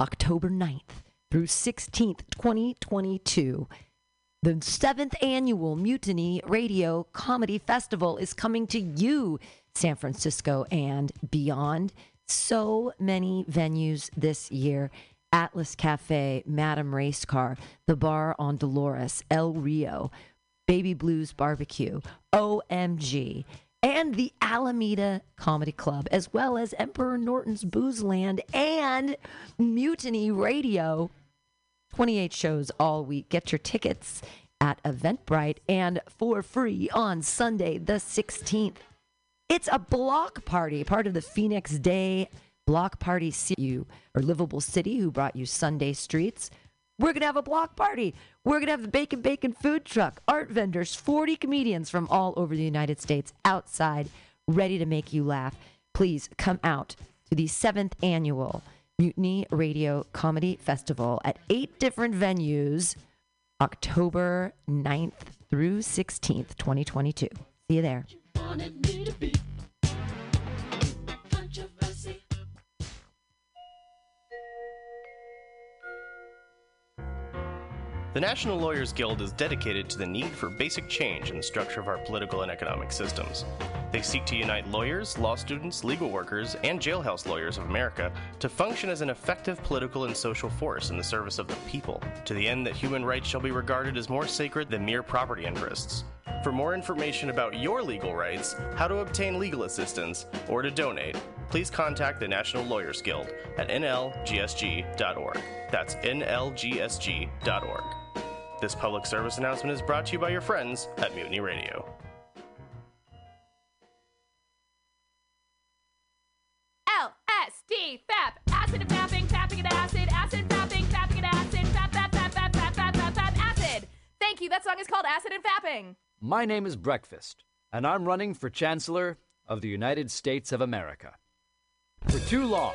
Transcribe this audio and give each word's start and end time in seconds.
October 0.00 0.48
9th 0.48 1.02
through 1.30 1.46
16th, 1.46 2.20
2022. 2.30 3.68
The 4.42 4.58
seventh 4.60 5.14
annual 5.20 5.74
Mutiny 5.74 6.40
Radio 6.46 7.06
Comedy 7.12 7.58
Festival 7.58 8.16
is 8.18 8.32
coming 8.32 8.66
to 8.68 8.78
you, 8.78 9.40
San 9.74 9.96
Francisco 9.96 10.64
and 10.70 11.10
beyond. 11.30 11.92
So 12.28 12.92
many 13.00 13.44
venues 13.50 14.10
this 14.16 14.50
year 14.52 14.90
Atlas 15.32 15.74
Cafe, 15.74 16.44
Madame 16.46 16.94
Race 16.94 17.24
Car, 17.24 17.56
The 17.86 17.96
Bar 17.96 18.36
on 18.38 18.56
Dolores, 18.56 19.24
El 19.30 19.52
Rio, 19.52 20.10
Baby 20.66 20.94
Blues 20.94 21.32
Barbecue, 21.32 22.00
OMG, 22.32 23.44
and 23.82 24.14
the 24.14 24.32
Alameda 24.42 25.22
Comedy 25.36 25.72
Club, 25.72 26.08
as 26.10 26.32
well 26.32 26.58
as 26.58 26.74
Emperor 26.78 27.16
Norton's 27.16 27.64
Booze 27.64 28.02
Land 28.02 28.40
and 28.52 29.16
Mutiny 29.58 30.30
Radio. 30.30 31.10
28 31.94 32.32
shows 32.32 32.70
all 32.78 33.04
week. 33.04 33.28
Get 33.28 33.52
your 33.52 33.58
tickets 33.58 34.22
at 34.60 34.82
Eventbrite 34.82 35.58
and 35.68 36.00
for 36.08 36.42
free 36.42 36.90
on 36.92 37.22
Sunday, 37.22 37.78
the 37.78 37.94
16th. 37.94 38.76
It's 39.48 39.68
a 39.72 39.78
block 39.78 40.44
party, 40.44 40.84
part 40.84 41.06
of 41.06 41.14
the 41.14 41.22
Phoenix 41.22 41.78
Day 41.78 42.28
Block 42.66 42.98
Party 42.98 43.32
you 43.56 43.86
or 44.14 44.20
Livable 44.20 44.60
City, 44.60 44.98
who 44.98 45.10
brought 45.10 45.34
you 45.34 45.46
Sunday 45.46 45.94
Streets. 45.94 46.50
We're 46.98 47.12
going 47.12 47.20
to 47.20 47.26
have 47.26 47.36
a 47.36 47.42
block 47.42 47.76
party. 47.76 48.14
We're 48.44 48.58
going 48.58 48.66
to 48.66 48.72
have 48.72 48.82
the 48.82 48.88
Bacon 48.88 49.20
Bacon 49.20 49.52
food 49.52 49.84
truck, 49.84 50.20
art 50.26 50.50
vendors, 50.50 50.94
40 50.96 51.36
comedians 51.36 51.90
from 51.90 52.08
all 52.10 52.34
over 52.36 52.56
the 52.56 52.62
United 52.62 53.00
States 53.00 53.32
outside, 53.44 54.08
ready 54.48 54.78
to 54.78 54.86
make 54.86 55.12
you 55.12 55.22
laugh. 55.22 55.54
Please 55.94 56.28
come 56.38 56.58
out 56.64 56.96
to 57.28 57.36
the 57.36 57.46
seventh 57.46 57.94
annual 58.02 58.62
Mutiny 58.98 59.46
Radio 59.50 60.04
Comedy 60.12 60.56
Festival 60.60 61.20
at 61.24 61.38
eight 61.50 61.78
different 61.78 62.16
venues, 62.16 62.96
October 63.60 64.52
9th 64.68 65.12
through 65.48 65.78
16th, 65.78 66.56
2022. 66.56 67.28
See 67.68 67.76
you 67.76 67.82
there. 67.82 68.06
The 78.18 78.26
National 78.26 78.58
Lawyers 78.58 78.92
Guild 78.92 79.22
is 79.22 79.30
dedicated 79.30 79.88
to 79.90 79.98
the 79.98 80.04
need 80.04 80.30
for 80.30 80.50
basic 80.50 80.88
change 80.88 81.30
in 81.30 81.36
the 81.36 81.42
structure 81.44 81.78
of 81.78 81.86
our 81.86 81.98
political 81.98 82.42
and 82.42 82.50
economic 82.50 82.90
systems. 82.90 83.44
They 83.92 84.02
seek 84.02 84.24
to 84.26 84.34
unite 84.34 84.66
lawyers, 84.66 85.16
law 85.18 85.36
students, 85.36 85.84
legal 85.84 86.10
workers, 86.10 86.56
and 86.64 86.80
jailhouse 86.80 87.28
lawyers 87.28 87.58
of 87.58 87.66
America 87.66 88.10
to 88.40 88.48
function 88.48 88.90
as 88.90 89.02
an 89.02 89.10
effective 89.10 89.62
political 89.62 90.02
and 90.02 90.16
social 90.16 90.50
force 90.50 90.90
in 90.90 90.96
the 90.96 91.04
service 91.04 91.38
of 91.38 91.46
the 91.46 91.54
people, 91.68 92.02
to 92.24 92.34
the 92.34 92.48
end 92.48 92.66
that 92.66 92.74
human 92.74 93.04
rights 93.04 93.28
shall 93.28 93.38
be 93.38 93.52
regarded 93.52 93.96
as 93.96 94.08
more 94.08 94.26
sacred 94.26 94.68
than 94.68 94.84
mere 94.84 95.04
property 95.04 95.44
interests. 95.44 96.02
For 96.42 96.50
more 96.50 96.74
information 96.74 97.30
about 97.30 97.56
your 97.56 97.84
legal 97.84 98.16
rights, 98.16 98.56
how 98.74 98.88
to 98.88 98.96
obtain 98.96 99.38
legal 99.38 99.62
assistance, 99.62 100.26
or 100.48 100.62
to 100.62 100.72
donate, 100.72 101.16
please 101.50 101.70
contact 101.70 102.18
the 102.18 102.26
National 102.26 102.64
Lawyers 102.64 103.00
Guild 103.00 103.28
at 103.58 103.68
nlgsf.org. 103.68 105.40
That's 105.70 105.94
nlgsf.org. 105.94 107.84
This 108.60 108.74
public 108.74 109.06
service 109.06 109.38
announcement 109.38 109.72
is 109.72 109.80
brought 109.80 110.06
to 110.06 110.12
you 110.14 110.18
by 110.18 110.30
your 110.30 110.40
friends 110.40 110.88
at 110.96 111.14
Mutiny 111.14 111.38
Radio. 111.38 111.88
LSD, 116.88 118.00
FAP, 118.08 118.40
acid 118.50 118.80
and 118.80 118.90
fapping, 118.90 119.26
fapping 119.26 119.58
and 119.58 119.72
acid, 119.72 120.08
acid, 120.10 120.48
fapping, 120.48 120.82
fapping 120.86 121.18
and 121.18 121.26
acid, 121.26 121.66
fap, 121.66 121.90
fap, 121.92 122.10
fap, 122.10 122.32
fap, 122.32 122.52
fap, 122.52 122.72
fap, 122.72 122.92
fap, 122.94 123.14
fap, 123.14 123.38
acid. 123.38 123.88
Thank 124.20 124.40
you. 124.40 124.48
That 124.48 124.64
song 124.64 124.76
is 124.80 124.88
called 124.88 125.04
Acid 125.06 125.30
and 125.32 125.44
Fapping. 125.44 125.94
My 126.20 126.44
name 126.44 126.66
is 126.66 126.74
Breakfast, 126.74 127.44
and 127.72 127.86
I'm 127.86 128.06
running 128.06 128.34
for 128.34 128.50
Chancellor 128.50 129.18
of 129.46 129.60
the 129.60 129.68
United 129.68 130.10
States 130.10 130.50
of 130.50 130.60
America. 130.60 131.14
For 132.08 132.18
too 132.18 132.44
long, 132.44 132.74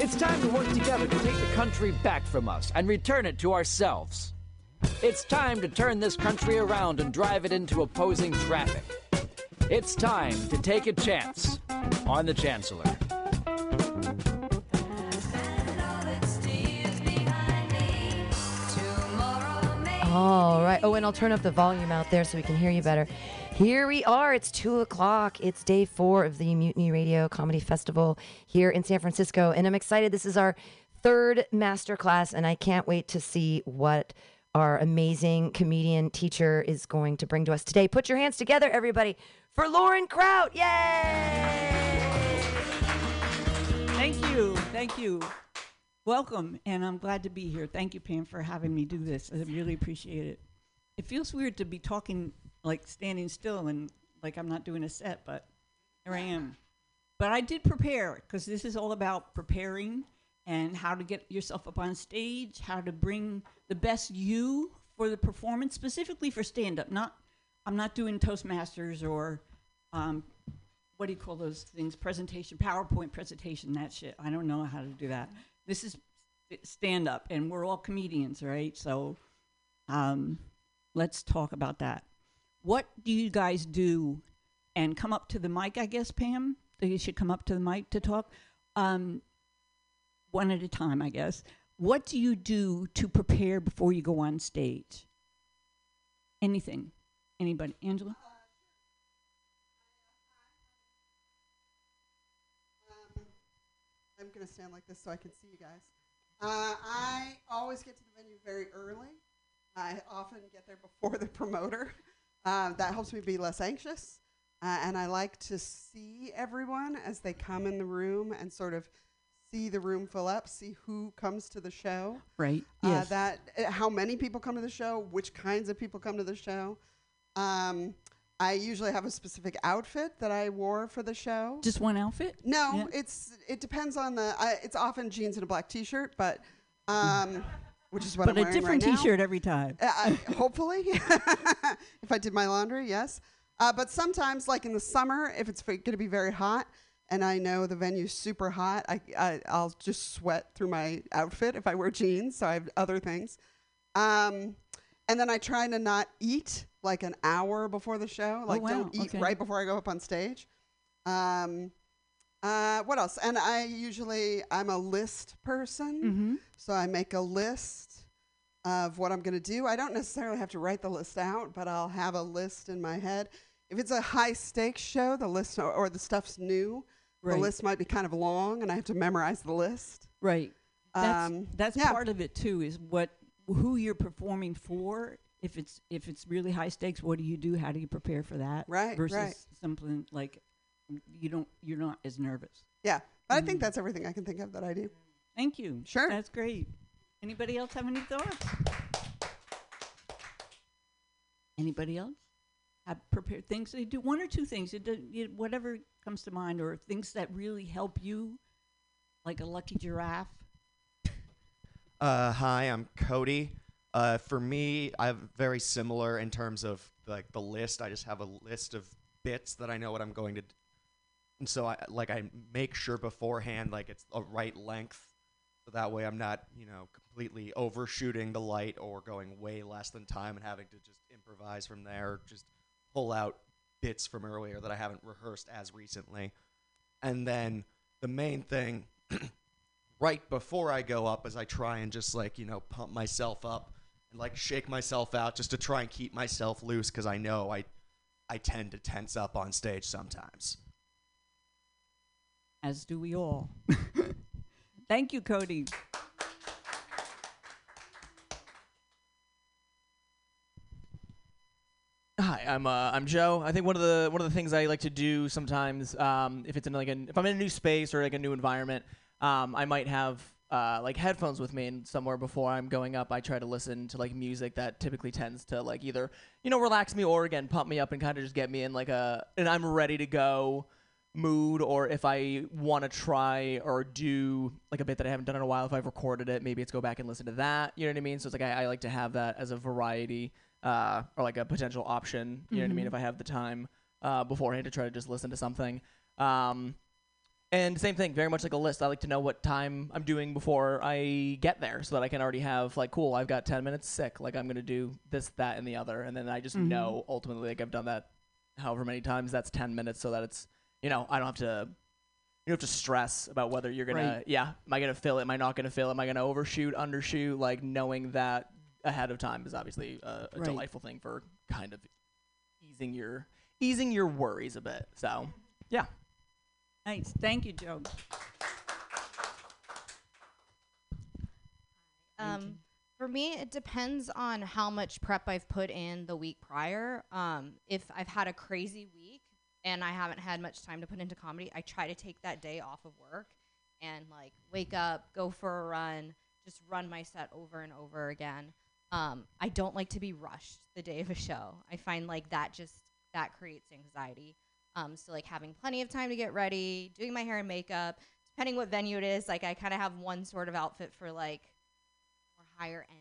It's 0.00 0.14
time 0.14 0.40
to 0.42 0.48
work 0.50 0.68
together 0.68 1.08
to 1.08 1.18
take 1.18 1.36
the 1.36 1.52
country 1.56 1.90
back 2.04 2.24
from 2.24 2.48
us 2.48 2.70
and 2.76 2.86
return 2.86 3.26
it 3.26 3.36
to 3.40 3.52
ourselves. 3.52 4.32
It's 5.02 5.24
time 5.24 5.60
to 5.60 5.66
turn 5.66 5.98
this 5.98 6.16
country 6.16 6.56
around 6.56 7.00
and 7.00 7.12
drive 7.12 7.44
it 7.44 7.50
into 7.50 7.82
opposing 7.82 8.30
traffic. 8.30 8.84
It's 9.68 9.96
time 9.96 10.38
to 10.50 10.58
take 10.58 10.86
a 10.86 10.92
chance 10.92 11.58
on 12.06 12.26
the 12.26 12.34
Chancellor. 12.34 12.84
All 20.04 20.62
right. 20.62 20.80
Oh, 20.84 20.94
and 20.94 21.04
I'll 21.04 21.12
turn 21.12 21.32
up 21.32 21.42
the 21.42 21.50
volume 21.50 21.90
out 21.90 22.08
there 22.12 22.22
so 22.22 22.38
we 22.38 22.42
can 22.42 22.56
hear 22.56 22.70
you 22.70 22.82
better. 22.82 23.08
Here 23.58 23.88
we 23.88 24.04
are. 24.04 24.34
It's 24.34 24.52
two 24.52 24.78
o'clock. 24.78 25.40
It's 25.40 25.64
day 25.64 25.84
four 25.84 26.24
of 26.24 26.38
the 26.38 26.54
Mutiny 26.54 26.92
Radio 26.92 27.28
Comedy 27.28 27.58
Festival 27.58 28.16
here 28.46 28.70
in 28.70 28.84
San 28.84 29.00
Francisco. 29.00 29.50
And 29.50 29.66
I'm 29.66 29.74
excited. 29.74 30.12
This 30.12 30.24
is 30.24 30.36
our 30.36 30.54
third 31.02 31.44
master 31.50 31.96
class, 31.96 32.32
and 32.32 32.46
I 32.46 32.54
can't 32.54 32.86
wait 32.86 33.08
to 33.08 33.20
see 33.20 33.62
what 33.64 34.14
our 34.54 34.78
amazing 34.78 35.50
comedian 35.50 36.10
teacher 36.10 36.62
is 36.68 36.86
going 36.86 37.16
to 37.16 37.26
bring 37.26 37.44
to 37.46 37.52
us 37.52 37.64
today. 37.64 37.88
Put 37.88 38.08
your 38.08 38.16
hands 38.16 38.36
together, 38.36 38.70
everybody, 38.70 39.16
for 39.50 39.68
Lauren 39.68 40.06
Kraut. 40.06 40.54
Yay! 40.54 40.62
Thank 43.88 44.24
you. 44.30 44.54
Thank 44.70 44.96
you. 44.96 45.20
Welcome, 46.04 46.60
and 46.64 46.84
I'm 46.84 46.98
glad 46.98 47.24
to 47.24 47.28
be 47.28 47.48
here. 47.48 47.66
Thank 47.66 47.92
you, 47.92 47.98
Pam, 47.98 48.24
for 48.24 48.40
having 48.40 48.72
me 48.72 48.84
do 48.84 48.98
this. 48.98 49.32
I 49.34 49.38
really 49.38 49.74
appreciate 49.74 50.28
it. 50.28 50.38
It 50.96 51.06
feels 51.06 51.34
weird 51.34 51.56
to 51.56 51.64
be 51.64 51.80
talking 51.80 52.32
like 52.64 52.86
standing 52.86 53.28
still 53.28 53.68
and 53.68 53.90
like 54.22 54.36
I'm 54.36 54.48
not 54.48 54.64
doing 54.64 54.84
a 54.84 54.88
set, 54.88 55.22
but 55.24 55.46
here 56.04 56.14
I 56.14 56.20
am. 56.20 56.56
But 57.18 57.32
I 57.32 57.40
did 57.40 57.62
prepare 57.64 58.22
because 58.26 58.46
this 58.46 58.64
is 58.64 58.76
all 58.76 58.92
about 58.92 59.34
preparing 59.34 60.04
and 60.46 60.76
how 60.76 60.94
to 60.94 61.04
get 61.04 61.24
yourself 61.28 61.66
up 61.66 61.78
on 61.78 61.94
stage, 61.94 62.60
how 62.60 62.80
to 62.80 62.92
bring 62.92 63.42
the 63.68 63.74
best 63.74 64.14
you 64.14 64.70
for 64.96 65.10
the 65.10 65.16
performance, 65.16 65.74
specifically 65.74 66.30
for 66.30 66.42
stand 66.42 66.80
up. 66.80 66.90
Not, 66.90 67.14
I'm 67.66 67.76
not 67.76 67.94
doing 67.94 68.18
Toastmasters 68.18 69.08
or 69.08 69.40
um, 69.92 70.22
what 70.96 71.06
do 71.06 71.12
you 71.12 71.18
call 71.18 71.36
those 71.36 71.62
things? 71.62 71.96
Presentation, 71.96 72.58
PowerPoint 72.58 73.12
presentation, 73.12 73.72
that 73.74 73.92
shit. 73.92 74.14
I 74.18 74.30
don't 74.30 74.46
know 74.46 74.64
how 74.64 74.80
to 74.80 74.86
do 74.86 75.08
that. 75.08 75.30
This 75.66 75.84
is 75.84 75.96
stand 76.62 77.08
up, 77.08 77.26
and 77.30 77.50
we're 77.50 77.64
all 77.64 77.76
comedians, 77.76 78.42
right? 78.42 78.76
So 78.76 79.16
um, 79.88 80.38
let's 80.94 81.22
talk 81.22 81.52
about 81.52 81.78
that. 81.80 82.04
What 82.68 82.86
do 83.02 83.10
you 83.10 83.30
guys 83.30 83.64
do? 83.64 84.20
And 84.76 84.94
come 84.94 85.10
up 85.10 85.30
to 85.30 85.38
the 85.38 85.48
mic, 85.48 85.78
I 85.78 85.86
guess, 85.86 86.10
Pam. 86.10 86.58
You 86.82 86.98
should 86.98 87.16
come 87.16 87.30
up 87.30 87.46
to 87.46 87.54
the 87.54 87.60
mic 87.60 87.88
to 87.88 87.98
talk. 87.98 88.30
Um, 88.76 89.22
one 90.32 90.50
at 90.50 90.62
a 90.62 90.68
time, 90.68 91.00
I 91.00 91.08
guess. 91.08 91.42
What 91.78 92.04
do 92.04 92.18
you 92.18 92.36
do 92.36 92.86
to 92.88 93.08
prepare 93.08 93.58
before 93.58 93.94
you 93.94 94.02
go 94.02 94.18
on 94.18 94.38
stage? 94.38 95.08
Anything? 96.42 96.92
Anybody? 97.40 97.74
Angela? 97.82 98.14
Um, 102.86 103.22
I'm 104.20 104.26
going 104.34 104.46
to 104.46 104.52
stand 104.52 104.72
like 104.74 104.86
this 104.86 105.00
so 105.02 105.10
I 105.10 105.16
can 105.16 105.30
see 105.32 105.46
you 105.50 105.56
guys. 105.58 105.80
Uh, 106.42 106.74
I 106.84 107.28
always 107.50 107.82
get 107.82 107.96
to 107.96 108.02
the 108.02 108.22
venue 108.22 108.36
very 108.44 108.66
early. 108.74 109.08
I 109.74 110.02
often 110.10 110.40
get 110.52 110.66
there 110.66 110.76
before 110.82 111.16
the 111.16 111.28
promoter. 111.28 111.94
Uh, 112.44 112.72
that 112.74 112.94
helps 112.94 113.12
me 113.12 113.20
be 113.20 113.36
less 113.38 113.60
anxious. 113.60 114.20
Uh, 114.62 114.78
and 114.82 114.96
I 114.98 115.06
like 115.06 115.36
to 115.40 115.58
see 115.58 116.32
everyone 116.34 116.96
as 117.04 117.20
they 117.20 117.32
come 117.32 117.66
in 117.66 117.78
the 117.78 117.84
room 117.84 118.32
and 118.32 118.52
sort 118.52 118.74
of 118.74 118.88
see 119.52 119.68
the 119.68 119.80
room 119.80 120.06
fill 120.06 120.26
up, 120.26 120.48
see 120.48 120.74
who 120.84 121.12
comes 121.16 121.48
to 121.50 121.60
the 121.60 121.70
show. 121.70 122.20
Right. 122.38 122.64
Uh, 122.82 122.88
Yes. 122.88 123.08
that 123.10 123.38
uh, 123.58 123.70
how 123.70 123.88
many 123.88 124.16
people 124.16 124.40
come 124.40 124.56
to 124.56 124.60
the 124.60 124.68
show, 124.68 125.06
which 125.10 125.32
kinds 125.32 125.68
of 125.68 125.78
people 125.78 126.00
come 126.00 126.16
to 126.16 126.24
the 126.24 126.34
show. 126.36 126.76
Um, 127.36 127.94
I 128.40 128.52
usually 128.52 128.92
have 128.92 129.04
a 129.04 129.10
specific 129.10 129.56
outfit 129.64 130.12
that 130.20 130.30
I 130.30 130.48
wore 130.48 130.86
for 130.88 131.02
the 131.02 131.14
show. 131.14 131.58
Just 131.62 131.80
one 131.80 131.96
outfit? 131.96 132.36
No, 132.44 132.72
Yeah. 132.74 132.86
it's 132.92 133.32
it 133.48 133.60
depends 133.60 133.96
on 133.96 134.14
the. 134.14 134.34
I 134.38 134.54
it's 134.62 134.76
often 134.76 135.08
jeans 135.10 135.36
and 135.36 135.42
a 135.44 135.46
black 135.46 135.68
T-shirt, 135.68 136.14
but 136.16 136.38
um, 136.88 137.44
which 137.90 138.04
is 138.04 138.16
what 138.16 138.26
but 138.26 138.38
I'm 138.38 138.46
a 138.46 138.52
different 138.52 138.84
right. 138.84 138.96
T-shirt 138.96 139.20
every 139.20 139.40
time. 139.40 139.76
Uh, 139.80 139.86
I- 139.86 140.32
hopefully, 140.36 140.82
if 140.86 142.10
I 142.10 142.18
did 142.18 142.32
my 142.32 142.46
laundry, 142.46 142.86
yes. 142.88 143.20
Uh, 143.60 143.72
but 143.72 143.90
sometimes, 143.90 144.46
like 144.46 144.64
in 144.64 144.72
the 144.72 144.80
summer, 144.80 145.32
if 145.36 145.48
it's 145.48 145.62
going 145.62 145.82
to 145.82 145.96
be 145.96 146.06
very 146.06 146.32
hot 146.32 146.66
and 147.10 147.24
I 147.24 147.38
know 147.38 147.66
the 147.66 147.74
venue's 147.74 148.12
super 148.12 148.50
hot, 148.50 148.84
I, 148.88 149.00
I 149.18 149.40
I'll 149.46 149.74
just 149.80 150.14
sweat 150.14 150.54
through 150.54 150.68
my 150.68 151.02
outfit 151.12 151.56
if 151.56 151.66
I 151.66 151.74
wear 151.74 151.90
jeans. 151.90 152.36
So 152.36 152.46
I 152.46 152.54
have 152.54 152.68
other 152.76 153.00
things. 153.00 153.38
Um, 153.94 154.54
and 155.08 155.18
then 155.18 155.28
I 155.30 155.38
try 155.38 155.66
to 155.66 155.78
not 155.78 156.06
eat 156.20 156.66
like 156.82 157.02
an 157.02 157.14
hour 157.24 157.66
before 157.66 157.98
the 157.98 158.06
show. 158.06 158.44
Like 158.46 158.60
Oh, 158.60 158.64
wow, 158.64 158.70
don't 158.70 158.94
eat 158.94 159.08
okay. 159.14 159.18
right 159.18 159.38
before 159.38 159.60
I 159.60 159.64
go 159.64 159.76
up 159.76 159.88
on 159.88 159.98
stage. 159.98 160.46
Um, 161.06 161.72
uh, 162.42 162.82
what 162.84 162.98
else? 162.98 163.18
And 163.22 163.36
I 163.38 163.64
usually 163.64 164.42
I'm 164.50 164.70
a 164.70 164.78
list 164.78 165.34
person. 165.44 166.02
Mm-hmm. 166.04 166.34
So 166.56 166.72
I 166.72 166.86
make 166.86 167.14
a 167.14 167.20
list 167.20 168.04
of 168.64 168.98
what 168.98 169.12
I'm 169.12 169.22
going 169.22 169.34
to 169.34 169.40
do. 169.40 169.66
I 169.66 169.76
don't 169.76 169.94
necessarily 169.94 170.38
have 170.38 170.50
to 170.50 170.58
write 170.58 170.82
the 170.82 170.88
list 170.90 171.16
out, 171.18 171.54
but 171.54 171.68
I'll 171.68 171.88
have 171.88 172.14
a 172.14 172.22
list 172.22 172.68
in 172.68 172.80
my 172.80 172.98
head. 172.98 173.28
If 173.70 173.78
it's 173.78 173.90
a 173.90 174.00
high 174.00 174.32
stakes 174.32 174.82
show, 174.82 175.16
the 175.16 175.28
list 175.28 175.58
or, 175.58 175.72
or 175.72 175.88
the 175.90 175.98
stuff's 175.98 176.38
new, 176.38 176.84
Right. 177.20 177.34
the 177.34 177.40
list 177.40 177.64
might 177.64 177.78
be 177.78 177.84
kind 177.84 178.06
of 178.06 178.12
long 178.12 178.62
and 178.62 178.70
I 178.70 178.76
have 178.76 178.84
to 178.84 178.94
memorize 178.94 179.42
the 179.42 179.52
list. 179.52 180.06
Right. 180.20 180.52
That's 180.94 181.26
Um, 181.30 181.48
that's 181.56 181.76
yeah. 181.76 181.90
part 181.90 182.08
of 182.08 182.20
it 182.20 182.34
too. 182.36 182.60
Is 182.62 182.78
what 182.78 183.10
who 183.48 183.74
you're 183.76 183.96
performing 183.96 184.54
for. 184.54 185.18
If 185.42 185.56
it's 185.58 185.80
if 185.90 186.06
it's 186.06 186.26
really 186.28 186.52
high 186.52 186.68
stakes, 186.68 187.02
what 187.02 187.18
do 187.18 187.24
you 187.24 187.36
do? 187.36 187.56
How 187.56 187.72
do 187.72 187.80
you 187.80 187.88
prepare 187.88 188.22
for 188.22 188.38
that? 188.38 188.66
Right, 188.68 188.96
Versus 188.96 189.16
right. 189.16 189.34
something 189.60 190.06
like 190.12 190.40
you 191.20 191.28
don't 191.28 191.48
you're 191.62 191.78
not 191.78 191.98
as 192.04 192.18
nervous. 192.18 192.64
Yeah. 192.82 193.00
But 193.28 193.36
I 193.36 193.40
Mm. 193.42 193.46
think 193.46 193.60
that's 193.60 193.76
everything 193.78 194.06
I 194.06 194.12
can 194.12 194.24
think 194.24 194.40
of 194.40 194.52
that 194.52 194.64
I 194.64 194.72
do. 194.74 194.88
Thank 195.36 195.58
you. 195.58 195.82
Sure. 195.84 196.08
That's 196.08 196.28
great. 196.30 196.66
Anybody 197.22 197.56
else 197.58 197.72
have 197.74 197.86
any 197.86 198.00
thoughts? 198.00 198.46
Anybody 201.58 201.98
else 201.98 202.14
have 202.86 202.98
prepared 203.10 203.48
things? 203.48 203.72
They 203.72 203.84
do 203.84 204.00
one 204.00 204.20
or 204.20 204.26
two 204.26 204.44
things. 204.44 204.72
It, 204.74 204.84
do- 204.84 204.98
you, 205.10 205.30
whatever 205.36 205.78
comes 206.04 206.22
to 206.24 206.30
mind, 206.30 206.60
or 206.60 206.76
things 206.76 207.12
that 207.14 207.28
really 207.34 207.64
help 207.64 207.98
you, 208.00 208.38
like 209.24 209.40
a 209.40 209.44
lucky 209.44 209.74
giraffe. 209.76 210.28
Uh, 212.00 212.32
hi, 212.32 212.64
I'm 212.64 212.88
Cody. 212.96 213.50
Uh, 213.92 214.18
for 214.18 214.38
me, 214.38 214.92
I 214.98 215.06
have 215.06 215.18
very 215.36 215.58
similar 215.58 216.18
in 216.18 216.30
terms 216.30 216.62
of 216.62 216.88
like 217.08 217.32
the 217.32 217.40
list. 217.40 217.82
I 217.82 217.88
just 217.88 218.04
have 218.04 218.20
a 218.20 218.28
list 218.42 218.74
of 218.74 218.88
bits 219.24 219.54
that 219.56 219.68
I 219.70 219.78
know 219.78 219.90
what 219.90 220.00
I'm 220.00 220.12
going 220.12 220.36
to, 220.36 220.42
d- 220.42 220.46
and 221.38 221.48
so 221.48 221.66
I 221.66 221.76
like 221.88 222.10
I 222.10 222.24
make 222.52 222.74
sure 222.74 222.98
beforehand 222.98 223.70
like 223.70 223.88
it's 223.88 224.04
a 224.12 224.22
right 224.22 224.56
length, 224.56 225.00
so 225.64 225.70
that 225.72 225.92
way 225.92 226.04
I'm 226.06 226.18
not 226.18 226.42
you 226.56 226.66
know 226.66 226.88
completely 226.92 227.52
overshooting 227.54 228.32
the 228.32 228.40
light 228.40 228.76
or 228.80 229.00
going 229.00 229.38
way 229.40 229.62
less 229.62 229.90
than 229.90 230.06
time 230.06 230.36
and 230.36 230.44
having 230.44 230.66
to 230.68 230.76
just 230.78 231.00
improvise 231.12 231.66
from 231.66 231.84
there. 231.84 232.20
Just 232.26 232.44
pull 232.92 233.12
out 233.12 233.36
bits 233.80 234.06
from 234.06 234.24
earlier 234.24 234.60
that 234.60 234.70
I 234.70 234.76
haven't 234.76 235.00
rehearsed 235.02 235.48
as 235.52 235.72
recently, 235.72 236.32
and 237.02 237.26
then 237.26 237.64
the 238.00 238.08
main 238.08 238.42
thing 238.42 238.84
right 240.00 240.28
before 240.30 240.70
I 240.72 240.82
go 240.82 241.06
up 241.06 241.26
as 241.26 241.36
I 241.36 241.44
try 241.44 241.78
and 241.78 241.92
just 241.92 242.14
like, 242.14 242.38
you 242.38 242.46
know, 242.46 242.60
pump 242.60 242.92
myself 242.92 243.44
up 243.44 243.72
and 244.10 244.20
like 244.20 244.36
shake 244.36 244.68
myself 244.68 245.14
out 245.14 245.34
just 245.34 245.50
to 245.50 245.56
try 245.56 245.82
and 245.82 245.90
keep 245.90 246.14
myself 246.14 246.62
loose 246.62 246.90
because 246.90 247.06
I 247.06 247.18
know 247.18 247.50
I 247.50 247.64
I 248.30 248.38
tend 248.38 248.72
to 248.72 248.78
tense 248.78 249.16
up 249.16 249.36
on 249.36 249.52
stage 249.52 249.84
sometimes. 249.84 250.58
As 252.62 252.84
do 252.84 252.98
we 252.98 253.14
all. 253.14 253.50
Thank 254.88 255.12
you, 255.12 255.20
Cody. 255.20 255.66
Hi, 262.20 262.42
I'm 262.48 262.66
uh, 262.66 262.90
I'm 262.92 263.06
Joe. 263.06 263.42
I 263.44 263.52
think 263.52 263.64
one 263.64 263.76
of 263.76 263.82
the 263.82 264.08
one 264.10 264.20
of 264.20 264.28
the 264.28 264.34
things 264.34 264.52
I 264.52 264.66
like 264.66 264.80
to 264.80 264.90
do 264.90 265.28
sometimes, 265.28 265.94
um, 265.96 266.44
if 266.48 266.56
it's 266.56 266.66
in 266.66 266.72
like 266.72 266.88
an 266.88 267.06
if 267.08 267.16
I'm 267.16 267.24
in 267.26 267.36
a 267.36 267.38
new 267.38 267.48
space 267.48 267.94
or 267.94 268.02
like 268.02 268.14
a 268.14 268.18
new 268.18 268.32
environment, 268.32 268.84
um, 269.20 269.54
I 269.54 269.66
might 269.66 269.86
have 269.86 270.20
uh, 270.50 270.80
like 270.82 270.96
headphones 270.96 271.38
with 271.38 271.52
me, 271.52 271.68
and 271.68 271.86
somewhere 271.86 272.16
before 272.16 272.50
I'm 272.50 272.68
going 272.68 272.96
up, 272.96 273.12
I 273.12 273.20
try 273.20 273.38
to 273.38 273.46
listen 273.46 273.86
to 273.88 273.98
like 273.98 274.16
music 274.16 274.56
that 274.56 274.80
typically 274.80 275.12
tends 275.12 275.44
to 275.46 275.62
like 275.62 275.84
either 275.84 276.10
you 276.42 276.50
know 276.50 276.58
relax 276.58 276.96
me 276.96 277.04
or 277.04 277.24
again 277.24 277.46
pump 277.46 277.68
me 277.68 277.78
up 277.78 277.92
and 277.92 278.00
kind 278.00 278.18
of 278.18 278.24
just 278.24 278.34
get 278.34 278.50
me 278.50 278.64
in 278.64 278.72
like 278.72 278.88
a 278.88 279.24
and 279.36 279.48
I'm 279.48 279.64
ready 279.64 279.96
to 279.98 280.06
go 280.06 280.66
mood 281.18 281.60
or 281.60 281.88
if 281.88 282.04
I 282.04 282.44
want 282.52 282.84
to 282.84 282.88
try 282.88 283.60
or 283.64 283.84
do 283.84 284.52
like 284.70 284.80
a 284.80 284.84
bit 284.84 284.98
that 284.98 285.06
I 285.06 285.10
haven't 285.10 285.24
done 285.24 285.36
in 285.36 285.42
a 285.42 285.46
while, 285.46 285.66
if 285.66 285.72
I've 285.72 285.86
recorded 285.86 286.28
it, 286.28 286.42
maybe 286.42 286.62
it's 286.62 286.72
go 286.72 286.80
back 286.80 286.98
and 287.00 287.08
listen 287.08 287.26
to 287.26 287.32
that. 287.32 287.72
You 287.76 287.86
know 287.86 287.92
what 287.92 287.98
I 287.98 288.00
mean? 288.00 288.18
So 288.18 288.28
it's 288.28 288.34
like 288.34 288.42
I, 288.42 288.62
I 288.62 288.66
like 288.66 288.80
to 288.80 288.88
have 288.88 289.12
that 289.14 289.36
as 289.38 289.50
a 289.50 289.56
variety 289.56 290.32
uh, 290.62 291.02
or 291.16 291.24
like 291.24 291.36
a 291.36 291.44
potential 291.44 291.84
option. 291.86 292.44
You 292.50 292.58
know 292.58 292.64
what 292.64 292.70
I 292.70 292.74
mean? 292.74 292.86
If 292.86 292.94
I 292.94 293.00
have 293.00 293.18
the 293.18 293.24
time 293.24 293.68
uh, 294.00 294.24
beforehand 294.24 294.64
to 294.64 294.70
try 294.70 294.84
to 294.84 294.90
just 294.90 295.08
listen 295.08 295.30
to 295.30 295.36
something. 295.36 295.80
Um, 296.18 296.74
and 297.50 297.80
same 297.80 297.94
thing, 297.94 298.12
very 298.12 298.28
much 298.28 298.42
like 298.42 298.52
a 298.52 298.58
list. 298.58 298.82
I 298.82 298.88
like 298.88 299.00
to 299.00 299.06
know 299.06 299.20
what 299.20 299.42
time 299.42 299.90
I'm 299.94 300.02
doing 300.02 300.34
before 300.34 300.80
I 300.82 301.38
get 301.40 301.60
there, 301.60 301.82
so 301.82 301.94
that 301.94 302.02
I 302.02 302.08
can 302.08 302.20
already 302.20 302.40
have 302.40 302.76
like, 302.76 302.90
cool, 302.90 303.14
I've 303.14 303.26
got 303.26 303.46
ten 303.46 303.64
minutes 303.64 303.88
sick. 303.88 304.20
Like 304.20 304.36
I'm 304.36 304.46
gonna 304.46 304.60
do 304.60 304.92
this, 305.10 305.30
that, 305.38 305.56
and 305.56 305.66
the 305.66 305.76
other, 305.76 306.02
and 306.02 306.14
then 306.14 306.28
I 306.28 306.40
just 306.40 306.56
know 306.56 307.04
ultimately, 307.08 307.48
like 307.48 307.62
I've 307.62 307.70
done 307.70 307.86
that 307.86 308.08
however 308.58 308.84
many 308.84 309.00
times. 309.00 309.32
That's 309.32 309.50
ten 309.50 309.74
minutes, 309.74 309.98
so 309.98 310.10
that 310.10 310.22
it's 310.24 310.46
you 310.82 310.90
know 310.90 311.06
I 311.08 311.18
don't 311.18 311.26
have 311.26 311.34
to 311.36 311.68
you 312.46 312.52
don't 312.52 312.60
have 312.60 312.60
to 312.60 312.66
stress 312.66 313.28
about 313.28 313.50
whether 313.50 313.70
you're 313.70 313.86
gonna 313.86 314.16
Right. 314.16 314.24
yeah 314.26 314.48
am 314.66 314.72
I 314.72 314.80
gonna 314.80 314.94
fill 314.94 315.18
it 315.18 315.22
am 315.22 315.30
I 315.30 315.36
not 315.36 315.56
gonna 315.56 315.70
fill 315.70 315.88
it 315.88 315.92
am 315.92 316.00
I 316.00 316.06
gonna 316.06 316.24
overshoot 316.24 316.74
undershoot 316.74 317.38
like 317.38 317.62
knowing 317.62 318.12
that 318.12 318.50
ahead 318.84 319.10
of 319.10 319.18
time 319.18 319.44
is 319.46 319.54
obviously 319.54 320.00
a, 320.02 320.06
a 320.06 320.28
Right. 320.36 320.44
delightful 320.44 320.80
thing 320.80 321.00
for 321.00 321.22
kind 321.50 321.72
of 321.72 321.80
easing 322.62 322.94
your 322.94 323.26
easing 323.60 323.92
your 323.92 324.06
worries 324.06 324.56
a 324.56 324.60
bit 324.60 324.86
so 324.94 325.28
yeah 325.68 325.86
Nice. 326.86 327.12
Thank 327.20 327.44
you, 327.44 327.52
Joe. 327.52 327.82
Thank 332.18 332.40
you. 332.40 332.46
Um, 332.46 332.54
for 332.96 333.06
me, 333.06 333.32
it 333.34 333.50
depends 333.50 334.10
on 334.16 334.40
how 334.42 334.70
much 334.70 335.00
prep 335.02 335.28
I've 335.28 335.48
put 335.48 335.68
in 335.70 336.06
the 336.06 336.16
week 336.16 336.38
prior. 336.40 337.04
Um, 337.12 337.52
if 337.66 337.82
I've 337.94 338.08
had 338.08 338.26
a 338.26 338.32
crazy 338.32 338.88
week 338.94 339.07
and 339.64 339.82
I 339.84 339.90
haven't 339.90 340.20
had 340.20 340.40
much 340.40 340.62
time 340.62 340.80
to 340.80 340.86
put 340.86 341.00
into 341.00 341.14
comedy, 341.14 341.50
I 341.54 341.60
try 341.60 341.88
to 341.88 341.94
take 341.94 342.20
that 342.22 342.40
day 342.40 342.60
off 342.60 342.84
of 342.84 342.92
work 342.98 343.26
and 343.80 344.06
like 344.10 344.32
wake 344.52 344.74
up, 344.74 345.08
go 345.14 345.30
for 345.30 345.60
a 345.60 345.66
run, 345.66 346.14
just 346.44 346.60
run 346.68 346.88
my 346.88 347.02
set 347.02 347.28
over 347.32 347.62
and 347.62 347.72
over 347.72 348.08
again. 348.08 348.52
Um, 348.90 349.24
I 349.40 349.48
don't 349.48 349.74
like 349.74 349.90
to 349.90 350.00
be 350.00 350.12
rushed 350.12 350.60
the 350.74 350.82
day 350.82 351.00
of 351.00 351.10
a 351.10 351.14
show. 351.14 351.56
I 351.70 351.76
find 351.76 352.06
like 352.06 352.30
that 352.30 352.52
just 352.52 352.74
that 353.12 353.36
creates 353.38 353.70
anxiety. 353.72 354.36
Um, 354.76 354.96
so 354.96 355.12
like 355.12 355.24
having 355.24 355.54
plenty 355.54 355.82
of 355.82 355.88
time 355.88 356.10
to 356.10 356.16
get 356.16 356.32
ready, 356.32 356.92
doing 356.96 357.12
my 357.12 357.22
hair 357.22 357.38
and 357.38 357.48
makeup, 357.48 357.98
depending 358.26 358.56
what 358.56 358.68
venue 358.70 358.96
it 358.96 359.04
is, 359.04 359.28
like 359.28 359.44
I 359.44 359.54
kind 359.54 359.74
of 359.74 359.80
have 359.80 359.98
one 359.98 360.24
sort 360.24 360.48
of 360.48 360.54
outfit 360.54 360.92
for 360.98 361.10
like 361.10 361.42
more 362.36 362.46
higher 362.56 362.86
end 362.88 363.00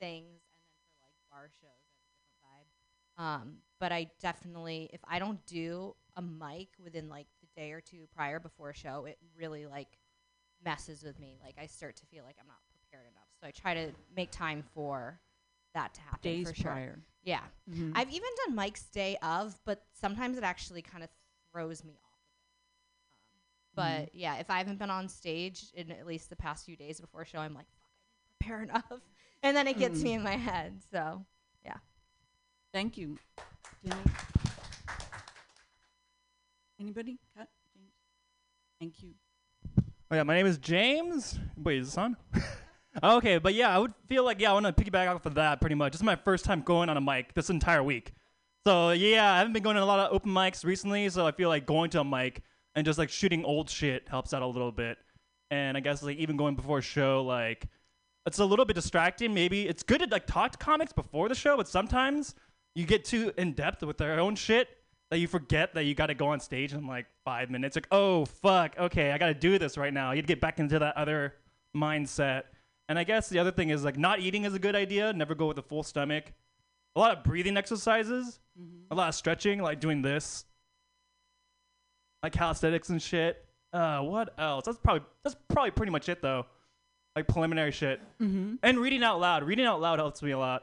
things, 0.00 0.42
and 0.54 0.64
then 0.66 0.78
for 0.90 1.00
like 1.02 1.14
bar 1.30 1.50
shows, 1.60 1.70
a 1.94 2.10
different 2.10 2.38
vibe. 2.42 3.22
Um, 3.22 3.56
but 3.80 3.92
I 3.92 4.10
definitely, 4.20 4.90
if 4.92 5.00
I 5.08 5.18
don't 5.18 5.44
do 5.46 5.94
a 6.16 6.22
mic 6.22 6.68
within 6.82 7.08
like 7.08 7.26
the 7.40 7.60
day 7.60 7.72
or 7.72 7.80
two 7.80 8.08
prior 8.14 8.40
before 8.40 8.70
a 8.70 8.74
show, 8.74 9.04
it 9.04 9.18
really 9.36 9.66
like 9.66 9.98
messes 10.64 11.02
with 11.02 11.18
me. 11.18 11.38
Like 11.42 11.56
I 11.60 11.66
start 11.66 11.96
to 11.96 12.06
feel 12.06 12.24
like 12.24 12.36
I'm 12.40 12.48
not 12.48 12.58
prepared 12.72 13.06
enough. 13.06 13.28
So 13.40 13.46
I 13.46 13.50
try 13.50 13.74
to 13.74 13.92
make 14.14 14.30
time 14.30 14.64
for 14.74 15.20
that 15.74 15.94
to 15.94 16.00
happen 16.00 16.18
Days 16.22 16.48
for 16.48 16.54
sure. 16.54 16.72
prior. 16.72 16.98
Yeah. 17.22 17.40
Mhm. 17.70 17.92
I've 17.94 18.10
even 18.10 18.28
done 18.46 18.56
mics 18.56 18.90
day 18.90 19.16
of, 19.22 19.58
but 19.64 19.84
sometimes 19.92 20.38
it 20.38 20.44
actually 20.44 20.82
kind 20.82 21.04
of 21.04 21.10
throws 21.52 21.84
me 21.84 21.92
off 21.92 22.20
a 23.76 23.80
bit. 23.80 23.84
Um, 23.84 24.02
but 24.02 24.14
yeah, 24.14 24.36
if 24.38 24.50
I 24.50 24.58
haven't 24.58 24.78
been 24.78 24.90
on 24.90 25.08
stage 25.08 25.66
in 25.74 25.92
at 25.92 26.06
least 26.06 26.30
the 26.30 26.36
past 26.36 26.64
few 26.66 26.76
days 26.76 27.00
before 27.00 27.22
a 27.22 27.26
show, 27.26 27.38
I'm 27.38 27.54
like, 27.54 27.66
fuck, 27.80 27.90
I 27.94 28.02
didn't 28.10 28.38
prepare 28.38 28.62
enough. 28.92 29.02
And 29.42 29.56
then 29.56 29.68
it 29.68 29.78
gets 29.78 30.02
me 30.02 30.14
in 30.14 30.22
my 30.22 30.36
head. 30.36 30.80
So 30.90 31.24
yeah. 31.64 31.76
Thank 32.72 32.96
you. 32.98 33.18
Anybody? 36.80 37.18
Cut? 37.36 37.48
James? 37.74 37.92
Thank 38.80 39.02
you. 39.02 39.10
Oh 40.10 40.16
yeah, 40.16 40.22
my 40.22 40.34
name 40.34 40.46
is 40.46 40.58
James. 40.58 41.38
Wait, 41.56 41.78
is 41.78 41.88
this 41.88 41.98
on? 41.98 42.16
Oh, 43.02 43.18
okay, 43.18 43.38
but 43.38 43.54
yeah, 43.54 43.72
I 43.72 43.78
would 43.78 43.94
feel 44.08 44.24
like 44.24 44.40
yeah, 44.40 44.50
I 44.50 44.54
want 44.54 44.66
to 44.66 44.72
piggyback 44.72 45.14
off 45.14 45.24
of 45.24 45.34
that 45.34 45.60
pretty 45.60 45.76
much. 45.76 45.92
This 45.92 46.00
is 46.00 46.04
my 46.04 46.16
first 46.16 46.44
time 46.44 46.62
going 46.62 46.88
on 46.88 46.96
a 46.96 47.00
mic 47.00 47.32
this 47.34 47.48
entire 47.48 47.82
week, 47.82 48.12
So 48.66 48.90
yeah, 48.90 49.34
I 49.34 49.38
haven't 49.38 49.52
been 49.52 49.62
going 49.62 49.76
to 49.76 49.82
a 49.82 49.84
lot 49.84 50.00
of 50.00 50.12
open 50.12 50.32
mics 50.32 50.64
recently, 50.64 51.08
so 51.08 51.24
I 51.24 51.30
feel 51.30 51.48
like 51.48 51.64
going 51.64 51.90
to 51.90 52.00
a 52.00 52.04
mic 52.04 52.42
and 52.74 52.84
just 52.84 52.98
like 52.98 53.08
shooting 53.08 53.44
old 53.44 53.70
shit 53.70 54.08
helps 54.08 54.34
out 54.34 54.42
a 54.42 54.46
little 54.46 54.72
bit. 54.72 54.98
And 55.52 55.76
I 55.76 55.80
guess 55.80 56.02
like 56.02 56.16
even 56.16 56.36
going 56.36 56.56
before 56.56 56.78
a 56.78 56.82
show, 56.82 57.22
like 57.22 57.68
it's 58.26 58.40
a 58.40 58.44
little 58.44 58.64
bit 58.64 58.74
distracting. 58.74 59.32
Maybe 59.32 59.68
it's 59.68 59.84
good 59.84 60.00
to 60.00 60.06
like 60.06 60.26
talk 60.26 60.52
to 60.52 60.58
comics 60.58 60.92
before 60.92 61.28
the 61.28 61.36
show, 61.36 61.56
but 61.56 61.68
sometimes 61.68 62.34
you 62.78 62.86
get 62.86 63.04
too 63.04 63.32
in 63.36 63.54
depth 63.54 63.82
with 63.82 63.98
their 63.98 64.20
own 64.20 64.36
shit 64.36 64.68
that 65.10 65.18
you 65.18 65.26
forget 65.26 65.74
that 65.74 65.82
you 65.82 65.96
got 65.96 66.06
to 66.06 66.14
go 66.14 66.28
on 66.28 66.38
stage 66.38 66.72
in 66.72 66.86
like 66.86 67.06
five 67.24 67.50
minutes. 67.50 67.74
Like, 67.74 67.88
oh 67.90 68.24
fuck, 68.24 68.78
okay, 68.78 69.10
I 69.10 69.18
got 69.18 69.26
to 69.26 69.34
do 69.34 69.58
this 69.58 69.76
right 69.76 69.92
now. 69.92 70.12
You'd 70.12 70.28
get 70.28 70.40
back 70.40 70.60
into 70.60 70.78
that 70.78 70.96
other 70.96 71.34
mindset. 71.76 72.44
And 72.88 72.96
I 72.96 73.02
guess 73.02 73.28
the 73.28 73.40
other 73.40 73.50
thing 73.50 73.70
is 73.70 73.84
like 73.84 73.98
not 73.98 74.20
eating 74.20 74.44
is 74.44 74.54
a 74.54 74.60
good 74.60 74.76
idea. 74.76 75.12
Never 75.12 75.34
go 75.34 75.46
with 75.46 75.58
a 75.58 75.62
full 75.62 75.82
stomach. 75.82 76.32
A 76.94 77.00
lot 77.00 77.16
of 77.18 77.24
breathing 77.24 77.56
exercises, 77.56 78.38
a 78.92 78.94
lot 78.94 79.08
of 79.08 79.14
stretching, 79.16 79.60
like 79.60 79.80
doing 79.80 80.00
this, 80.00 80.44
like 82.22 82.32
calisthenics 82.32 82.90
and 82.90 83.02
shit. 83.02 83.44
Uh, 83.72 84.02
what 84.02 84.34
else? 84.38 84.66
That's 84.66 84.78
probably 84.78 85.02
that's 85.24 85.36
probably 85.48 85.72
pretty 85.72 85.90
much 85.90 86.08
it 86.08 86.22
though. 86.22 86.46
Like 87.16 87.26
preliminary 87.26 87.72
shit. 87.72 88.00
Mm-hmm. 88.20 88.54
And 88.62 88.78
reading 88.78 89.02
out 89.02 89.18
loud. 89.18 89.42
Reading 89.42 89.66
out 89.66 89.80
loud 89.80 89.98
helps 89.98 90.22
me 90.22 90.30
a 90.30 90.38
lot. 90.38 90.62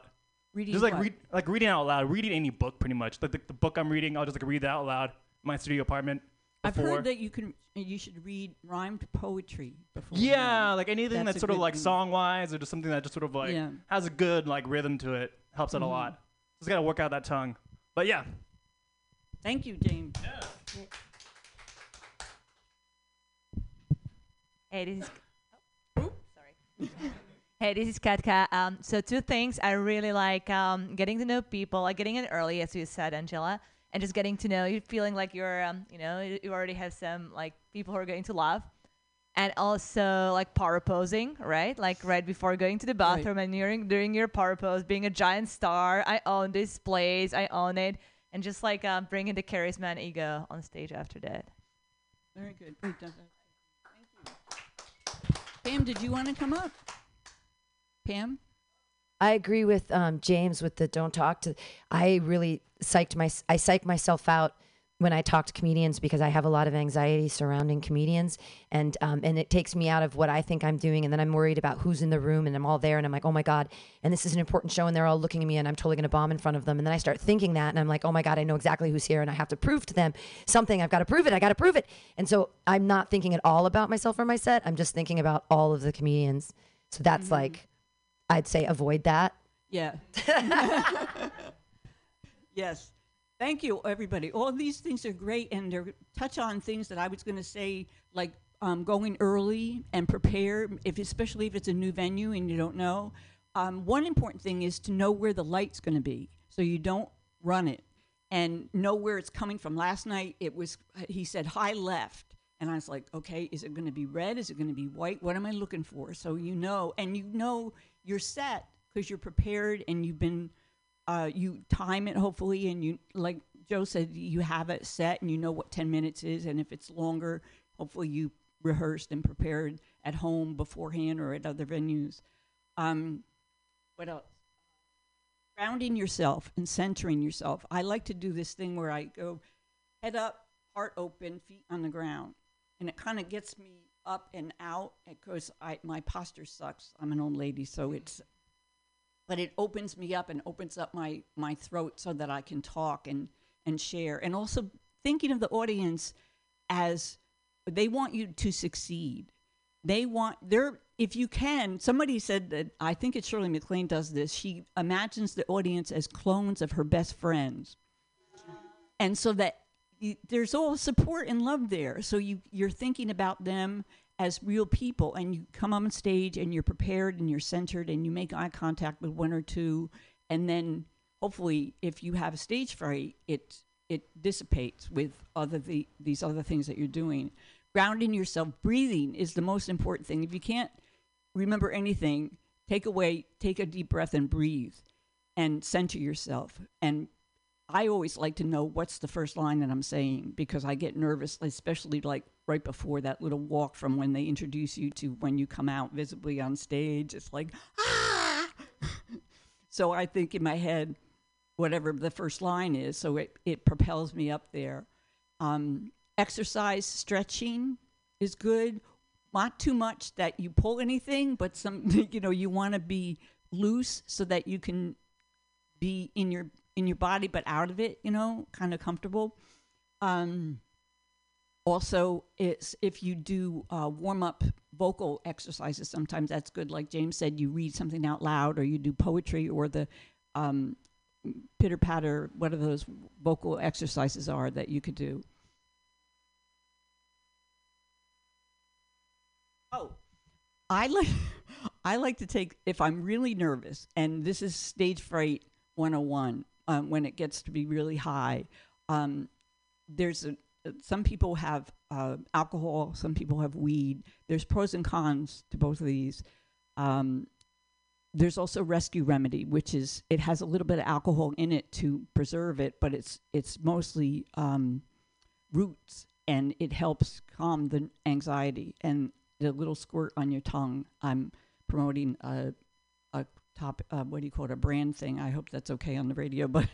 Reading 0.56 0.72
just 0.72 0.82
like 0.82 0.94
what? 0.94 1.02
read, 1.02 1.14
like 1.32 1.48
reading 1.48 1.68
out 1.68 1.86
loud. 1.86 2.10
Reading 2.10 2.32
any 2.32 2.48
book, 2.48 2.78
pretty 2.80 2.94
much. 2.94 3.18
Like 3.20 3.30
the, 3.30 3.40
the 3.46 3.52
book 3.52 3.76
I'm 3.76 3.90
reading, 3.90 4.16
I'll 4.16 4.24
just 4.24 4.40
like 4.40 4.48
read 4.48 4.62
that 4.62 4.70
out 4.70 4.86
loud. 4.86 5.10
in 5.10 5.14
My 5.44 5.58
studio 5.58 5.82
apartment. 5.82 6.22
I've 6.64 6.74
before. 6.74 6.96
heard 6.96 7.04
that 7.04 7.18
you 7.18 7.28
can 7.28 7.52
you 7.74 7.98
should 7.98 8.24
read 8.24 8.54
rhymed 8.64 9.06
poetry 9.12 9.74
before. 9.94 10.16
Yeah, 10.18 10.72
like 10.72 10.88
anything 10.88 11.18
That's 11.26 11.34
that's, 11.34 11.40
sort 11.40 11.50
of 11.50 11.58
like 11.58 11.76
song 11.76 12.10
wise 12.10 12.54
or 12.54 12.58
just 12.58 12.70
something 12.70 12.90
that 12.90 13.02
just 13.02 13.12
sort 13.12 13.24
of 13.24 13.34
like 13.34 13.52
Yeah. 13.52 13.68
has 13.88 14.06
a 14.06 14.10
good 14.10 14.48
like 14.48 14.64
rhythm 14.66 14.96
to 14.98 15.12
it. 15.12 15.30
Helps 15.52 15.74
out 15.74 15.82
a 15.82 15.84
Mhm. 15.84 15.90
lot. 15.90 16.20
Just 16.58 16.70
gotta 16.70 16.80
work 16.80 17.00
out 17.00 17.10
that 17.10 17.24
tongue. 17.24 17.54
But 17.94 18.06
yeah. 18.06 18.24
Thank 19.44 19.66
you, 19.66 19.76
James. 19.76 20.14
Hey, 24.70 24.84
this 24.86 25.04
is. 25.04 25.10
Oh, 25.98 26.12
sorry. 26.34 26.90
hey, 27.60 27.74
this 27.74 27.88
is 27.88 27.98
Katka. 27.98 28.46
Um, 28.52 28.78
so 28.82 29.00
two 29.00 29.20
things 29.20 29.58
I 29.62 29.72
really 29.72 30.12
like: 30.12 30.50
um, 30.50 30.94
getting 30.94 31.18
to 31.18 31.24
know 31.24 31.42
people, 31.42 31.82
like 31.82 31.96
getting 31.96 32.16
in 32.16 32.26
early, 32.26 32.62
as 32.62 32.74
you 32.74 32.86
said, 32.86 33.14
Angela, 33.14 33.60
and 33.92 34.00
just 34.00 34.14
getting 34.14 34.36
to 34.38 34.48
know 34.48 34.64
you, 34.66 34.80
feeling 34.80 35.14
like 35.14 35.34
you're, 35.34 35.64
um, 35.64 35.86
you 35.90 35.98
know, 35.98 36.20
you 36.20 36.52
already 36.52 36.74
have 36.74 36.92
some 36.92 37.32
like 37.34 37.54
people 37.72 37.94
who 37.94 38.00
are 38.00 38.06
going 38.06 38.24
to 38.24 38.32
love, 38.32 38.62
and 39.34 39.52
also 39.56 40.30
like 40.32 40.54
power 40.54 40.80
posing, 40.80 41.36
right? 41.38 41.78
Like 41.78 42.04
right 42.04 42.24
before 42.24 42.56
going 42.56 42.78
to 42.80 42.86
the 42.86 42.94
bathroom 42.94 43.38
and 43.38 43.52
during 43.52 43.88
during 43.88 44.14
your 44.14 44.28
power 44.28 44.56
pose, 44.56 44.82
being 44.84 45.06
a 45.06 45.10
giant 45.10 45.48
star. 45.48 46.04
I 46.06 46.20
own 46.26 46.52
this 46.52 46.78
place. 46.78 47.32
I 47.32 47.48
own 47.50 47.78
it, 47.78 47.96
and 48.32 48.42
just 48.42 48.62
like 48.62 48.84
um, 48.84 49.06
bringing 49.10 49.34
the 49.34 49.42
charisma 49.42 49.84
and 49.84 49.98
ego 49.98 50.46
on 50.50 50.62
stage 50.62 50.92
after 50.92 51.18
that. 51.20 51.48
Very 52.36 52.54
good. 52.58 52.76
We've 52.82 53.00
done 53.00 53.14
that. 53.16 53.30
Thank 53.94 54.38
you. 55.24 55.34
Pam, 55.64 55.84
did 55.84 56.02
you 56.02 56.12
want 56.12 56.28
to 56.28 56.34
come 56.34 56.52
up? 56.52 56.70
Pam? 58.06 58.38
I 59.20 59.32
agree 59.32 59.64
with 59.64 59.90
um, 59.92 60.20
James 60.20 60.62
with 60.62 60.76
the 60.76 60.88
don't 60.88 61.12
talk 61.12 61.40
to. 61.42 61.54
I 61.90 62.20
really 62.22 62.62
psyched 62.82 63.16
my 63.16 63.30
I 63.48 63.56
psych 63.56 63.86
myself 63.86 64.28
out 64.28 64.54
when 64.98 65.12
I 65.12 65.20
talk 65.20 65.44
to 65.46 65.52
comedians 65.52 66.00
because 66.00 66.22
I 66.22 66.28
have 66.28 66.46
a 66.46 66.48
lot 66.48 66.66
of 66.66 66.74
anxiety 66.74 67.28
surrounding 67.28 67.80
comedians, 67.80 68.38
and 68.70 68.96
um, 69.00 69.20
and 69.22 69.38
it 69.38 69.50
takes 69.50 69.74
me 69.74 69.88
out 69.88 70.02
of 70.02 70.16
what 70.16 70.28
I 70.28 70.42
think 70.42 70.64
I'm 70.64 70.76
doing, 70.76 71.04
and 71.04 71.12
then 71.12 71.20
I'm 71.20 71.32
worried 71.32 71.58
about 71.58 71.78
who's 71.78 72.00
in 72.02 72.10
the 72.10 72.20
room, 72.20 72.46
and 72.46 72.54
I'm 72.54 72.64
all 72.64 72.78
there, 72.78 72.96
and 72.96 73.06
I'm 73.06 73.12
like, 73.12 73.24
oh 73.24 73.32
my 73.32 73.42
god, 73.42 73.68
and 74.02 74.12
this 74.12 74.24
is 74.24 74.32
an 74.32 74.40
important 74.40 74.72
show, 74.72 74.86
and 74.86 74.96
they're 74.96 75.06
all 75.06 75.20
looking 75.20 75.42
at 75.42 75.46
me, 75.46 75.56
and 75.56 75.66
I'm 75.66 75.76
totally 75.76 75.96
gonna 75.96 76.08
bomb 76.08 76.30
in 76.30 76.38
front 76.38 76.56
of 76.56 76.64
them, 76.64 76.78
and 76.78 76.86
then 76.86 76.94
I 76.94 76.98
start 76.98 77.20
thinking 77.20 77.54
that, 77.54 77.70
and 77.70 77.78
I'm 77.78 77.88
like, 77.88 78.04
oh 78.04 78.12
my 78.12 78.22
god, 78.22 78.38
I 78.38 78.44
know 78.44 78.54
exactly 78.54 78.90
who's 78.90 79.04
here, 79.04 79.20
and 79.20 79.30
I 79.30 79.34
have 79.34 79.48
to 79.48 79.56
prove 79.56 79.84
to 79.86 79.94
them 79.94 80.14
something. 80.46 80.80
I've 80.80 80.90
got 80.90 81.00
to 81.00 81.04
prove 81.04 81.26
it. 81.26 81.32
I 81.32 81.38
got 81.38 81.48
to 81.50 81.54
prove 81.54 81.76
it, 81.76 81.86
and 82.16 82.28
so 82.28 82.50
I'm 82.66 82.86
not 82.86 83.10
thinking 83.10 83.34
at 83.34 83.40
all 83.44 83.66
about 83.66 83.90
myself 83.90 84.18
or 84.18 84.24
my 84.24 84.36
set. 84.36 84.62
I'm 84.64 84.76
just 84.76 84.94
thinking 84.94 85.18
about 85.18 85.44
all 85.50 85.72
of 85.72 85.80
the 85.82 85.92
comedians. 85.92 86.52
So 86.90 87.02
that's 87.02 87.30
like, 87.30 87.68
I'd 88.28 88.46
say 88.46 88.64
avoid 88.64 89.04
that. 89.04 89.34
Yeah. 89.68 89.94
yes. 92.54 92.92
Thank 93.38 93.62
you, 93.62 93.80
everybody. 93.84 94.32
All 94.32 94.50
these 94.50 94.78
things 94.78 95.04
are 95.04 95.12
great, 95.12 95.48
and 95.52 95.70
they 95.70 95.80
touch 96.16 96.38
on 96.38 96.60
things 96.60 96.88
that 96.88 96.98
I 96.98 97.08
was 97.08 97.22
going 97.22 97.36
to 97.36 97.44
say, 97.44 97.86
like 98.14 98.32
um, 98.62 98.84
going 98.84 99.16
early 99.20 99.84
and 99.92 100.08
prepare, 100.08 100.68
if 100.84 100.98
especially 100.98 101.46
if 101.46 101.54
it's 101.54 101.68
a 101.68 101.72
new 101.72 101.92
venue 101.92 102.32
and 102.32 102.50
you 102.50 102.56
don't 102.56 102.76
know. 102.76 103.12
Um, 103.54 103.84
one 103.84 104.06
important 104.06 104.42
thing 104.42 104.62
is 104.62 104.78
to 104.80 104.92
know 104.92 105.10
where 105.10 105.32
the 105.32 105.44
light's 105.44 105.80
going 105.80 105.94
to 105.94 106.00
be, 106.00 106.30
so 106.48 106.62
you 106.62 106.78
don't 106.78 107.08
run 107.42 107.68
it, 107.68 107.82
and 108.30 108.68
know 108.72 108.94
where 108.94 109.18
it's 109.18 109.30
coming 109.30 109.58
from. 109.58 109.76
Last 109.76 110.06
night, 110.06 110.36
it 110.40 110.54
was 110.54 110.78
he 111.08 111.24
said 111.24 111.46
high 111.46 111.74
left, 111.74 112.36
and 112.60 112.70
I 112.70 112.74
was 112.74 112.88
like, 112.88 113.04
okay, 113.12 113.50
is 113.52 113.62
it 113.62 113.74
going 113.74 113.86
to 113.86 113.92
be 113.92 114.06
red? 114.06 114.38
Is 114.38 114.48
it 114.48 114.56
going 114.56 114.68
to 114.68 114.74
be 114.74 114.86
white? 114.86 115.22
What 115.22 115.36
am 115.36 115.44
I 115.44 115.50
looking 115.50 115.82
for? 115.82 116.14
So 116.14 116.36
you 116.36 116.54
know, 116.54 116.94
and 116.96 117.16
you 117.16 117.24
know 117.32 117.74
you're 118.06 118.18
set 118.18 118.66
because 118.94 119.10
you're 119.10 119.18
prepared 119.18 119.84
and 119.88 120.06
you've 120.06 120.18
been 120.18 120.50
uh, 121.08 121.30
you 121.32 121.60
time 121.68 122.08
it 122.08 122.16
hopefully 122.16 122.68
and 122.68 122.84
you 122.84 122.98
like 123.14 123.38
joe 123.68 123.84
said 123.84 124.10
you 124.12 124.40
have 124.40 124.70
it 124.70 124.86
set 124.86 125.20
and 125.22 125.30
you 125.30 125.38
know 125.38 125.52
what 125.52 125.70
10 125.70 125.90
minutes 125.90 126.24
is 126.24 126.46
and 126.46 126.58
if 126.58 126.72
it's 126.72 126.90
longer 126.90 127.42
hopefully 127.78 128.08
you 128.08 128.30
rehearsed 128.62 129.12
and 129.12 129.24
prepared 129.24 129.80
at 130.04 130.16
home 130.16 130.56
beforehand 130.56 131.20
or 131.20 131.32
at 131.32 131.46
other 131.46 131.64
venues. 131.64 132.20
Um, 132.76 133.22
what 133.96 134.08
else? 134.08 134.26
Grounding 135.56 135.96
yourself 135.96 136.52
and 136.56 136.68
centering 136.68 137.22
yourself. 137.22 137.64
I 137.70 137.82
like 137.82 138.04
to 138.06 138.14
do 138.14 138.32
this 138.32 138.52
thing 138.52 138.76
where 138.76 138.90
i 138.90 139.04
go 139.04 139.40
head 140.02 140.14
up 140.16 140.46
heart 140.74 140.92
open 140.98 141.40
feet 141.48 141.64
on 141.70 141.82
the 141.82 141.88
ground. 141.88 142.34
And 142.78 142.88
it 142.90 142.96
kind 142.96 143.18
of 143.18 143.30
gets 143.30 143.58
me 143.58 143.86
up 144.06 144.28
and 144.34 144.54
out 144.60 144.92
because 145.08 145.50
I 145.60 145.78
my 145.82 146.00
posture 146.00 146.44
sucks. 146.44 146.92
I'm 147.00 147.12
an 147.12 147.20
old 147.20 147.36
lady, 147.36 147.64
so 147.64 147.88
mm-hmm. 147.88 147.96
it's 147.96 148.20
but 149.28 149.38
it 149.38 149.52
opens 149.58 149.96
me 149.96 150.14
up 150.14 150.30
and 150.30 150.40
opens 150.46 150.78
up 150.78 150.94
my 150.94 151.22
my 151.36 151.54
throat 151.54 151.98
so 151.98 152.12
that 152.12 152.30
I 152.30 152.40
can 152.40 152.62
talk 152.62 153.06
and 153.06 153.28
and 153.64 153.80
share 153.80 154.18
and 154.24 154.34
also 154.34 154.70
thinking 155.02 155.32
of 155.32 155.40
the 155.40 155.48
audience 155.48 156.14
as 156.70 157.18
they 157.68 157.88
want 157.88 158.14
you 158.14 158.28
to 158.28 158.52
succeed. 158.52 159.32
They 159.84 160.06
want 160.06 160.36
they're 160.42 160.80
if 160.98 161.14
you 161.14 161.28
can, 161.28 161.78
somebody 161.78 162.18
said 162.18 162.50
that 162.50 162.68
I 162.80 162.94
think 162.94 163.16
it's 163.16 163.28
Shirley 163.28 163.48
MacLaine 163.48 163.86
does 163.86 164.12
this. 164.12 164.32
She 164.32 164.64
imagines 164.76 165.34
the 165.34 165.44
audience 165.46 165.90
as 165.90 166.06
clones 166.06 166.62
of 166.62 166.72
her 166.72 166.84
best 166.84 167.18
friends. 167.18 167.76
And 168.98 169.18
so 169.18 169.34
that 169.34 169.58
you, 170.06 170.16
there's 170.28 170.54
all 170.54 170.76
support 170.76 171.28
and 171.28 171.42
love 171.42 171.70
there. 171.70 172.02
So 172.02 172.16
you 172.16 172.40
you're 172.50 172.70
thinking 172.70 173.10
about 173.10 173.44
them 173.44 173.84
as 174.18 174.40
real 174.42 174.66
people, 174.66 175.14
and 175.14 175.34
you 175.34 175.46
come 175.52 175.72
on 175.74 175.90
stage 175.90 176.36
and 176.38 176.52
you're 176.52 176.62
prepared 176.62 177.20
and 177.20 177.28
you're 177.28 177.40
centered 177.40 177.90
and 177.90 178.04
you 178.04 178.10
make 178.10 178.32
eye 178.32 178.48
contact 178.48 179.02
with 179.02 179.10
one 179.10 179.32
or 179.32 179.42
two, 179.42 179.90
and 180.30 180.48
then 180.48 180.86
hopefully, 181.20 181.74
if 181.82 182.02
you 182.02 182.14
have 182.14 182.34
a 182.34 182.38
stage 182.38 182.74
fright, 182.74 183.16
it 183.26 183.62
it 183.88 184.02
dissipates 184.20 184.90
with 184.90 185.12
other 185.34 185.58
the, 185.58 185.86
these 186.00 186.22
other 186.22 186.42
things 186.42 186.66
that 186.66 186.78
you're 186.78 186.88
doing. 186.88 187.30
Grounding 187.74 188.14
yourself, 188.14 188.48
breathing 188.62 189.14
is 189.14 189.34
the 189.34 189.42
most 189.42 189.68
important 189.68 190.06
thing. 190.06 190.24
If 190.24 190.32
you 190.32 190.40
can't 190.40 190.70
remember 191.34 191.70
anything, 191.70 192.36
take 192.68 192.86
away, 192.86 193.26
take 193.38 193.58
a 193.58 193.66
deep 193.66 193.90
breath 193.90 194.14
and 194.14 194.28
breathe, 194.30 194.74
and 195.36 195.62
center 195.62 195.98
yourself 195.98 196.58
and 196.80 197.08
I 197.68 197.88
always 197.88 198.16
like 198.16 198.36
to 198.36 198.44
know 198.44 198.62
what's 198.62 198.98
the 198.98 199.08
first 199.08 199.36
line 199.36 199.58
that 199.60 199.70
I'm 199.70 199.82
saying 199.82 200.34
because 200.36 200.64
I 200.64 200.76
get 200.76 200.96
nervous, 200.96 201.36
especially 201.40 202.00
like 202.00 202.24
right 202.46 202.62
before 202.62 203.00
that 203.00 203.20
little 203.20 203.40
walk 203.40 203.74
from 203.74 203.96
when 203.96 204.12
they 204.12 204.24
introduce 204.24 204.78
you 204.78 204.90
to 204.90 205.16
when 205.18 205.36
you 205.36 205.48
come 205.48 205.68
out 205.68 205.92
visibly 205.92 206.40
on 206.40 206.54
stage. 206.54 207.12
It's 207.12 207.32
like, 207.32 207.48
ah! 207.80 208.48
so 209.68 209.90
I 209.90 210.06
think 210.06 210.36
in 210.36 210.44
my 210.44 210.56
head, 210.56 210.94
whatever 211.56 211.92
the 211.92 212.10
first 212.10 212.40
line 212.40 212.76
is, 212.76 212.96
so 212.96 213.16
it, 213.16 213.36
it 213.44 213.64
propels 213.64 214.14
me 214.14 214.30
up 214.30 214.52
there. 214.52 214.86
Um, 215.40 215.90
exercise, 216.16 216.86
stretching 216.86 217.78
is 218.20 218.36
good. 218.36 218.80
Not 219.34 219.58
too 219.58 219.74
much 219.74 220.14
that 220.14 220.38
you 220.38 220.50
pull 220.50 220.80
anything, 220.80 221.34
but 221.34 221.56
some, 221.56 221.82
you 222.12 222.20
know, 222.20 222.30
you 222.30 222.48
want 222.48 222.74
to 222.74 222.80
be 222.80 223.18
loose 223.50 224.04
so 224.06 224.24
that 224.24 224.46
you 224.46 224.60
can 224.60 224.94
be 225.80 226.12
in 226.14 226.30
your 226.30 226.46
in 226.76 226.86
your 226.86 226.96
body 226.96 227.26
but 227.26 227.42
out 227.46 227.70
of 227.70 227.80
it 227.80 227.98
you 228.02 228.10
know 228.10 228.46
kind 228.52 228.72
of 228.74 228.80
comfortable. 228.80 229.36
Um 230.00 230.60
also 231.64 232.24
it's 232.38 232.76
if 232.80 233.02
you 233.02 233.14
do 233.14 233.64
uh, 233.70 233.88
warm 233.88 234.22
up 234.22 234.44
vocal 234.78 235.20
exercises 235.24 235.90
sometimes 235.90 236.30
that's 236.30 236.50
good. 236.50 236.70
Like 236.70 236.90
james 236.90 237.16
said 237.16 237.40
you 237.40 237.50
read 237.50 237.74
something 237.74 238.06
out 238.06 238.22
loud 238.22 238.58
or 238.58 238.64
you 238.64 238.78
do 238.78 238.92
poetry 238.92 239.48
or 239.48 239.68
the 239.68 239.88
um, 240.34 240.76
pitter 241.58 241.78
patter 241.78 242.30
what 242.36 242.52
are 242.52 242.56
those 242.56 242.84
vocal 243.22 243.58
exercises 243.58 244.28
are 244.28 244.50
that 244.50 244.68
you 244.68 244.80
could 244.80 244.94
do. 244.94 245.22
Oh 249.72 249.92
i 250.70 250.86
like 250.86 251.08
i 251.84 251.96
like 251.96 252.18
to 252.18 252.26
take 252.26 252.56
if 252.66 252.80
i'm 252.80 253.02
really 253.02 253.34
nervous 253.34 253.86
and 253.96 254.24
this 254.24 254.42
is 254.42 254.54
stage 254.56 255.00
fright 255.00 255.44
101 255.76 256.44
um, 256.68 256.90
when 256.90 257.06
it 257.06 257.16
gets 257.16 257.42
to 257.42 257.50
be 257.50 257.66
really 257.66 257.96
high. 257.96 258.46
Um, 258.88 259.28
there's 259.88 260.24
a, 260.24 260.36
some 260.82 261.04
people 261.04 261.36
have 261.36 261.72
uh, 261.90 262.16
alcohol, 262.34 262.92
some 262.94 263.14
people 263.14 263.40
have 263.40 263.54
weed. 263.54 264.02
There's 264.28 264.44
pros 264.44 264.74
and 264.74 264.84
cons 264.84 265.44
to 265.50 265.56
both 265.56 265.80
of 265.80 265.86
these. 265.86 266.22
Um, 266.76 267.26
there's 268.14 268.38
also 268.38 268.62
rescue 268.62 269.04
remedy, 269.04 269.44
which 269.44 269.74
is 269.74 270.02
it 270.08 270.20
has 270.20 270.40
a 270.40 270.46
little 270.46 270.66
bit 270.66 270.78
of 270.78 270.86
alcohol 270.86 271.34
in 271.36 271.52
it 271.52 271.70
to 271.72 272.06
preserve 272.14 272.60
it, 272.60 272.74
but 272.80 272.94
it's 272.94 273.20
it's 273.32 273.58
mostly 273.62 274.26
um, 274.34 274.82
roots, 275.52 276.06
and 276.26 276.54
it 276.58 276.72
helps 276.72 277.20
calm 277.36 277.68
the 277.68 277.90
anxiety. 278.06 278.74
And 278.80 279.12
the 279.38 279.52
little 279.52 279.74
squirt 279.74 280.12
on 280.16 280.30
your 280.30 280.40
tongue. 280.40 280.86
I'm 281.02 281.32
promoting 281.68 282.16
a 282.20 282.28
a 282.28 282.54
top 283.58 283.82
uh, 283.90 284.04
what 284.04 284.20
do 284.20 284.26
you 284.26 284.30
call 284.30 284.46
it 284.46 284.50
a 284.50 284.56
brand 284.56 284.96
thing. 284.96 285.18
I 285.20 285.30
hope 285.30 285.50
that's 285.50 285.70
okay 285.70 285.96
on 285.96 286.08
the 286.08 286.14
radio, 286.14 286.48
but 286.48 286.68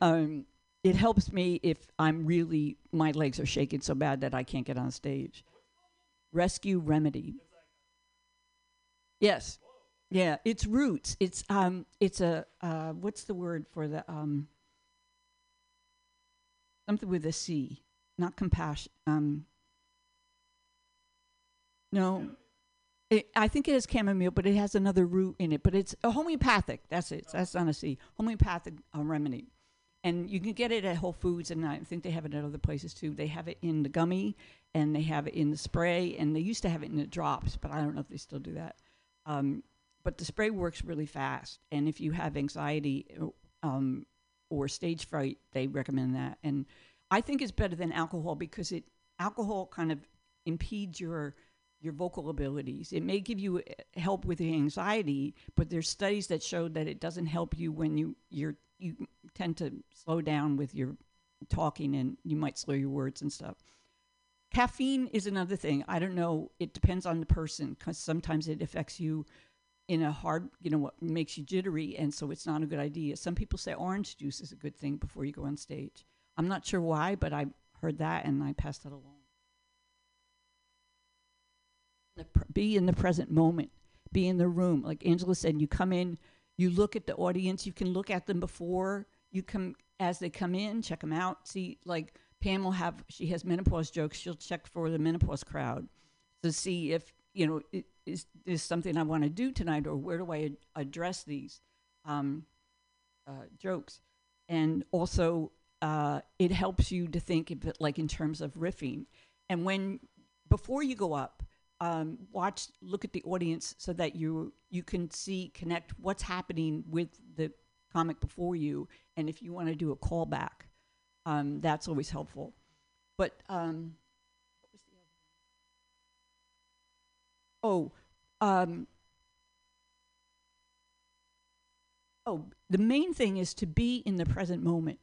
um, 0.00 0.44
it 0.84 0.96
helps 0.96 1.32
me 1.32 1.60
if 1.62 1.78
I'm 1.98 2.26
really 2.26 2.76
my 2.92 3.10
legs 3.12 3.40
are 3.40 3.46
shaking 3.46 3.80
so 3.80 3.94
bad 3.94 4.20
that 4.22 4.34
I 4.34 4.42
can't 4.42 4.66
get 4.66 4.78
on 4.78 4.90
stage. 4.90 5.44
Rescue 6.32 6.78
remedy. 6.78 7.36
Yes. 9.20 9.58
Yeah, 10.10 10.36
it's 10.44 10.66
roots. 10.66 11.16
It's 11.20 11.44
um 11.50 11.84
it's 12.00 12.20
a 12.20 12.46
uh 12.62 12.92
what's 12.92 13.24
the 13.24 13.34
word 13.34 13.66
for 13.72 13.88
the 13.88 14.04
um 14.10 14.48
something 16.88 17.08
with 17.08 17.26
a 17.26 17.32
C, 17.32 17.82
not 18.16 18.36
compassion. 18.36 18.92
Um 19.06 19.44
no. 21.92 22.30
It, 23.10 23.30
I 23.34 23.48
think 23.48 23.68
it 23.68 23.72
has 23.72 23.86
chamomile, 23.90 24.30
but 24.30 24.46
it 24.46 24.54
has 24.56 24.74
another 24.74 25.06
root 25.06 25.36
in 25.38 25.52
it. 25.52 25.62
But 25.62 25.74
it's 25.74 25.94
a 26.04 26.10
homeopathic. 26.10 26.82
That's 26.88 27.10
it. 27.10 27.26
That's 27.32 27.56
C. 27.78 27.98
Homeopathic 28.18 28.74
uh, 28.96 29.02
remedy, 29.02 29.48
and 30.04 30.28
you 30.28 30.40
can 30.40 30.52
get 30.52 30.72
it 30.72 30.84
at 30.84 30.96
Whole 30.96 31.14
Foods, 31.14 31.50
and 31.50 31.66
I 31.66 31.78
think 31.78 32.02
they 32.02 32.10
have 32.10 32.26
it 32.26 32.34
at 32.34 32.44
other 32.44 32.58
places 32.58 32.92
too. 32.92 33.14
They 33.14 33.26
have 33.28 33.48
it 33.48 33.58
in 33.62 33.82
the 33.82 33.88
gummy, 33.88 34.36
and 34.74 34.94
they 34.94 35.02
have 35.02 35.26
it 35.26 35.34
in 35.34 35.50
the 35.50 35.56
spray, 35.56 36.16
and 36.18 36.36
they 36.36 36.40
used 36.40 36.62
to 36.62 36.68
have 36.68 36.82
it 36.82 36.90
in 36.90 36.96
the 36.96 37.06
drops, 37.06 37.56
but 37.56 37.70
I 37.70 37.80
don't 37.80 37.94
know 37.94 38.00
if 38.00 38.08
they 38.08 38.18
still 38.18 38.38
do 38.38 38.54
that. 38.54 38.76
Um, 39.24 39.62
but 40.04 40.18
the 40.18 40.24
spray 40.24 40.50
works 40.50 40.84
really 40.84 41.06
fast, 41.06 41.60
and 41.72 41.88
if 41.88 42.00
you 42.00 42.12
have 42.12 42.36
anxiety 42.36 43.06
um, 43.62 44.06
or 44.50 44.68
stage 44.68 45.06
fright, 45.06 45.38
they 45.52 45.66
recommend 45.66 46.14
that. 46.14 46.38
And 46.42 46.66
I 47.10 47.20
think 47.20 47.42
it's 47.42 47.52
better 47.52 47.76
than 47.76 47.92
alcohol 47.92 48.34
because 48.34 48.70
it 48.70 48.84
alcohol 49.18 49.66
kind 49.66 49.90
of 49.92 49.98
impedes 50.46 51.00
your 51.00 51.34
your 51.80 51.92
vocal 51.92 52.28
abilities. 52.30 52.92
It 52.92 53.02
may 53.02 53.20
give 53.20 53.38
you 53.38 53.58
uh, 53.58 54.00
help 54.00 54.24
with 54.24 54.38
the 54.38 54.52
anxiety, 54.52 55.34
but 55.56 55.70
there's 55.70 55.88
studies 55.88 56.26
that 56.28 56.42
show 56.42 56.68
that 56.68 56.88
it 56.88 57.00
doesn't 57.00 57.26
help 57.26 57.58
you 57.58 57.72
when 57.72 57.96
you 57.96 58.16
you're 58.30 58.56
you 58.78 59.08
tend 59.34 59.56
to 59.58 59.72
slow 59.92 60.20
down 60.20 60.56
with 60.56 60.74
your 60.74 60.96
talking 61.48 61.94
and 61.94 62.16
you 62.24 62.36
might 62.36 62.58
slur 62.58 62.76
your 62.76 62.90
words 62.90 63.22
and 63.22 63.32
stuff. 63.32 63.56
Caffeine 64.52 65.08
is 65.08 65.26
another 65.26 65.56
thing. 65.56 65.84
I 65.88 65.98
don't 65.98 66.14
know. 66.14 66.50
It 66.58 66.72
depends 66.72 67.06
on 67.06 67.20
the 67.20 67.26
person 67.26 67.76
because 67.78 67.98
sometimes 67.98 68.48
it 68.48 68.62
affects 68.62 68.98
you 68.98 69.26
in 69.88 70.02
a 70.02 70.12
hard, 70.12 70.48
you 70.60 70.70
know, 70.70 70.78
what 70.78 71.00
makes 71.00 71.36
you 71.36 71.44
jittery, 71.44 71.96
and 71.96 72.12
so 72.12 72.30
it's 72.30 72.46
not 72.46 72.62
a 72.62 72.66
good 72.66 72.78
idea. 72.78 73.16
Some 73.16 73.34
people 73.34 73.58
say 73.58 73.74
orange 73.74 74.16
juice 74.16 74.40
is 74.40 74.52
a 74.52 74.56
good 74.56 74.76
thing 74.76 74.96
before 74.96 75.24
you 75.24 75.32
go 75.32 75.44
on 75.44 75.56
stage. 75.56 76.04
I'm 76.36 76.48
not 76.48 76.66
sure 76.66 76.80
why, 76.80 77.14
but 77.14 77.32
I 77.32 77.46
heard 77.80 77.98
that 77.98 78.24
and 78.24 78.42
I 78.42 78.52
passed 78.52 78.82
that 78.84 78.92
along 78.92 79.02
the 79.02 79.28
pr- 82.07 82.07
be 82.52 82.76
in 82.76 82.86
the 82.86 82.92
present 82.92 83.30
moment 83.30 83.70
be 84.12 84.26
in 84.26 84.38
the 84.38 84.48
room. 84.48 84.82
Like 84.82 85.04
angela 85.06 85.34
said 85.34 85.60
you 85.60 85.68
come 85.68 85.92
in 85.92 86.18
you 86.56 86.70
look 86.70 86.96
at 86.96 87.06
the 87.06 87.14
audience 87.16 87.66
you 87.66 87.72
can 87.72 87.88
look 87.92 88.10
at 88.10 88.26
them 88.26 88.40
before 88.40 89.06
you 89.30 89.42
come 89.42 89.74
as 90.00 90.18
they 90.18 90.30
come 90.30 90.54
in 90.54 90.82
check 90.82 91.00
them 91.00 91.12
out. 91.12 91.46
See 91.48 91.78
like 91.84 92.14
pam 92.42 92.64
will 92.64 92.70
have 92.72 93.04
she 93.08 93.26
has 93.26 93.44
menopause 93.44 93.90
jokes 93.90 94.16
she'll 94.18 94.34
check 94.34 94.66
for 94.66 94.90
the 94.90 94.98
menopause 94.98 95.44
crowd 95.44 95.88
to 96.42 96.52
see 96.52 96.92
if 96.92 97.12
you 97.34 97.46
know 97.46 97.60
i- 97.74 97.84
is 98.06 98.26
is 98.46 98.62
something 98.62 98.96
i 98.96 99.02
want 99.02 99.22
to 99.24 99.28
do 99.28 99.50
tonight 99.52 99.86
or 99.86 99.96
where 99.96 100.18
do 100.18 100.30
i 100.32 100.42
ad- 100.44 100.56
address 100.76 101.24
these 101.24 101.60
um, 102.04 102.44
uh, 103.26 103.44
jokes? 103.58 104.00
And 104.48 104.84
also 104.90 105.52
uh, 105.82 106.20
it 106.38 106.50
helps 106.50 106.90
you 106.90 107.06
to 107.08 107.20
think 107.20 107.50
of 107.50 107.64
it 107.66 107.76
like 107.80 107.98
in 107.98 108.08
terms 108.08 108.40
of 108.40 108.54
riffing. 108.54 109.06
And 109.48 109.64
when 109.64 110.00
before 110.48 110.82
you 110.82 110.94
go 110.94 111.12
up 111.12 111.42
um, 111.80 112.18
watch 112.32 112.68
look 112.82 113.04
at 113.04 113.12
the 113.12 113.22
audience 113.24 113.74
so 113.78 113.92
that 113.92 114.16
you 114.16 114.52
you 114.70 114.82
can 114.82 115.10
see 115.10 115.50
connect 115.54 115.92
what's 116.00 116.22
happening 116.22 116.84
with 116.88 117.08
the 117.36 117.52
comic 117.92 118.20
before 118.20 118.56
you. 118.56 118.88
And 119.16 119.28
if 119.28 119.42
you 119.42 119.52
want 119.52 119.68
to 119.68 119.74
do 119.74 119.92
a 119.92 119.96
callback 119.96 120.68
um, 121.28 121.60
that's 121.60 121.88
always 121.88 122.08
helpful. 122.08 122.54
But 123.18 123.34
um, 123.50 123.96
oh 127.62 127.92
um, 128.40 128.86
oh 132.24 132.46
the 132.70 132.78
main 132.78 133.12
thing 133.12 133.36
is 133.36 133.52
to 133.54 133.66
be 133.66 133.98
in 134.06 134.16
the 134.16 134.24
present 134.24 134.62
moment. 134.62 135.00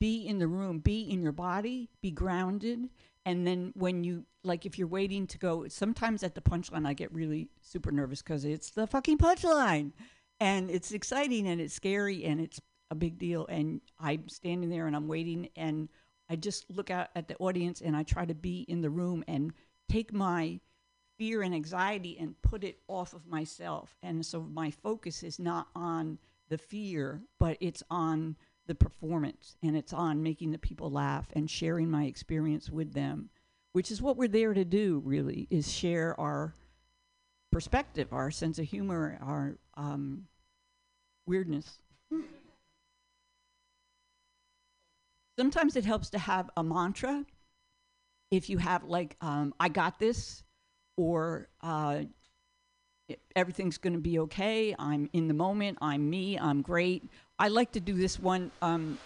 Be 0.00 0.26
in 0.26 0.38
the 0.38 0.48
room 0.48 0.78
be 0.78 1.02
in 1.02 1.22
your 1.22 1.32
body 1.32 1.90
be 2.02 2.10
grounded 2.10 2.88
and 3.26 3.46
then 3.46 3.72
when 3.74 4.04
you 4.04 4.24
like 4.44 4.64
if 4.64 4.78
you're 4.78 4.88
waiting 4.88 5.26
to 5.26 5.36
go 5.36 5.66
sometimes 5.68 6.22
at 6.22 6.34
the 6.34 6.40
punchline 6.40 6.86
i 6.86 6.94
get 6.94 7.12
really 7.12 7.50
super 7.60 7.90
nervous 7.90 8.22
because 8.22 8.46
it's 8.46 8.70
the 8.70 8.86
fucking 8.86 9.18
punchline. 9.18 9.92
And 10.38 10.70
it's 10.70 10.92
exciting 10.92 11.48
and 11.48 11.62
it's 11.62 11.72
scary 11.72 12.24
and 12.24 12.42
it's 12.42 12.60
a 12.90 12.94
big 12.94 13.18
deal. 13.18 13.46
And 13.46 13.80
i'm 13.98 14.28
standing 14.28 14.70
there 14.70 14.86
and 14.86 14.94
i'm 14.94 15.08
waiting 15.08 15.48
and 15.56 15.88
i 16.30 16.36
just 16.36 16.70
look 16.70 16.90
out 16.90 17.08
at 17.16 17.28
the 17.28 17.36
audience 17.36 17.80
and 17.80 17.96
i 17.96 18.02
try 18.02 18.24
to 18.24 18.34
be 18.34 18.60
in 18.68 18.80
the 18.80 18.90
room 18.90 19.24
and 19.26 19.52
take 19.88 20.12
my 20.12 20.60
fear 21.18 21.42
and 21.42 21.54
anxiety 21.54 22.16
and 22.20 22.40
put 22.42 22.62
it 22.62 22.78
off 22.88 23.14
of 23.14 23.26
myself. 23.26 23.96
And 24.02 24.24
so 24.24 24.42
my 24.42 24.70
focus 24.70 25.22
is 25.22 25.38
not 25.38 25.68
on 25.74 26.18
the 26.48 26.58
fear 26.58 27.22
but 27.40 27.56
it's 27.60 27.82
on 27.90 28.36
the 28.66 28.74
performance 28.74 29.56
and 29.62 29.76
it's 29.76 29.92
on 29.92 30.22
making 30.22 30.50
the 30.50 30.58
people 30.58 30.90
laugh 30.90 31.26
and 31.34 31.50
sharing 31.50 31.90
my 31.90 32.04
experience 32.04 32.70
with 32.70 32.92
them 32.92 33.30
which 33.72 33.90
is 33.90 34.00
what 34.00 34.16
we're 34.16 34.28
there 34.28 34.54
to 34.54 34.64
do 34.64 35.02
really 35.04 35.46
is 35.50 35.70
share 35.72 36.18
our 36.18 36.54
perspective 37.52 38.12
our 38.12 38.30
sense 38.30 38.58
of 38.58 38.66
humor 38.66 39.18
our 39.22 39.56
um, 39.76 40.26
weirdness. 41.26 41.78
Sometimes 45.38 45.76
it 45.76 45.84
helps 45.84 46.10
to 46.10 46.18
have 46.18 46.48
a 46.56 46.62
mantra. 46.62 47.24
If 48.30 48.48
you 48.48 48.58
have 48.58 48.84
like 48.84 49.16
um, 49.20 49.54
i 49.60 49.68
got 49.68 49.98
this 49.98 50.42
or 50.96 51.48
uh, 51.60 52.02
everything's 53.34 53.78
going 53.78 53.92
to 53.92 53.98
be 53.98 54.18
okay. 54.20 54.74
I'm 54.78 55.08
in 55.12 55.28
the 55.28 55.34
moment. 55.34 55.78
I'm 55.80 56.08
me. 56.08 56.38
I'm 56.38 56.62
great. 56.62 57.08
I 57.38 57.48
like 57.48 57.72
to 57.72 57.80
do 57.80 57.94
this 57.94 58.18
one 58.18 58.50
um, 58.62 58.98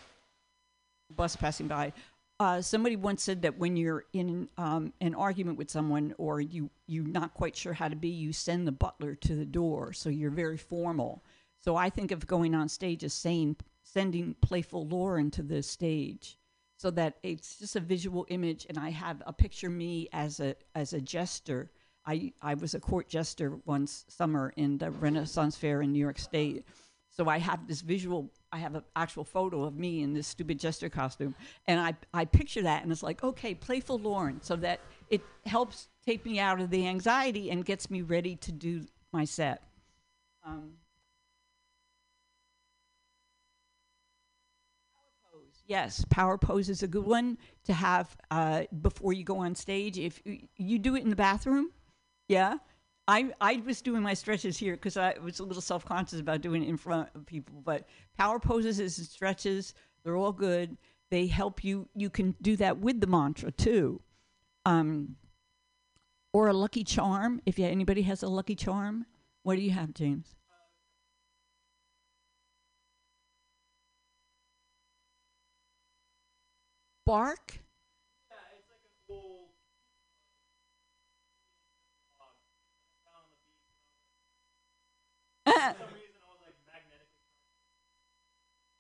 bus 1.14 1.36
passing 1.36 1.66
by. 1.66 1.92
Uh, 2.38 2.62
somebody 2.62 2.96
once 2.96 3.22
said 3.22 3.42
that 3.42 3.58
when 3.58 3.76
you're 3.76 4.04
in 4.14 4.48
um, 4.56 4.94
an 5.02 5.14
argument 5.14 5.58
with 5.58 5.70
someone 5.70 6.14
or 6.16 6.40
you 6.40 6.70
you're 6.86 7.04
not 7.04 7.34
quite 7.34 7.54
sure 7.54 7.74
how 7.74 7.86
to 7.86 7.96
be 7.96 8.08
you 8.08 8.32
send 8.32 8.66
the 8.66 8.72
butler 8.72 9.14
to 9.14 9.34
the 9.34 9.44
door 9.44 9.92
so 9.92 10.08
you're 10.08 10.30
very 10.30 10.56
formal. 10.56 11.22
So 11.58 11.76
i 11.76 11.90
think 11.90 12.10
of 12.10 12.26
going 12.26 12.54
on 12.54 12.70
stage 12.70 13.04
as 13.04 13.12
saying 13.12 13.56
sending 13.82 14.34
playful 14.40 14.86
lauren 14.86 15.30
to 15.32 15.42
the 15.42 15.62
stage 15.62 16.38
so 16.78 16.90
that 16.90 17.18
it's 17.22 17.58
just 17.58 17.76
a 17.76 17.80
visual 17.80 18.24
image 18.30 18.64
and 18.70 18.78
i 18.78 18.88
have 18.88 19.22
a 19.26 19.32
picture 19.32 19.68
me 19.68 20.08
as 20.12 20.40
a 20.40 20.54
as 20.74 20.94
a 20.94 21.00
jester 21.00 21.70
i 22.06 22.32
i 22.42 22.54
was 22.54 22.74
a 22.74 22.80
court 22.80 23.08
jester 23.08 23.58
once 23.64 24.04
summer 24.08 24.52
in 24.56 24.78
the 24.78 24.90
renaissance 24.90 25.56
fair 25.56 25.82
in 25.82 25.92
new 25.92 25.98
york 25.98 26.18
state. 26.18 26.64
So 27.10 27.28
i 27.28 27.38
have 27.38 27.66
this 27.66 27.80
visual 27.80 28.30
i 28.52 28.58
have 28.58 28.74
an 28.74 28.82
actual 28.96 29.24
photo 29.24 29.64
of 29.64 29.76
me 29.76 30.02
in 30.02 30.12
this 30.12 30.26
stupid 30.26 30.58
jester 30.58 30.88
costume. 30.88 31.34
And 31.66 31.80
i 31.80 31.94
i 32.14 32.24
picture 32.24 32.62
that 32.62 32.82
and 32.82 32.92
it's 32.92 33.02
like 33.02 33.22
okay 33.22 33.54
playful 33.54 33.98
lauren. 33.98 34.40
So 34.42 34.56
that 34.56 34.80
it 35.10 35.22
helps 35.46 35.88
take 36.04 36.24
me 36.24 36.38
out 36.38 36.60
of 36.60 36.70
the 36.70 36.86
anxiety 36.86 37.50
and 37.50 37.64
gets 37.64 37.90
me 37.90 38.02
ready 38.02 38.36
to 38.36 38.52
do 38.52 38.86
my 39.12 39.24
set. 39.24 39.62
Um, 40.44 40.72
Yes, 45.70 46.04
power 46.10 46.36
pose 46.36 46.68
is 46.68 46.82
a 46.82 46.88
good 46.88 47.06
one 47.06 47.38
to 47.62 47.72
have 47.72 48.16
uh, 48.32 48.64
before 48.82 49.12
you 49.12 49.22
go 49.22 49.36
on 49.38 49.54
stage. 49.54 50.00
If 50.00 50.20
you 50.56 50.80
do 50.80 50.96
it 50.96 51.04
in 51.04 51.10
the 51.10 51.14
bathroom, 51.16 51.70
yeah. 52.30 52.58
I 53.08 53.32
I 53.40 53.62
was 53.66 53.82
doing 53.82 54.02
my 54.02 54.14
stretches 54.14 54.56
here 54.56 54.74
because 54.74 54.96
I 54.96 55.14
was 55.22 55.40
a 55.40 55.44
little 55.44 55.62
self 55.62 55.84
conscious 55.84 56.20
about 56.20 56.40
doing 56.42 56.62
it 56.62 56.68
in 56.68 56.76
front 56.76 57.08
of 57.14 57.26
people. 57.26 57.60
But 57.64 57.88
power 58.16 58.38
poses 58.38 58.78
is 58.78 58.96
stretches. 59.08 59.74
They're 60.04 60.16
all 60.16 60.32
good. 60.32 60.76
They 61.10 61.26
help 61.26 61.64
you. 61.64 61.88
You 61.94 62.08
can 62.08 62.36
do 62.40 62.56
that 62.56 62.78
with 62.78 63.00
the 63.00 63.08
mantra 63.08 63.50
too, 63.50 64.00
um, 64.64 65.16
or 66.32 66.48
a 66.48 66.52
lucky 66.52 66.84
charm. 66.84 67.42
If 67.46 67.58
you, 67.58 67.66
anybody 67.66 68.02
has 68.02 68.22
a 68.22 68.28
lucky 68.28 68.54
charm, 68.54 69.06
what 69.42 69.56
do 69.56 69.62
you 69.62 69.72
have, 69.72 69.92
James? 69.92 70.36
bark? 77.10 77.58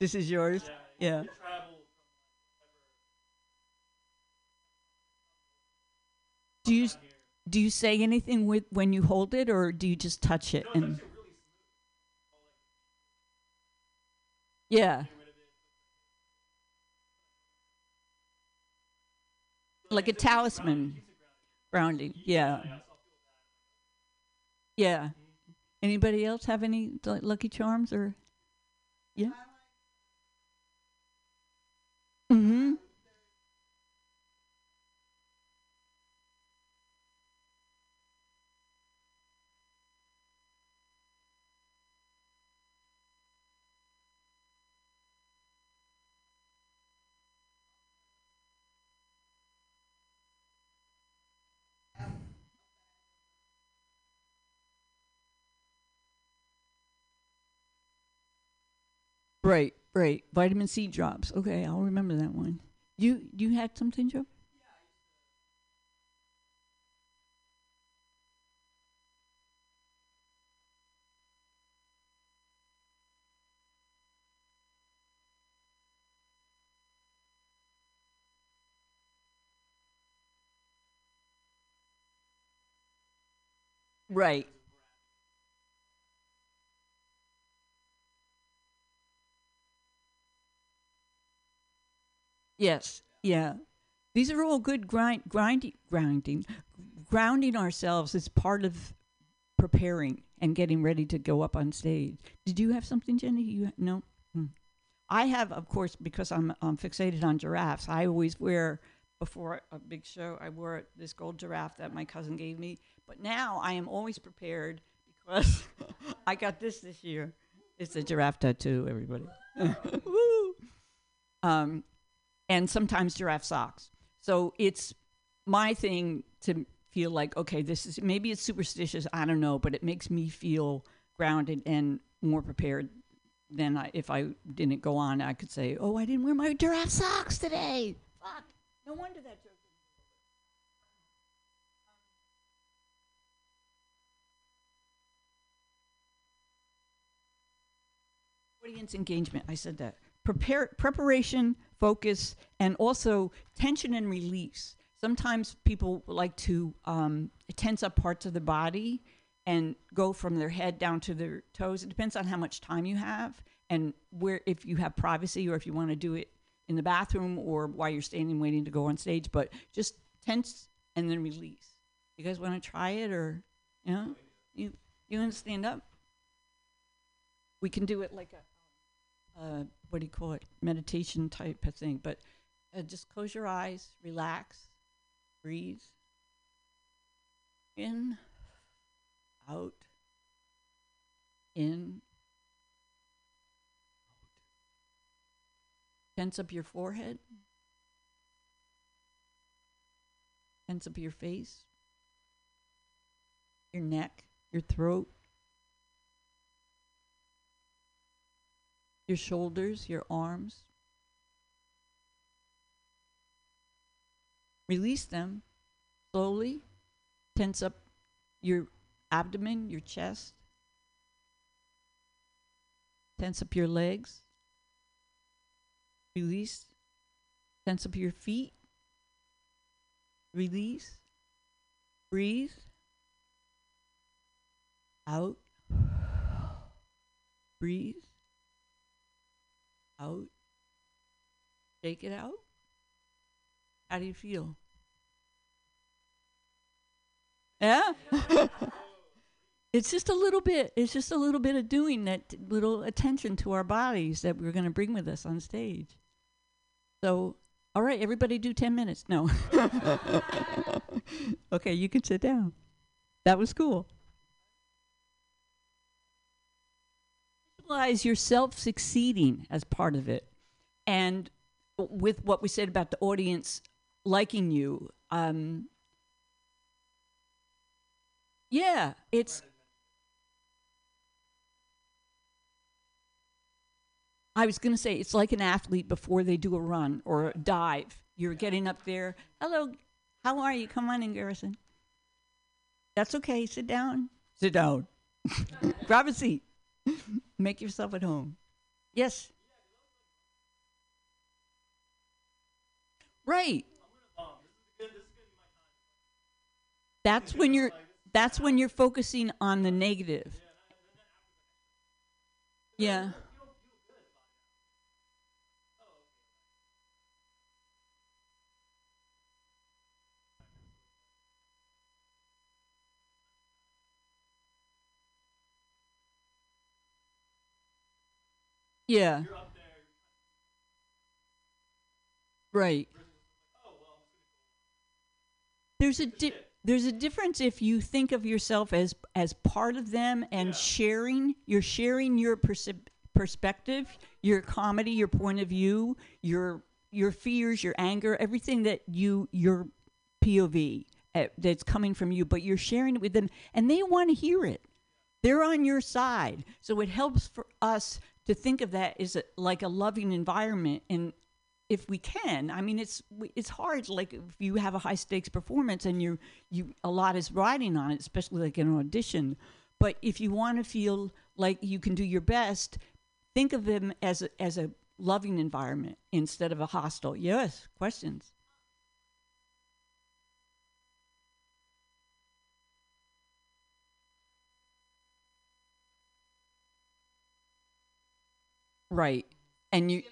This 0.00 0.14
is 0.14 0.30
yours? 0.30 0.62
Yeah. 0.98 1.24
Do 6.64 6.74
you 6.74 6.88
do 7.48 7.60
you 7.60 7.70
say 7.70 8.00
anything 8.00 8.46
with 8.46 8.64
when 8.70 8.92
you 8.92 9.02
hold 9.02 9.34
it, 9.34 9.50
or 9.50 9.72
do 9.72 9.88
you 9.88 9.96
just 9.96 10.22
touch 10.22 10.54
it 10.54 10.66
and? 10.74 11.00
Yeah. 14.68 15.04
Like 19.90 20.06
a 20.06 20.12
talisman 20.12 21.02
grounding. 21.72 22.14
Yeah. 22.24 22.62
Yeah. 24.76 25.10
Anybody 25.82 26.24
else 26.24 26.46
have 26.46 26.62
any 26.62 26.92
l- 27.06 27.20
lucky 27.22 27.48
charms 27.50 27.92
or? 27.92 28.14
Yeah. 29.14 29.30
Mm-hmm. 32.32 32.74
Right, 59.50 59.74
right. 59.94 60.22
Vitamin 60.32 60.68
C 60.68 60.86
drops. 60.86 61.32
Okay, 61.34 61.64
I'll 61.64 61.80
remember 61.82 62.14
that 62.14 62.32
one. 62.32 62.60
You 62.96 63.26
you 63.36 63.50
had 63.54 63.76
something, 63.76 64.08
Joe? 64.08 64.26
Right. 84.10 84.46
Yes. 92.60 93.02
Yeah. 93.22 93.54
These 94.14 94.30
are 94.30 94.42
all 94.42 94.58
good 94.58 94.86
grind 94.86 95.22
grinding 95.26 95.72
grinding 95.88 96.44
grounding 97.08 97.56
ourselves 97.56 98.14
is 98.14 98.28
part 98.28 98.64
of 98.64 98.92
preparing 99.58 100.22
and 100.42 100.54
getting 100.54 100.82
ready 100.82 101.06
to 101.06 101.18
go 101.18 101.40
up 101.40 101.56
on 101.56 101.72
stage. 101.72 102.18
Did 102.44 102.60
you 102.60 102.72
have 102.72 102.84
something, 102.84 103.18
Jenny? 103.18 103.42
You 103.42 103.72
no. 103.78 104.02
Hmm. 104.34 104.46
I 105.08 105.24
have, 105.24 105.52
of 105.52 105.68
course, 105.68 105.96
because 105.96 106.30
I'm 106.30 106.54
fixated 106.62 107.24
on 107.24 107.38
giraffes. 107.38 107.88
I 107.88 108.06
always 108.06 108.38
wear 108.38 108.80
before 109.18 109.62
a 109.72 109.78
big 109.78 110.04
show. 110.04 110.38
I 110.40 110.50
wore 110.50 110.84
this 110.96 111.14
gold 111.14 111.38
giraffe 111.38 111.78
that 111.78 111.94
my 111.94 112.04
cousin 112.04 112.36
gave 112.36 112.58
me. 112.58 112.78
But 113.08 113.20
now 113.20 113.58
I 113.62 113.72
am 113.72 113.88
always 113.88 114.18
prepared 114.18 114.82
because 115.18 115.64
I 116.26 116.34
got 116.34 116.60
this 116.60 116.80
this 116.80 117.02
year. 117.02 117.32
It's 117.78 117.96
a 117.96 118.02
giraffe 118.02 118.38
tattoo, 118.38 118.86
everybody. 118.88 119.24
Um, 121.42 121.84
and 122.50 122.68
sometimes 122.68 123.14
giraffe 123.14 123.44
socks. 123.44 123.90
So 124.20 124.52
it's 124.58 124.92
my 125.46 125.72
thing 125.72 126.24
to 126.42 126.66
feel 126.90 127.10
like, 127.10 127.36
okay, 127.36 127.62
this 127.62 127.86
is 127.86 128.02
maybe 128.02 128.32
it's 128.32 128.42
superstitious, 128.42 129.06
I 129.12 129.24
don't 129.24 129.40
know, 129.40 129.58
but 129.58 129.74
it 129.74 129.84
makes 129.84 130.10
me 130.10 130.28
feel 130.28 130.84
grounded 131.16 131.62
and 131.64 132.00
more 132.20 132.42
prepared 132.42 132.88
than 133.50 133.76
I, 133.76 133.90
if 133.94 134.10
I 134.10 134.30
didn't 134.52 134.82
go 134.82 134.96
on. 134.96 135.20
I 135.20 135.32
could 135.32 135.50
say, 135.50 135.76
oh, 135.78 135.96
I 135.96 136.04
didn't 136.04 136.24
wear 136.24 136.34
my 136.34 136.52
giraffe 136.52 136.90
socks 136.90 137.38
today. 137.38 137.96
Fuck. 138.20 138.44
No 138.84 138.94
wonder 138.94 139.20
that 139.20 139.42
joke. 139.42 139.52
audience 148.70 148.94
engagement. 148.94 149.44
I 149.48 149.54
said 149.54 149.78
that. 149.78 149.96
Prepare, 150.24 150.70
preparation, 150.78 151.56
focus, 151.80 152.36
and 152.58 152.76
also 152.76 153.32
tension 153.58 153.94
and 153.94 154.08
release. 154.08 154.76
Sometimes 155.00 155.56
people 155.64 156.02
like 156.06 156.36
to 156.36 156.74
um, 156.84 157.30
tense 157.56 157.82
up 157.82 157.96
parts 157.96 158.26
of 158.26 158.34
the 158.34 158.40
body 158.40 159.02
and 159.46 159.74
go 159.94 160.12
from 160.12 160.38
their 160.38 160.50
head 160.50 160.78
down 160.78 161.00
to 161.00 161.14
their 161.14 161.42
toes. 161.54 161.82
It 161.82 161.88
depends 161.88 162.16
on 162.16 162.26
how 162.26 162.36
much 162.36 162.60
time 162.60 162.84
you 162.84 162.96
have 162.96 163.42
and 163.70 163.94
where, 164.10 164.42
if 164.46 164.66
you 164.66 164.76
have 164.76 164.94
privacy 164.94 165.48
or 165.48 165.56
if 165.56 165.66
you 165.66 165.72
want 165.72 165.88
to 165.88 165.96
do 165.96 166.14
it 166.14 166.28
in 166.68 166.76
the 166.76 166.82
bathroom 166.82 167.38
or 167.38 167.66
while 167.66 167.88
you're 167.88 168.02
standing 168.02 168.38
waiting 168.38 168.64
to 168.66 168.70
go 168.70 168.86
on 168.86 168.96
stage. 168.98 169.32
But 169.32 169.48
just 169.72 169.94
tense 170.24 170.68
and 170.94 171.10
then 171.10 171.22
release. 171.22 171.76
You 172.16 172.24
guys 172.24 172.38
want 172.38 172.62
to 172.62 172.70
try 172.70 172.90
it 172.90 173.10
or, 173.10 173.42
you 173.84 173.94
know, 173.94 174.14
you 174.54 174.72
you 175.08 175.18
want 175.18 175.32
to 175.32 175.38
stand 175.38 175.64
up? 175.64 175.82
We 177.62 177.70
can 177.70 177.86
do 177.86 178.02
it 178.02 178.14
like 178.14 178.32
a 178.32 178.49
uh, 179.38 179.64
what 179.90 180.00
do 180.00 180.06
you 180.06 180.10
call 180.10 180.32
it? 180.32 180.44
Meditation 180.62 181.28
type 181.28 181.66
of 181.66 181.74
thing. 181.74 182.00
But 182.02 182.18
uh, 182.76 182.82
just 182.82 183.08
close 183.08 183.34
your 183.34 183.46
eyes, 183.46 183.88
relax, 184.04 184.68
breathe. 185.42 185.80
In, 187.76 188.18
out, 189.48 189.72
in. 191.54 191.94
out. 191.96 192.02
Tense 196.20 196.38
up 196.38 196.52
your 196.52 196.64
forehead. 196.64 197.18
Tense 200.68 200.86
up 200.86 200.98
your 200.98 201.10
face, 201.10 201.64
your 203.72 203.82
neck, 203.82 204.24
your 204.52 204.60
throat. 204.60 205.08
Your 209.10 209.16
shoulders, 209.16 209.88
your 209.88 210.06
arms. 210.08 210.62
Release 214.68 215.04
them 215.04 215.42
slowly. 216.12 216.60
Tense 217.34 217.60
up 217.60 217.74
your 218.40 218.68
abdomen, 219.10 219.68
your 219.68 219.80
chest. 219.80 220.34
Tense 223.18 223.42
up 223.42 223.56
your 223.56 223.66
legs. 223.66 224.22
Release. 226.14 226.66
Tense 227.66 227.84
up 227.84 227.96
your 227.96 228.12
feet. 228.12 228.52
Release. 230.32 231.00
Breathe. 232.12 232.52
Out. 235.08 235.36
Breathe 237.60 237.96
out. 240.00 240.26
Shake 241.84 242.04
it 242.04 242.12
out. 242.12 242.32
How 243.90 243.98
do 243.98 244.04
you 244.04 244.14
feel? 244.14 244.56
Yeah? 247.60 247.92
it's 249.72 249.90
just 249.90 250.08
a 250.08 250.14
little 250.14 250.40
bit. 250.40 250.72
It's 250.76 250.92
just 250.92 251.12
a 251.12 251.16
little 251.16 251.40
bit 251.40 251.56
of 251.56 251.68
doing 251.68 252.04
that 252.04 252.34
little 252.48 252.82
attention 252.82 253.36
to 253.36 253.52
our 253.52 253.64
bodies 253.64 254.22
that 254.22 254.36
we're 254.36 254.52
going 254.52 254.64
to 254.64 254.70
bring 254.70 254.94
with 254.94 255.08
us 255.08 255.26
on 255.26 255.40
stage. 255.40 255.98
So, 257.02 257.36
all 257.74 257.82
right, 257.82 258.00
everybody 258.00 258.38
do 258.38 258.52
10 258.52 258.74
minutes. 258.74 259.04
No. 259.08 259.28
okay, 261.52 261.72
you 261.72 261.88
can 261.88 262.04
sit 262.04 262.20
down. 262.20 262.52
That 263.24 263.38
was 263.38 263.52
cool. 263.52 263.86
Visualize 267.70 268.04
yourself 268.04 268.58
succeeding 268.58 269.46
as 269.50 269.62
part 269.64 269.94
of 269.94 270.08
it. 270.08 270.26
And 270.86 271.30
with 271.78 272.24
what 272.24 272.42
we 272.42 272.48
said 272.48 272.68
about 272.68 272.90
the 272.90 272.98
audience 273.00 273.62
liking 274.04 274.50
you, 274.50 274.90
um, 275.10 275.68
yeah, 278.50 278.94
it's. 279.12 279.42
I 284.34 284.46
was 284.46 284.58
going 284.58 284.72
to 284.74 284.80
say 284.80 284.94
it's 284.94 285.14
like 285.14 285.32
an 285.32 285.40
athlete 285.40 285.88
before 285.88 286.24
they 286.24 286.36
do 286.36 286.56
a 286.56 286.60
run 286.60 287.02
or 287.04 287.28
a 287.28 287.38
dive. 287.38 288.00
you're 288.16 288.34
getting 288.34 288.66
up 288.66 288.84
there. 288.84 289.16
Hello, 289.40 289.72
how 290.24 290.40
are 290.40 290.52
you? 290.52 290.66
Come 290.66 290.88
on 290.88 291.02
in, 291.02 291.12
Garrison. 291.12 291.56
That's 292.96 293.14
okay. 293.16 293.46
Sit 293.46 293.66
down. 293.66 294.08
Sit 294.40 294.52
down. 294.54 294.86
Grab 295.86 296.08
a 296.08 296.12
seat. 296.12 296.42
Make 297.40 297.62
yourself 297.62 297.94
at 297.94 298.02
home. 298.02 298.36
Yes. 298.92 299.32
Right. 303.24 303.64
That's 307.02 307.34
when 307.34 307.54
you're 307.54 307.72
that's 308.12 308.38
when 308.38 308.58
you're 308.58 308.68
focusing 308.68 309.30
on 309.40 309.62
the 309.62 309.70
negative. 309.70 310.38
Yeah. 312.76 313.12
Yeah. 328.90 329.22
Right. 332.52 332.88
There's 335.78 336.00
a 336.00 336.06
di- 336.06 336.32
there's 336.64 336.86
a 336.86 336.92
difference 336.92 337.40
if 337.40 337.62
you 337.62 337.80
think 337.80 338.10
of 338.10 338.26
yourself 338.26 338.72
as 338.72 338.92
as 339.14 339.32
part 339.32 339.76
of 339.76 339.92
them 339.92 340.26
and 340.32 340.52
sharing. 340.56 341.36
You're 341.46 341.62
sharing 341.62 342.18
your 342.18 342.36
percep- 342.36 342.88
perspective, 343.14 343.86
your 344.22 344.40
comedy, 344.40 344.90
your 344.90 345.06
point 345.06 345.38
of 345.38 345.46
view, 345.48 345.96
your 346.20 346.64
your 346.90 347.12
fears, 347.12 347.62
your 347.62 347.76
anger, 347.78 348.16
everything 348.18 348.64
that 348.64 348.82
you 348.88 349.28
your 349.30 349.68
POV 350.24 350.84
uh, 351.14 351.26
that's 351.38 351.62
coming 351.62 351.94
from 351.94 352.10
you, 352.10 352.24
but 352.24 352.42
you're 352.42 352.56
sharing 352.56 352.96
it 352.96 353.00
with 353.00 353.12
them, 353.12 353.30
and 353.54 353.70
they 353.70 353.84
want 353.84 354.10
to 354.10 354.14
hear 354.14 354.44
it. 354.44 354.64
They're 355.22 355.44
on 355.44 355.64
your 355.64 355.80
side, 355.80 356.44
so 356.60 356.80
it 356.80 356.88
helps 356.88 357.28
for 357.28 357.46
us 357.62 358.00
to 358.30 358.34
think 358.34 358.60
of 358.60 358.70
that 358.70 359.00
as 359.00 359.16
a, 359.16 359.24
like 359.36 359.62
a 359.62 359.68
loving 359.68 360.12
environment 360.12 360.84
and 360.88 361.12
if 361.68 361.88
we 361.90 361.98
can 361.98 362.48
i 362.48 362.60
mean 362.60 362.78
it's 362.78 363.02
it's 363.34 363.48
hard 363.48 363.88
like 363.88 364.14
if 364.14 364.22
you 364.38 364.54
have 364.54 364.76
a 364.76 364.78
high 364.78 364.94
stakes 364.94 365.28
performance 365.28 365.84
and 365.84 366.00
you 366.00 366.16
you 366.48 366.72
a 366.84 366.90
lot 366.90 367.16
is 367.16 367.32
riding 367.32 367.76
on 367.76 367.90
it 367.90 367.98
especially 367.98 368.40
like 368.40 368.56
in 368.56 368.68
an 368.68 368.78
audition. 368.78 369.36
But 369.80 369.96
if 370.02 370.20
you 370.20 370.30
want 370.30 370.58
to 370.58 370.64
feel 370.64 371.12
like 371.36 371.58
you 371.60 371.80
can 371.80 371.94
do 371.96 372.04
your 372.04 372.20
best 372.20 372.78
think 373.34 373.52
of 373.52 373.64
them 373.64 373.92
as 374.00 374.22
a, 374.22 374.28
as 374.40 374.58
a 374.58 374.70
loving 374.98 375.38
environment 375.40 375.98
instead 376.12 376.52
of 376.52 376.60
a 376.60 376.66
hostile. 376.66 377.16
Yes 377.16 377.66
questions 377.78 378.32
right. 388.90 389.26
And 389.72 389.90
you 389.90 390.02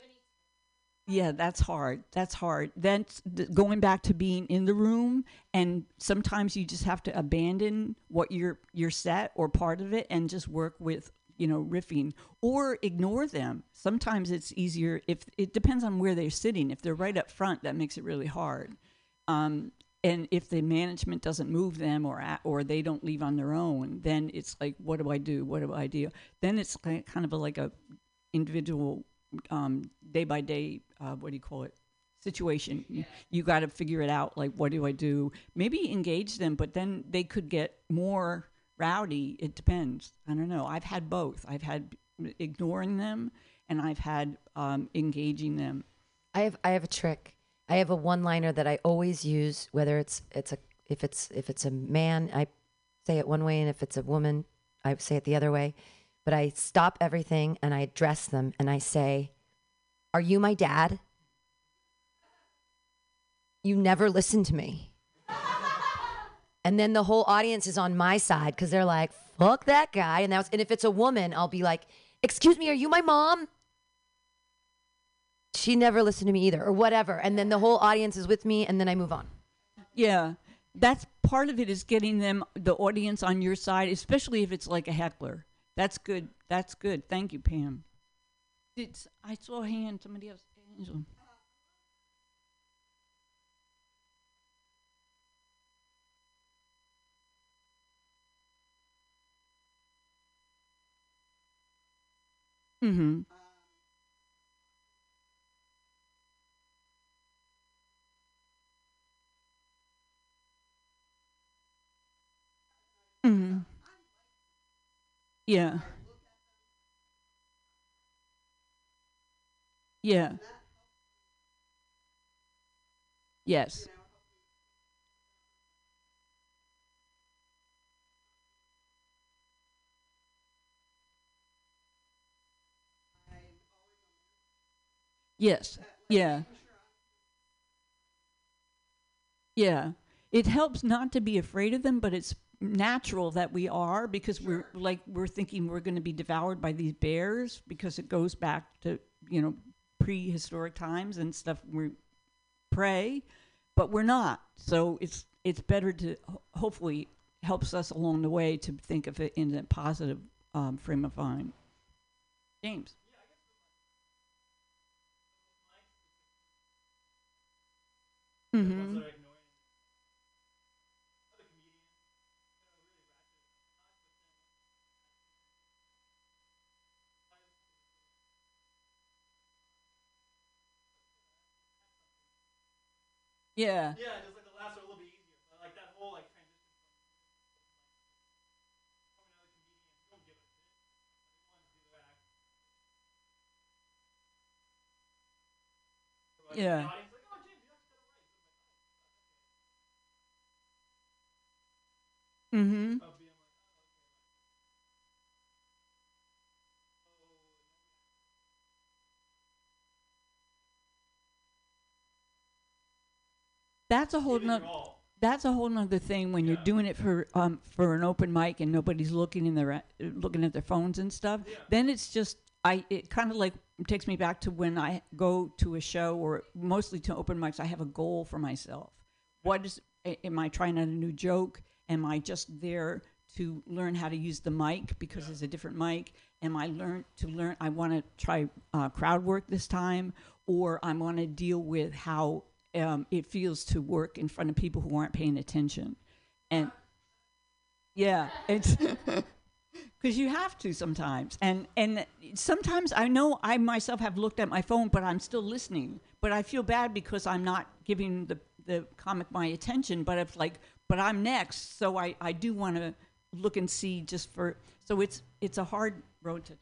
yeah 1.07 1.33
that's 1.33 1.61
hard. 1.61 2.05
That's 2.13 2.35
hard. 2.35 2.71
Then 2.77 3.07
th- 3.35 3.53
going 3.53 3.81
back 3.81 4.03
to 4.05 4.15
being 4.15 4.47
in 4.47 4.67
the 4.67 4.75
room 4.75 5.25
and 5.53 5.85
sometimes 5.99 6.57
you 6.57 6.65
just 6.65 6.85
have 6.85 7.03
to 7.05 7.19
abandon 7.19 7.97
what 8.09 8.31
you're 8.31 8.59
you're 8.73 8.91
set 8.91 9.33
or 9.35 9.49
part 9.49 9.81
of 9.81 9.93
it 9.93 10.07
and 10.11 10.29
just 10.29 10.49
work 10.49 10.75
with 10.79 11.11
you 11.39 11.47
know 11.49 11.65
riffing 11.65 12.13
or 12.43 12.79
ignore 12.83 13.27
them. 13.27 13.65
Sometimes 13.73 14.31
it's 14.31 14.53
easier 14.57 15.01
if 15.09 15.25
it 15.39 15.53
depends 15.53 15.83
on 15.83 15.99
where 15.99 16.15
they're 16.15 16.31
sitting. 16.31 16.71
If 16.71 16.83
they're 16.83 16.95
right 16.95 17.17
up 17.17 17.31
front 17.31 17.63
that 17.63 17.75
makes 17.77 17.97
it 17.97 18.05
really 18.05 18.27
hard. 18.27 18.77
Um, 19.27 19.73
and 20.05 20.29
if 20.31 20.49
the 20.49 20.63
management 20.63 21.23
doesn't 21.23 21.51
move 21.51 21.79
them 21.79 22.07
or 22.07 22.23
or 22.45 22.63
they 22.63 22.83
don't 22.83 23.03
leave 23.03 23.23
on 23.23 23.37
their 23.37 23.53
own 23.53 24.01
then 24.03 24.31
it's 24.33 24.57
like 24.61 24.77
what 24.79 25.01
do 25.01 25.11
i 25.11 25.19
do? 25.19 25.45
What 25.45 25.61
do 25.61 25.73
i 25.75 25.87
do 25.87 26.09
then 26.41 26.59
it's 26.59 26.77
kind 26.77 27.25
of 27.25 27.33
a, 27.33 27.37
like 27.37 27.59
a 27.59 27.73
individual 28.33 29.05
um, 29.51 29.91
day 30.11 30.25
by 30.25 30.41
day 30.41 30.81
uh, 31.01 31.15
what 31.15 31.31
do 31.31 31.35
you 31.37 31.41
call 31.41 31.63
it 31.65 31.75
situation. 32.21 32.85
You, 32.89 33.05
you 33.31 33.43
got 33.43 33.61
to 33.61 33.69
figure 33.69 34.03
it 34.03 34.11
out 34.11 34.37
like 34.37 34.53
what 34.57 34.73
do 34.73 34.85
i 34.87 34.93
do? 34.93 35.33
Maybe 35.55 35.91
engage 35.91 36.39
them 36.39 36.55
but 36.55 36.75
then 36.75 37.05
they 37.09 37.25
could 37.25 37.49
get 37.49 37.77
more 37.89 38.49
rowdy. 38.77 39.37
It 39.39 39.55
depends. 39.55 40.13
I 40.27 40.35
don't 40.35 40.49
know. 40.49 40.67
I've 40.67 40.85
had 40.85 41.09
both. 41.09 41.45
I've 41.49 41.63
had 41.63 41.95
ignoring 42.39 42.97
them 42.97 43.31
and 43.69 43.81
i've 43.81 43.99
had 43.99 44.37
um, 44.57 44.89
engaging 44.95 45.57
them. 45.57 45.85
I 46.35 46.41
have 46.43 46.57
I 46.65 46.71
have 46.71 46.85
a 46.85 46.89
trick. 46.89 47.35
I 47.69 47.77
have 47.77 47.91
a 47.91 47.97
one 47.97 48.23
liner 48.25 48.51
that 48.53 48.67
I 48.67 48.79
always 48.83 49.25
use, 49.25 49.69
whether 49.73 49.99
it's 49.99 50.23
it's 50.33 50.53
a 50.53 50.59
if 50.87 51.05
it's 51.05 51.31
if 51.35 51.51
it's 51.51 51.65
a 51.65 51.71
man, 51.71 52.31
I 52.35 52.47
say 53.07 53.19
it 53.19 53.29
one 53.29 53.45
way, 53.45 53.61
and 53.61 53.69
if 53.69 53.83
it's 53.83 53.97
a 53.97 54.03
woman, 54.03 54.45
I 54.85 54.97
say 54.97 55.17
it 55.17 55.25
the 55.25 55.37
other 55.37 55.53
way. 55.53 55.75
But 56.29 56.35
I 56.35 56.51
stop 56.55 56.99
everything 57.01 57.57
and 57.63 57.73
I 57.73 57.81
address 57.81 58.27
them 58.27 58.53
and 58.59 58.69
I 58.69 58.77
say, 58.77 59.33
Are 60.13 60.21
you 60.21 60.39
my 60.39 60.53
dad? 60.53 61.01
You 63.65 63.75
never 63.75 64.11
listen 64.11 64.45
to 64.45 64.55
me. 64.55 64.93
and 66.67 66.79
then 66.79 66.93
the 66.93 67.05
whole 67.05 67.25
audience 67.27 67.67
is 67.67 67.79
on 67.79 67.97
my 67.97 68.19
side 68.19 68.55
because 68.55 68.71
they're 68.71 68.85
like, 68.85 69.11
fuck 69.39 69.65
that 69.65 69.91
guy. 69.91 70.21
And 70.21 70.31
that's 70.31 70.51
and 70.51 70.61
if 70.61 70.71
it's 70.71 70.85
a 70.85 70.91
woman, 70.91 71.33
I'll 71.33 71.49
be 71.49 71.63
like, 71.63 71.85
Excuse 72.23 72.59
me, 72.59 72.69
are 72.69 72.75
you 72.75 72.91
my 72.91 73.01
mom? 73.01 73.49
she 75.55 75.77
never 75.77 76.03
listened 76.03 76.27
to 76.27 76.33
me 76.35 76.47
either 76.47 76.63
or 76.63 76.73
whatever 76.73 77.19
and 77.19 77.39
then 77.39 77.49
the 77.49 77.59
whole 77.59 77.79
audience 77.79 78.19
is 78.19 78.29
with 78.29 78.45
me 78.45 78.67
and 78.67 78.79
then 78.79 78.87
i 78.87 78.95
move 78.95 79.13
on 79.13 79.27
Yeah, 79.95 80.35
that's 80.75 81.07
part 81.23 81.49
of 81.49 81.59
it 81.59 81.71
is 81.71 81.85
getting 81.85 82.19
them 82.19 82.45
the 82.55 82.75
audience 82.75 83.23
on 83.23 83.41
your 83.41 83.55
side, 83.57 83.89
especially 83.89 84.43
if 84.43 84.53
it's 84.53 84.69
like 84.69 84.89
a 84.89 84.93
heckler. 84.93 85.47
That's 85.79 85.99
good. 85.99 86.29
That's 86.51 86.75
good. 86.75 87.09
Thank 87.09 87.33
you, 87.33 87.41
Pam. 87.41 87.85
Did 88.77 88.91
s- 88.91 89.09
I 89.25 89.35
saw 89.37 89.63
a 89.63 89.69
hand? 89.69 90.03
Somebody 90.03 90.31
else. 90.31 90.43
Angela. 90.79 91.05
Mm-hmm. 102.85 103.21
Mm-hmm. 113.27 113.59
Yeah. 115.49 115.79
Yeah. 120.03 120.33
Yes. 123.45 123.89
Yes. 135.39 135.79
Yeah. 136.09 136.43
Yeah. 139.55 139.93
It 140.33 140.47
helps 140.47 140.83
not 140.83 141.13
to 141.13 141.21
be 141.21 141.37
afraid 141.39 141.75
of 141.75 141.83
them, 141.83 142.01
but 142.01 142.15
it's 142.15 142.35
natural 142.61 143.31
that 143.33 143.53
we 143.53 143.69
are 143.69 144.07
because 144.07 144.41
we're 144.41 144.67
like 144.75 145.01
we're 145.07 145.29
thinking 145.29 145.69
we're 145.69 145.81
going 145.81 145.95
to 145.95 146.01
be 146.01 146.13
devoured 146.13 146.61
by 146.61 146.73
these 146.73 146.93
bears 146.93 147.63
because 147.69 147.99
it 147.99 148.09
goes 148.09 148.35
back 148.35 148.67
to, 148.81 148.99
you 149.29 149.43
know, 149.43 149.55
prehistoric 150.01 150.75
times 150.75 151.19
and 151.19 151.35
stuff 151.35 151.59
we 151.73 151.91
prey, 152.71 153.23
but 153.77 153.91
we're 153.91 154.03
not. 154.03 154.41
So 154.57 154.99
it's 155.01 155.25
it's 155.45 155.61
better 155.61 155.93
to 155.93 156.17
hopefully 156.55 157.09
helps 157.43 157.75
us 157.75 157.91
along 157.91 158.23
the 158.23 158.31
way 158.31 158.57
to 158.57 158.73
think 158.73 159.07
of 159.07 159.21
it 159.21 159.33
in 159.37 159.55
a 159.55 159.63
positive 159.65 160.19
um, 160.55 160.77
frame 160.77 161.05
of 161.05 161.17
mind. 161.17 161.53
James. 162.65 162.97
Mm-hmm. 168.55 169.01
Yeah. 183.59 183.95
Yeah, 183.99 184.23
just 184.23 184.35
like 184.39 184.47
the 184.47 184.55
last 184.55 184.77
one 184.79 184.87
a 184.87 184.89
little 184.89 185.03
bit 185.03 185.11
easier. 185.11 185.35
Like 185.59 185.75
that 185.75 185.91
whole 185.99 186.13
like 186.15 186.27
transition 186.31 186.55
Yeah. 196.55 196.89
Mm-hmm. 202.55 203.18
That's 213.89 214.15
a 214.15 214.21
whole 214.21 214.39
nother. 214.39 214.67
That's 215.21 215.45
a 215.45 215.53
whole 215.53 215.69
nother 215.69 215.99
thing 215.99 216.33
when 216.33 216.47
you're 216.47 216.57
doing 216.65 216.87
it 216.87 216.97
for 216.97 217.27
um 217.35 217.61
for 217.75 217.95
an 217.95 218.05
open 218.05 218.33
mic 218.33 218.61
and 218.61 218.71
nobody's 218.71 219.11
looking 219.11 219.47
in 219.47 219.55
their 219.55 219.83
looking 220.01 220.45
at 220.45 220.53
their 220.53 220.63
phones 220.63 220.99
and 220.99 221.13
stuff. 221.13 221.41
Then 221.71 221.89
it's 221.89 222.11
just 222.11 222.39
I 222.65 222.85
it 222.91 223.11
kind 223.11 223.31
of 223.31 223.37
like 223.37 223.55
takes 223.87 224.07
me 224.07 224.17
back 224.17 224.41
to 224.43 224.51
when 224.51 224.79
I 224.79 225.03
go 225.17 225.53
to 225.59 225.77
a 225.77 225.81
show 225.81 226.17
or 226.17 226.43
mostly 226.55 227.01
to 227.01 227.17
open 227.17 227.39
mics. 227.39 227.61
I 227.61 227.65
have 227.65 227.81
a 227.81 227.87
goal 227.87 228.25
for 228.25 228.39
myself. 228.39 228.93
What 229.43 229.65
is 229.65 229.81
am 230.25 230.39
I 230.39 230.49
trying 230.49 230.79
out 230.79 230.85
a 230.85 230.91
new 230.91 231.13
joke? 231.13 231.63
Am 231.89 232.05
I 232.05 232.19
just 232.19 232.61
there 232.61 233.03
to 233.37 233.63
learn 233.67 233.95
how 233.95 234.09
to 234.09 234.17
use 234.17 234.41
the 234.41 234.51
mic 234.51 234.99
because 234.99 235.29
it's 235.29 235.43
a 235.43 235.47
different 235.47 235.77
mic? 235.77 236.13
Am 236.43 236.57
I 236.57 236.67
learn 236.67 237.05
to 237.19 237.29
learn? 237.29 237.57
I 237.61 237.71
want 237.71 237.93
to 237.93 238.03
try 238.23 238.49
uh, 238.75 238.89
crowd 238.89 239.25
work 239.25 239.45
this 239.49 239.67
time, 239.67 240.13
or 240.47 240.79
I 240.83 240.93
want 240.93 241.19
to 241.19 241.27
deal 241.27 241.59
with 241.59 241.95
how 241.95 242.45
um, 242.75 243.07
it 243.11 243.27
feels 243.27 243.65
to 243.65 243.81
work 243.81 244.19
in 244.19 244.29
front 244.29 244.51
of 244.51 244.57
people 244.57 244.83
who 244.83 244.97
aren't 244.97 245.13
paying 245.13 245.39
attention, 245.39 245.97
and 246.51 246.71
yeah, 247.95 248.29
it's 248.49 248.77
because 250.01 250.17
you 250.17 250.29
have 250.29 250.57
to 250.59 250.73
sometimes, 250.73 251.37
and 251.41 251.67
and 251.77 252.07
sometimes 252.35 252.93
I 252.95 253.09
know 253.09 253.39
I 253.43 253.59
myself 253.59 254.01
have 254.01 254.17
looked 254.17 254.41
at 254.41 254.49
my 254.49 254.63
phone, 254.63 254.89
but 254.89 255.03
I'm 255.03 255.21
still 255.21 255.43
listening. 255.43 256.01
But 256.21 256.33
I 256.33 256.43
feel 256.43 256.63
bad 256.63 256.95
because 256.95 257.27
I'm 257.27 257.45
not 257.45 257.67
giving 257.85 258.27
the 258.27 258.39
the 258.67 258.87
comic 258.97 259.31
my 259.31 259.47
attention. 259.47 260.05
But 260.05 260.19
it's 260.19 260.37
like, 260.37 260.55
but 260.89 260.99
I'm 260.99 261.23
next, 261.23 261.79
so 261.79 261.99
I 261.99 262.15
I 262.21 262.33
do 262.33 262.55
want 262.55 262.77
to 262.77 262.95
look 263.33 263.57
and 263.57 263.69
see 263.69 264.01
just 264.03 264.33
for. 264.33 264.57
So 264.85 265.01
it's 265.01 265.23
it's 265.41 265.59
a 265.59 265.65
hard 265.65 266.03
road 266.23 266.45
to. 266.47 266.53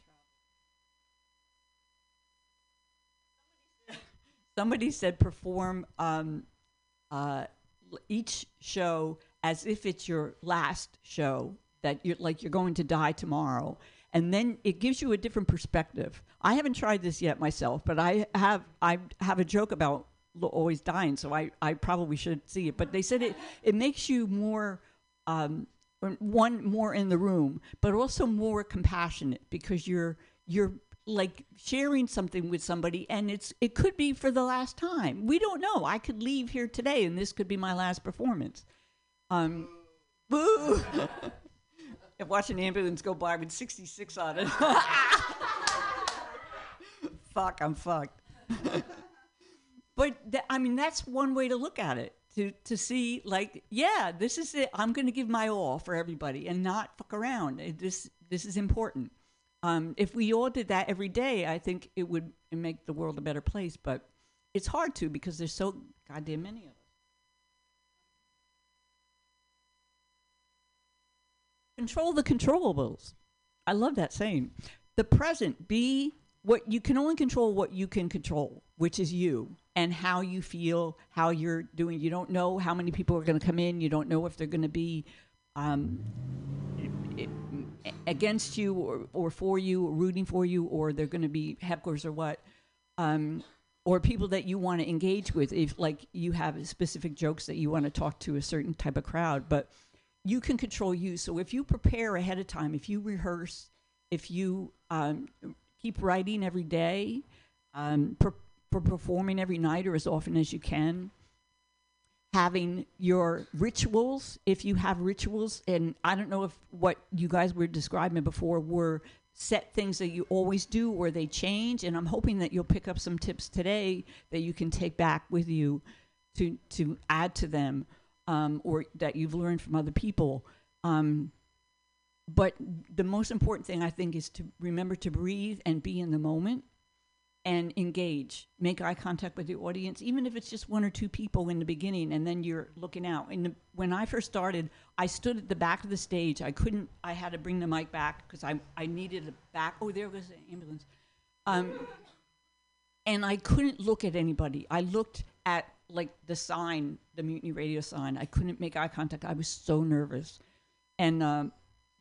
Somebody 4.57 4.91
said 4.91 5.19
perform 5.19 5.87
um, 5.99 6.45
uh, 7.11 7.45
each 8.09 8.47
show 8.59 9.19
as 9.43 9.67
if 9.67 9.87
it's 9.87 10.09
your 10.09 10.35
last 10.43 10.99
show 11.03 11.55
that 11.83 12.01
you're 12.03 12.17
like 12.19 12.43
you're 12.43 12.51
going 12.51 12.75
to 12.75 12.85
die 12.85 13.13
tomorrow. 13.13 13.79
And 14.13 14.33
then 14.33 14.59
it 14.65 14.81
gives 14.81 15.03
you 15.03 15.13
a 15.13 15.17
different 15.17 15.47
perspective. 15.47 16.23
I 16.41 16.55
haven't 16.55 16.73
tried 16.73 17.03
this 17.03 17.21
yet 17.21 17.39
myself 17.39 17.83
but 17.85 17.99
i 17.99 18.27
have 18.35 18.65
i 18.81 18.99
have 19.21 19.39
a 19.39 19.45
joke 19.45 19.73
about 19.73 20.07
always 20.41 20.81
dying 20.81 21.17
so 21.17 21.35
i, 21.35 21.51
I 21.63 21.75
probably 21.75 22.17
should 22.17 22.41
see 22.49 22.69
it. 22.69 22.77
But 22.77 22.93
they 22.93 23.03
said 23.03 23.23
it, 23.23 23.37
it 23.63 23.75
makes 23.75 24.09
you 24.09 24.27
more 24.27 24.81
um, 25.27 25.67
one 26.19 26.65
more 26.65 26.95
in 26.95 27.09
the 27.09 27.19
room 27.19 27.61
but 27.81 27.95
also 27.95 28.27
more 28.27 28.65
compassionate 28.65 29.43
because 29.51 29.87
you're 29.87 30.17
you're 30.47 30.73
like 31.07 31.45
sharing 31.57 32.07
something 32.09 32.51
with 32.51 32.63
somebody 32.63 33.09
and 33.09 33.31
it's 33.31 33.55
it 33.61 33.75
could 33.75 33.97
be 33.97 34.13
for 34.13 34.31
the 34.31 34.43
last 34.43 34.77
time. 34.77 35.27
We 35.27 35.39
don't 35.39 35.61
know. 35.61 35.85
I 35.85 35.99
could 35.99 36.23
leave 36.23 36.51
here 36.51 36.67
today 36.67 37.05
and 37.05 37.17
this 37.17 37.33
could 37.33 37.47
be 37.47 37.57
my 37.57 37.75
last 37.75 38.03
performance. 38.03 38.65
Um 39.31 39.69
boo 40.29 40.83
and 42.19 42.29
watch 42.29 42.51
an 42.51 42.59
ambulance 42.59 43.03
go 43.03 43.15
by 43.15 43.37
with 43.37 43.53
66 43.53 44.19
on 44.19 44.39
it. 44.41 44.49
Fuck 47.35 47.61
i'm 47.63 47.75
fucked. 47.75 48.21
But 49.97 50.31
th- 50.31 50.45
i 50.51 50.59
mean 50.59 50.77
that's 50.77 51.07
one 51.07 51.35
way 51.35 51.49
to 51.49 51.57
look 51.57 51.79
at 51.79 51.97
it 51.97 52.15
to 52.35 52.53
to 52.65 52.77
see 52.77 53.23
like 53.25 53.65
yeah 53.71 54.13
this 54.17 54.37
is 54.37 54.55
it. 54.55 54.69
I'm 54.75 54.93
going 54.93 55.07
to 55.07 55.13
give 55.13 55.29
my 55.29 55.49
all 55.49 55.79
for 55.79 55.95
everybody 55.95 56.49
and 56.49 56.63
not 56.63 56.91
fuck 56.99 57.15
around. 57.15 57.61
This 57.79 58.11
this 58.29 58.45
is 58.45 58.59
important 58.59 59.11
um, 59.67 59.95
if 59.97 60.15
we 60.15 60.33
all 60.33 60.51
did 60.51 60.69
that 60.69 60.89
every 60.89 61.09
day 61.09 61.47
i 61.47 61.59
think 61.59 61.91
it 61.97 62.09
would 62.09 62.31
make 62.53 62.87
the 62.87 62.93
world 62.93 63.19
a 63.19 63.21
better 63.21 63.41
place 63.41 63.77
but 63.77 64.09
it's 64.57 64.67
hard 64.67 64.95
to 64.95 65.11
because 65.11 65.37
there's 65.37 65.53
so 65.53 65.77
goddamn 66.09 66.43
many 66.43 66.65
of 66.65 66.71
us. 66.71 66.73
Control 71.77 72.15
the 72.15 72.23
controllables. 72.23 73.13
I 73.67 73.73
love 73.73 73.97
that 73.97 74.15
saying. 74.15 74.53
The 74.97 75.05
present 75.05 75.69
be 75.69 76.15
what 76.43 76.63
you 76.73 76.81
can 76.81 76.97
only 76.97 77.17
control 77.17 77.53
what 77.53 77.75
you 77.75 77.87
can 77.87 78.09
control 78.09 78.63
which 78.79 78.99
is 78.99 79.13
you 79.13 79.57
and 79.75 79.93
how 79.93 80.23
you 80.23 80.41
feel 80.41 80.97
how 81.11 81.31
you're 81.31 81.65
doing. 81.75 82.01
You 82.01 82.09
don't 82.09 82.31
know 82.31 82.57
how 82.57 82.73
many 82.73 82.91
people 82.93 83.17
are 83.19 83.25
going 83.25 83.39
to 83.39 83.45
come 83.45 83.59
in. 83.59 83.83
You 83.83 83.91
don't 83.91 84.09
know 84.09 84.25
if 84.25 84.37
they're 84.37 84.47
going 84.47 84.63
to 84.63 84.69
be 84.69 85.05
um, 85.55 85.99
against 88.07 88.59
you 88.59 88.75
or, 88.75 89.07
or 89.13 89.31
for 89.31 89.59
you 89.59 89.87
or 89.87 89.93
rooting 89.93 90.25
for 90.25 90.45
you 90.45 90.65
or 90.65 90.93
they're 90.93 91.07
going 91.07 91.23
to 91.23 91.29
be 91.29 91.57
hecklers 91.63 92.05
or 92.05 92.13
what 92.13 92.41
um, 92.99 93.43
or 93.85 94.01
people 94.01 94.29
that 94.29 94.45
you 94.45 94.59
want 94.59 94.81
to 94.81 94.89
engage 94.89 95.35
with. 95.35 95.53
If 95.53 95.79
like 95.79 96.07
you 96.13 96.33
have 96.33 96.67
specific 96.67 97.15
jokes 97.15 97.47
that 97.47 97.57
you 97.57 97.71
want 97.71 97.85
to 97.85 97.91
talk 97.91 98.19
to 98.21 98.37
a 98.37 98.43
certain 98.43 98.75
type 98.75 98.97
of 98.97 99.05
crowd 99.05 99.49
but 99.49 99.69
you 100.25 100.41
can 100.41 100.57
control 100.57 100.95
you. 100.95 101.17
So 101.17 101.39
if 101.39 101.55
you 101.55 101.63
prepare 101.63 102.17
ahead 102.17 102.39
of 102.39 102.47
time 102.47 102.75
if 102.75 102.89
you 102.89 103.01
rehearse 103.01 103.71
if 104.11 104.31
you 104.31 104.73
um, 104.91 105.29
keep 105.81 106.01
writing 106.01 106.45
every 106.45 106.65
day 106.65 107.23
um, 107.75 108.17
per- 108.19 108.35
for 108.71 108.81
performing 108.81 109.41
every 109.41 109.59
night 109.59 109.87
or 109.87 109.95
as 109.95 110.07
often 110.07 110.37
as 110.37 110.53
you 110.53 110.59
can 110.59 111.11
having 112.37 112.85
your 112.99 113.47
rituals 113.55 114.39
if 114.45 114.63
you 114.63 114.75
have 114.75 115.01
rituals 115.01 115.63
and 115.67 115.95
i 116.05 116.15
don't 116.15 116.29
know 116.29 116.45
if 116.45 116.53
what 116.71 116.99
you 117.15 117.29
guys 117.29 117.55
were 117.55 117.67
describing 117.67 118.23
before 118.23 118.61
were 118.61 119.01
set 119.33 119.73
things 119.73 119.97
that 119.99 120.09
you 120.09 120.27
always 120.29 120.67
do 120.67 120.93
or 120.93 121.11
they 121.11 121.27
change 121.27 121.83
and 121.83 121.97
i'm 121.97 122.05
hoping 122.05 122.39
that 122.39 122.53
you'll 122.53 122.63
pick 122.63 122.89
up 122.89 122.99
some 122.99 123.19
tips 123.19 123.49
today 123.49 124.05
that 124.31 124.41
you 124.41 124.53
can 124.53 124.71
take 124.71 124.99
back 124.99 125.25
with 125.31 125.49
you 125.49 125.81
to 126.37 126.59
to 126.69 126.99
add 127.09 127.35
to 127.35 127.47
them 127.47 127.87
um, 128.29 128.61
or 128.65 128.85
that 128.97 129.17
you've 129.17 129.35
learned 129.35 129.63
from 129.63 129.75
other 129.75 129.93
people. 129.93 130.45
Um, 130.85 131.33
but 132.29 132.55
the 132.93 133.05
most 133.05 133.31
important 133.31 133.65
thing 133.65 133.85
i 133.85 133.91
think 133.91 134.17
is 134.17 134.29
to 134.29 134.43
remember 134.59 134.97
to 134.97 135.13
breathe 135.13 135.61
and 135.65 135.81
be 135.81 136.01
in 136.01 136.11
the 136.11 136.19
moment 136.19 136.65
and 137.47 137.73
engage. 137.77 138.49
Make 138.59 138.81
eye 138.81 138.95
contact 138.95 139.37
with 139.37 139.47
the 139.47 139.55
audience 139.55 140.03
even 140.03 140.27
if 140.27 140.35
it's 140.35 140.51
just 140.51 140.69
one 140.69 140.85
or 140.85 140.91
two 140.91 141.09
people 141.09 141.49
in 141.49 141.61
the 141.61 141.65
beginning 141.65 142.13
and 142.13 142.27
then 142.27 142.43
you're 142.43 142.69
looking 142.77 143.07
out. 143.07 143.29
And 143.31 143.55
when 143.75 143.93
i 143.93 144.05
first 144.05 144.27
started 144.27 144.69
i 144.99 145.07
stood 145.07 145.39
at 145.39 145.49
the 145.49 145.55
back 145.55 145.85
of 145.85 145.89
the 145.89 145.97
stage. 145.97 146.43
I 146.43 146.51
couldn't 146.51 146.91
i 147.05 147.13
had 147.13 147.33
to 147.33 147.39
bring 147.39 147.61
the 147.61 147.67
mic 147.69 147.91
back 147.93 148.27
because 148.27 148.43
I, 148.43 148.61
I 148.77 148.87
needed 148.87 149.29
a 149.29 149.33
back 149.55 149.77
oh 149.81 149.93
there 149.93 150.09
goes 150.09 150.25
the 150.27 150.53
ambulance. 150.53 150.85
Um, 151.47 151.73
and 153.07 153.25
i 153.25 153.37
couldn't 153.37 153.79
look 153.79 154.05
at 154.05 154.17
anybody. 154.17 154.67
I 154.69 154.81
looked 154.81 155.25
at 155.47 155.67
like 155.89 156.11
the 156.27 156.35
sign 156.35 156.99
the 157.15 157.23
mutiny 157.23 157.53
radio 157.53 157.81
sign. 157.81 158.19
I 158.19 158.25
couldn't 158.25 158.59
make 158.59 158.77
eye 158.77 158.89
contact. 158.89 159.25
I 159.25 159.35
was 159.35 159.47
so 159.47 159.85
nervous. 159.85 160.41
And 160.99 161.23
um, 161.23 161.53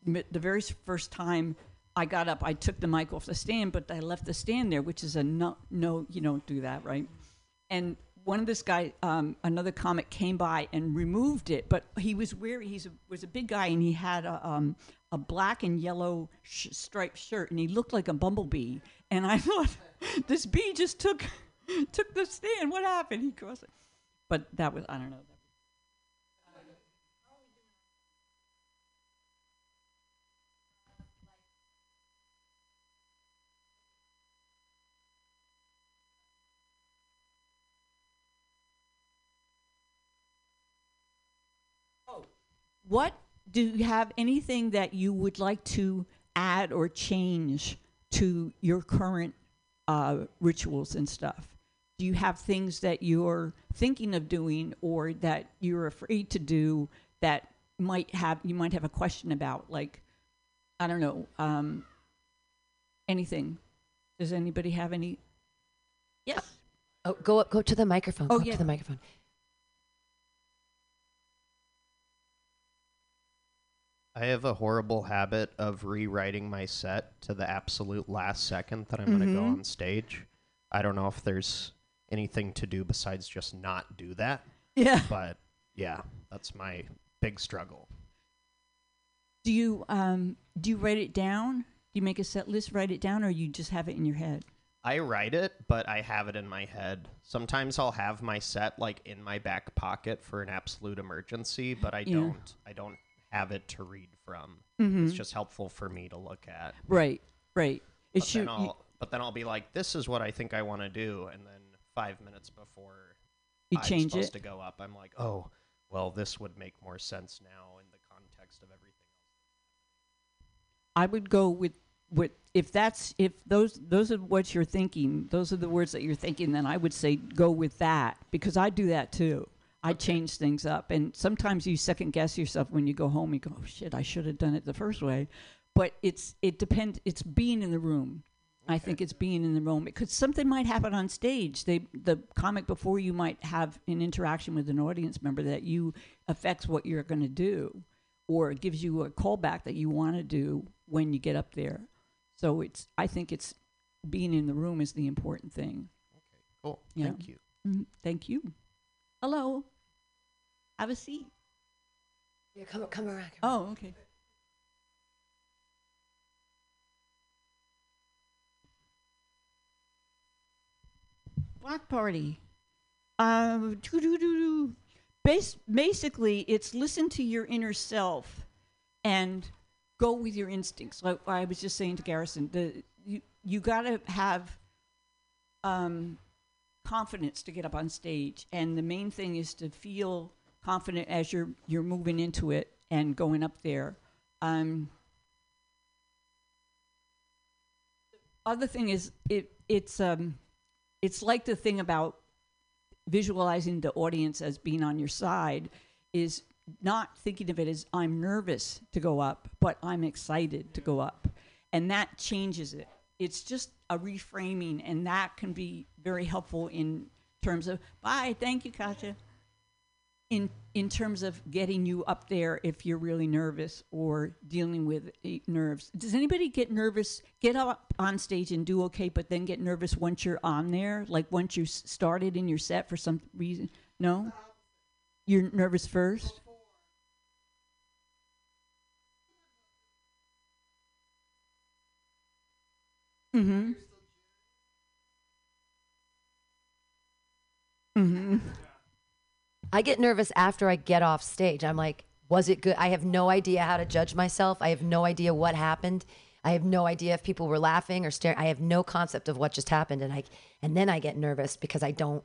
the 0.05 0.39
very 0.39 0.61
first 0.61 1.11
time 1.11 1.55
I 1.95 2.05
got 2.05 2.27
up, 2.27 2.43
I 2.43 2.53
took 2.53 2.79
the 2.79 2.87
mic 2.87 3.13
off 3.13 3.25
the 3.25 3.35
stand, 3.35 3.71
but 3.71 3.89
I 3.89 3.99
left 3.99 4.25
the 4.25 4.33
stand 4.33 4.71
there, 4.71 4.81
which 4.81 5.03
is 5.03 5.15
a 5.15 5.23
no, 5.23 5.57
no, 5.71 6.05
you 6.09 6.21
don't 6.21 6.45
do 6.45 6.61
that, 6.61 6.83
right? 6.83 7.07
And 7.69 7.95
one 8.25 8.39
of 8.39 8.45
this 8.45 8.61
guy, 8.61 8.93
um, 9.01 9.35
another 9.43 9.71
comic, 9.71 10.09
came 10.09 10.35
by 10.35 10.67
and 10.73 10.95
removed 10.95 11.49
it, 11.51 11.69
but 11.69 11.85
he 11.97 12.15
was 12.15 12.35
wearing, 12.35 12.67
he 12.67 12.81
was 13.07 13.23
a 13.23 13.27
big 13.27 13.47
guy, 13.47 13.67
and 13.67 13.81
he 13.81 13.93
had 13.93 14.25
a, 14.25 14.45
um, 14.45 14.75
a 15.11 15.17
black 15.17 15.63
and 15.63 15.79
yellow 15.79 16.29
sh- 16.41 16.67
striped 16.71 17.17
shirt, 17.17 17.51
and 17.51 17.59
he 17.59 17.67
looked 17.67 17.93
like 17.93 18.07
a 18.07 18.13
bumblebee. 18.13 18.79
And 19.11 19.25
I 19.25 19.37
thought, 19.39 19.77
this 20.27 20.45
bee 20.45 20.73
just 20.73 20.99
took 20.99 21.23
took 21.91 22.13
the 22.13 22.25
stand. 22.25 22.71
What 22.71 22.83
happened? 22.83 23.23
He 23.23 23.31
crossed 23.31 23.63
it. 23.63 23.69
But 24.29 24.47
that 24.53 24.73
was, 24.73 24.85
I 24.89 24.97
don't 24.97 25.11
know. 25.11 25.17
What 42.87 43.13
do 43.51 43.61
you 43.61 43.83
have 43.83 44.11
anything 44.17 44.71
that 44.71 44.93
you 44.93 45.13
would 45.13 45.39
like 45.39 45.63
to 45.65 46.05
add 46.35 46.71
or 46.71 46.87
change 46.87 47.77
to 48.11 48.51
your 48.61 48.81
current 48.81 49.33
uh, 49.87 50.17
rituals 50.39 50.95
and 50.95 51.07
stuff? 51.07 51.47
Do 51.97 52.05
you 52.05 52.13
have 52.13 52.39
things 52.39 52.81
that 52.81 53.01
you're 53.01 53.53
thinking 53.73 54.15
of 54.15 54.27
doing 54.27 54.73
or 54.81 55.13
that 55.13 55.49
you're 55.59 55.87
afraid 55.87 56.29
to 56.31 56.39
do 56.39 56.89
that 57.21 57.47
might 57.79 58.13
have 58.13 58.39
you 58.43 58.53
might 58.53 58.73
have 58.73 58.83
a 58.83 58.89
question 58.89 59.31
about? 59.31 59.65
Like, 59.69 60.01
I 60.79 60.87
don't 60.87 60.99
know, 60.99 61.27
um, 61.39 61.85
anything. 63.07 63.57
Does 64.19 64.33
anybody 64.33 64.71
have 64.71 64.93
any? 64.93 65.19
Yes. 66.25 66.57
Oh, 67.05 67.13
go 67.23 67.39
up, 67.39 67.49
go 67.49 67.61
to 67.61 67.75
the 67.75 67.85
microphone. 67.85 68.27
Oh, 68.29 68.37
go 68.37 68.41
up 68.41 68.45
yeah. 68.45 68.51
to 68.53 68.57
the 68.57 68.65
microphone. 68.65 68.99
I 74.15 74.25
have 74.27 74.45
a 74.45 74.53
horrible 74.53 75.03
habit 75.03 75.51
of 75.57 75.83
rewriting 75.83 76.49
my 76.49 76.65
set 76.65 77.19
to 77.23 77.33
the 77.33 77.49
absolute 77.49 78.07
last 78.07 78.45
second 78.47 78.87
that 78.89 78.99
I'm 79.01 79.07
going 79.07 79.19
to 79.27 79.33
go 79.33 79.43
on 79.43 79.63
stage. 79.63 80.25
I 80.71 80.81
don't 80.81 80.95
know 80.95 81.07
if 81.07 81.21
there's 81.23 81.73
anything 82.11 82.53
to 82.53 82.65
do 82.67 82.83
besides 82.85 83.27
just 83.27 83.53
not 83.53 83.97
do 83.97 84.13
that. 84.15 84.45
Yeah. 84.75 85.01
But 85.09 85.37
yeah, 85.75 86.01
that's 86.31 86.55
my 86.55 86.83
big 87.21 87.39
struggle. 87.39 87.89
Do 89.43 89.51
you 89.51 89.85
um 89.89 90.37
do 90.59 90.69
you 90.71 90.77
write 90.77 90.97
it 90.97 91.13
down? 91.13 91.59
Do 91.59 91.65
you 91.99 92.01
make 92.01 92.19
a 92.19 92.23
set 92.23 92.47
list, 92.47 92.71
write 92.71 92.91
it 92.91 92.99
down, 93.01 93.23
or 93.23 93.29
you 93.29 93.47
just 93.49 93.69
have 93.71 93.87
it 93.89 93.95
in 93.95 94.05
your 94.05 94.15
head? 94.15 94.43
I 94.83 94.99
write 94.99 95.33
it, 95.33 95.51
but 95.67 95.87
I 95.89 96.01
have 96.01 96.27
it 96.27 96.35
in 96.35 96.47
my 96.47 96.65
head. 96.65 97.07
Sometimes 97.21 97.79
I'll 97.79 97.91
have 97.91 98.21
my 98.21 98.39
set 98.39 98.77
like 98.79 99.01
in 99.05 99.21
my 99.21 99.39
back 99.39 99.75
pocket 99.75 100.23
for 100.23 100.41
an 100.41 100.49
absolute 100.49 100.99
emergency, 100.99 101.73
but 101.73 101.93
I 101.93 101.99
Yeah. 101.99 102.15
don't 102.15 102.53
I 102.65 102.73
don't 102.73 102.97
have 103.35 103.51
it 103.51 103.67
to 103.67 103.83
read 103.83 104.09
from. 104.25 104.57
Mhm. 104.79 105.05
It's 105.05 105.13
just 105.13 105.33
helpful 105.33 105.67
for 105.69 105.89
me 105.89 106.07
to 106.09 106.17
look 106.17 106.47
at. 106.47 106.73
Right, 106.87 107.21
right. 107.53 107.83
But 108.13 108.23
should. 108.23 108.41
then 108.41 108.49
I'll 108.49 108.85
but 108.99 109.11
then 109.11 109.19
I'll 109.21 109.31
be 109.33 109.43
like, 109.43 109.73
this 109.73 109.93
is 109.93 110.07
what 110.07 110.21
I 110.21 110.31
think 110.31 110.53
I 110.53 110.61
want 110.61 110.81
to 110.81 110.89
do, 110.89 111.27
and 111.27 111.45
then 111.45 111.61
five 111.95 112.21
minutes 112.21 112.49
before 112.49 113.17
You 113.71 113.77
I'm 113.79 113.83
change 113.83 114.11
supposed 114.13 114.29
it? 114.35 114.39
to 114.39 114.43
go 114.43 114.61
up, 114.61 114.75
I'm 114.79 114.95
like, 114.95 115.11
oh, 115.19 115.49
well, 115.89 116.11
this 116.11 116.39
would 116.39 116.57
make 116.57 116.73
more 116.81 116.97
sense 116.97 117.41
now 117.43 117.77
in 117.79 117.85
the 117.91 117.97
context 118.09 118.63
of 118.63 118.69
everything. 118.71 118.93
I 120.95 121.05
would 121.07 121.29
go 121.29 121.49
with 121.49 121.73
with 122.09 122.31
if 122.53 122.71
that's 122.71 123.13
if 123.17 123.33
those 123.45 123.73
those 123.89 124.11
are 124.13 124.17
what 124.17 124.53
you're 124.55 124.63
thinking, 124.63 125.27
those 125.29 125.51
are 125.51 125.57
the 125.57 125.67
words 125.69 125.91
that 125.91 126.03
you're 126.03 126.15
thinking, 126.15 126.53
then 126.53 126.65
I 126.65 126.77
would 126.77 126.93
say 126.93 127.17
go 127.17 127.51
with 127.51 127.77
that 127.79 128.17
because 128.31 128.55
I 128.55 128.69
do 128.69 128.87
that 128.87 129.11
too. 129.11 129.49
I 129.85 129.93
change 129.93 130.37
things 130.37 130.65
up, 130.65 130.91
and 130.91 131.15
sometimes 131.15 131.67
you 131.67 131.77
second 131.77 132.11
guess 132.11 132.37
yourself 132.37 132.69
when 132.71 132.87
you 132.87 132.93
go 132.93 133.07
home. 133.09 133.33
You 133.33 133.39
go, 133.39 133.51
oh, 133.57 133.63
"Shit, 133.65 133.93
I 133.93 134.01
should 134.01 134.25
have 134.25 134.37
done 134.37 134.55
it 134.55 134.65
the 134.65 134.73
first 134.73 135.01
way," 135.01 135.27
but 135.73 135.93
it's 136.01 136.35
it 136.41 136.59
depends. 136.59 136.99
It's 137.05 137.21
being 137.21 137.61
in 137.61 137.71
the 137.71 137.79
room. 137.79 138.23
I 138.67 138.79
think 138.79 138.99
it's 138.99 139.13
being 139.13 139.43
in 139.43 139.53
the 139.53 139.61
room 139.61 139.83
because 139.83 140.11
something 140.11 140.49
might 140.49 140.65
happen 140.65 140.93
on 140.95 141.07
stage. 141.07 141.65
They 141.65 141.85
the 141.93 142.17
comic 142.35 142.65
before 142.65 142.97
you 142.97 143.13
might 143.13 143.43
have 143.43 143.79
an 143.87 144.01
interaction 144.01 144.55
with 144.55 144.69
an 144.69 144.79
audience 144.79 145.21
member 145.21 145.43
that 145.43 145.61
you 145.61 145.93
affects 146.27 146.67
what 146.67 146.83
you're 146.87 147.03
going 147.03 147.21
to 147.21 147.27
do, 147.27 147.83
or 148.27 148.49
it 148.49 148.61
gives 148.61 148.83
you 148.83 149.03
a 149.03 149.11
callback 149.11 149.65
that 149.65 149.75
you 149.75 149.91
want 149.91 150.15
to 150.15 150.23
do 150.23 150.65
when 150.87 151.13
you 151.13 151.19
get 151.19 151.35
up 151.35 151.53
there. 151.53 151.81
So 152.35 152.61
it's 152.61 152.87
I 152.97 153.05
think 153.05 153.31
it's 153.31 153.53
being 154.09 154.33
in 154.33 154.47
the 154.47 154.55
room 154.55 154.81
is 154.81 154.93
the 154.93 155.05
important 155.05 155.53
thing. 155.53 155.89
Okay, 156.15 156.41
cool. 156.63 156.81
Yeah. 156.95 157.05
Thank 157.05 157.27
you. 157.27 157.37
Mhm. 157.67 157.85
Thank 158.01 158.29
you. 158.29 158.41
Hello. 159.21 159.63
Have 160.79 160.89
a 160.89 160.95
seat. 160.95 161.25
Yeah, 162.53 162.65
come 162.65 162.85
come 162.87 163.07
around. 163.07 163.31
Oh, 163.43 163.69
okay. 163.71 163.93
Block 171.61 171.87
party. 171.89 172.39
Um. 173.19 173.81
Bas- 175.23 175.57
basically, 175.69 176.41
it's 176.41 176.75
listen 176.75 177.09
to 177.09 177.23
your 177.23 177.45
inner 177.45 177.73
self 177.73 178.45
and 179.03 179.49
go 179.99 180.13
with 180.13 180.35
your 180.35 180.49
instincts. 180.49 181.01
Like 181.03 181.19
I 181.27 181.45
was 181.45 181.59
just 181.59 181.77
saying 181.77 181.97
to 181.97 182.03
Garrison, 182.03 182.49
the 182.51 182.83
you 183.03 183.21
you 183.43 183.59
got 183.59 183.83
to 183.83 183.99
have 184.11 184.57
um, 185.63 186.17
confidence 186.85 187.41
to 187.43 187.51
get 187.51 187.65
up 187.65 187.75
on 187.75 187.89
stage, 187.89 188.47
and 188.51 188.77
the 188.77 188.83
main 188.83 189.09
thing 189.09 189.35
is 189.37 189.53
to 189.55 189.69
feel 189.69 190.31
confident 190.65 191.07
as 191.07 191.31
you're 191.31 191.49
you're 191.67 191.83
moving 191.83 192.19
into 192.19 192.51
it 192.51 192.71
and 192.89 193.15
going 193.15 193.43
up 193.43 193.61
there. 193.61 193.95
Um, 194.41 194.89
other 198.45 198.67
thing 198.67 198.89
is 198.89 199.11
it 199.29 199.51
it's 199.69 199.99
um 199.99 200.37
it's 201.01 201.21
like 201.21 201.45
the 201.45 201.55
thing 201.55 201.79
about 201.79 202.17
visualizing 203.07 203.79
the 203.81 203.91
audience 203.91 204.41
as 204.41 204.57
being 204.57 204.83
on 204.83 204.97
your 204.97 205.07
side 205.07 205.69
is 206.13 206.41
not 206.81 207.15
thinking 207.19 207.51
of 207.51 207.59
it 207.59 207.67
as 207.67 207.85
I'm 207.93 208.19
nervous 208.19 208.81
to 208.93 208.99
go 208.99 209.19
up, 209.19 209.47
but 209.59 209.77
I'm 209.83 210.03
excited 210.03 210.73
to 210.73 210.81
go 210.81 210.99
up. 210.99 211.27
And 211.73 211.91
that 211.91 212.17
changes 212.17 212.73
it. 212.73 212.87
It's 213.19 213.43
just 213.43 213.69
a 213.89 213.99
reframing, 213.99 214.81
and 214.83 215.05
that 215.05 215.37
can 215.37 215.53
be 215.53 215.85
very 216.03 216.25
helpful 216.25 216.67
in 216.69 217.05
terms 217.43 217.67
of, 217.67 217.79
bye, 218.01 218.35
thank 218.39 218.65
you, 218.65 218.71
Katja. 218.71 219.15
In, 220.35 220.49
in 220.73 220.89
terms 220.89 221.23
of 221.23 221.41
getting 221.49 221.85
you 221.85 222.03
up 222.03 222.27
there 222.27 222.59
if 222.61 222.85
you're 222.85 222.97
really 222.97 223.25
nervous 223.25 223.85
or 223.89 224.35
dealing 224.49 224.85
with 224.85 225.09
eh, 225.23 225.39
nerves. 225.47 225.89
Does 225.97 226.13
anybody 226.13 226.49
get 226.49 226.69
nervous, 226.69 227.21
get 227.41 227.55
up 227.55 227.93
on 227.97 228.17
stage 228.17 228.51
and 228.51 228.65
do 228.65 228.83
okay, 228.83 229.07
but 229.07 229.29
then 229.29 229.45
get 229.45 229.61
nervous 229.61 229.95
once 229.95 230.25
you're 230.25 230.41
on 230.43 230.71
there? 230.71 231.05
Like 231.07 231.31
once 231.31 231.55
you 231.55 231.65
started 231.65 232.35
in 232.35 232.49
your 232.49 232.57
set 232.57 232.89
for 232.89 232.97
some 232.97 233.21
reason? 233.37 233.69
No? 233.97 234.29
You're 235.25 235.49
nervous 235.53 235.87
first? 235.87 236.41
Mm-hmm. 243.33 243.71
I 249.75 249.81
get 249.81 249.99
nervous 249.99 250.31
after 250.37 250.69
I 250.69 250.77
get 250.77 251.01
off 251.03 251.21
stage. 251.21 251.65
I'm 251.65 251.75
like, 251.75 252.05
was 252.29 252.47
it 252.47 252.61
good? 252.61 252.75
I 252.77 252.87
have 252.89 253.03
no 253.03 253.29
idea 253.29 253.61
how 253.63 253.75
to 253.75 253.83
judge 253.83 254.15
myself. 254.15 254.57
I 254.61 254.69
have 254.69 254.81
no 254.81 255.03
idea 255.03 255.33
what 255.33 255.53
happened. 255.53 256.05
I 256.45 256.51
have 256.51 256.63
no 256.63 256.87
idea 256.87 257.13
if 257.13 257.23
people 257.23 257.49
were 257.49 257.59
laughing 257.59 258.05
or 258.05 258.11
staring. 258.11 258.37
I 258.37 258.45
have 258.45 258.61
no 258.61 258.83
concept 258.83 259.27
of 259.27 259.37
what 259.37 259.51
just 259.51 259.67
happened, 259.67 260.01
and 260.01 260.13
I 260.13 260.23
and 260.61 260.77
then 260.77 260.87
I 260.87 260.99
get 260.99 261.17
nervous 261.17 261.57
because 261.57 261.83
I 261.83 261.91
don't. 261.91 262.23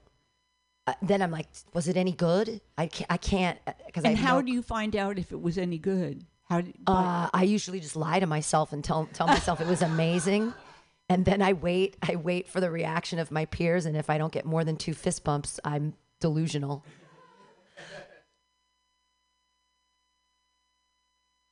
Uh, 0.87 0.93
then 1.03 1.23
I'm 1.23 1.33
like, 1.33 1.49
was 1.75 1.89
it 1.89 1.97
any 1.97 2.13
good? 2.13 2.61
I 2.79 2.87
can't. 2.87 3.11
I 3.11 3.17
can't 3.17 3.59
because 3.85 4.05
I 4.05 4.11
And 4.11 4.19
how 4.19 4.37
no- 4.37 4.43
do 4.43 4.53
you 4.53 4.63
find 4.63 4.95
out 4.95 5.19
if 5.19 5.33
it 5.33 5.43
was 5.43 5.59
any 5.59 5.79
good? 5.79 6.25
How 6.49 6.61
do, 6.61 6.73
Uh, 6.87 7.31
I 7.35 7.43
usually 7.43 7.81
just 7.81 7.97
lie 7.97 8.21
to 8.21 8.27
myself 8.27 8.73
and 8.73 8.85
tell 8.85 9.09
tell 9.13 9.27
myself 9.27 9.61
it 9.61 9.67
was 9.67 9.83
amazing, 9.83 10.55
and 11.09 11.25
then 11.25 11.43
I 11.43 11.55
wait. 11.55 11.97
I 12.01 12.15
wait 12.15 12.47
for 12.49 12.61
the 12.61 12.71
reaction 12.71 13.19
of 13.19 13.33
my 13.33 13.45
peers, 13.47 13.87
and 13.87 13.97
if 13.97 14.09
I 14.09 14.19
don't 14.19 14.33
get 14.33 14.45
more 14.45 14.63
than 14.63 14.77
two 14.77 14.95
fist 14.95 15.25
bumps, 15.25 15.59
I'm 15.65 15.95
delusional. 16.21 16.85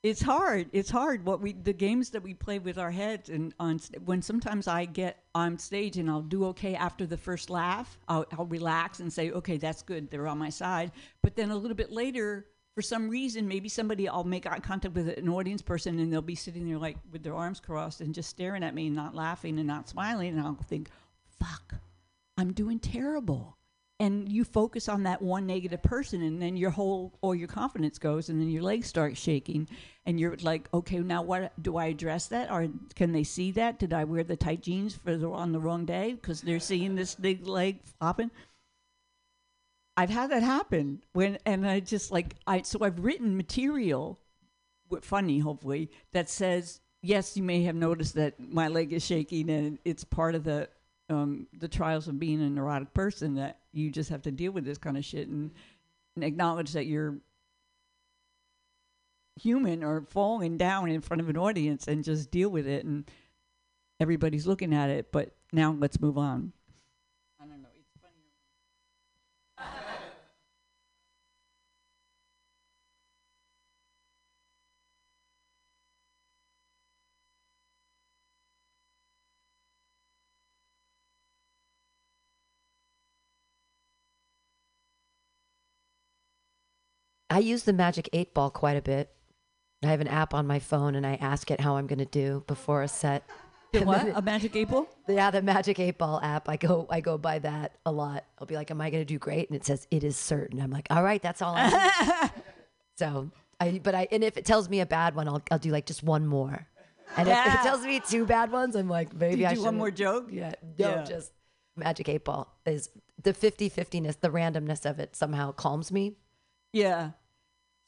It's 0.04 0.22
hard. 0.22 0.68
It's 0.72 0.90
hard. 0.90 1.24
What 1.24 1.40
we 1.40 1.54
the 1.54 1.72
games 1.72 2.10
that 2.10 2.22
we 2.22 2.32
play 2.32 2.60
with 2.60 2.78
our 2.78 2.90
heads 2.90 3.30
and 3.30 3.52
on 3.58 3.80
when 4.04 4.22
sometimes 4.22 4.68
I 4.68 4.84
get 4.84 5.24
on 5.34 5.58
stage 5.58 5.96
and 5.96 6.08
I'll 6.08 6.22
do 6.22 6.44
okay 6.46 6.76
after 6.76 7.04
the 7.04 7.16
first 7.16 7.50
laugh. 7.50 7.98
I'll, 8.06 8.24
I'll 8.38 8.46
relax 8.46 9.00
and 9.00 9.12
say, 9.12 9.32
okay, 9.32 9.56
that's 9.56 9.82
good. 9.82 10.08
They're 10.08 10.28
on 10.28 10.38
my 10.38 10.50
side. 10.50 10.92
But 11.20 11.34
then 11.34 11.50
a 11.50 11.56
little 11.56 11.76
bit 11.76 11.90
later, 11.90 12.46
for 12.76 12.82
some 12.82 13.08
reason, 13.08 13.48
maybe 13.48 13.68
somebody 13.68 14.08
I'll 14.08 14.22
make 14.22 14.46
eye 14.46 14.60
contact 14.60 14.94
with 14.94 15.08
an 15.08 15.28
audience 15.28 15.62
person 15.62 15.98
and 15.98 16.12
they'll 16.12 16.22
be 16.22 16.36
sitting 16.36 16.68
there 16.68 16.78
like 16.78 16.96
with 17.10 17.24
their 17.24 17.34
arms 17.34 17.58
crossed 17.58 18.00
and 18.00 18.14
just 18.14 18.30
staring 18.30 18.62
at 18.62 18.76
me 18.76 18.86
and 18.86 18.94
not 18.94 19.16
laughing 19.16 19.58
and 19.58 19.66
not 19.66 19.88
smiling, 19.88 20.28
and 20.28 20.40
I'll 20.40 20.54
think, 20.68 20.88
fuck, 21.40 21.74
I'm 22.36 22.52
doing 22.52 22.78
terrible. 22.78 23.57
And 24.00 24.30
you 24.30 24.44
focus 24.44 24.88
on 24.88 25.02
that 25.02 25.20
one 25.20 25.46
negative 25.46 25.82
person, 25.82 26.22
and 26.22 26.40
then 26.40 26.56
your 26.56 26.70
whole 26.70 27.18
or 27.20 27.34
your 27.34 27.48
confidence 27.48 27.98
goes, 27.98 28.28
and 28.28 28.40
then 28.40 28.48
your 28.48 28.62
legs 28.62 28.86
start 28.86 29.16
shaking, 29.16 29.68
and 30.06 30.20
you're 30.20 30.36
like, 30.36 30.68
okay, 30.72 30.98
now 30.98 31.22
what 31.22 31.52
do 31.60 31.76
I 31.76 31.86
address 31.86 32.26
that, 32.28 32.48
or 32.48 32.68
can 32.94 33.10
they 33.12 33.24
see 33.24 33.50
that? 33.52 33.80
Did 33.80 33.92
I 33.92 34.04
wear 34.04 34.22
the 34.22 34.36
tight 34.36 34.62
jeans 34.62 34.94
for 34.94 35.16
the 35.16 35.28
on 35.28 35.50
the 35.50 35.58
wrong 35.58 35.84
day 35.84 36.12
because 36.12 36.42
they're 36.42 36.60
seeing 36.60 36.94
this 36.94 37.16
big 37.16 37.48
leg 37.48 37.80
flopping? 37.98 38.30
I've 39.96 40.10
had 40.10 40.30
that 40.30 40.44
happen 40.44 41.02
when, 41.12 41.38
and 41.44 41.66
I 41.66 41.80
just 41.80 42.12
like 42.12 42.36
I 42.46 42.62
so 42.62 42.84
I've 42.84 43.00
written 43.00 43.36
material, 43.36 44.20
funny 45.02 45.40
hopefully 45.40 45.90
that 46.12 46.30
says 46.30 46.80
yes, 47.02 47.36
you 47.36 47.42
may 47.42 47.62
have 47.64 47.74
noticed 47.74 48.14
that 48.14 48.38
my 48.38 48.68
leg 48.68 48.92
is 48.92 49.04
shaking, 49.04 49.50
and 49.50 49.78
it's 49.84 50.04
part 50.04 50.36
of 50.36 50.44
the 50.44 50.68
um, 51.08 51.46
the 51.58 51.68
trials 51.68 52.08
of 52.08 52.18
being 52.18 52.42
a 52.42 52.50
neurotic 52.50 52.92
person 52.92 53.34
that 53.36 53.58
you 53.72 53.90
just 53.90 54.10
have 54.10 54.22
to 54.22 54.30
deal 54.30 54.52
with 54.52 54.64
this 54.64 54.78
kind 54.78 54.96
of 54.96 55.04
shit 55.04 55.28
and, 55.28 55.52
and 56.14 56.24
acknowledge 56.24 56.72
that 56.72 56.86
you're 56.86 57.16
human 59.40 59.84
or 59.84 60.02
falling 60.10 60.56
down 60.56 60.90
in 60.90 61.00
front 61.00 61.20
of 61.20 61.28
an 61.28 61.36
audience 61.36 61.86
and 61.86 62.04
just 62.04 62.30
deal 62.30 62.48
with 62.48 62.66
it 62.66 62.84
and 62.84 63.08
everybody's 64.00 64.46
looking 64.46 64.74
at 64.74 64.90
it 64.90 65.12
but 65.12 65.36
now 65.52 65.76
let's 65.78 66.00
move 66.00 66.18
on 66.18 66.52
I 87.38 87.40
use 87.40 87.62
the 87.62 87.72
magic 87.72 88.08
eight 88.12 88.34
ball 88.34 88.50
quite 88.50 88.76
a 88.76 88.82
bit. 88.82 89.10
I 89.84 89.86
have 89.86 90.00
an 90.00 90.08
app 90.08 90.34
on 90.34 90.44
my 90.48 90.58
phone, 90.58 90.96
and 90.96 91.06
I 91.06 91.14
ask 91.14 91.52
it 91.52 91.60
how 91.60 91.76
I'm 91.76 91.86
going 91.86 92.00
to 92.00 92.04
do 92.04 92.42
before 92.48 92.82
a 92.82 92.88
set. 92.88 93.22
The 93.72 93.80
what? 93.84 94.06
then 94.06 94.16
A 94.16 94.22
magic 94.22 94.56
eight 94.56 94.68
ball? 94.68 94.88
Yeah, 95.06 95.30
the 95.30 95.40
Magic 95.40 95.78
Eight 95.78 95.98
Ball 95.98 96.18
app. 96.20 96.48
I 96.48 96.56
go, 96.56 96.88
I 96.90 97.00
go 97.00 97.16
by 97.16 97.38
that 97.38 97.76
a 97.86 97.92
lot. 97.92 98.24
I'll 98.40 98.46
be 98.48 98.56
like, 98.56 98.72
"Am 98.72 98.80
I 98.80 98.90
going 98.90 99.02
to 99.02 99.04
do 99.04 99.18
great?" 99.20 99.48
And 99.48 99.54
it 99.56 99.64
says, 99.64 99.86
"It 99.92 100.02
is 100.02 100.16
certain." 100.16 100.60
I'm 100.60 100.72
like, 100.72 100.88
"All 100.90 101.04
right, 101.04 101.22
that's 101.22 101.40
all." 101.40 101.54
I 101.56 101.70
need." 102.24 102.30
so 102.96 103.30
I, 103.60 103.80
but 103.84 103.94
I, 103.94 104.08
and 104.10 104.24
if 104.24 104.36
it 104.36 104.44
tells 104.44 104.68
me 104.68 104.80
a 104.80 104.86
bad 104.86 105.14
one, 105.14 105.28
I'll, 105.28 105.40
I'll 105.52 105.60
do 105.60 105.70
like 105.70 105.86
just 105.86 106.02
one 106.02 106.26
more. 106.26 106.66
And 107.16 107.28
if 107.28 107.34
Yeah. 107.34 107.60
it 107.60 107.62
tells 107.62 107.84
me 107.84 108.00
two 108.00 108.26
bad 108.26 108.50
ones, 108.50 108.74
I'm 108.74 108.88
like, 108.88 109.14
maybe 109.14 109.46
I 109.46 109.54
do 109.54 109.62
one 109.62 109.76
more 109.78 109.92
joke? 109.92 110.28
Yeah, 110.32 110.54
no, 110.76 110.88
Yeah. 110.96 111.04
just 111.04 111.30
Magic 111.76 112.08
Eight 112.08 112.24
Ball 112.24 112.52
is 112.66 112.90
the 113.22 113.32
50-50ness, 113.32 114.16
the 114.20 114.28
randomness 114.30 114.84
of 114.88 114.98
it 114.98 115.14
somehow 115.14 115.52
calms 115.52 115.92
me. 115.92 116.16
Yeah. 116.72 117.12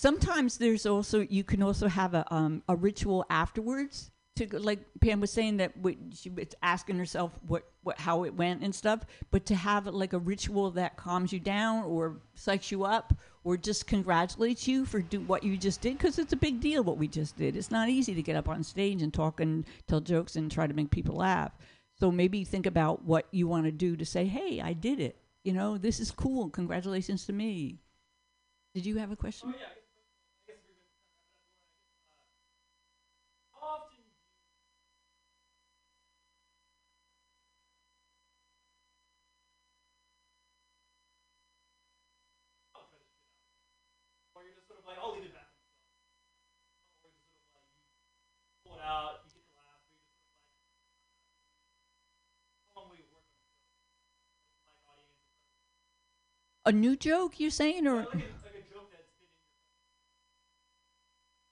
Sometimes 0.01 0.57
there's 0.57 0.86
also 0.86 1.26
you 1.28 1.44
can 1.44 1.62
also 1.62 1.86
have 1.86 2.14
a 2.14 2.24
um, 2.34 2.62
a 2.66 2.74
ritual 2.74 3.22
afterwards 3.28 4.11
to 4.36 4.59
like 4.59 4.78
Pam 5.03 5.20
was 5.20 5.30
saying 5.30 5.59
that 5.59 5.72
she 6.14 6.30
was 6.30 6.46
asking 6.62 6.96
herself 6.96 7.32
what 7.46 7.64
what 7.82 7.98
how 7.98 8.24
it 8.24 8.34
went 8.34 8.62
and 8.62 8.74
stuff, 8.74 9.05
but 9.30 9.44
to 9.44 9.55
have 9.55 9.86
like 9.88 10.14
a 10.14 10.18
ritual 10.18 10.70
that 10.70 10.96
calms 10.96 11.34
you 11.34 11.38
down 11.38 11.84
or 11.84 12.16
psychs 12.34 12.70
you 12.70 12.84
up 12.84 13.12
or 13.44 13.59
just 13.59 13.86
congratulates 13.86 14.66
you 14.66 14.86
for 14.86 15.03
do 15.03 15.20
what 15.20 15.44
you 15.44 15.59
just 15.59 15.82
did 15.82 15.98
because 15.98 16.18
it's 16.18 16.32
a 16.32 16.36
big 16.36 16.61
deal 16.61 16.82
what 16.82 16.96
we 16.96 17.07
just 17.07 17.36
did. 17.36 17.55
It's 17.55 17.70
not 17.70 17.90
easy 17.90 18.14
to 18.14 18.22
get 18.22 18.36
up 18.36 18.48
on 18.48 18.64
stage 18.64 19.03
and 19.03 19.12
talk 19.12 19.38
and 19.38 19.66
tell 19.86 20.01
jokes 20.01 20.34
and 20.34 20.51
try 20.51 20.66
to 20.66 20.72
make 20.72 20.90
people 20.90 21.16
laugh. 21.16 21.53
So 21.98 22.11
maybe 22.11 22.42
think 22.44 22.64
about 22.64 23.05
what 23.05 23.26
you 23.32 23.46
want 23.46 23.66
to 23.66 23.70
do 23.70 23.96
to 23.96 24.07
say, 24.07 24.24
"Hey, 24.24 24.62
I 24.62 24.72
did 24.72 24.98
it." 24.98 25.18
You 25.44 25.53
know, 25.53 25.76
this 25.76 26.01
is 26.01 26.11
cool. 26.11 26.48
Congratulations 26.48 27.26
to 27.26 27.34
me. 27.34 27.80
Did 28.74 28.86
you 28.86 28.96
have 28.96 29.12
a 29.12 29.16
question? 29.16 29.51
Or 29.51 29.53
you're 29.59 29.80
sort 44.71 44.79
of 44.79 44.87
like, 44.87 44.99
I'll 45.03 45.11
leave 45.18 45.27
it 45.27 45.35
back. 45.35 45.51
Or 46.95 47.03
you're 47.03 47.11
sort 47.18 47.43
of 47.43 47.51
like, 47.51 47.66
you 48.55 48.62
pull 48.62 48.79
it 48.79 48.87
out, 48.87 49.27
you 49.27 49.35
get 49.35 49.43
the 49.51 49.59
laugh, 49.59 49.83
or 49.83 49.91
you're 49.99 50.07
sort 50.07 50.23
of 50.23 50.31
like, 50.31 50.47
how 52.71 52.79
long 52.79 52.95
will 52.95 53.03
you 53.03 53.11
work 53.11 53.27
on 53.27 53.35
it? 53.43 53.51
Like 54.62 54.79
audience. 54.87 55.27
A 56.71 56.71
new 56.71 56.95
joke 56.95 57.43
you're 57.43 57.51
saying 57.51 57.91
or 57.91 58.07
Like 58.07 58.14
a, 58.14 58.31
like 58.47 58.62
a 58.62 58.66
joke 58.71 58.95
that's 58.95 59.11
been 59.18 59.27
in 59.27 59.35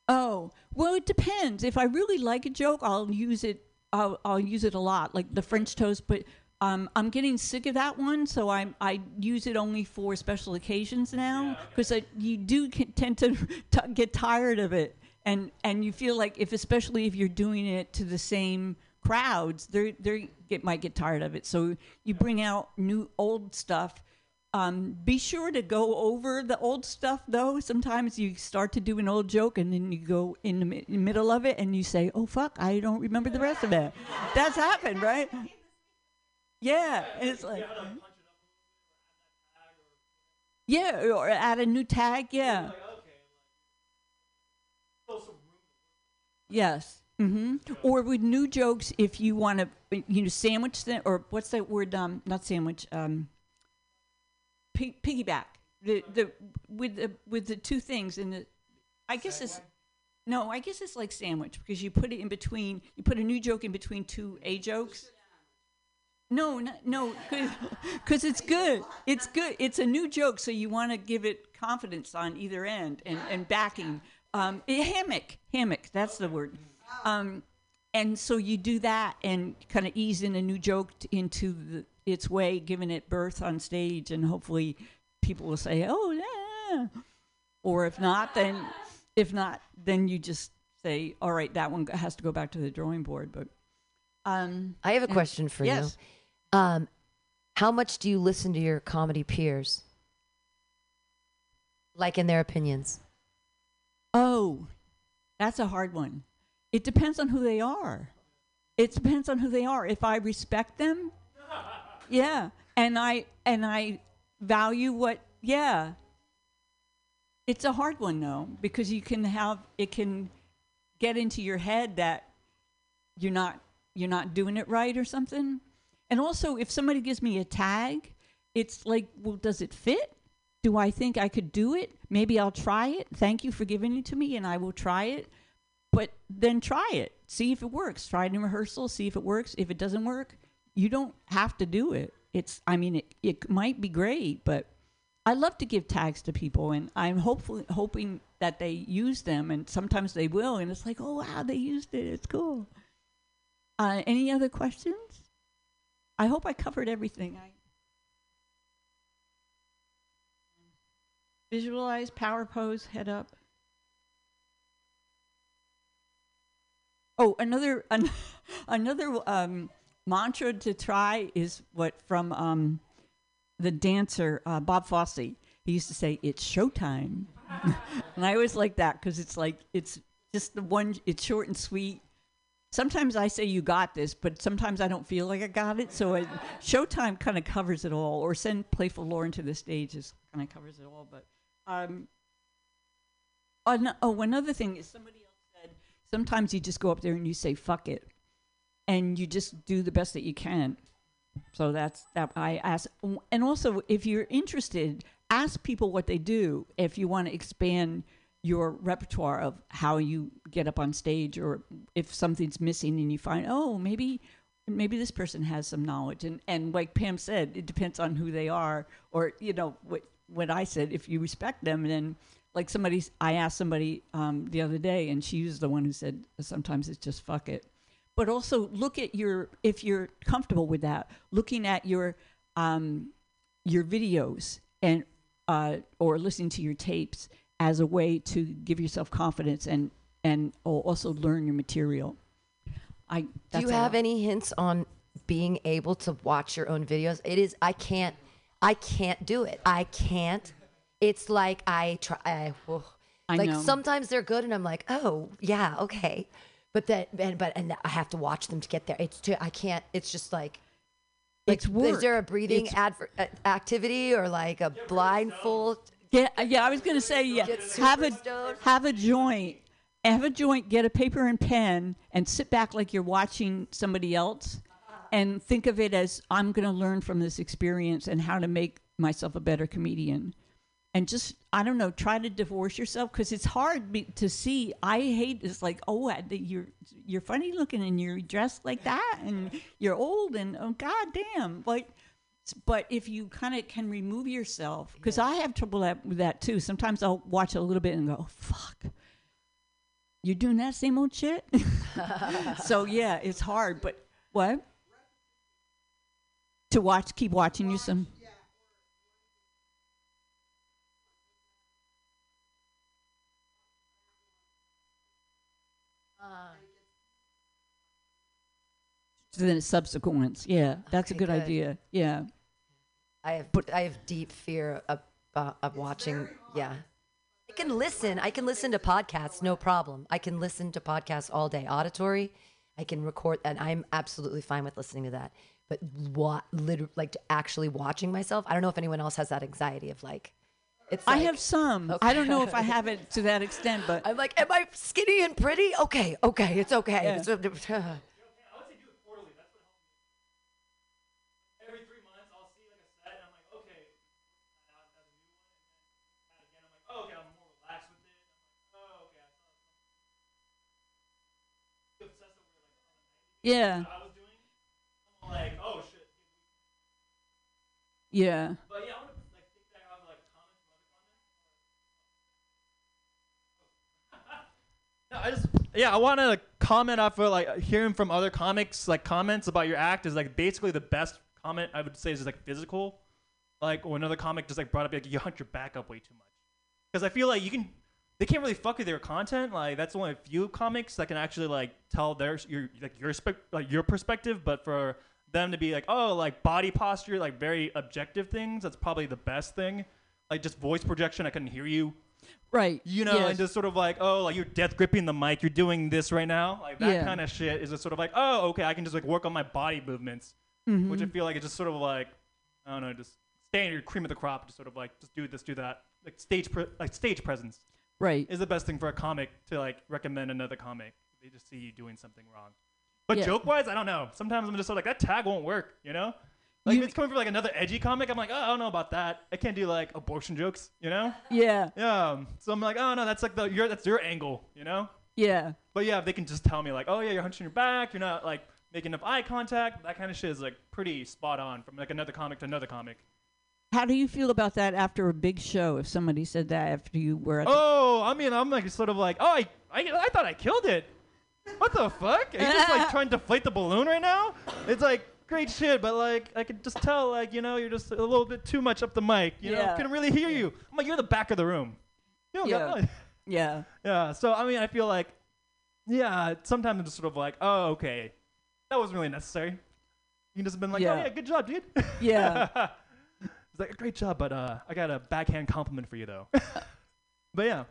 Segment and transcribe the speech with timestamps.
[0.07, 1.65] Oh, well it depends.
[1.67, 5.15] If I really like a joke, I'll use it I'll, I'll use it a lot,
[5.15, 6.23] like the French toast, but
[6.61, 10.55] um, I'm getting sick of that one, so I I use it only for special
[10.55, 13.37] occasions now because you do tend to
[13.71, 17.67] t- get tired of it, and and you feel like if especially if you're doing
[17.67, 21.47] it to the same crowds, they they get might get tired of it.
[21.47, 24.03] So you bring out new old stuff.
[24.55, 27.61] Um, be sure to go over the old stuff though.
[27.61, 30.85] Sometimes you start to do an old joke and then you go in the mi-
[30.89, 33.93] middle of it and you say, "Oh fuck, I don't remember the rest of it."
[34.35, 35.31] That's happened, right?
[36.61, 37.65] Yeah, it's like,
[40.67, 42.29] yeah, or add a new tag.
[42.33, 42.71] Yeah.
[46.51, 47.03] Yes.
[47.21, 47.57] Mm-hmm.
[47.83, 49.69] Or with new jokes, if you want to,
[50.07, 51.95] you know, sandwich them, or what's that word?
[51.95, 52.87] Um, not sandwich.
[52.93, 53.29] Um,
[54.75, 55.45] pig, piggyback.
[55.83, 56.31] The the
[56.69, 58.47] with the with the two things and the,
[59.09, 59.61] I guess it's.
[60.27, 62.83] No, I guess it's like sandwich because you put it in between.
[62.97, 65.11] You put a new joke in between two a jokes.
[66.31, 67.15] No, no, no,
[67.95, 68.83] because it's good.
[69.07, 69.57] It's good.
[69.59, 73.19] It's a new joke, so you want to give it confidence on either end and,
[73.31, 74.03] and backing.
[74.35, 75.89] Um, hammock, hammock.
[75.93, 76.59] That's the word.
[77.05, 77.43] Um,
[77.95, 81.53] and so you do that and kind of ease in a new joke t- into
[81.53, 84.77] the, its way, giving it birth on stage, and hopefully
[85.23, 86.87] people will say, "Oh yeah,"
[87.63, 88.67] or if not, then
[89.17, 90.53] if not, then you just
[90.83, 93.49] say, "All right, that one has to go back to the drawing board." But
[94.27, 95.97] um, I have a question for yes.
[95.99, 96.05] you.
[96.53, 96.89] Um,
[97.57, 99.83] how much do you listen to your comedy peers?
[101.95, 103.01] Like in their opinions?
[104.15, 104.67] Oh,
[105.39, 106.23] that's a hard one.
[106.73, 108.11] It depends on who they are.
[108.77, 109.87] It depends on who they are.
[109.87, 111.11] If I respect them,
[112.09, 113.99] yeah, and I and I
[114.41, 115.93] value what, yeah.
[117.47, 120.31] It's a hard one though because you can have it can
[121.01, 122.25] get into your head that
[123.19, 123.59] you're not
[123.95, 125.61] you're not doing it right or something.
[126.11, 128.13] And also, if somebody gives me a tag,
[128.55, 130.13] it's like, well, does it fit?
[130.63, 131.91] Do I think I could do it?
[132.11, 133.07] Maybe I'll try it.
[133.15, 135.29] Thank you for giving it to me, and I will try it.
[135.93, 137.13] But then try it.
[137.27, 138.07] See if it works.
[138.07, 138.89] Try it in rehearsal.
[138.89, 139.55] See if it works.
[139.59, 140.37] If it doesn't work,
[140.75, 142.13] you don't have to do it.
[142.33, 142.61] It's.
[142.67, 144.67] I mean, it, it might be great, but
[145.25, 149.51] I love to give tags to people, and I'm hopefully hoping that they use them,
[149.51, 152.07] and sometimes they will, and it's like, oh wow, they used it.
[152.07, 152.67] It's cool.
[153.79, 155.28] Uh, any other questions?
[156.19, 157.37] I hope I covered everything.
[157.37, 157.51] I
[161.53, 163.37] visualize, power pose, head up.
[167.19, 168.11] Oh, another an,
[168.69, 169.71] another um,
[170.07, 172.81] mantra to try is what from um,
[173.59, 175.17] the dancer uh, Bob Fosse.
[175.17, 177.27] He used to say, "It's showtime,"
[178.17, 180.01] and I always like that because it's like it's
[180.35, 180.95] just the one.
[181.07, 182.01] It's short and sweet.
[182.71, 185.91] Sometimes I say you got this, but sometimes I don't feel like I got it.
[185.91, 186.29] So it,
[186.61, 190.47] Showtime kind of covers it all, or send Playful Lauren to the stage is kind
[190.47, 191.09] of covers it all.
[191.11, 191.25] But
[191.67, 192.09] um,
[193.67, 195.71] an- oh, another thing is somebody else said
[196.13, 198.07] sometimes you just go up there and you say fuck it,
[198.87, 200.77] and you just do the best that you can.
[201.53, 202.33] So that's that.
[202.37, 202.91] I ask,
[203.33, 208.03] and also if you're interested, ask people what they do if you want to expand
[208.49, 211.63] your repertoire of how you get up on stage or
[211.95, 214.21] if something's missing and you find oh maybe
[214.69, 216.25] maybe this person has some knowledge.
[216.25, 220.03] And and like Pam said it depends on who they are or you know what
[220.29, 221.87] what I said if you respect them.
[221.87, 222.17] Then
[222.55, 225.93] like somebody I asked somebody um, the other day and she was the one who
[225.93, 227.67] said sometimes it's just fuck it.
[228.17, 232.17] But also look at your if you're comfortable with that looking at your
[232.57, 233.11] um,
[233.65, 235.05] your videos and
[235.47, 237.29] uh, or listening to your tapes
[237.61, 239.91] as a way to give yourself confidence and
[240.25, 242.17] and also learn your material.
[243.09, 243.73] I Do you all.
[243.73, 244.85] have any hints on
[245.27, 247.21] being able to watch your own videos?
[247.25, 248.15] It is I can't
[248.61, 249.61] I can't do it.
[249.65, 250.53] I can't.
[251.01, 252.85] It's like I try I, ugh.
[253.29, 253.63] I like know.
[253.63, 256.27] sometimes they're good and I'm like, "Oh, yeah, okay."
[256.73, 258.97] But that and but and I have to watch them to get there.
[258.99, 260.61] It's too I can't it's just like
[261.47, 261.95] like, It's work.
[261.95, 263.11] Is there a breathing It's- adver-
[263.47, 265.79] activity or like a blindfold?
[266.11, 266.65] Yeah, uh, yeah.
[266.65, 267.47] I was gonna say yeah.
[267.77, 268.11] Have a
[268.61, 269.59] have a joint.
[270.05, 270.69] Have a joint.
[270.69, 274.61] Get a paper and pen and sit back like you're watching somebody else,
[275.13, 278.81] and think of it as I'm gonna learn from this experience and how to make
[278.99, 280.35] myself a better comedian.
[280.95, 284.73] And just I don't know, try to divorce yourself because it's hard be, to see.
[284.83, 286.69] I hate it's like oh you're
[287.07, 291.63] you're funny looking and you're dressed like that and you're old and oh god damn
[291.67, 291.89] like
[292.67, 296.41] but if you kind of can remove yourself because i have trouble that, with that
[296.41, 296.61] too.
[296.61, 298.77] Sometimes i'll watch a little bit and go oh, fuck.
[300.23, 301.45] You're doing that same old shit?
[302.65, 304.65] So yeah it's hard but what?
[306.73, 308.07] To watch keep watching you some
[319.39, 320.19] then subsequent.
[320.19, 321.43] Ones yeah that's a good, good.
[321.43, 321.79] idea.
[321.91, 322.25] Yeah
[323.29, 325.01] I have I have deep fear of,
[325.37, 326.29] uh, of watching.
[326.55, 326.73] Yeah,
[327.51, 328.19] I can listen.
[328.19, 330.07] I can listen to podcasts, no problem.
[330.09, 331.67] I can listen to podcasts all day.
[331.69, 332.33] Auditory,
[332.79, 335.33] I can record, and I'm absolutely fine with listening to that.
[335.69, 335.83] But
[336.15, 339.43] what, literally, like to actually watching myself, I don't know if anyone else has that
[339.43, 340.33] anxiety of like.
[340.91, 343.83] It's i like- have some i don't know if i have it to that extent
[343.87, 345.73] but I'm like, am I skinny and pretty?
[345.79, 347.01] Okay, okay, it's okay.
[347.05, 347.21] Yeah.
[347.21, 347.99] It's-
[363.49, 365.33] yeah what I was doing.
[365.33, 366.07] Like, oh shit.
[368.11, 370.91] yeah But yeah, I want to like think back on like comments from other
[374.13, 374.49] comments.
[375.11, 379.05] No, I just yeah, I want to comment after like hearing from other comics like
[379.05, 382.27] comments about your act is like basically the best comment I would say is just,
[382.27, 383.01] like physical.
[383.61, 385.99] Like when another comic just like brought up like you hunt your back up way
[385.99, 386.27] too much.
[386.93, 387.69] Because I feel like you can
[388.19, 389.53] they can't really fuck with their content.
[389.53, 393.13] Like that's only a few comics that can actually like tell their your like your
[393.13, 394.97] spec like your perspective, but for
[395.33, 399.17] them to be like, oh, like body posture, like very objective things, that's probably the
[399.17, 399.85] best thing.
[400.31, 401.95] Like just voice projection, I couldn't hear you.
[402.51, 403.29] right You know, yes.
[403.31, 406.11] and just sort of like, oh, like you're death gripping the mic, you're doing this
[406.13, 406.59] right now.
[406.63, 407.05] Like that Yeah.
[407.05, 409.25] kind of shit is just sort of like, oh, okay, I can just like work
[409.27, 410.35] on my body movements,
[410.69, 410.91] Mm-hmm.
[410.91, 412.09] which I feel like it's just sort of like,
[412.67, 413.13] I don't know, just
[413.55, 415.83] your cream of the crop, just sort of like, just do this, do that.
[416.05, 417.61] Like stage, pre- like stage presence
[418.01, 420.95] right is the best thing for a comic to like recommend another comic.
[421.23, 422.51] They just see you doing something wrong.
[423.07, 423.25] But Yeah.
[423.27, 424.09] joke wise, I don't know.
[424.13, 426.13] Sometimes I'm just sort of like that tag won't work, you know?
[426.67, 428.59] Like You- if it's coming from like another edgy comic, I'm like, oh, I don't
[428.59, 429.23] know about that.
[429.33, 431.15] I can't do like abortion jokes, you know?
[431.31, 432.25] yeah Yeah.
[432.39, 434.89] So I'm like, oh no, that's like the your that's your angle, you know?
[435.17, 437.51] yeah But yeah, if they can just tell me like, oh yeah, you're hunching your
[437.53, 438.43] back, you're not like
[438.73, 441.91] making enough eye contact, that kind of shit is like pretty spot on from like
[441.91, 442.99] another comic to another comic.
[443.73, 445.77] How do you feel about that after a big show?
[445.77, 448.89] If somebody said that after you were at the Oh, I mean, I'm like sort
[448.89, 450.85] of like, oh, I, I, I thought I killed it.
[451.59, 452.35] What the fuck?
[452.35, 454.35] Are you just like trying to deflate the balloon right now?
[454.67, 457.91] It's like great shit, but like I could just tell, like you know, you're just
[457.91, 459.35] a little bit too much up the mic.
[459.41, 459.77] You know, Yeah.
[459.77, 460.53] couldn't really hear you.
[460.71, 461.77] I'm like, you're the back of the room.
[462.33, 462.87] You don't got- Yeah.
[463.27, 464.13] yeah, yeah.
[464.13, 465.09] So I mean, I feel like,
[465.87, 468.13] yeah, sometimes I'm just sort of like, oh, okay,
[468.71, 469.51] that wasn't really necessary.
[469.51, 469.59] You
[470.37, 470.93] can just have been like, oh, Yeah.
[470.95, 471.63] oh yeah, good job, dude.
[472.01, 472.69] yeah.
[473.59, 476.29] it's like great job, but uh, I got a backhand compliment for you though.
[477.35, 477.65] but yeah.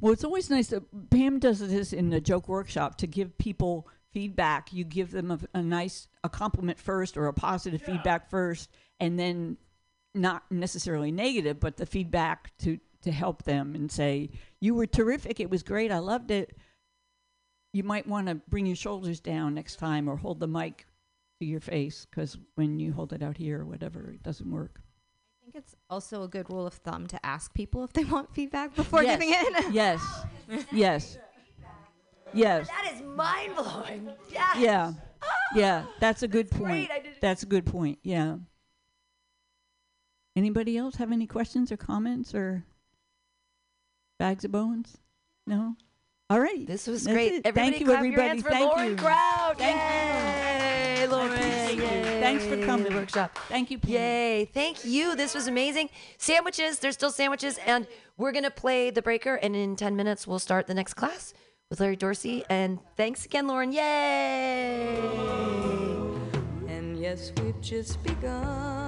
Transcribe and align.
Well, 0.00 0.12
it's 0.12 0.24
always 0.24 0.48
nice 0.48 0.68
that 0.68 1.10
Pam 1.10 1.40
does 1.40 1.58
this 1.58 1.92
in 1.92 2.10
the 2.10 2.20
joke 2.20 2.48
workshop 2.48 2.98
to 2.98 3.06
give 3.08 3.36
people 3.36 3.88
feedback. 4.12 4.72
You 4.72 4.84
give 4.84 5.10
them 5.10 5.32
a, 5.32 5.38
a 5.54 5.62
nice 5.62 6.06
a 6.22 6.28
compliment 6.28 6.78
first 6.78 7.16
or 7.16 7.26
a 7.26 7.32
positive 7.32 7.82
feedback 7.82 8.30
first, 8.30 8.70
and 9.00 9.18
then 9.18 9.56
not 10.14 10.44
necessarily 10.50 11.10
negative, 11.10 11.58
but 11.58 11.76
the 11.76 11.86
feedback 11.86 12.56
to 12.58 12.78
to 13.02 13.10
help 13.10 13.42
them 13.42 13.74
and 13.74 13.90
say 13.90 14.30
you 14.60 14.74
were 14.74 14.86
terrific. 14.86 15.40
It 15.40 15.50
was 15.50 15.62
great. 15.64 15.90
I 15.90 15.98
loved 15.98 16.30
it. 16.30 16.56
You 17.72 17.82
might 17.82 18.06
want 18.06 18.28
to 18.28 18.36
bring 18.36 18.66
your 18.66 18.76
shoulders 18.76 19.20
down 19.20 19.54
next 19.54 19.76
time 19.76 20.08
or 20.08 20.16
hold 20.16 20.38
the 20.40 20.48
mic 20.48 20.86
to 21.40 21.46
your 21.46 21.60
face 21.60 22.06
because 22.08 22.38
when 22.54 22.78
you 22.78 22.92
hold 22.92 23.12
it 23.12 23.22
out 23.22 23.36
here 23.36 23.60
or 23.60 23.64
whatever, 23.66 24.10
it 24.10 24.22
doesn't 24.22 24.50
work. 24.50 24.80
Think 25.52 25.64
it's 25.64 25.74
also 25.88 26.24
a 26.24 26.28
good 26.28 26.50
rule 26.50 26.66
of 26.66 26.74
thumb 26.74 27.06
to 27.06 27.24
ask 27.24 27.54
people 27.54 27.82
if 27.82 27.92
they 27.94 28.04
want 28.04 28.34
feedback 28.34 28.74
before 28.74 29.02
yes. 29.02 29.18
giving 29.18 29.34
it. 29.34 29.64
yes. 29.72 30.02
Yes. 30.70 31.18
Yes. 32.34 32.68
That 32.68 32.92
is 32.94 33.02
mind 33.02 33.54
blowing. 33.56 34.10
Yes. 34.30 34.56
Yeah. 34.58 34.92
Ah. 35.22 35.26
Yeah. 35.54 35.84
That's 36.00 36.22
a 36.22 36.28
good 36.28 36.48
That's 36.50 36.58
point. 36.58 36.70
great. 36.70 36.90
I 36.90 36.98
didn't- 36.98 37.20
That's 37.22 37.42
a 37.42 37.46
good 37.46 37.64
point. 37.64 37.98
Yeah. 38.02 38.36
Anybody 40.36 40.76
else 40.76 40.96
have 40.96 41.12
any 41.12 41.26
questions 41.26 41.72
or 41.72 41.78
comments 41.78 42.34
or 42.34 42.64
bags 44.18 44.44
of 44.44 44.52
bones? 44.52 44.98
No? 45.46 45.76
All 46.28 46.40
right. 46.40 46.66
This 46.66 46.86
was 46.86 47.04
That's 47.04 47.14
great. 47.14 47.40
Everybody 47.44 47.52
Thank 47.70 47.80
you, 47.80 47.86
clap 47.86 47.98
everybody. 47.98 48.20
your 48.20 48.28
hands 48.28 48.42
for 48.42 48.50
Thank 48.50 48.70
Lauren 48.70 48.90
you. 48.90 48.96
Crowd. 48.96 49.54
Thank 49.56 50.98
Yay, 50.98 51.02
you. 51.04 51.10
Lauren. 51.10 51.57
Appreciate 52.30 52.50
you. 52.50 52.56
Yay. 52.56 52.58
Thanks 52.58 52.62
for 52.62 52.66
coming. 52.66 52.84
to 52.84 52.90
the 52.90 52.96
Workshop. 52.96 53.38
Thank 53.48 53.70
you, 53.70 53.78
Pam. 53.78 53.90
Yay. 53.92 54.44
Thank 54.46 54.84
you. 54.84 55.16
This 55.16 55.34
was 55.34 55.46
amazing. 55.46 55.90
Sandwiches. 56.18 56.78
There's 56.78 56.94
still 56.94 57.10
sandwiches. 57.10 57.58
And 57.66 57.86
we're 58.16 58.32
going 58.32 58.44
to 58.44 58.50
play 58.50 58.90
the 58.90 59.02
breaker. 59.02 59.34
And 59.36 59.54
in 59.56 59.76
10 59.76 59.96
minutes, 59.96 60.26
we'll 60.26 60.38
start 60.38 60.66
the 60.66 60.74
next 60.74 60.94
class 60.94 61.34
with 61.70 61.80
Larry 61.80 61.96
Dorsey. 61.96 62.44
And 62.48 62.78
thanks 62.96 63.24
again, 63.24 63.46
Lauren. 63.46 63.72
Yay. 63.72 64.98
And 66.66 66.98
yes, 66.98 67.32
we've 67.42 67.60
just 67.60 68.02
begun. 68.02 68.87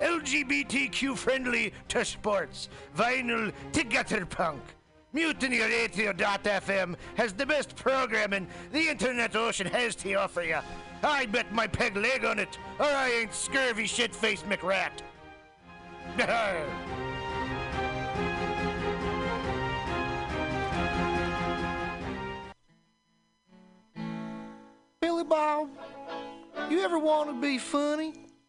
LGBTQ 0.00 1.16
friendly 1.16 1.72
to 1.88 2.04
sports, 2.04 2.68
vinyl 2.96 3.52
to 3.72 3.84
gutter 3.84 4.26
punk. 4.26 4.62
MutinyRadio.fm 5.14 6.94
has 7.16 7.32
the 7.32 7.46
best 7.46 7.74
programming 7.74 8.46
the 8.72 8.88
internet 8.88 9.34
ocean 9.34 9.66
has 9.66 9.94
to 9.96 10.14
offer 10.14 10.42
you. 10.42 10.58
I 11.02 11.26
bet 11.26 11.52
my 11.52 11.66
peg 11.66 11.96
leg 11.96 12.24
on 12.24 12.38
it, 12.38 12.58
or 12.78 12.86
I 12.86 13.10
ain't 13.10 13.34
scurvy 13.34 13.86
shit-faced 13.86 14.48
McRat. 14.48 14.90
Billy 25.00 25.24
Bob, 25.24 25.70
you 26.70 26.80
ever 26.80 26.98
want 26.98 27.30
to 27.30 27.40
be 27.40 27.58
funny? 27.58 28.27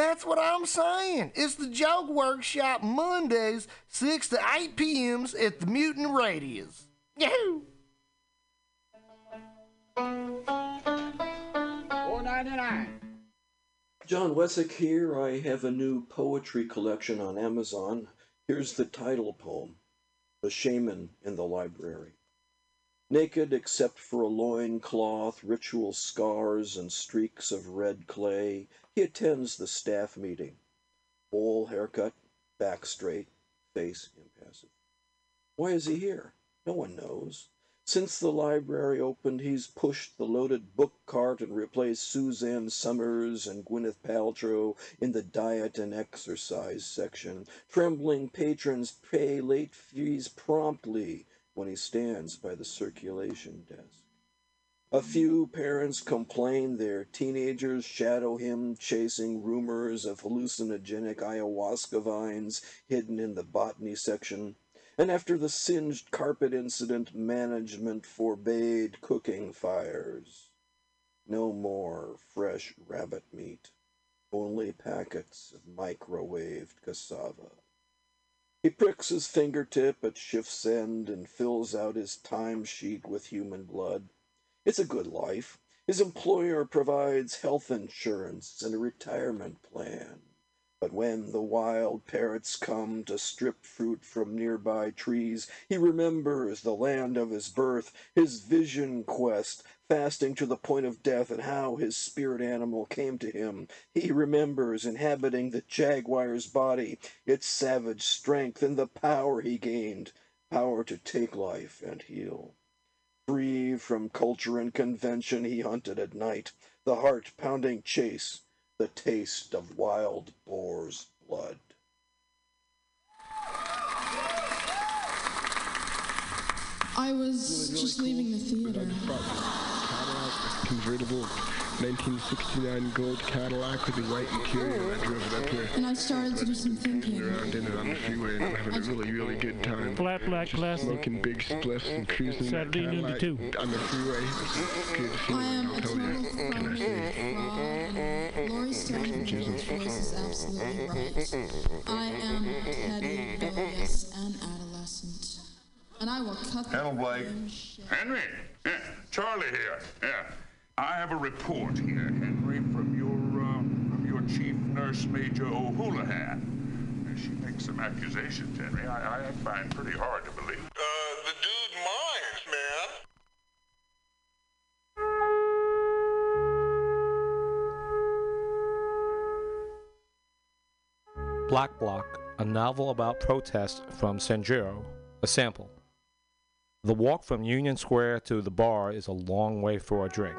That's 0.00 0.24
what 0.24 0.38
I'm 0.40 0.64
saying. 0.64 1.32
It's 1.34 1.56
the 1.56 1.68
Joke 1.68 2.08
Workshop 2.08 2.82
Mondays, 2.82 3.68
6 3.88 4.30
to 4.30 4.38
8 4.56 4.74
p.m.s 4.74 5.34
at 5.34 5.60
the 5.60 5.66
Mutant 5.66 6.14
Radius. 6.14 6.86
Yahoo! 7.18 7.60
Four 9.94 10.42
ninety 12.22 12.56
nine. 12.56 12.98
John 14.06 14.34
Wesseck 14.34 14.72
here. 14.72 15.20
I 15.20 15.38
have 15.40 15.64
a 15.64 15.70
new 15.70 16.06
poetry 16.06 16.64
collection 16.64 17.20
on 17.20 17.36
Amazon. 17.36 18.08
Here's 18.48 18.72
the 18.72 18.86
title 18.86 19.34
poem 19.34 19.76
The 20.42 20.48
Shaman 20.48 21.10
in 21.26 21.36
the 21.36 21.44
Library. 21.44 22.12
Naked 23.10 23.52
except 23.52 23.98
for 23.98 24.22
a 24.22 24.28
loin 24.28 24.80
cloth, 24.80 25.44
ritual 25.44 25.92
scars, 25.92 26.78
and 26.78 26.90
streaks 26.90 27.52
of 27.52 27.66
red 27.66 28.06
clay, 28.06 28.66
he 29.00 29.04
attends 29.04 29.56
the 29.56 29.66
staff 29.66 30.14
meeting. 30.18 30.56
Bowl 31.32 31.68
haircut, 31.68 32.12
back 32.58 32.84
straight, 32.84 33.28
face 33.72 34.10
impassive. 34.14 34.68
Why 35.56 35.70
is 35.70 35.86
he 35.86 35.96
here? 35.96 36.34
No 36.66 36.74
one 36.74 36.96
knows. 36.96 37.48
Since 37.86 38.18
the 38.18 38.30
library 38.30 39.00
opened, 39.00 39.40
he's 39.40 39.68
pushed 39.68 40.18
the 40.18 40.26
loaded 40.26 40.76
book 40.76 40.92
cart 41.06 41.40
and 41.40 41.56
replaced 41.56 42.10
Suzanne 42.10 42.68
Somers 42.68 43.46
and 43.46 43.64
Gwyneth 43.64 44.02
Paltrow 44.02 44.76
in 45.00 45.12
the 45.12 45.22
diet 45.22 45.78
and 45.78 45.94
exercise 45.94 46.84
section. 46.84 47.46
Trembling 47.70 48.28
patrons 48.28 48.98
pay 49.10 49.40
late 49.40 49.74
fees 49.74 50.28
promptly 50.28 51.24
when 51.54 51.68
he 51.68 51.76
stands 51.76 52.36
by 52.36 52.54
the 52.54 52.66
circulation 52.66 53.64
desk. 53.66 53.99
A 54.92 55.02
few 55.02 55.46
parents 55.46 56.00
complain 56.00 56.76
their 56.76 57.04
teenagers 57.04 57.84
shadow 57.84 58.36
him, 58.38 58.74
chasing 58.76 59.40
rumors 59.40 60.04
of 60.04 60.22
hallucinogenic 60.22 61.18
ayahuasca 61.18 62.02
vines 62.02 62.60
hidden 62.88 63.20
in 63.20 63.36
the 63.36 63.44
botany 63.44 63.94
section. 63.94 64.56
And 64.98 65.08
after 65.08 65.38
the 65.38 65.48
singed 65.48 66.10
carpet 66.10 66.52
incident, 66.52 67.14
management 67.14 68.04
forbade 68.04 69.00
cooking 69.00 69.52
fires. 69.52 70.50
No 71.24 71.52
more 71.52 72.16
fresh 72.34 72.74
rabbit 72.84 73.22
meat, 73.32 73.70
only 74.32 74.72
packets 74.72 75.52
of 75.54 75.72
microwaved 75.72 76.82
cassava. 76.82 77.52
He 78.64 78.70
pricks 78.70 79.10
his 79.10 79.28
fingertip 79.28 80.02
at 80.02 80.18
shift's 80.18 80.66
end 80.66 81.08
and 81.08 81.28
fills 81.28 81.76
out 81.76 81.94
his 81.94 82.18
timesheet 82.24 83.06
with 83.06 83.26
human 83.26 83.62
blood. 83.62 84.08
It's 84.66 84.78
a 84.78 84.84
good 84.84 85.06
life. 85.06 85.58
His 85.86 86.00
employer 86.00 86.66
provides 86.66 87.40
health 87.40 87.70
insurance 87.70 88.62
and 88.62 88.74
a 88.74 88.78
retirement 88.78 89.62
plan. 89.62 90.20
But 90.80 90.92
when 90.92 91.32
the 91.32 91.42
wild 91.42 92.06
parrots 92.06 92.56
come 92.56 93.04
to 93.04 93.18
strip 93.18 93.64
fruit 93.64 94.04
from 94.04 94.36
nearby 94.36 94.90
trees, 94.90 95.46
he 95.68 95.76
remembers 95.76 96.60
the 96.60 96.74
land 96.74 97.16
of 97.16 97.30
his 97.30 97.48
birth, 97.48 97.92
his 98.14 98.40
vision 98.40 99.04
quest, 99.04 99.62
fasting 99.88 100.34
to 100.36 100.46
the 100.46 100.56
point 100.56 100.86
of 100.86 101.02
death, 101.02 101.30
and 101.30 101.42
how 101.42 101.76
his 101.76 101.96
spirit 101.96 102.40
animal 102.40 102.86
came 102.86 103.18
to 103.18 103.30
him. 103.30 103.68
He 103.94 104.10
remembers 104.10 104.86
inhabiting 104.86 105.50
the 105.50 105.62
jaguar's 105.62 106.46
body, 106.46 106.98
its 107.26 107.46
savage 107.46 108.02
strength, 108.02 108.62
and 108.62 108.78
the 108.78 108.86
power 108.86 109.40
he 109.40 109.58
gained 109.58 110.12
power 110.50 110.84
to 110.84 110.98
take 110.98 111.34
life 111.34 111.82
and 111.82 112.02
heal. 112.02 112.54
Free 113.30 113.76
from 113.76 114.08
culture 114.08 114.58
and 114.58 114.74
convention, 114.74 115.44
he 115.44 115.60
hunted 115.60 116.00
at 116.00 116.14
night, 116.14 116.50
the 116.84 116.96
heart 116.96 117.30
pounding 117.38 117.80
chase, 117.84 118.40
the 118.76 118.88
taste 118.88 119.54
of 119.54 119.78
wild 119.78 120.32
boar's 120.44 121.06
blood. 121.28 121.60
I 126.98 127.12
was 127.12 127.70
just 127.70 128.00
leaving 128.00 128.32
the 128.32 128.38
theater. 128.38 128.88
convertible 130.66 131.24
1969 131.80 132.90
gold 132.92 133.18
Cadillac 133.20 133.86
with 133.86 133.96
the 133.96 134.02
white 134.12 134.30
interior. 134.32 134.94
I 134.94 134.98
drove 135.04 135.32
it 135.32 135.38
up 135.42 135.48
here. 135.48 135.68
And 135.76 135.86
I 135.86 135.94
started 135.94 136.36
to 136.36 136.44
do 136.44 136.54
some 136.54 136.76
thinking. 136.76 137.22
around 137.22 137.54
in 137.54 137.66
it 137.66 137.74
on 137.74 137.88
the 137.88 137.94
freeway 137.94 138.36
and 138.36 138.44
I'm 138.44 138.54
having 138.54 138.74
a 138.74 138.80
really, 138.80 139.10
really 139.12 139.36
good 139.36 139.62
time. 139.62 139.96
Flat 139.96 140.24
black 140.26 140.48
Just 140.48 140.60
classic. 140.60 140.84
Smoking 140.88 141.22
big 141.22 141.38
spliffs 141.38 141.88
and 141.88 142.06
cruising 142.06 142.44
that 142.44 142.50
Saturday 142.50 142.86
noon 142.86 143.04
to 143.04 143.18
Cadillac 143.18 143.18
two. 143.18 143.58
on 143.58 143.70
the 143.70 143.78
freeway. 143.78 144.22
It's 144.22 144.92
good 144.92 145.10
I 145.34 145.42
am 145.44 145.68
feeling, 145.68 145.70
a 145.70 145.72
I'll 145.72 145.80
tell 145.80 145.96
total 145.96 146.50
Can 146.52 146.66
I 146.66 146.76
say? 146.76 147.34
fraud. 148.36 148.50
Laurie 148.50 148.72
Stone's 148.72 149.62
voice 149.64 149.86
is 149.86 150.14
absolutely 150.14 150.86
right. 150.86 151.34
I 151.86 152.04
am 152.04 152.44
petty, 152.64 153.38
rebellious, 153.40 154.12
and 154.16 154.34
adolescent. 154.36 155.40
And 156.00 156.10
I 156.10 156.20
will 156.20 156.34
cut 156.36 156.70
the 156.70 156.76
Hello, 156.78 156.92
Blake. 156.92 157.26
Henry. 157.88 158.20
Yeah, 158.66 158.72
Charlie 159.10 159.46
here. 159.50 159.80
Yeah. 160.02 160.24
I 160.80 160.94
have 160.96 161.12
a 161.12 161.16
report 161.16 161.78
here, 161.78 162.08
Henry, 162.08 162.56
from 162.72 162.96
your 162.96 163.12
um, 163.42 163.86
from 163.90 164.06
your 164.06 164.22
chief 164.22 164.54
nurse, 164.74 165.04
Major 165.04 165.44
O'Houlihan. 165.44 166.40
Uh, 167.06 167.20
She 167.20 167.28
makes 167.44 167.66
some 167.66 167.78
accusations, 167.80 168.58
Henry. 168.58 168.86
I, 168.86 169.28
I 169.28 169.30
find 169.44 169.70
pretty 169.74 169.98
hard 169.98 170.24
to 170.24 170.30
believe. 170.30 170.58
Uh, 170.58 170.80
the 171.26 171.34
dude 171.44 171.76
minds, 171.84 172.46
man. 172.50 172.88
Black 181.50 181.78
Block, 181.78 182.06
a 182.38 182.44
novel 182.44 182.88
about 182.88 183.20
protest 183.20 183.82
from 183.90 184.16
Sanjuro, 184.18 184.82
a 185.22 185.26
sample. 185.26 185.68
The 186.84 186.94
walk 186.94 187.22
from 187.22 187.44
Union 187.44 187.76
Square 187.76 188.20
to 188.20 188.40
the 188.40 188.50
bar 188.50 188.90
is 188.92 189.08
a 189.08 189.12
long 189.12 189.60
way 189.60 189.76
for 189.78 190.06
a 190.06 190.08
drink, 190.08 190.38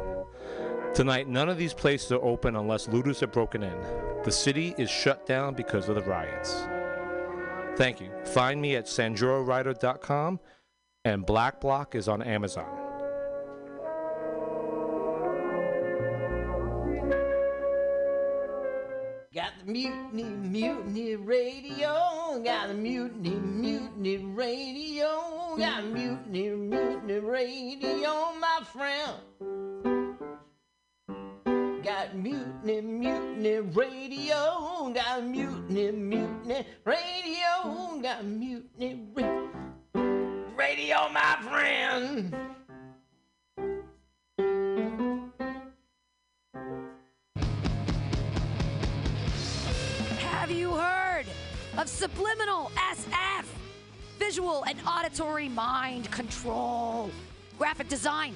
Tonight, 0.93 1.29
none 1.29 1.47
of 1.47 1.57
these 1.57 1.73
places 1.73 2.11
are 2.11 2.21
open 2.21 2.57
unless 2.57 2.89
looters 2.89 3.21
have 3.21 3.31
broken 3.31 3.63
in. 3.63 3.77
The 4.25 4.31
city 4.31 4.75
is 4.77 4.89
shut 4.89 5.25
down 5.25 5.53
because 5.53 5.87
of 5.87 5.95
the 5.95 6.01
riots. 6.01 6.63
Thank 7.77 8.01
you. 8.01 8.11
Find 8.25 8.61
me 8.61 8.75
at 8.75 8.85
sanjurowriter.com 8.87 10.39
and 11.05 11.25
Black 11.25 11.61
Block 11.61 11.95
is 11.95 12.09
on 12.09 12.21
Amazon. 12.21 12.65
Got 19.33 19.51
the 19.65 19.71
mutiny, 19.71 20.23
mutiny 20.23 21.15
radio. 21.15 22.41
Got 22.43 22.67
the 22.67 22.73
mutiny, 22.73 23.35
mutiny 23.35 24.17
radio. 24.17 25.55
Got 25.57 25.85
mutiny, 25.85 26.49
mutiny 26.49 27.19
radio, 27.19 28.33
my 28.41 28.59
friend. 28.73 29.70
Got 32.11 32.19
mutiny, 32.19 32.81
mutiny 32.81 33.59
radio. 33.59 34.91
Got 34.93 35.23
mutiny, 35.23 35.91
mutiny 35.91 36.65
radio. 36.83 38.01
Got 38.01 38.25
mutiny 38.25 38.99
ra- 39.13 39.47
radio, 40.57 41.07
my 41.13 41.37
friend. 41.41 42.35
Have 50.19 50.51
you 50.51 50.71
heard 50.71 51.27
of 51.77 51.87
Subliminal 51.87 52.71
SF? 52.75 53.45
Visual 54.19 54.65
and 54.67 54.77
auditory 54.85 55.47
mind 55.47 56.11
control, 56.11 57.09
graphic 57.57 57.87
design, 57.87 58.35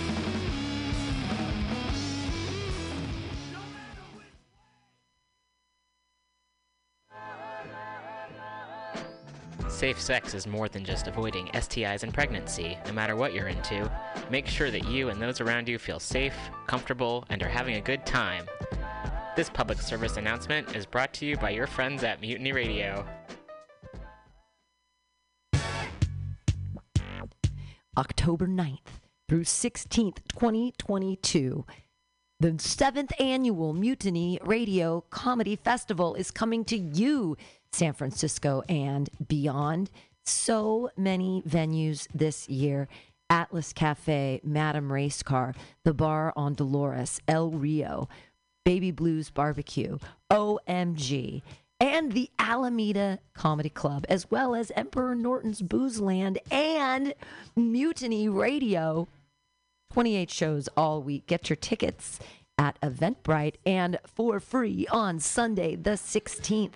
Safe 9.81 9.99
sex 9.99 10.35
is 10.35 10.45
more 10.45 10.69
than 10.69 10.85
just 10.85 11.07
avoiding 11.07 11.47
STIs 11.55 12.03
and 12.03 12.13
pregnancy, 12.13 12.77
no 12.85 12.93
matter 12.93 13.15
what 13.15 13.33
you're 13.33 13.47
into. 13.47 13.91
Make 14.29 14.45
sure 14.45 14.69
that 14.69 14.85
you 14.85 15.09
and 15.09 15.19
those 15.19 15.41
around 15.41 15.67
you 15.67 15.79
feel 15.79 15.99
safe, 15.99 16.35
comfortable, 16.67 17.25
and 17.31 17.41
are 17.41 17.49
having 17.49 17.73
a 17.73 17.81
good 17.81 18.05
time. 18.05 18.45
This 19.35 19.49
public 19.49 19.81
service 19.81 20.17
announcement 20.17 20.75
is 20.75 20.85
brought 20.85 21.13
to 21.13 21.25
you 21.25 21.35
by 21.35 21.49
your 21.49 21.65
friends 21.65 22.03
at 22.03 22.21
Mutiny 22.21 22.51
Radio. 22.51 23.07
October 27.97 28.47
9th 28.47 28.77
through 29.27 29.45
16th, 29.45 30.19
2022. 30.27 31.65
The 32.39 32.55
seventh 32.59 33.13
annual 33.19 33.73
Mutiny 33.73 34.39
Radio 34.43 35.01
Comedy 35.09 35.55
Festival 35.55 36.13
is 36.13 36.29
coming 36.29 36.65
to 36.65 36.77
you, 36.77 37.35
San 37.71 37.93
Francisco 37.93 38.63
and 38.67 39.09
beyond. 39.27 39.89
So 40.25 40.91
many 40.97 41.41
venues 41.47 42.07
this 42.13 42.47
year 42.47 42.87
Atlas 43.29 43.71
Cafe, 43.71 44.41
Madame 44.43 44.91
Race 44.91 45.23
Car, 45.23 45.55
the 45.85 45.93
bar 45.93 46.33
on 46.35 46.53
Dolores, 46.53 47.21
El 47.29 47.49
Rio, 47.51 48.09
Baby 48.65 48.91
Blues 48.91 49.29
Barbecue, 49.29 49.97
OMG, 50.29 51.41
and 51.79 52.11
the 52.11 52.29
Alameda 52.37 53.19
Comedy 53.33 53.69
Club, 53.69 54.05
as 54.09 54.29
well 54.29 54.53
as 54.53 54.71
Emperor 54.75 55.15
Norton's 55.15 55.61
Booze 55.61 56.01
Land 56.01 56.39
and 56.51 57.13
Mutiny 57.55 58.27
Radio. 58.27 59.07
28 59.93 60.29
shows 60.29 60.67
all 60.75 61.01
week. 61.01 61.25
Get 61.25 61.49
your 61.49 61.55
tickets 61.55 62.19
at 62.57 62.79
Eventbrite 62.81 63.55
and 63.65 63.97
for 64.05 64.39
free 64.41 64.85
on 64.91 65.19
Sunday, 65.19 65.75
the 65.75 65.91
16th. 65.91 66.73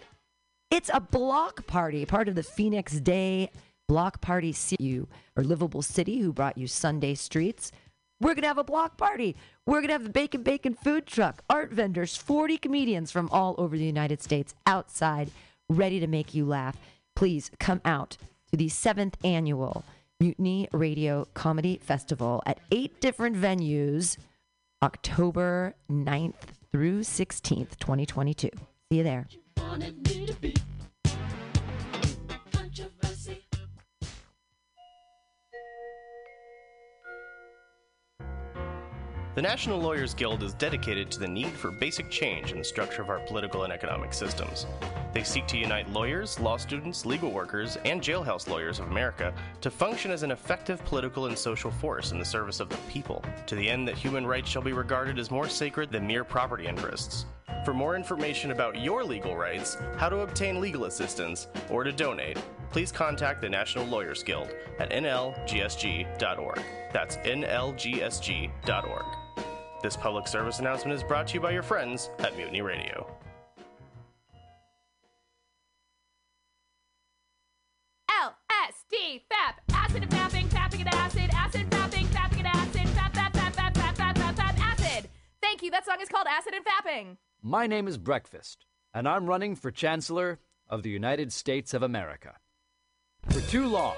It's 0.76 0.92
a 0.94 1.00
block 1.00 1.66
party, 1.68 2.06
part 2.06 2.28
of 2.28 2.36
the 2.36 2.44
Phoenix 2.44 3.00
Day 3.00 3.50
Block 3.88 4.20
Party 4.20 4.54
CU 4.54 5.08
or 5.38 5.44
Livable 5.46 5.82
City, 5.82 6.20
who 6.20 6.34
brought 6.34 6.58
you 6.58 6.68
Sunday 6.68 7.16
Streets. 7.16 7.72
We're 8.20 8.34
going 8.34 8.42
to 8.42 8.50
have 8.50 8.58
a 8.58 8.64
block 8.66 8.98
party. 8.98 9.38
We're 9.66 9.80
going 9.80 9.88
to 9.88 9.94
have 9.94 10.04
the 10.04 10.10
Bacon 10.10 10.44
Bacon 10.44 10.74
food 10.74 11.06
truck, 11.06 11.42
art 11.50 11.72
vendors, 11.72 12.18
40 12.18 12.58
comedians 12.58 13.10
from 13.10 13.30
all 13.32 13.56
over 13.58 13.78
the 13.78 13.86
United 13.86 14.22
States 14.22 14.54
outside, 14.68 15.32
ready 15.70 16.02
to 16.02 16.08
make 16.08 16.36
you 16.36 16.44
laugh. 16.46 16.76
Please 17.16 17.52
come 17.58 17.80
out 17.86 18.18
to 18.52 18.58
the 18.58 18.68
seventh 18.68 19.16
annual 19.24 19.86
Mutiny 20.20 20.68
Radio 20.74 21.26
Comedy 21.34 21.80
Festival 21.82 22.44
at 22.46 22.60
eight 22.70 23.00
different 23.00 23.38
venues, 23.38 24.18
October 24.84 25.74
9th 25.90 26.34
through 26.74 27.00
16th, 27.00 27.78
2022. 27.78 28.50
See 28.92 28.98
you 28.98 29.04
there. 29.04 29.26
The 39.36 39.42
National 39.42 39.82
Lawyers 39.82 40.14
Guild 40.14 40.44
is 40.44 40.54
dedicated 40.54 41.12
to 41.12 41.20
the 41.20 41.28
need 41.28 41.50
for 41.50 41.70
basic 41.70 42.10
change 42.10 42.54
in 42.54 42.58
the 42.58 42.64
structure 42.64 43.02
of 43.02 43.10
our 43.10 43.20
political 43.20 43.66
and 43.66 43.74
economic 43.74 44.14
systems. 44.14 44.66
They 45.14 45.24
seek 45.24 45.46
to 45.48 45.58
unite 45.58 45.90
lawyers, 45.90 46.40
law 46.40 46.56
students, 46.56 47.06
legal 47.06 47.32
workers, 47.32 47.78
and 47.84 48.02
jailhouse 48.02 48.48
lawyers 48.48 48.80
of 48.80 48.88
America 48.88 49.34
to 49.60 49.70
function 49.70 50.10
as 50.10 50.24
an 50.24 50.32
effective 50.32 50.82
political 50.86 51.26
and 51.26 51.38
social 51.38 51.70
force 51.70 52.14
in 52.14 52.18
the 52.18 52.24
service 52.24 52.62
of 52.62 52.70
the 52.70 52.78
people, 52.90 53.26
to 53.48 53.56
the 53.56 53.70
end 53.70 53.86
that 53.90 53.98
human 53.98 54.26
rights 54.26 54.50
shall 54.50 54.62
be 54.62 54.72
regarded 54.72 55.20
as 55.20 55.30
more 55.30 55.50
sacred 55.50 55.92
than 55.92 56.08
mere 56.08 56.24
property 56.24 56.66
interests. 56.66 57.26
For 57.66 57.74
more 57.74 57.98
information 57.98 58.52
about 58.52 58.80
your 58.80 59.04
legal 59.04 59.36
rights, 59.36 59.76
how 59.98 60.08
to 60.08 60.20
obtain 60.20 60.62
legal 60.62 60.86
assistance, 60.86 61.48
or 61.70 61.84
to 61.84 61.92
donate, 61.92 62.38
please 62.72 62.90
contact 62.90 63.42
the 63.42 63.50
National 63.50 63.86
Lawyers 63.86 64.24
Guild 64.24 64.56
at 64.80 64.92
nlgsf.org. 64.92 66.62
That's 66.94 67.18
nlgsf.org. 67.18 69.06
This 69.82 69.96
public 69.96 70.28
service 70.28 70.60
announcement 70.60 70.96
is 70.96 71.04
brought 71.04 71.28
to 71.28 71.34
you 71.36 71.40
by 71.40 71.52
your 71.52 71.64
friends 71.64 72.10
at 72.20 72.36
Mutiny 72.38 72.62
Radio. 72.62 73.08
LSD, 78.10 79.22
FAP, 79.30 79.62
acid 79.74 80.04
and 80.04 80.12
fapping, 80.12 80.48
fapping 80.48 80.80
and 80.80 80.94
acid, 80.94 81.30
acid, 81.34 81.70
fapping, 81.70 82.06
fapping 82.06 82.40
and 82.40 82.48
acid, 82.48 82.88
fap, 82.88 83.14
fap, 83.14 83.32
fap, 83.34 83.54
fap, 83.54 83.74
fap, 83.74 83.96
fap, 83.96 84.16
fap, 84.16 84.36
fap, 84.36 84.60
acid. 84.60 85.10
Thank 85.42 85.62
you. 85.62 85.70
That 85.72 85.86
song 85.86 85.98
is 86.02 86.10
called 86.10 86.28
Acid 86.28 86.54
and 86.56 86.66
Fapping. 86.66 87.18
My 87.44 87.68
name 87.68 87.88
is 87.88 87.98
Breakfast, 87.98 88.66
and 88.94 89.08
I'm 89.08 89.28
running 89.28 89.56
for 89.56 89.70
Chancellor 89.70 90.40
of 90.70 90.82
the 90.82 90.90
United 90.90 91.32
States 91.32 91.74
of 91.74 91.84
America. 91.84 92.38
For 93.30 93.42
too 93.42 93.68
long, 93.68 93.98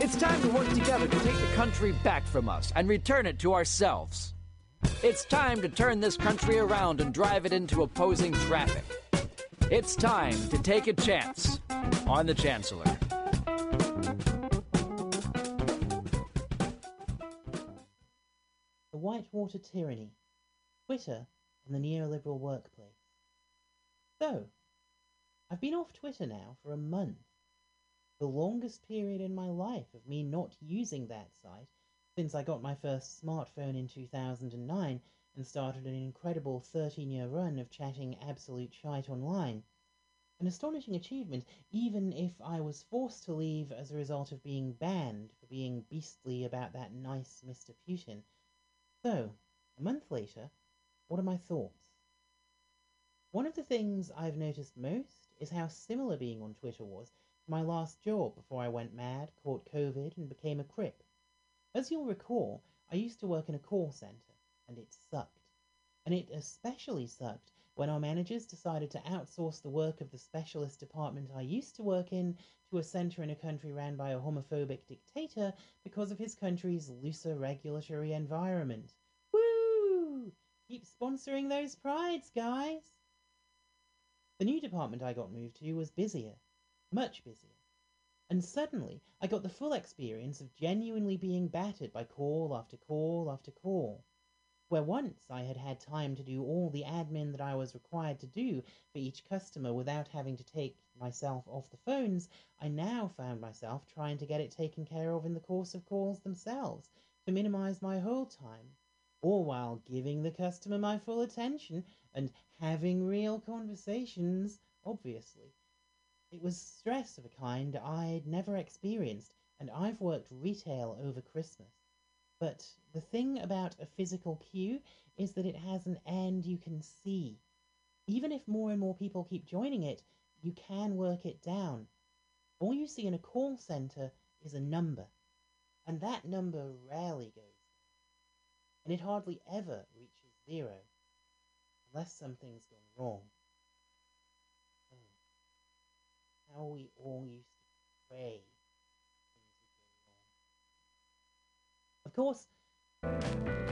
It's 0.00 0.16
time 0.16 0.40
to 0.42 0.48
work 0.48 0.68
together 0.70 1.06
to 1.06 1.20
take 1.20 1.36
the 1.36 1.52
country 1.54 1.92
back 2.02 2.26
from 2.26 2.48
us 2.48 2.72
and 2.74 2.88
return 2.88 3.26
it 3.26 3.38
to 3.38 3.54
ourselves. 3.54 4.34
It's 5.02 5.24
time 5.24 5.62
to 5.62 5.68
turn 5.68 6.00
this 6.00 6.16
country 6.16 6.58
around 6.58 7.00
and 7.00 7.14
drive 7.14 7.46
it 7.46 7.52
into 7.52 7.82
opposing 7.82 8.32
traffic. 8.32 8.84
It's 9.70 9.96
time 9.96 10.36
to 10.50 10.58
take 10.58 10.88
a 10.88 10.92
chance 10.92 11.60
on 12.06 12.26
the 12.26 12.34
Chancellor. 12.34 12.84
The 18.92 18.98
Whitewater 18.98 19.58
Tyranny, 19.58 20.12
Twitter 20.86 21.26
and 21.66 21.74
the 21.74 21.78
Neoliberal 21.78 22.38
Workplace. 22.38 22.88
So, 24.20 24.44
I've 25.50 25.60
been 25.60 25.74
off 25.74 25.92
Twitter 25.92 26.26
now 26.26 26.56
for 26.62 26.72
a 26.72 26.76
month. 26.76 27.23
The 28.24 28.30
longest 28.30 28.88
period 28.88 29.20
in 29.20 29.34
my 29.34 29.50
life 29.50 29.92
of 29.92 30.06
me 30.06 30.22
not 30.22 30.56
using 30.62 31.08
that 31.08 31.34
site 31.34 31.68
since 32.16 32.34
I 32.34 32.42
got 32.42 32.62
my 32.62 32.74
first 32.74 33.22
smartphone 33.22 33.76
in 33.76 33.86
2009 33.86 35.02
and 35.36 35.46
started 35.46 35.84
an 35.84 35.94
incredible 35.94 36.60
13 36.60 37.10
year 37.10 37.28
run 37.28 37.58
of 37.58 37.68
chatting 37.68 38.16
absolute 38.20 38.72
shite 38.72 39.10
online. 39.10 39.62
An 40.40 40.46
astonishing 40.46 40.96
achievement, 40.96 41.44
even 41.70 42.14
if 42.14 42.40
I 42.40 42.62
was 42.62 42.84
forced 42.84 43.24
to 43.24 43.34
leave 43.34 43.70
as 43.70 43.90
a 43.90 43.96
result 43.96 44.32
of 44.32 44.42
being 44.42 44.72
banned 44.72 45.34
for 45.38 45.44
being 45.44 45.82
beastly 45.90 46.44
about 46.44 46.72
that 46.72 46.94
nice 46.94 47.42
Mr. 47.46 47.74
Putin. 47.86 48.22
So, 49.02 49.34
a 49.76 49.82
month 49.82 50.10
later, 50.10 50.50
what 51.08 51.20
are 51.20 51.24
my 51.24 51.36
thoughts? 51.36 51.84
One 53.32 53.44
of 53.44 53.54
the 53.54 53.64
things 53.64 54.10
I've 54.10 54.38
noticed 54.38 54.78
most 54.78 55.28
is 55.36 55.50
how 55.50 55.68
similar 55.68 56.16
being 56.16 56.40
on 56.40 56.54
Twitter 56.54 56.84
was 56.84 57.12
my 57.46 57.62
last 57.62 58.00
job 58.02 58.34
before 58.34 58.62
I 58.62 58.68
went 58.68 58.94
mad, 58.94 59.30
caught 59.42 59.70
COVID, 59.72 60.16
and 60.16 60.28
became 60.28 60.60
a 60.60 60.64
crip. 60.64 61.02
As 61.74 61.90
you'll 61.90 62.06
recall, 62.06 62.62
I 62.90 62.96
used 62.96 63.20
to 63.20 63.26
work 63.26 63.48
in 63.48 63.54
a 63.54 63.58
call 63.58 63.90
centre, 63.90 64.34
and 64.68 64.78
it 64.78 64.94
sucked. 65.10 65.40
And 66.06 66.14
it 66.14 66.30
especially 66.30 67.06
sucked 67.06 67.52
when 67.74 67.90
our 67.90 68.00
managers 68.00 68.46
decided 68.46 68.90
to 68.92 69.00
outsource 69.00 69.60
the 69.60 69.68
work 69.68 70.00
of 70.00 70.10
the 70.10 70.18
specialist 70.18 70.78
department 70.78 71.30
I 71.34 71.40
used 71.40 71.76
to 71.76 71.82
work 71.82 72.12
in 72.12 72.36
to 72.70 72.78
a 72.78 72.82
centre 72.82 73.22
in 73.22 73.30
a 73.30 73.36
country 73.36 73.72
ran 73.72 73.96
by 73.96 74.10
a 74.10 74.18
homophobic 74.18 74.86
dictator 74.86 75.52
because 75.82 76.10
of 76.10 76.18
his 76.18 76.34
country's 76.34 76.88
looser 76.88 77.36
regulatory 77.36 78.12
environment. 78.12 78.92
Woo! 79.32 80.32
Keep 80.68 80.84
sponsoring 80.86 81.48
those 81.48 81.74
prides, 81.74 82.30
guys! 82.34 82.82
The 84.38 84.44
new 84.44 84.60
department 84.60 85.02
I 85.02 85.12
got 85.12 85.32
moved 85.32 85.56
to 85.56 85.72
was 85.72 85.90
busier, 85.90 86.34
much 86.94 87.24
busier. 87.24 87.50
And 88.30 88.44
suddenly 88.44 89.02
I 89.20 89.26
got 89.26 89.42
the 89.42 89.48
full 89.48 89.72
experience 89.72 90.40
of 90.40 90.54
genuinely 90.54 91.16
being 91.16 91.48
battered 91.48 91.92
by 91.92 92.04
call 92.04 92.56
after 92.56 92.76
call 92.76 93.32
after 93.32 93.50
call. 93.50 94.04
Where 94.68 94.84
once 94.84 95.26
I 95.28 95.42
had 95.42 95.56
had 95.56 95.80
time 95.80 96.14
to 96.14 96.22
do 96.22 96.44
all 96.44 96.70
the 96.70 96.84
admin 96.84 97.32
that 97.32 97.40
I 97.40 97.56
was 97.56 97.74
required 97.74 98.20
to 98.20 98.28
do 98.28 98.62
for 98.92 98.98
each 98.98 99.24
customer 99.24 99.74
without 99.74 100.06
having 100.06 100.36
to 100.36 100.44
take 100.44 100.78
myself 100.96 101.42
off 101.48 101.68
the 101.68 101.76
phones, 101.78 102.28
I 102.60 102.68
now 102.68 103.08
found 103.08 103.40
myself 103.40 103.84
trying 103.88 104.18
to 104.18 104.26
get 104.26 104.40
it 104.40 104.52
taken 104.52 104.84
care 104.84 105.10
of 105.10 105.26
in 105.26 105.34
the 105.34 105.40
course 105.40 105.74
of 105.74 105.84
calls 105.86 106.20
themselves 106.20 106.88
to 107.26 107.32
minimize 107.32 107.82
my 107.82 107.98
hold 107.98 108.30
time, 108.30 108.70
all 109.20 109.44
while 109.44 109.82
giving 109.84 110.22
the 110.22 110.30
customer 110.30 110.78
my 110.78 110.98
full 110.98 111.22
attention 111.22 111.84
and 112.14 112.30
having 112.60 113.04
real 113.04 113.40
conversations, 113.40 114.60
obviously. 114.84 115.52
It 116.30 116.42
was 116.42 116.60
stress 116.60 117.16
of 117.16 117.24
a 117.24 117.28
kind 117.28 117.76
I'd 117.76 118.26
never 118.26 118.56
experienced, 118.56 119.34
and 119.60 119.70
I've 119.70 120.00
worked 120.00 120.28
retail 120.30 120.98
over 121.00 121.20
Christmas. 121.20 121.72
But 122.40 122.66
the 122.92 123.00
thing 123.00 123.38
about 123.38 123.76
a 123.80 123.86
physical 123.86 124.36
queue 124.36 124.82
is 125.16 125.32
that 125.32 125.46
it 125.46 125.56
has 125.56 125.86
an 125.86 126.00
end 126.06 126.44
you 126.44 126.58
can 126.58 126.82
see. 126.82 127.38
Even 128.06 128.32
if 128.32 128.46
more 128.48 128.70
and 128.70 128.80
more 128.80 128.94
people 128.94 129.24
keep 129.24 129.46
joining 129.46 129.84
it, 129.84 130.02
you 130.42 130.52
can 130.52 130.96
work 130.96 131.24
it 131.24 131.40
down. 131.42 131.86
All 132.58 132.74
you 132.74 132.86
see 132.86 133.06
in 133.06 133.14
a 133.14 133.18
call 133.18 133.56
center 133.56 134.10
is 134.42 134.54
a 134.54 134.60
number, 134.60 135.06
and 135.86 136.00
that 136.00 136.24
number 136.24 136.72
rarely 136.90 137.32
goes 137.34 137.44
down, 137.44 138.84
and 138.84 138.92
it 138.92 139.00
hardly 139.00 139.40
ever 139.50 139.86
reaches 139.96 140.32
zero, 140.44 140.76
unless 141.92 142.12
something's 142.12 142.66
gone 142.66 142.78
wrong. 142.96 143.22
Oh, 144.92 146.43
how 146.54 146.64
we 146.66 146.88
all 146.96 147.26
used 147.26 147.48
to 147.48 148.14
pray. 148.14 148.40
Of 152.06 152.12
would 152.14 153.63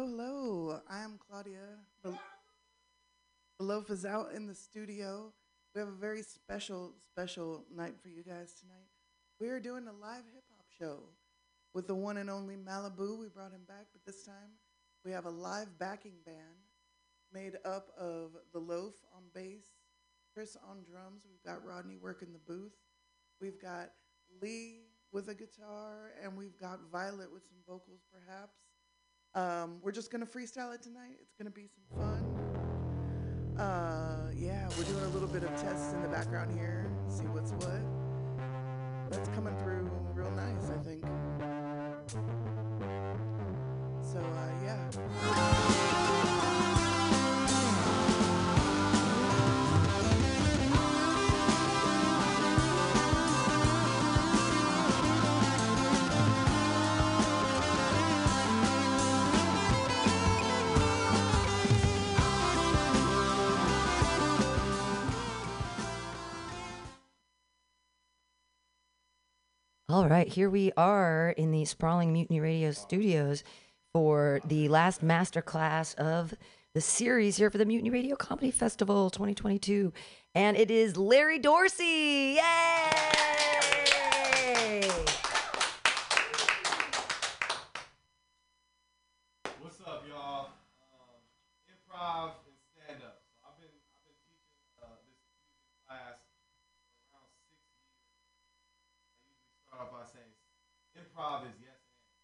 wrong. 0.00 0.70
Of 0.70 0.88
course, 0.98 1.18
Claudia. 1.28 1.78
The 3.58 3.64
loaf 3.64 3.90
is 3.90 4.04
out 4.04 4.32
in 4.34 4.46
the 4.46 4.54
studio. 4.54 5.32
We 5.74 5.80
have 5.80 5.88
a 5.88 5.92
very 5.92 6.22
special, 6.22 6.94
special 6.98 7.64
night 7.74 7.94
for 8.02 8.08
you 8.08 8.22
guys 8.22 8.54
tonight. 8.60 8.88
We 9.40 9.48
are 9.48 9.60
doing 9.60 9.86
a 9.86 9.92
live 9.92 10.24
hip 10.32 10.44
hop 10.54 10.66
show 10.78 11.00
with 11.74 11.86
the 11.86 11.94
one 11.94 12.16
and 12.18 12.30
only 12.30 12.56
Malibu. 12.56 13.18
We 13.18 13.28
brought 13.28 13.52
him 13.52 13.64
back, 13.66 13.86
but 13.92 14.04
this 14.04 14.24
time 14.24 14.58
we 15.04 15.12
have 15.12 15.26
a 15.26 15.30
live 15.30 15.78
backing 15.78 16.16
band 16.24 16.36
made 17.32 17.56
up 17.64 17.90
of 17.98 18.32
the 18.52 18.58
loaf 18.58 18.94
on 19.14 19.22
bass, 19.34 19.64
Chris 20.34 20.56
on 20.68 20.82
drums. 20.90 21.22
We've 21.28 21.42
got 21.44 21.64
Rodney 21.66 21.96
working 21.96 22.32
the 22.32 22.52
booth. 22.52 22.76
We've 23.40 23.60
got 23.60 23.90
Lee 24.42 24.80
with 25.12 25.28
a 25.28 25.34
guitar, 25.34 26.12
and 26.22 26.36
we've 26.36 26.58
got 26.58 26.80
Violet 26.90 27.32
with 27.32 27.44
some 27.44 27.58
vocals, 27.66 28.00
perhaps. 28.12 28.56
Um, 29.36 29.76
we're 29.82 29.92
just 29.92 30.10
gonna 30.10 30.24
freestyle 30.24 30.74
it 30.74 30.82
tonight. 30.82 31.18
It's 31.20 31.34
gonna 31.38 31.50
be 31.50 31.68
some 31.68 31.84
fun. 32.00 33.60
Uh, 33.60 34.30
yeah, 34.34 34.66
we're 34.78 34.84
doing 34.84 35.04
a 35.04 35.08
little 35.08 35.28
bit 35.28 35.44
of 35.44 35.50
tests 35.60 35.92
in 35.92 36.00
the 36.00 36.08
background 36.08 36.58
here, 36.58 36.90
see 37.08 37.24
what's 37.26 37.52
what. 37.52 37.82
That's 39.10 39.28
coming 39.30 39.54
through 39.58 39.90
real 40.14 40.30
nice, 40.30 40.70
I 40.70 40.78
think. 40.82 41.04
So, 44.02 44.20
uh, 44.20 44.64
yeah. 44.64 46.32
All 70.06 70.12
right, 70.12 70.28
here 70.28 70.48
we 70.48 70.70
are 70.76 71.34
in 71.36 71.50
the 71.50 71.64
Sprawling 71.64 72.12
Mutiny 72.12 72.38
Radio 72.38 72.70
studios 72.70 73.42
for 73.92 74.40
the 74.46 74.68
last 74.68 75.02
masterclass 75.04 75.96
of 75.96 76.32
the 76.74 76.80
series 76.80 77.38
here 77.38 77.50
for 77.50 77.58
the 77.58 77.64
Mutiny 77.64 77.90
Radio 77.90 78.14
Comedy 78.14 78.52
Festival 78.52 79.10
2022. 79.10 79.92
And 80.32 80.56
it 80.56 80.70
is 80.70 80.96
Larry 80.96 81.40
Dorsey. 81.40 82.36
Yay! 82.36 82.40
What's 89.58 89.80
up, 89.84 90.04
y'all? 90.08 90.50
Um, 90.86 91.18
improv 91.66 92.30
and 92.46 92.54
stand 92.62 93.02
up. 93.02 93.22
So 93.26 93.42
I've 93.50 93.58
been 93.58 93.74
I've 93.90 94.06
been 94.06 94.14
teaching 94.22 94.54
uh, 94.78 94.86
this 95.02 95.18
class 95.82 96.22
for 96.94 97.10
around 97.10 97.26
six 97.42 97.58
years. 97.66 97.82
I 99.10 99.26
usually 99.26 99.50
start 99.66 99.82
off 99.82 99.90
by 99.90 100.06
saying 100.06 100.30
improv 101.16 101.48
is 101.48 101.56
yes 101.64 101.80
and. 101.80 102.20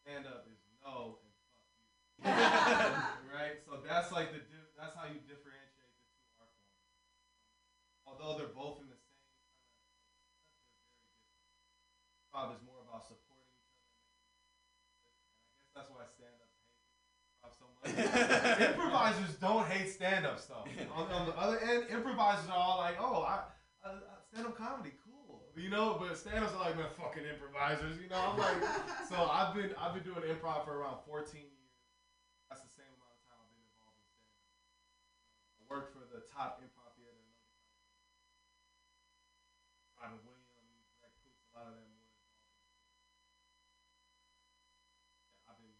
Stand 0.00 0.24
up 0.24 0.48
is 0.48 0.56
no 0.80 1.20
and 1.20 1.28
fuck 1.52 1.68
you. 1.68 3.28
right? 3.36 3.60
So 3.68 3.84
that's 3.84 4.08
like 4.08 4.32
the 4.32 4.40
di- 4.40 4.72
that's 4.80 4.96
how 4.96 5.04
you 5.04 5.20
differentiate 5.28 5.92
the 5.92 6.08
two 6.08 6.24
art 6.40 6.48
forms. 6.56 6.88
Although 8.08 8.40
they're 8.40 8.56
both 8.56 8.80
in 8.80 8.88
the 8.88 8.96
same 8.96 9.28
kind 12.32 12.48
of 12.48 12.56
is 12.56 12.64
more 12.64 12.80
about 12.88 13.04
supporting 13.04 13.52
each 13.52 13.68
other. 13.76 13.92
And 13.92 14.24
I 15.36 15.52
guess 15.52 15.68
that's 15.76 15.92
why 15.92 16.08
stand 16.08 16.32
up 16.32 16.48
hate 16.48 16.72
improv 17.28 17.52
so 17.60 17.68
much. 17.76 17.92
improvisers 18.72 19.36
don't 19.36 19.68
hate 19.68 19.92
stand 19.92 20.24
up 20.24 20.40
stuff. 20.40 20.64
On, 20.96 21.04
on 21.12 21.28
the 21.28 21.36
other 21.36 21.60
end, 21.60 21.92
improvisers 21.92 22.48
are 22.48 22.56
all 22.56 22.80
like, 22.80 22.96
oh, 22.96 23.28
I, 23.28 23.44
uh, 23.84 24.00
stand 24.32 24.48
up 24.48 24.56
comedy. 24.56 24.96
You 25.52 25.68
know, 25.68 26.00
but 26.00 26.16
stand 26.16 26.40
ups 26.40 26.56
are 26.56 26.64
like, 26.64 26.80
man, 26.80 26.88
fucking 26.96 27.28
improvisers. 27.28 28.00
You 28.00 28.08
know, 28.08 28.16
I'm 28.16 28.40
like, 28.40 28.56
so 29.10 29.28
I've 29.28 29.52
been 29.52 29.76
I've 29.76 29.92
been 29.92 30.00
doing 30.04 30.24
improv 30.24 30.64
for 30.64 30.80
around 30.80 31.04
14 31.04 31.28
years. 31.44 31.76
That's 32.48 32.64
the 32.64 32.72
same 32.72 32.88
amount 32.88 33.12
of 33.12 33.20
time 33.28 33.36
I've 33.36 33.52
been 33.52 33.60
involved 33.68 34.00
in 34.00 34.08
stand. 34.08 34.32
I 35.60 35.68
worked 35.68 35.92
for 35.92 36.08
the 36.08 36.24
top 36.24 36.56
improv 36.64 36.96
theater 36.96 37.20
in 37.20 37.28
California. 37.36 37.84
Robin 40.00 40.20
Williams, 40.24 40.88
Greg 40.96 41.12
Proops, 41.20 41.44
a 41.44 41.52
lot 41.52 41.68
of 41.68 41.76
them 41.76 41.84
were 41.92 42.08
I've 45.52 45.60
been 45.60 45.76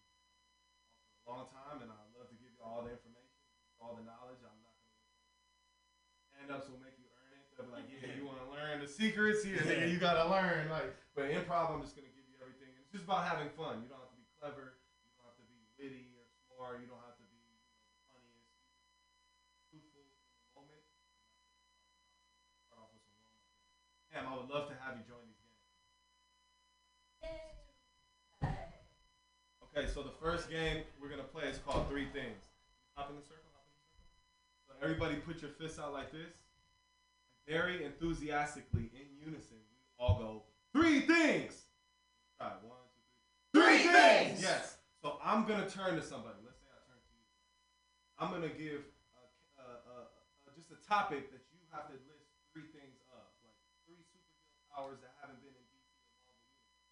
for 1.24 1.32
a 1.32 1.32
long 1.32 1.48
time, 1.48 1.80
and 1.80 1.88
I'd 1.88 2.12
love 2.12 2.28
to 2.28 2.36
give 2.36 2.52
you 2.52 2.60
all 2.60 2.84
the 2.84 2.92
information, 2.92 3.40
all 3.80 3.96
the 3.96 4.04
knowledge. 4.04 4.44
I'm 4.44 4.52
not 4.60 4.76
going 4.76 5.00
to. 5.00 5.08
Stand 6.28 6.52
ups 6.52 6.68
will 6.68 6.76
make 6.84 7.00
you 7.00 7.01
the 8.82 8.90
secrets 8.90 9.46
here, 9.46 9.62
nigga, 9.62 9.86
you 9.86 10.02
got 10.02 10.18
to 10.18 10.26
learn. 10.26 10.66
Like, 10.66 10.90
but 11.14 11.30
improv, 11.30 11.70
I'm 11.70 11.86
just 11.86 11.94
to 11.94 12.02
give 12.02 12.26
you 12.26 12.34
everything. 12.42 12.74
It's 12.82 12.90
just 12.90 13.06
about 13.06 13.22
having 13.30 13.46
fun. 13.54 13.78
You 13.78 13.86
don't 13.86 14.02
have 14.02 14.10
to 14.10 14.18
be 14.18 14.26
clever. 14.42 14.74
You 15.06 15.14
don't 15.14 15.30
have 15.30 15.38
to 15.38 15.46
be 15.46 15.62
witty 15.78 16.10
or 16.18 16.26
smart. 16.50 16.82
You 16.82 16.90
don't 16.90 16.98
have 17.06 17.14
to 17.14 17.22
be 17.30 17.38
you 17.38 17.46
know, 17.46 17.62
the 17.62 18.02
funniest. 18.10 18.58
Truthful 19.70 20.02
in 20.02 20.10
the 20.10 20.50
moment. 20.58 20.82
Start 22.66 22.82
off 22.82 22.90
with 22.90 23.06
some 23.06 23.22
warm-up 23.22 24.26
I 24.26 24.34
would 24.34 24.50
love 24.50 24.66
to 24.66 24.74
have 24.82 24.98
you 24.98 25.06
join 25.06 25.22
these 25.30 25.38
games. 25.46 25.62
Okay, 29.70 29.86
so 29.86 30.02
the 30.02 30.16
first 30.18 30.50
game 30.50 30.82
we're 30.98 31.08
gonna 31.08 31.30
play 31.30 31.46
is 31.46 31.62
called 31.62 31.86
Three 31.86 32.10
Things. 32.10 32.42
Hop 32.98 33.14
in 33.14 33.16
the 33.16 33.22
circle, 33.22 33.46
hop 33.54 33.62
in 33.62 33.78
the 33.78 33.86
circle. 33.86 34.10
So 34.66 34.74
everybody 34.82 35.22
put 35.22 35.38
your 35.38 35.54
fists 35.54 35.78
out 35.78 35.94
like 35.94 36.10
this. 36.10 36.41
Very 37.48 37.84
enthusiastically, 37.84 38.90
in 38.94 39.06
unison, 39.18 39.58
we 39.58 39.78
all 39.98 40.18
go, 40.18 40.42
Three 40.72 41.00
things! 41.04 41.68
Try 42.40 42.48
one, 42.64 42.80
two, 42.96 43.60
three. 43.60 43.84
Three 43.84 43.92
things! 43.92 44.40
Yes. 44.40 44.80
So 45.04 45.20
I'm 45.20 45.44
gonna 45.44 45.68
turn 45.68 46.00
to 46.00 46.04
somebody. 46.04 46.40
Let's 46.40 46.56
say 46.64 46.72
I 46.72 46.80
turn 46.88 46.96
to 46.96 47.12
you. 47.12 47.28
I'm 48.16 48.30
gonna 48.32 48.54
give 48.56 48.88
a, 49.60 49.60
a, 49.60 50.08
a, 50.08 50.50
just 50.56 50.72
a 50.72 50.80
topic 50.88 51.28
that 51.28 51.44
you 51.52 51.60
have 51.76 51.92
to 51.92 51.96
list 52.08 52.32
three 52.56 52.64
things 52.72 53.04
of, 53.12 53.20
like 53.44 53.58
three 53.84 54.00
superhero 54.00 54.64
powers 54.72 54.96
that 55.04 55.12
haven't 55.20 55.44
been 55.44 55.52
in 55.52 55.64
DC 55.76 55.92
or 55.92 56.16
Marvel 56.24 56.48
universe. 56.56 56.88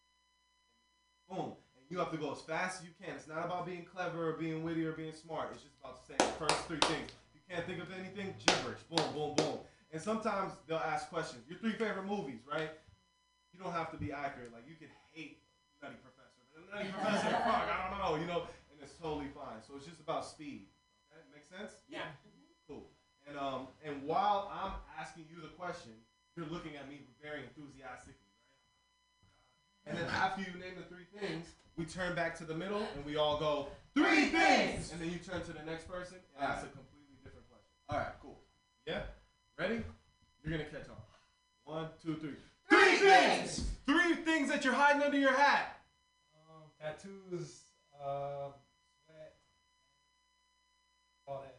Boom. 1.30 1.50
And 1.80 1.84
you 1.88 1.96
have 2.04 2.12
to 2.12 2.20
go 2.20 2.36
as 2.36 2.44
fast 2.44 2.82
as 2.82 2.90
you 2.90 2.92
can. 3.00 3.16
It's 3.16 3.30
not 3.30 3.48
about 3.48 3.64
being 3.64 3.88
clever 3.88 4.28
or 4.28 4.36
being 4.36 4.60
witty 4.60 4.84
or 4.84 4.92
being 4.92 5.16
smart. 5.16 5.56
It's 5.56 5.64
just 5.64 5.80
about 5.80 6.04
saying 6.04 6.20
the 6.20 6.36
first 6.36 6.68
three 6.68 6.84
things. 6.84 7.16
You 7.32 7.40
can't 7.48 7.64
think 7.64 7.80
of 7.80 7.88
anything, 7.96 8.36
gibberish. 8.44 8.84
Boom, 8.92 9.08
boom, 9.16 9.32
boom. 9.40 9.56
And 9.92 10.00
sometimes 10.00 10.52
they'll 10.66 10.78
ask 10.78 11.08
questions. 11.10 11.42
Your 11.48 11.58
three 11.58 11.72
favorite 11.72 12.06
movies, 12.06 12.40
right? 12.46 12.70
You 13.52 13.58
don't 13.58 13.72
have 13.72 13.90
to 13.90 13.96
be 13.96 14.12
accurate. 14.12 14.52
Like 14.52 14.62
you 14.68 14.76
can 14.76 14.88
hate 15.12 15.42
Nutty 15.82 15.96
Professor. 15.98 16.38
Nutty 16.70 16.88
Professor, 16.94 17.30
fuck, 17.42 17.66
I 17.66 17.90
don't 17.90 17.98
know, 17.98 18.14
you 18.20 18.26
know, 18.26 18.46
and 18.70 18.78
it's 18.80 18.94
totally 18.94 19.26
fine. 19.34 19.58
So 19.66 19.74
it's 19.76 19.86
just 19.86 20.00
about 20.00 20.24
speed. 20.24 20.66
Okay, 21.10 21.22
make 21.34 21.46
sense? 21.46 21.82
Yeah. 21.88 22.06
Cool. 22.68 22.86
And 23.26 23.36
um, 23.36 23.66
and 23.84 24.02
while 24.06 24.50
I'm 24.54 24.72
asking 24.98 25.24
you 25.30 25.42
the 25.42 25.50
question, 25.58 25.92
you're 26.36 26.46
looking 26.46 26.76
at 26.76 26.88
me 26.88 27.02
very 27.22 27.42
enthusiastically, 27.42 28.30
right? 29.84 29.90
And 29.90 29.98
then 29.98 30.06
after 30.14 30.42
you 30.42 30.54
name 30.58 30.78
the 30.78 30.86
three 30.86 31.06
things, 31.18 31.46
we 31.76 31.84
turn 31.84 32.14
back 32.14 32.38
to 32.38 32.44
the 32.44 32.54
middle 32.54 32.86
and 32.94 33.04
we 33.04 33.16
all 33.16 33.38
go 33.38 33.68
three 33.94 34.26
things, 34.30 34.92
and 34.92 35.00
then 35.00 35.10
you 35.10 35.18
turn 35.18 35.42
to 35.42 35.52
the 35.52 35.62
next 35.66 35.90
person 35.90 36.18
and 36.38 36.46
ask 36.46 36.62
a 36.62 36.70
completely 36.70 37.18
different 37.24 37.48
question. 37.50 37.74
All 37.88 37.98
right, 37.98 38.14
cool. 38.22 38.38
Yeah, 38.86 39.02
ready? 39.60 39.82
You're 40.42 40.56
gonna 40.56 40.70
catch 40.70 40.88
on. 40.88 40.96
One, 41.64 41.88
two, 42.02 42.16
three. 42.16 42.36
Three 42.70 42.96
things! 42.96 43.68
Three 43.84 44.14
things 44.14 44.48
that 44.48 44.64
you're 44.64 44.72
hiding 44.72 45.02
under 45.02 45.18
your 45.18 45.34
hat. 45.34 45.80
Um, 46.34 46.62
tattoos, 46.80 47.60
uh, 47.94 48.48
sweat, 49.04 49.34
all 51.26 51.44
that. 51.44 51.58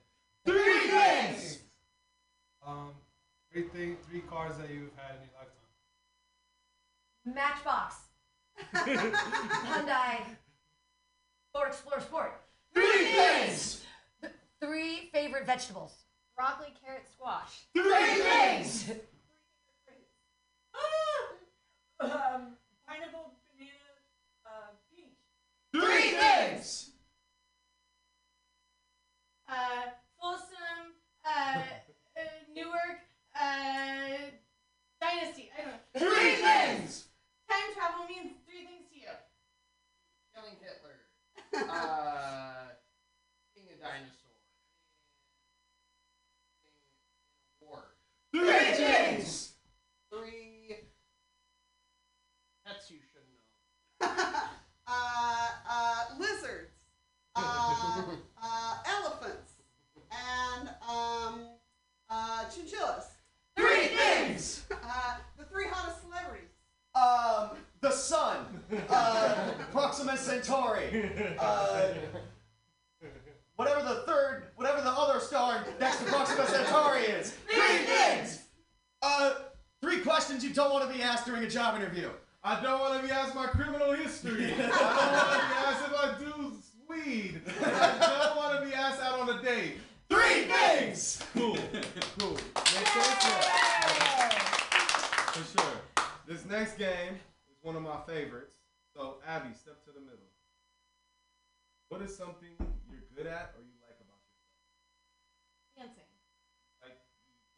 Three 0.52 0.80
things! 0.90 1.60
Um, 2.66 2.90
three 3.52 3.68
thing, 3.68 3.98
three 4.10 4.22
cars 4.22 4.58
that 4.58 4.72
you've 4.72 4.96
had 4.96 5.18
in 5.18 5.30
your 5.30 5.38
lifetime. 5.38 5.62
Matchbox. 7.36 7.96
Hyundai. 8.74 10.22
Ford 11.54 11.68
Explorer 11.68 12.02
Sport. 12.02 12.42
Three 12.74 13.06
things! 13.14 13.84
Th- 14.22 14.34
three 14.60 15.10
favorite 15.14 15.46
vegetables. 15.46 16.01
Broccoli, 16.42 16.74
carrot, 16.84 17.06
squash. 17.08 17.68
Three 17.72 18.16
things! 18.24 18.90
Um, 22.02 22.58
pineapple, 22.88 23.34
banana, 23.54 23.94
uh, 24.44 24.74
peach. 24.90 25.22
Three 25.72 26.18
things! 26.18 26.90
Uh, 29.48 29.92
Folsom, 30.20 30.98
uh, 31.24 31.60
uh, 31.60 32.22
Newark, 32.56 33.06
uh, 33.40 34.18
Dynasty. 35.00 35.52
I 35.56 35.62
don't 35.62 35.70
know. 35.70 36.10
Three 36.10 36.34
things! 36.38 37.06
Time 37.48 37.70
travel 37.76 38.08
means 38.08 38.32
three 38.50 38.66
things 38.66 38.90
to 38.92 39.00
you. 39.00 39.14
Killing 40.34 40.58
Hitler. 40.60 40.98
Three 41.54 41.62
things. 48.32 49.54
Three 50.12 50.76
pets 52.66 52.92
you 52.92 52.98
should 53.12 53.22
know. 54.02 54.08
uh, 54.88 55.48
uh, 55.70 56.04
lizards, 56.20 56.72
uh, 57.36 58.02
uh, 58.42 58.78
elephants, 58.86 59.54
and 60.12 60.70
um, 60.88 61.46
uh, 62.10 62.46
chinchillas. 62.46 63.06
Three 63.58 63.88
things. 63.88 64.64
Uh, 64.84 65.16
the 65.38 65.46
three 65.46 65.68
hottest 65.70 66.02
celebrities. 66.02 66.50
Um, 66.96 67.58
the 67.80 67.92
sun. 67.92 68.46
Uh, 68.90 69.54
Proxima 69.72 70.18
Centauri. 70.18 71.38
Uh, 71.40 71.90
whatever 73.62 73.84
the 73.88 74.02
third, 74.08 74.46
whatever 74.56 74.82
the 74.82 74.90
other 74.90 75.20
star 75.20 75.64
next 75.80 76.00
to 76.00 76.06
Proxima 76.06 76.48
Centauri 76.48 77.02
is. 77.02 77.32
Three 77.48 77.78
things. 77.86 78.42
Uh, 79.04 79.34
three 79.84 80.00
questions 80.00 80.44
you 80.44 80.52
don't 80.52 80.74
want 80.74 80.90
to 80.90 80.96
be 80.96 81.04
asked 81.04 81.28
during 81.28 81.44
a 81.44 81.50
job 81.50 81.76
interview. 81.76 82.10
I 82.44 82.60
don't 82.60 82.80
want 82.80 83.00
to 83.00 83.08
be 83.08 83.14
asked 83.14 83.36
my 83.36 83.46
criminal 83.46 83.94
history. 83.94 84.52
I 84.52 84.58
don't 84.58 84.70
want 84.72 85.32
to 85.32 85.48
be 85.48 85.56
asked 85.68 85.86
if 85.86 85.94
I 85.96 86.16
do 86.20 86.54
weed. 86.90 87.42
I 87.64 88.26
don't 88.26 88.38
want 88.38 88.60
to 88.60 88.68
be 88.68 88.74
asked 88.74 89.00
out 89.00 89.20
on 89.20 89.30
a 89.30 89.42
date. 89.44 89.76
Three 90.10 90.46
things. 90.46 91.24
Cool. 91.36 91.58
Cool. 92.20 92.34
Makes 92.56 92.92
sense? 92.92 93.26
For 95.34 95.62
sure. 95.62 96.06
This 96.28 96.46
next 96.46 96.78
game 96.80 97.14
is 97.50 97.58
one 97.62 97.76
of 97.76 97.84
my 97.84 97.98
favorites. 98.08 98.56
So, 98.96 99.18
Abby, 99.28 99.50
step 99.54 99.84
to 99.86 99.92
the 99.92 100.02
middle. 100.02 100.18
What 101.90 102.02
is 102.02 102.16
something 102.16 102.50
you're 102.58 102.81
good 103.16 103.28
at 103.28 103.54
or 103.58 103.62
you 103.64 103.76
like 103.84 103.98
about 104.00 104.20
yourself? 104.24 104.56
Dancing. 105.78 106.10
Like 106.82 106.98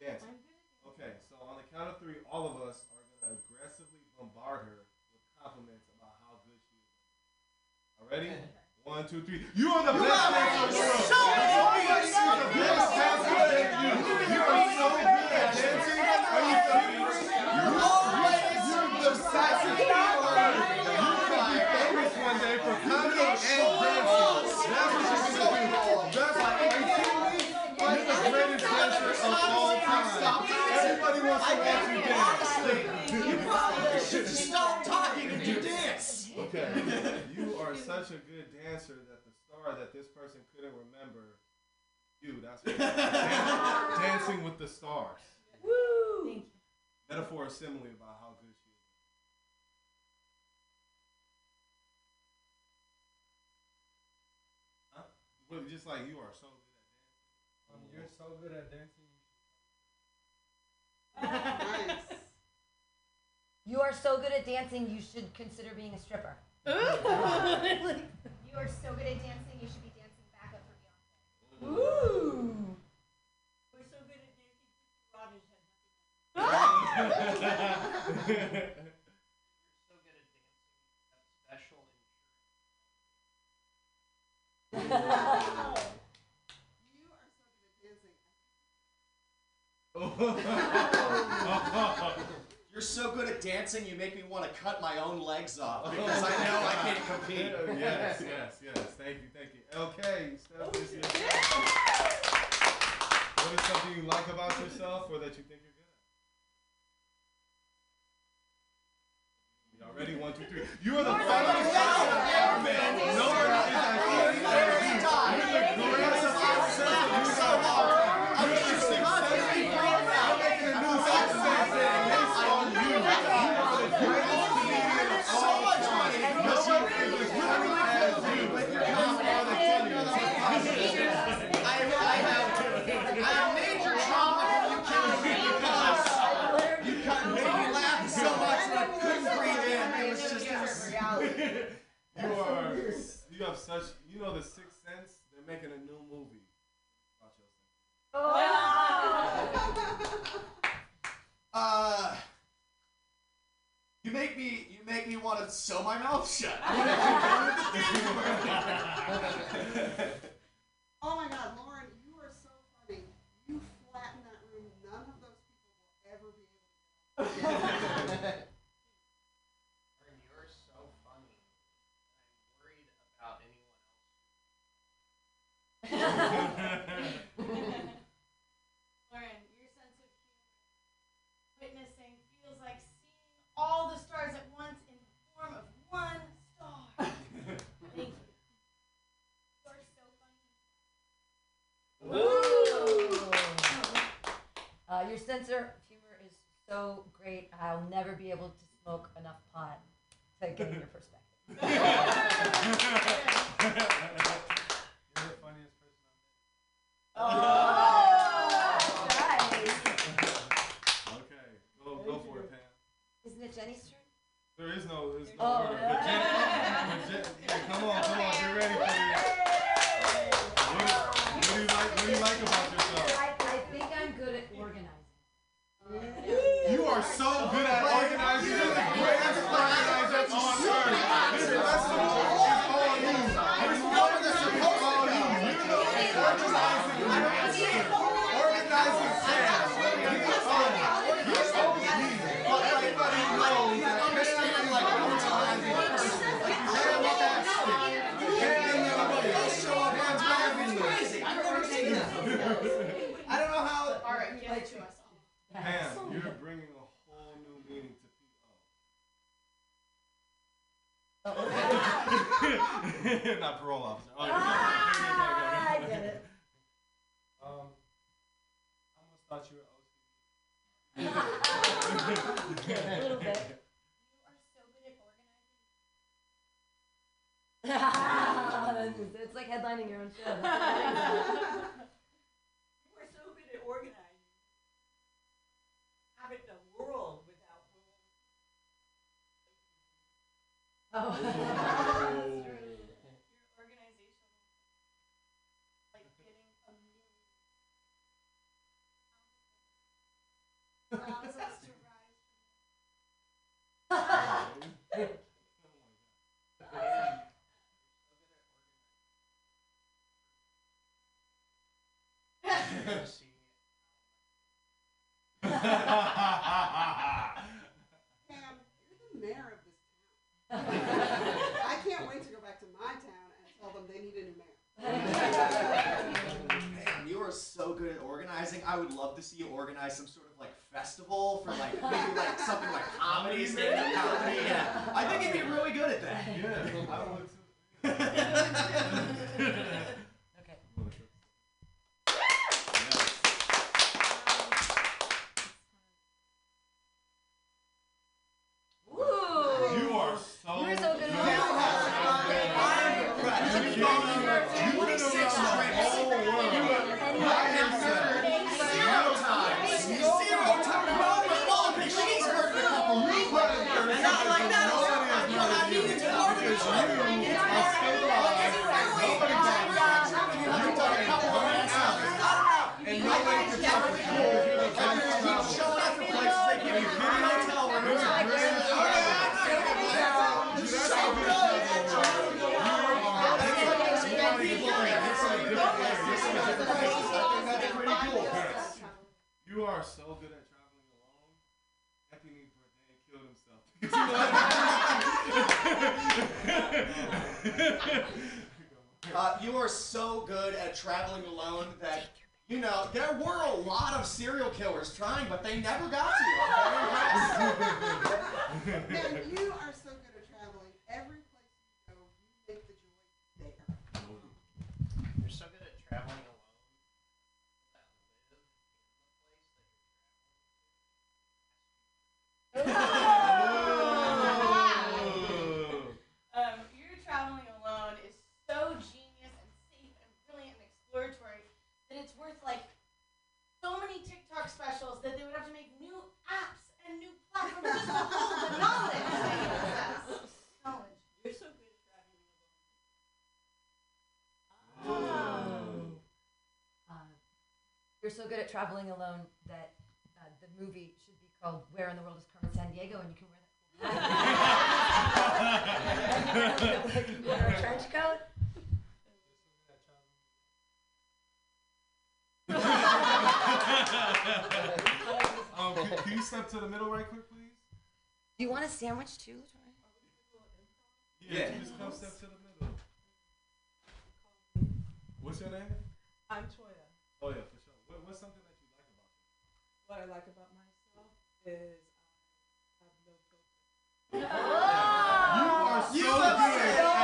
dancing. 0.00 0.36
Okay, 0.84 1.12
so 1.30 1.34
on 1.42 1.56
the 1.58 1.66
count 1.72 1.88
of 1.90 1.96
three, 1.98 2.20
all 2.28 2.44
of 2.46 2.60
us 2.62 2.84
are 2.92 3.02
gonna 3.22 3.40
aggressively 3.40 4.04
bombard 4.18 4.68
her 4.68 4.84
with 5.14 5.22
compliments 5.40 5.88
about 5.96 6.14
how 6.22 6.38
good 6.44 6.60
she 6.68 6.76
is. 6.76 6.92
All 7.98 8.06
ready? 8.10 8.30
One, 8.84 9.08
two, 9.08 9.24
three. 9.24 9.40
You 9.56 9.72
are 9.72 9.80
the 9.80 9.96
You 9.96 10.04
best 10.04 10.28
dancer 10.28 10.60
in 10.60 10.68
the 10.68 10.76
you're 10.76 10.84
world. 10.92 11.08
so 11.08 11.16
good. 11.24 11.40
You 11.40 11.64
are 11.64 11.80
You're 11.80 12.12
so 12.12 12.20
the 12.36 12.44
good. 12.52 12.68
best 12.68 12.92
dancer 12.92 13.32
You're 13.32 13.48
than 13.48 13.64
you. 13.80 13.96
so 13.96 14.04
good. 14.04 14.28
You 14.28 14.40
are 14.44 14.68
so 14.76 14.86
good 14.92 15.08
at 15.08 15.56
dancing. 15.56 16.04
Are 16.04 16.44
you 16.44 16.56
serious? 16.68 17.16
You're 17.24 17.80
always 17.80 18.60
You're 18.68 19.08
the 19.08 19.12
fastest 19.24 19.72
people 19.80 20.04
on 20.04 20.36
earth. 20.36 20.84
You 20.84 21.16
could 21.24 21.48
be 21.48 21.64
famous 21.64 22.12
one 22.20 22.36
day 22.44 22.56
for 22.60 22.74
comedy 22.84 23.24
and 23.24 23.40
dancing. 23.40 24.68
That's 24.68 24.92
what 24.92 25.08
you're 25.08 25.32
gonna 25.32 25.64
do. 25.64 26.12
That's 26.12 26.36
why. 26.36 26.52
Are 26.60 26.68
you 26.68 26.84
kidding 26.84 27.24
me? 27.24 27.40
You're 27.80 28.04
the 28.04 28.20
greatest 28.20 28.68
dancer 28.68 29.16
of 29.16 29.32
all 29.32 29.80
time. 29.80 30.44
Everybody 30.44 31.20
wants 31.24 31.44
to 31.48 31.56
watch 31.56 31.88
you 31.88 32.04
dance. 32.04 32.52
You 33.08 33.36
probably 33.48 33.96
should 34.04 34.28
stop 34.28 34.84
talking 34.84 35.30
and 35.32 35.40
do 35.42 35.56
dance. 35.64 36.28
Okay. 36.36 36.66
You 37.36 37.54
are 37.62 37.74
such 37.76 38.10
a 38.10 38.18
good 38.26 38.46
dancer 38.62 38.98
that 39.08 39.22
the 39.24 39.30
star 39.46 39.78
that 39.78 39.92
this 39.94 40.08
person 40.08 40.40
couldn't 40.54 40.74
remember 40.74 41.38
you. 42.20 42.40
That's 42.42 42.64
what 42.66 42.76
Dan- 42.76 44.00
dancing 44.02 44.42
with 44.42 44.52
the 44.64 44.70
stars. 44.70 45.20
Woo! 45.62 46.24
Thank 46.24 46.36
you. 46.36 46.44
Metaphor 47.10 47.44
or 47.46 47.50
simile 47.50 47.82
about 48.00 48.16
how 48.20 48.30
good 48.40 48.54
she 48.56 48.70
is. 48.72 48.80
Huh? 54.94 55.02
Well, 55.50 55.60
just 55.68 55.86
like 55.86 56.08
you 56.08 56.16
are 56.18 56.32
so 56.32 56.48
good 56.48 56.62
at 56.72 56.80
dancing. 56.80 57.74
Um, 57.74 57.80
you're 57.92 58.08
so 58.16 58.24
good 58.40 58.52
at 58.52 58.70
dancing. 58.72 59.04
You 63.66 63.80
are 63.80 63.94
so 63.94 64.18
good 64.18 64.30
at 64.30 64.44
dancing, 64.44 64.90
you 64.90 65.00
should 65.00 65.32
consider 65.32 65.70
being 65.74 65.94
a 65.94 65.98
stripper. 65.98 66.36
You 66.66 68.60
are 68.60 68.68
so 68.68 68.92
good 68.94 69.08
at 69.08 69.18
dancing, 69.24 69.56
you 69.58 69.66
should 69.66 69.82
be 69.82 69.90
dancing 69.96 70.28
back 70.36 70.52
up 70.52 70.60
for 70.68 70.76
Beyonce. 70.84 71.72
Ooh. 71.72 72.76
We're 73.72 73.88
so 73.88 73.98
good 74.06 74.20
at 74.20 74.36
dancing. 74.36 74.70
Rogers 75.10 75.42
You're 92.72 92.80
so 92.80 93.12
good 93.12 93.28
at 93.28 93.40
dancing, 93.40 93.86
you 93.86 93.94
make 93.94 94.16
me 94.16 94.24
want 94.28 94.44
to 94.44 94.50
cut 94.60 94.82
my 94.82 94.98
own 94.98 95.20
legs 95.20 95.60
off 95.60 95.90
because 95.90 96.22
I 96.24 96.30
know 96.44 96.66
I 96.66 96.74
can't 96.82 97.06
compete. 97.06 97.52
Oh, 97.56 97.72
yes, 97.78 98.20
yes, 98.20 98.58
yes. 98.64 98.76
Thank 98.98 99.18
you, 99.18 99.28
thank 99.32 99.54
you. 99.54 99.60
LK, 99.72 100.38
Steph, 100.40 100.72
this 100.72 100.90
is 100.90 100.94
your 100.94 101.02
What 103.36 103.60
is 103.60 103.66
something 103.66 103.96
you 103.96 104.02
like 104.08 104.26
about 104.26 104.58
yourself 104.58 105.08
or 105.10 105.18
that 105.20 105.36
you 105.36 105.44
think 105.44 105.60
you're 105.62 105.73
ready? 109.98 110.14
One, 110.16 110.32
two, 110.32 110.44
three. 110.50 110.62
You 110.82 110.98
are 110.98 111.04
the 111.04 111.10
funniest 111.12 111.72
person 111.74 112.18
ever 112.34 112.62
met. 112.62 112.96
No 113.14 113.28
one 113.28 113.46
is 113.46 113.74
as 113.74 113.98
funny 114.02 114.24
as 114.24 114.34
you. 114.34 115.04
You're 115.44 115.62
the 115.74 115.96
greatest 115.96 116.34
sense 116.34 116.78
of 116.80 116.96
humor 117.14 117.38
of 117.44 117.62
all 117.64 117.86
time. 117.88 118.34
You're 118.34 118.54
the 118.54 118.74
successful 118.74 119.38
You're 119.54 120.38
making 120.42 120.68
a 120.68 120.82
new 120.82 120.96
success 121.04 121.68
based 121.74 122.42
on 122.44 122.66
you. 122.74 122.82
You 122.84 123.02
are 123.64 123.78
the 123.80 123.90
greatest 124.04 124.50
comedian 124.54 125.08
of 125.14 125.22
So 125.24 125.36
all 125.38 125.62
much 125.62 125.84
time. 125.84 125.98
money. 125.98 126.18
No 126.44 126.54
one 126.54 126.74
is 126.74 126.98
as 127.04 127.32
funny 127.34 127.70
as 127.94 128.22
you. 128.24 128.42
You 128.44 128.94
are 128.94 129.44
the 129.44 129.54
funniest. 129.54 130.14
I, 131.64 131.80
I 131.94 132.16
have, 132.24 132.48
I 132.84 133.32
have 133.34 133.50
major 133.54 133.94
trauma 134.04 134.44
from 134.50 134.64
you 134.70 134.78
killing 134.84 135.20
me 135.24 135.32
because 135.54 136.04
you 136.84 136.94
cut 137.04 137.22
made 137.34 137.44
me 137.44 137.66
laugh 137.72 138.02
so 138.08 138.28
much 138.36 138.62
that 138.68 138.76
I 138.76 138.86
couldn't 139.00 139.28
breathe 139.38 139.64
in. 139.64 139.86
It 139.94 140.10
was 140.10 140.20
just, 140.30 140.46
it 140.46 140.60
was, 140.60 140.74
You 142.20 142.32
are. 142.34 143.14
You 143.36 143.44
have 143.44 143.58
such. 143.58 143.82
You 144.08 144.20
know 144.20 144.32
the 144.32 144.40
Sixth 144.42 144.80
Sense. 144.86 145.14
They're 145.32 145.42
making 145.44 145.72
a 145.72 145.78
new 145.84 145.98
movie. 146.08 146.44
about 147.18 147.34
yourself. 149.98 150.44
uh, 151.52 152.14
you 154.04 154.12
make 154.12 154.36
me, 154.36 154.68
you 154.70 154.78
make 154.86 155.08
me 155.08 155.16
want 155.16 155.40
to 155.40 155.50
sew 155.50 155.82
my 155.82 155.98
mouth 155.98 156.30
shut. 156.30 156.60
Oh 161.06 161.16
my 161.16 161.28
God, 161.28 161.52
Lauren, 161.58 161.84
you 162.06 162.14
are 162.16 162.32
so 162.32 162.48
funny. 162.72 163.04
You 163.46 163.60
flatten 163.92 164.24
that 164.24 164.40
room. 164.48 164.64
None 164.80 165.04
of 165.04 165.20
those 165.20 165.36
people 165.44 165.68
will 165.76 165.92
ever 166.08 166.32
be 166.32 166.48
able 166.48 166.64
to. 166.64 166.80
You're 170.24 170.48
so 170.48 170.88
funny. 171.04 171.36
I'm 172.40 172.48
worried 172.56 172.88
about 173.20 173.44
Lauren, 179.12 179.38
your 179.54 179.70
sense 179.70 179.96
of 180.02 180.10
humor, 180.10 180.42
witnessing, 181.60 182.18
feels 182.42 182.58
like 182.60 182.80
seeing 182.82 183.14
all 183.56 183.88
the 183.94 183.98
stars 183.98 184.34
at 184.34 184.46
once 184.58 184.80
in 184.88 184.94
the 184.98 185.06
form 185.32 185.54
of 185.54 185.64
one 185.88 186.20
star. 186.54 186.82
Thank 187.96 188.08
you. 188.08 188.28
You 189.62 189.70
are 189.70 189.78
so 189.94 190.02
funny. 190.18 190.42
Ooh. 192.18 192.54
Uh, 194.88 195.02
your 195.08 195.18
sense 195.18 195.48
of 195.48 195.64
humor 195.88 196.18
is 196.26 196.32
so 196.68 197.04
great. 197.12 197.50
I'll 197.60 197.86
never 197.90 198.12
be 198.12 198.30
able 198.30 198.48
to 198.48 198.64
smoke 198.82 199.10
enough 199.18 199.40
pot 199.52 199.80
to 200.42 200.48
get 200.48 200.68
in 200.68 200.74
your 200.74 200.86
perspective. 200.86 201.20
You're 203.64 205.30
the 205.30 205.38
funniest 205.40 205.72
person 205.78 205.83
Oh, 207.16 208.78
okay, 211.14 211.46
go 211.84 212.02
go 212.04 212.18
for 212.26 212.40
it, 212.40 212.50
Pam. 212.50 212.58
Isn't 213.24 213.42
it 213.42 213.54
Jenny's 213.54 213.86
turn? 213.86 214.02
There 214.58 214.72
is 214.76 214.84
no, 214.86 215.12
there's 215.14 215.28
no 215.28 215.34
Oh, 215.38 215.62
order. 215.62 215.78
But 215.78 216.02
Jen, 216.02 216.20
but 216.90 216.98
Jen, 217.06 217.22
yeah, 217.46 217.58
come 217.70 217.84
on, 217.86 218.02
come 218.02 218.18
on, 218.18 218.32
get 218.34 218.50
ready 218.58 218.74
for 218.74 218.82
this. 218.82 219.22
What, 220.74 220.90
what 221.34 221.42
do 221.46 221.54
you 221.54 221.66
like? 221.70 221.90
What 221.94 222.02
do 222.02 222.10
you 222.10 222.18
like 222.18 222.40
about 222.42 222.66
yourself? 222.74 223.06
I, 223.14 223.30
I 223.38 223.58
think 223.70 223.86
I'm 223.94 224.10
good 224.18 224.34
at 224.34 224.50
organizing. 224.58 224.90
You 226.74 226.82
are 226.86 227.02
so 227.02 227.30
good 227.54 227.62
at 227.66 227.82
organizing. 227.94 228.58
You're 228.58 228.74
the 228.74 228.90
greatest 228.98 229.38
organizer 229.54 230.34
on 230.34 230.66
earth. 230.66 230.98
This 231.30 231.46
restaurant 231.62 232.26
is 232.26 232.66
all 232.74 232.98
you. 232.98 233.14
This 233.14 233.86
office 233.86 234.34
is 234.34 234.66
all 234.82 235.06
you. 235.06 235.22
You're 235.46 235.62
the 235.62 235.78
Organizing, 236.14 237.04
I 237.04 237.20
don't 237.20 237.36
understand. 237.36 237.84
Organizing 237.92 239.12
Sam. 239.24 239.66
He's 241.24 241.52
OG, 241.52 241.86
but 242.48 242.60
everybody 242.64 243.20
knows 243.34 243.76
that 243.84 243.98
Christian, 244.14 244.64
like, 244.72 244.88
organizing 245.04 245.74
person. 245.74 246.24
Sam 246.72 246.98
Basket. 247.04 247.76
And 248.40 248.80
everybody 248.88 249.28
else 249.34 249.54
show 249.62 249.74
up 249.74 249.92
on 250.00 250.14
driving 250.16 250.72
list. 250.80 251.12
I've 251.24 251.44
never 251.44 251.62
seen 251.64 251.86
that 251.92 252.08
before. 252.24 252.88
I 253.28 253.30
don't 253.38 253.50
know 253.50 253.62
how. 253.68 254.00
All 254.04 254.14
right, 254.14 254.32
give 254.40 254.50
it 254.52 254.64
to 254.66 254.76
us. 254.82 254.94
Pam, 255.54 256.12
you're 256.12 256.32
bringing 256.40 256.64
a 256.64 256.66
whole 257.06 257.36
new 257.38 257.62
meaning 257.68 257.94
to 261.24 261.24
PO. 261.24 261.24
Not 263.40 263.60
parole 263.60 263.82
officer. 263.84 264.10
Oh, 264.18 264.26
Ah, 264.30 265.70
I 265.70 265.72
get 265.80 266.02
it. 266.02 266.26
Um, 267.42 267.68
I 268.96 268.98
almost 269.00 269.24
thought 269.28 269.44
you 269.50 269.56
were 269.58 269.64
OC. 269.64 269.70
A 272.68 272.70
little 273.02 273.18
bit. 273.20 273.60
That's- 277.64 278.98
it's 279.22 279.34
like 279.34 279.48
headlining 279.48 279.88
your 279.88 280.00
own 280.02 280.10
show. 280.12 280.28
You 280.28 280.34
are 283.00 283.08
so 283.08 283.32
good 283.32 283.48
at 283.54 283.60
organizing. 283.66 284.20
Having 286.20 286.44
the 286.46 286.56
world 286.76 287.20
without 287.26 287.64
Oh. 290.96 291.00
Your 291.00 291.34
organization, 293.58 294.14
like 295.92 296.06
getting 296.22 296.46
a 296.68 296.70
million 296.70 297.10
allows 300.92 301.34
us 301.34 301.58
to 301.62 301.70
rise. 301.82 302.14
Pam, 318.28 318.54
you're 318.88 319.02
the 319.12 319.18
mayor 319.18 319.48
of 319.50 319.58
this 319.64 319.74
town. 319.82 320.60
I 321.66 321.76
can't 321.86 322.04
wait 322.08 322.22
to 322.22 322.28
go 322.30 322.38
back 322.40 322.60
to 322.60 322.66
my 322.78 322.92
town 322.94 323.30
and 323.36 323.50
tell 323.60 323.70
them 323.72 323.84
they 323.88 324.00
need 324.00 324.14
a 324.14 324.16
new 324.24 324.36
mayor. 324.36 324.44
Man, 326.48 327.08
you 327.08 327.18
are 327.20 327.30
so 327.32 327.74
good 327.74 327.92
at 327.92 328.00
organizing. 328.02 328.62
I 328.66 328.76
would 328.78 328.92
love 328.92 329.14
to 329.16 329.22
see 329.22 329.36
you 329.38 329.46
organize 329.48 329.96
some 329.96 330.06
sort 330.06 330.26
of 330.26 330.38
like 330.40 330.54
festival 330.72 331.42
for 331.44 331.52
like 331.52 331.74
maybe 331.82 332.16
like 332.16 332.38
something 332.38 332.70
like 332.72 332.84
comedy, 332.98 333.46
stand-up 333.46 333.92
comedy. 333.94 334.38
Yeah, 334.46 334.92
I 334.94 335.04
think 335.06 335.22
you'd 335.24 335.32
be 335.44 335.48
really 335.48 335.72
good 335.72 335.90
at 335.90 336.02
that. 336.02 336.13
Yeah, 336.26 336.32
I 336.90 337.04
would 337.10 337.28
too. 337.28 337.43
So 448.14 448.28
good 448.28 448.38
at 448.38 448.48
traveling 448.48 448.90
alone 448.92 449.22
that 449.48 449.72
uh, 450.16 450.26
the 450.40 450.46
movie 450.64 450.94
should 451.04 451.18
be 451.20 451.26
called 451.42 451.64
"Where 451.72 451.88
in 451.88 451.96
the 451.96 452.02
World 452.02 452.18
Is 452.18 452.26
Carmen 452.32 452.48
Sandiego?" 452.56 453.00
and 453.00 453.08
you 453.08 453.16
can 453.18 453.26
wear 453.26 453.40
that. 453.42 453.98
cool 456.56 457.26
wear 457.28 457.48
a 457.48 457.60
trench 457.60 457.90
coat. 457.90 458.20
um, 465.58 465.74
can, 465.88 465.98
can 466.04 466.12
you 466.12 466.22
step 466.22 466.48
to 466.50 466.60
the 466.60 466.68
middle 466.68 466.90
right 466.90 467.08
quick, 467.08 467.28
please? 467.28 467.58
Do 468.38 468.44
you 468.44 468.50
want 468.50 468.64
a 468.64 468.68
sandwich 468.68 469.18
too? 469.18 469.42
Latoya? 469.42 469.74
Yeah, 471.20 471.58
just 471.58 471.76
come 471.80 471.90
step 471.90 472.14
to 472.20 472.26
the 472.26 472.38
middle. 472.46 472.78
What's 475.20 475.40
your 475.40 475.50
name? 475.50 475.62
I'm 476.30 476.44
Toya. 476.44 476.84
Oh 477.20 477.34
what's 478.14 478.22
something 478.22 478.46
that 478.46 478.54
you 478.62 478.70
like 478.78 478.86
about 478.94 479.10
you? 479.10 479.26
What 479.90 479.98
I 479.98 480.06
like 480.06 480.30
about 480.30 480.46
myself 480.54 481.10
is 481.42 481.82
I 482.78 482.86
have 482.86 482.94
no 483.02 483.18
filter. 483.26 483.42
You 485.34 485.50
are 485.50 485.82
so 485.82 486.14
good 486.38 487.03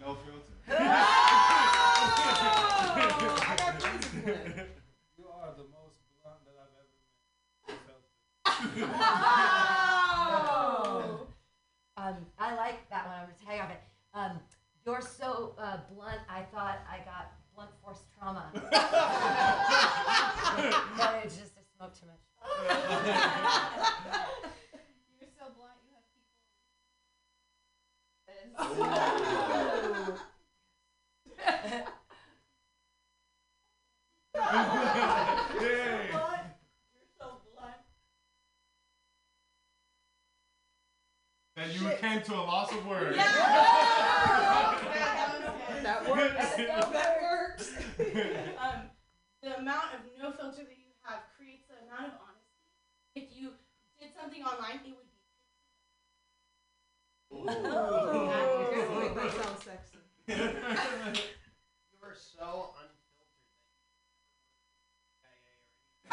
no 0.00 0.16
filter. 0.24 0.56
Oh, 2.04 3.38
I 3.40 3.56
got 3.56 3.74
You 5.16 5.26
are 5.28 5.50
the 5.56 5.64
most 5.64 5.98
blunt 6.22 6.40
that 6.46 6.56
I've 6.60 6.74
ever 6.80 6.94
met. 7.68 8.88
oh. 10.44 11.26
um, 11.96 12.16
I 12.38 12.54
like 12.56 12.88
that 12.90 13.06
one. 13.06 13.16
I'm 13.16 13.26
gonna 13.26 13.38
tag 13.46 13.60
on 13.64 13.70
it. 13.70 13.80
Um, 14.14 14.40
you're 14.84 15.00
so 15.00 15.54
uh, 15.58 15.78
blunt. 15.94 16.20
I 16.28 16.42
thought 16.42 16.80
I 16.90 16.98
got 17.04 17.32
blunt 17.54 17.70
force 17.82 18.02
trauma. 18.18 18.50
but 20.96 21.20
it's 21.24 21.36
just 21.36 21.52
I 21.56 21.62
smoked 21.76 22.00
too 22.00 22.06
much. 22.06 22.18
That 41.56 41.68
you 41.74 41.80
Shit. 41.80 42.00
came 42.00 42.22
to 42.22 42.34
a 42.34 42.42
loss 42.42 42.72
of 42.72 42.86
words. 42.86 43.16
Yeah. 43.16 43.22
that 45.82 46.08
works. 46.08 46.56
That 46.92 47.18
works. 47.22 47.72
um, 48.58 48.90
the 49.42 49.58
amount 49.58 49.94
of 49.94 50.00
no 50.18 50.32
filter 50.32 50.64
that 50.64 50.78
you 50.78 50.90
have 51.02 51.20
creates 51.36 51.66
the 51.68 51.76
amount 51.86 52.12
of 52.12 52.18
honesty. 52.24 52.56
If 53.14 53.36
you 53.36 53.52
did 54.00 54.10
something 54.18 54.42
online, 54.42 54.80
it 54.86 54.94
would 54.96 55.01
you're 57.32 59.30
so 59.30 59.56
sexy. 59.64 59.98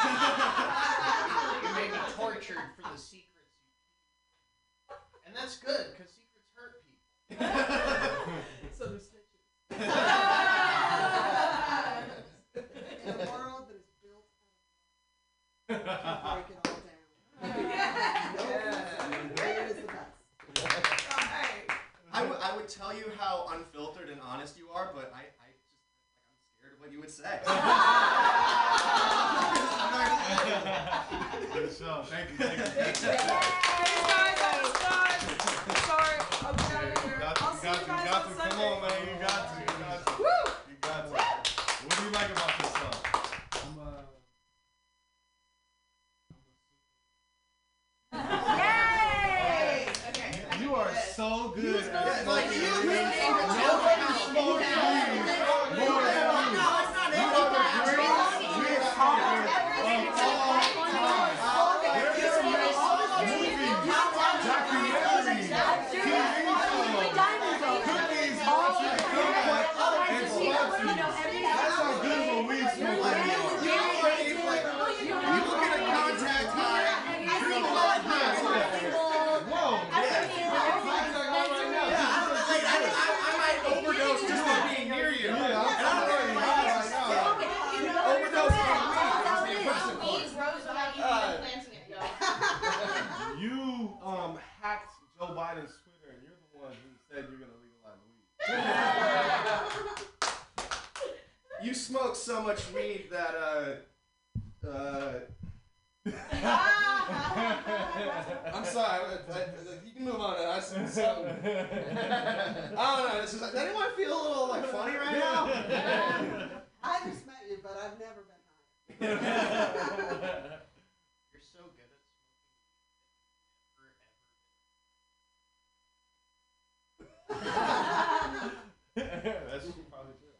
you 0.00 0.06
are 1.94 2.10
tortured 2.16 2.56
for 2.76 2.82
the 2.82 2.96
secrets 2.96 3.52
you 3.52 3.68
keep. 3.76 4.96
And 5.26 5.36
that's 5.36 5.56
good, 5.66 5.86
because 5.92 6.12
secrets 6.12 6.48
hurt 6.54 6.82
people. 6.86 7.44
so. 8.72 8.84
In 13.04 13.10
a 13.10 13.30
world 13.30 13.68
that 13.68 13.76
is 13.76 13.90
built 14.02 14.26
on. 15.68 16.59
tell 22.90 22.98
you 22.98 23.06
how 23.18 23.46
unfiltered 23.52 24.08
and 24.08 24.20
honest 24.20 24.58
you 24.58 24.68
are, 24.74 24.90
but 24.94 25.12
I, 25.14 25.20
I 25.20 25.22
just, 25.54 25.70
like, 25.70 25.78
I'm 26.28 26.34
scared 26.58 26.74
of 26.74 26.80
what 26.80 26.90
you 26.92 26.98
would 27.00 27.10
say. 27.10 27.38
so, 31.78 32.02
thank 32.06 32.30
you, 32.30 32.36
thank 32.36 32.58
you. 33.64 33.69
you 101.62 101.74
smoke 101.74 102.16
so 102.16 102.40
much 102.42 102.72
weed 102.72 103.08
that 103.10 103.34
uh, 103.34 103.74
uh. 104.66 105.12
I'm 108.52 108.64
sorry. 108.64 109.04
I, 109.04 109.18
I, 109.32 109.46
you 109.84 109.92
can 109.94 110.04
move 110.04 110.20
on. 110.20 110.34
I, 110.36 110.58
something. 110.60 110.86
I 110.96 110.98
don't 112.96 113.08
know. 113.08 113.20
This 113.20 113.34
is, 113.34 113.40
does 113.40 113.54
anyone 113.54 113.94
feel 113.96 114.12
a 114.12 114.22
little 114.28 114.48
like 114.48 114.64
funny 114.66 114.96
right 114.96 115.18
now? 115.18 115.44
I 116.82 117.00
just 117.04 117.26
met 117.26 117.44
you, 117.48 117.58
but 117.62 117.76
I've 117.84 117.98
never 117.98 118.24
been 118.98 119.18
high. 119.18 120.46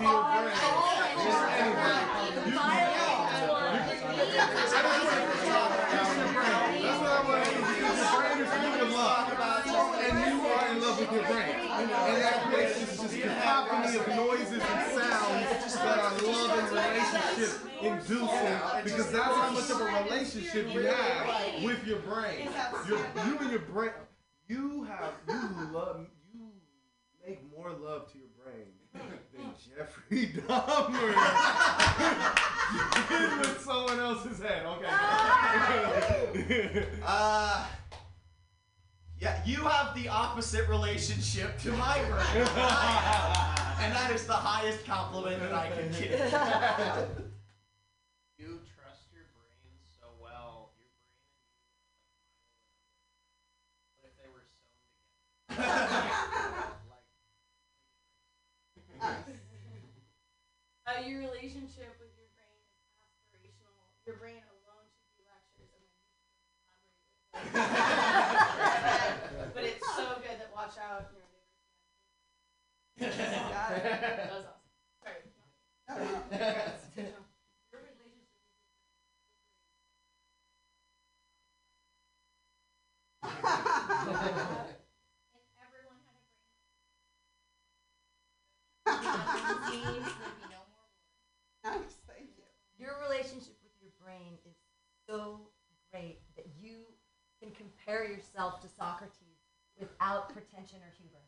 appeal 0.00 0.22
brand. 0.22 0.56
Just 1.20 1.44
anybody. 1.60 2.00
You 2.40 2.52
can 2.52 2.64
That's 4.40 4.72
what 7.00 7.10
I 7.10 7.24
want 7.28 7.44
to 7.44 7.50
do. 7.50 7.60
Your 7.60 8.08
brain 8.16 8.36
is 8.40 8.48
full 8.50 8.80
of 8.80 8.92
love. 8.92 9.26
And 10.00 10.14
you 10.32 10.40
are 10.48 10.66
in 10.68 10.76
love 10.80 10.96
with 11.00 11.12
your 11.12 11.24
brain. 11.24 11.54
And 11.70 12.22
that 12.22 12.36
creates 12.48 12.78
just 12.80 13.14
cacophony 13.20 13.96
of 13.98 14.06
noises 14.08 14.52
and 14.52 14.62
sounds 14.62 15.74
that 15.74 15.98
are 15.98 16.16
love 16.26 16.52
and 16.58 16.68
relationship 16.70 17.52
inducing. 17.82 18.58
Because 18.84 19.08
that's 19.12 19.34
how 19.36 19.50
much 19.50 19.70
of 19.70 19.80
a 19.80 19.84
relationship 20.04 20.72
you 20.72 20.80
have 20.86 21.62
with 21.62 21.86
your 21.86 21.98
brain. 22.00 22.48
Your, 22.88 22.98
you 23.26 23.38
and 23.38 23.50
your 23.50 23.60
brain. 23.60 23.92
You 24.48 24.84
have, 24.84 25.12
you 25.28 25.68
love, 25.72 26.06
you 26.34 26.50
make 27.24 27.40
more 27.56 27.70
love 27.70 28.10
to 28.12 28.18
your 28.18 28.29
thing 28.50 28.66
than 29.36 29.54
Jeffrey 29.76 30.26
Dahmer 30.28 31.14
did 33.18 33.38
with 33.38 33.60
someone 33.60 34.00
else's 34.00 34.40
head. 34.40 34.66
Okay. 34.66 34.86
uh, 37.04 37.66
yeah, 39.18 39.42
you 39.44 39.56
have 39.56 39.94
the 39.94 40.08
opposite 40.08 40.66
relationship 40.68 41.58
to 41.60 41.70
my 41.72 41.98
brain. 41.98 42.46
and 43.80 43.94
that 43.94 44.10
is 44.14 44.26
the 44.26 44.32
highest 44.32 44.84
compliment 44.86 45.40
that 45.40 45.52
I 45.52 45.68
can 45.68 45.90
give. 45.92 46.18
Ha 46.30 46.38
ha 46.38 47.06
ha! 55.88 55.99
Uh, 60.90 60.98
your 60.98 61.18
relationship 61.20 61.94
with 62.00 62.10
your 62.18 62.26
brain 62.34 62.66
is 62.82 62.90
aspirational. 62.98 63.70
Your 64.04 64.16
brain 64.16 64.42
alone 64.50 64.90
should 64.98 65.14
be 65.14 65.22
lectures, 65.22 65.70
and 65.70 65.78
then 65.86 65.94
you 65.94 66.02
should 66.02 66.50
collaborate 66.58 66.90
but 69.54 69.62
it's 69.62 69.86
so 69.94 70.18
good 70.18 70.38
that 70.38 70.50
watch 70.50 70.76
out. 70.76 71.06
Your 71.12 71.22
oh, 73.02 73.06
that 73.06 74.30
was 74.30 74.42
awesome. 74.44 74.74
Sorry. 75.04 75.22
No, 84.02 84.10
no, 84.10 84.66
and 85.34 85.46
everyone 85.62 85.98
had 86.02 86.14
a 86.18 86.22
brain. 86.26 86.50
so 95.10 95.40
great 95.90 96.20
that 96.36 96.46
you 96.60 96.84
can 97.42 97.50
compare 97.52 98.04
yourself 98.04 98.60
to 98.60 98.68
Socrates 98.68 99.40
without 99.78 100.32
pretension 100.32 100.78
or 100.82 100.92
hubris. 100.96 101.26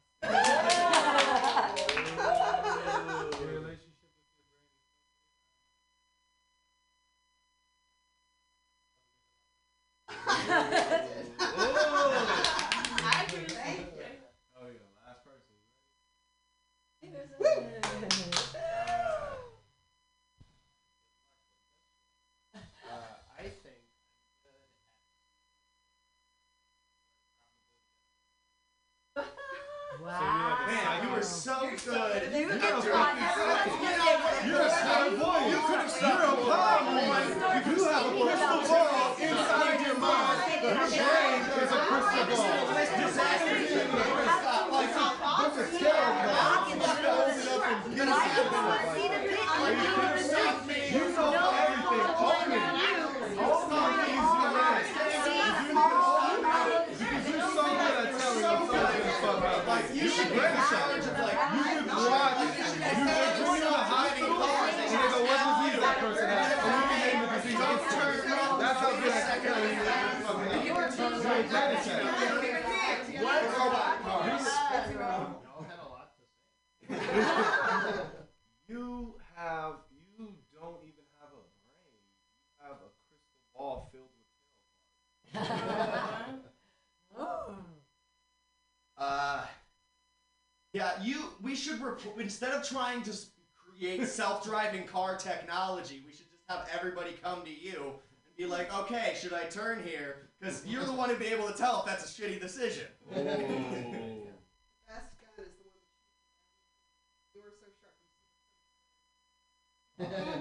be 101.22 101.28
able 101.28 101.46
to 101.46 101.54
tell 101.56 101.80
if 101.80 101.86
that's 101.86 102.18
a 102.18 102.22
shitty 102.22 102.40
decision. 102.40 102.86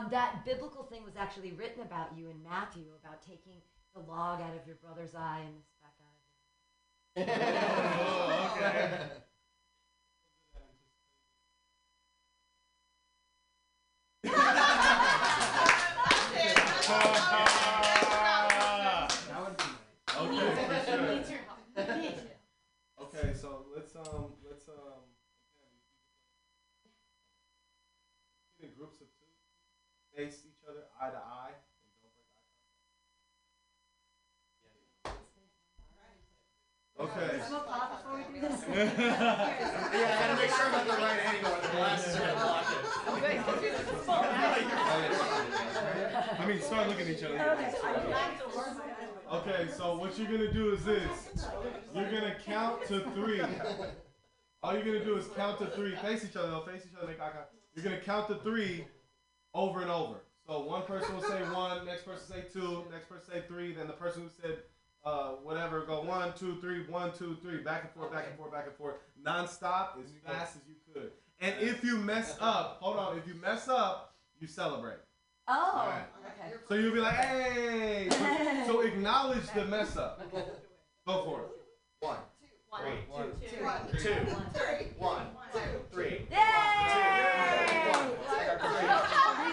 Um, 0.00 0.08
that 0.10 0.44
biblical 0.46 0.84
thing 0.84 1.04
was 1.04 1.16
actually 1.18 1.52
written 1.52 1.82
about 1.82 2.16
you 2.16 2.30
in 2.30 2.42
Matthew 2.42 2.84
about 3.04 3.20
taking 3.22 3.60
the 3.94 4.00
log 4.00 4.40
out 4.40 4.54
of 4.56 4.66
your 4.66 4.76
brother's 4.76 5.14
eye 5.14 5.42
and 5.44 5.54
the 5.56 5.62
speck 5.62 5.92
out 6.00 6.16
of 7.16 7.26
your. 8.96 9.20
Oh. 16.92 16.96
Okay, 20.18 20.66
for 20.66 20.84
sure. 20.84 21.20
Okay, 23.00 23.32
so 23.34 23.64
let's 23.74 23.94
um 23.96 24.32
let's 24.48 24.68
um 24.68 25.02
get 28.60 28.70
in 28.70 28.76
groups 28.76 29.00
of 29.00 29.06
two, 29.18 29.26
face 30.16 30.42
each 30.46 30.60
other 30.68 30.84
eye 31.00 31.10
to 31.10 31.16
eye. 31.16 31.54
and 34.64 34.72
don't 35.04 35.24
break 35.34 35.50
eye 35.64 35.82
contact. 35.90 36.24
Okay. 37.00 37.30
Can 37.30 37.40
I 37.40 37.48
smoke 37.48 37.66
pot 37.66 37.88
before 37.96 38.16
we 38.18 38.22
do 38.34 38.40
this? 38.46 38.60
Yeah, 39.90 40.16
I 40.16 40.20
gotta 40.20 40.36
make 40.40 40.50
sure 40.50 40.66
I'm 40.66 40.74
at 40.74 40.86
the 40.86 40.92
right 40.92 41.20
angle 41.26 41.52
or 41.52 41.60
the 41.60 41.68
glasses 41.68 42.16
are 42.16 42.20
gonna 42.20 42.34
block 42.34 42.64
it. 42.70 42.76
I 46.38 46.46
mean, 46.46 46.60
start 46.60 46.88
looking 46.88 47.06
at 47.06 47.12
each 47.16 47.22
other. 47.22 47.38
Okay, 49.32 49.68
so 49.76 49.96
what 49.96 50.18
you're 50.18 50.30
gonna 50.30 50.52
do 50.52 50.72
is 50.72 50.84
this. 50.84 51.46
You're 51.94 52.10
gonna 52.10 52.36
count 52.44 52.84
to 52.88 53.00
three. 53.14 53.42
All 54.62 54.74
you're 54.74 54.84
gonna 54.84 55.04
do 55.04 55.16
is 55.16 55.26
count 55.36 55.58
to 55.58 55.66
three. 55.66 55.94
Face 55.96 56.24
each 56.24 56.36
other. 56.36 56.48
They'll 56.48 56.66
face 56.66 56.82
each 56.86 56.96
other. 56.96 57.06
Make 57.06 57.20
eye 57.20 57.30
contact. 57.30 57.54
You're 57.74 57.84
gonna 57.84 58.00
count 58.00 58.28
to 58.28 58.34
three, 58.36 58.84
over 59.54 59.82
and 59.82 59.90
over. 59.90 60.22
So 60.46 60.60
one 60.64 60.82
person 60.82 61.14
will 61.14 61.22
say 61.22 61.40
one, 61.52 61.84
next 61.86 62.04
person 62.04 62.26
say 62.26 62.44
two, 62.52 62.84
next 62.90 63.08
person 63.08 63.32
say 63.32 63.42
three. 63.46 63.72
Then 63.72 63.86
the 63.86 63.92
person 63.92 64.22
who 64.22 64.28
said 64.42 64.58
uh, 65.04 65.30
whatever 65.42 65.84
go 65.84 66.02
one, 66.02 66.32
two, 66.38 66.56
three, 66.60 66.86
one, 66.86 67.12
two, 67.12 67.36
three, 67.42 67.58
back 67.58 67.84
and 67.84 67.92
forth, 67.92 68.12
back 68.12 68.26
and 68.28 68.36
forth, 68.36 68.52
back 68.52 68.66
and 68.66 68.76
forth, 68.76 68.96
nonstop 69.24 70.02
as 70.02 70.10
fast 70.26 70.56
as 70.56 70.62
you 70.68 70.74
could. 70.92 71.10
And 71.40 71.54
if 71.60 71.82
you 71.82 71.96
mess 71.96 72.36
up, 72.40 72.78
hold 72.80 72.96
on. 72.96 73.16
If 73.16 73.26
you 73.26 73.34
mess 73.34 73.68
up, 73.68 74.14
you 74.40 74.46
celebrate. 74.46 74.98
Oh, 75.48 75.72
Alright. 75.74 76.04
okay. 76.26 76.54
So 76.68 76.74
you'll 76.74 76.92
be 76.94 77.00
like, 77.00 77.14
hey. 77.14 78.08
So, 78.66 78.74
so 78.74 78.80
acknowledge 78.82 79.50
the 79.54 79.64
mess 79.64 79.96
up. 79.96 80.20
Go 81.06 81.24
for 81.24 81.40
it. 81.40 81.48
One, 82.00 82.18
One, 82.70 82.82
three, 82.82 83.50
two, 83.50 83.64
one, 83.64 83.80
two, 83.90 83.98
two, 83.98 84.10
one, 84.30 84.46
three, 84.54 84.86
one, 84.96 85.26
two, 85.52 85.58
three, 85.90 86.18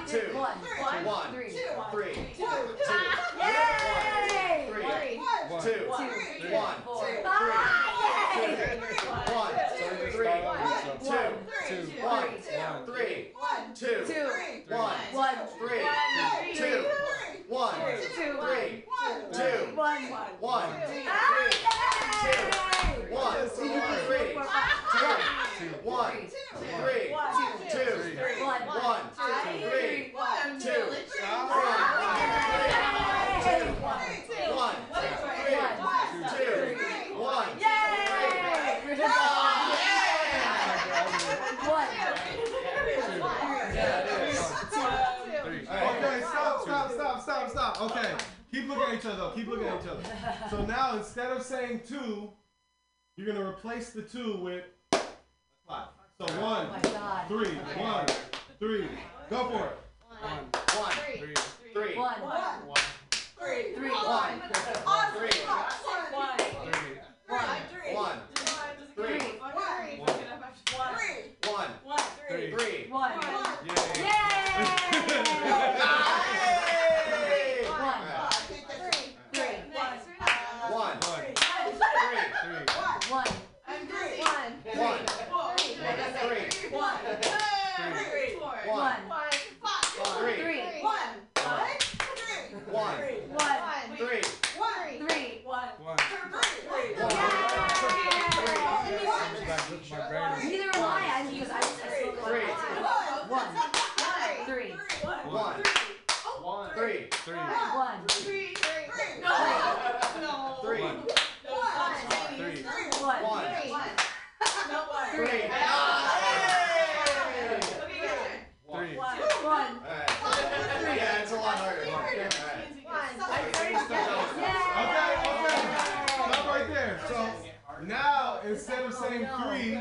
Two, 0.06 0.20
two, 0.20 0.38
one, 0.38 0.58
one, 0.80 1.04
one, 1.04 1.34
three, 1.34 1.50
three, 1.92 2.14
two, 2.38 2.46
two, 2.46 2.94
Yay! 3.40 4.70
three, 4.72 4.84
Three, 4.84 5.18
two, 5.18 5.72
two, 5.80 5.90
one, 5.90 6.10
three, 6.40 6.52
one, 6.54 6.76
four, 6.86 7.04
three, 7.04 7.24
five, 7.24 8.36
two, 8.36 8.52
yay! 8.54 8.78
one, 9.34 9.54
three, 10.12 10.36
two, 11.68 11.82
one, 12.04 12.28
three, 12.86 13.34
two, 13.74 13.98
Two, 14.06 14.30
one, 14.76 14.96
one, 15.12 15.36
three, 15.58 15.82
three, 16.40 16.56
two, 16.56 16.86
one, 17.48 17.74
two, 18.16 18.38
three, 18.44 18.86
two, 19.34 19.76
one, 19.76 20.04
one, 20.40 20.70
three, 20.86 21.06
two, 22.22 22.77
one, 23.10 23.50
three, 23.50 23.68
two, 23.68 23.74
one, 25.84 26.14
three, 26.14 27.16
two, 27.72 27.92
One, 28.44 28.62
one, 28.62 29.02
three, 29.62 30.12
one, 30.14 30.60
two, 30.60 30.68
one, 30.68 30.70
three, 34.94 35.08
two, 35.08 37.24
one, 37.26 37.48
Okay, 45.70 46.22
stop, 46.22 46.62
stop, 46.62 46.92
stop, 46.92 47.22
stop, 47.22 47.50
stop. 47.50 47.82
Okay, 47.82 48.14
keep 48.52 48.68
looking 48.68 48.84
at 48.84 48.94
each 48.96 49.06
other. 49.06 49.32
Keep 49.36 49.48
looking 49.48 49.68
at 49.68 49.82
each 49.84 49.90
other. 49.90 50.04
So 50.50 50.66
now 50.66 50.98
instead 50.98 51.32
of 51.32 51.42
saying 51.44 51.82
two, 51.88 52.32
you're 53.18 53.26
gonna 53.26 53.44
replace 53.50 53.90
the 53.90 54.04
two 54.04 54.38
with 54.38 54.64
a 54.94 55.00
clap. 55.68 55.92
So 56.20 56.26
one, 56.40 56.68
three, 57.28 57.56
one, 57.76 58.06
three. 58.60 58.88
Go 59.30 59.50
for 59.50 59.66
it. 59.66 59.78
one, 60.78 60.92
three, 61.18 61.34
three, 61.74 61.96
One. 61.98 62.16
three, 63.36 63.74
Three. 63.76 63.92
one, 63.92 64.30
three, 64.54 64.70
One. 64.86 64.94
one, 64.94 65.12
three, 65.18 66.42
one, 66.48 66.70
three, 66.70 67.72
One. 67.90 67.90
Yay! 67.90 67.98
One. 67.98 68.20
Three. 68.96 69.20
One, 69.40 69.54
One. 69.98 70.14
three, 70.14 71.34
One. 71.48 71.70
one, 71.84 72.04
three, 72.28 72.90
One. 72.90 73.18
One, 88.88 88.96
three, 90.20 90.36
Three. 90.38 90.62
one, 90.82 90.96
One. 91.44 91.68
three, 92.08 92.72
One. 92.72 92.96
One. 93.34 93.58
Three. 93.98 94.22
Neither 100.44 100.70
am 100.72 100.84
I. 100.84 101.04
I 101.14 101.28
because 101.30 101.50
I, 101.50 101.58
I 101.58 101.62
spoke 101.62 102.16
Three. 102.28 102.48
One. 103.28 103.50
Three. 104.46 104.72
one, 105.02 105.20
one, 106.44 106.70
three, 106.76 107.10
three, 107.12 107.36
One. 107.36 108.08
three, 108.08 108.54
One. 109.24 109.56
Oh, 110.24 110.60
three, 110.64 110.82
One. 110.82 110.96
one, 110.96 111.08
three. 112.38 112.64
One. 118.68 119.18
One. 119.48 119.80
Alright. 119.88 120.10
Yeah, 120.98 121.22
it's 121.22 121.32
a 121.32 121.36
lot 121.36 121.56
harder. 121.56 121.86
Alright. 121.88 122.18
Okay, 122.18 122.28
okay. 122.28 122.68
Stop 126.16 126.46
right 126.48 126.68
there. 126.68 127.00
So 127.08 127.30
now 127.86 128.40
three, 129.26 129.78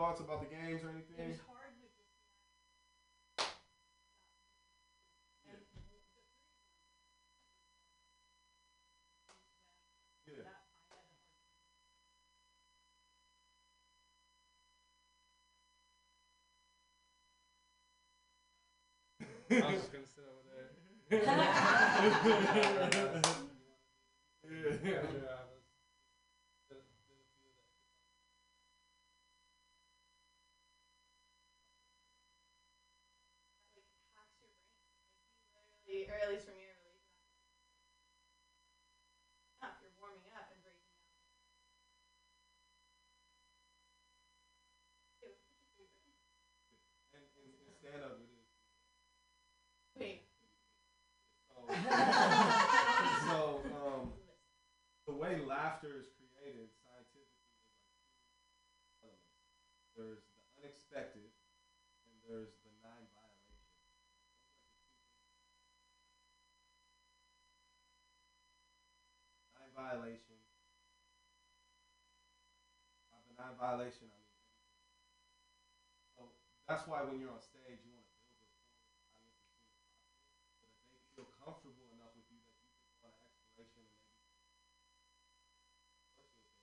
thoughts 0.00 0.20
about 0.20 0.40
the 0.40 0.46
games 0.46 0.82
or 0.82 0.88
anything? 0.88 1.36
Yeah. 10.26 10.44
I 19.50 19.72
was 19.72 19.80
just 19.80 19.92
gonna 19.92 20.04
sit 20.16 20.24
over 20.24 20.48
there. 20.48 20.70
Yeah. 24.82 25.02
Really, 35.86 36.06
or 36.08 36.14
at 36.22 36.28
least 36.30 36.44
for 36.46 36.52
me, 36.54 36.62
it 36.62 36.74
really 36.78 36.94
up. 39.60 39.76
You're 39.80 39.92
warming 40.00 40.32
up 40.32 40.48
and 40.48 40.56
breaking 40.62 40.88
And, 45.20 45.32
and, 47.12 47.24
and 47.36 47.39
stand 47.78 48.02
up 48.02 48.16
it 48.18 48.28
is. 48.28 48.46
Wait. 49.94 50.22
So, 51.48 51.66
so 53.26 53.60
um, 53.74 54.12
the 55.06 55.12
way 55.12 55.36
laughter 55.36 55.98
is 55.98 56.06
created 56.16 56.68
scientifically 56.82 57.58
is 58.86 58.96
like. 59.02 59.18
There's 59.96 60.22
the 60.34 60.42
unexpected 60.58 61.28
and 62.06 62.14
there's 62.22 62.50
the 62.62 62.70
non-violation. 62.82 63.58
Non-violation. 69.54 70.36
By 73.10 73.18
non-violation, 73.36 74.08
I 74.10 74.16
mean. 74.22 74.29
That's 76.70 76.86
why 76.86 77.02
when 77.02 77.18
you're 77.18 77.34
on 77.34 77.42
stage, 77.42 77.82
you 77.82 77.90
want 77.90 78.06
to 78.06 78.14
build 78.22 78.30
rapport 78.46 79.10
the 79.18 79.26
so 80.54 80.62
that 80.70 80.86
they 80.94 81.02
feel 81.18 81.26
comfortable 81.42 81.90
enough 81.98 82.14
with 82.14 82.30
you 82.30 82.38
that 82.46 82.54
you 82.62 82.70
can 82.78 82.94
go 83.02 83.10
on 83.10 83.18
an 83.18 83.26
exploration 83.26 83.82
and 83.82 84.22
maybe 86.14 86.30
things. 86.38 86.62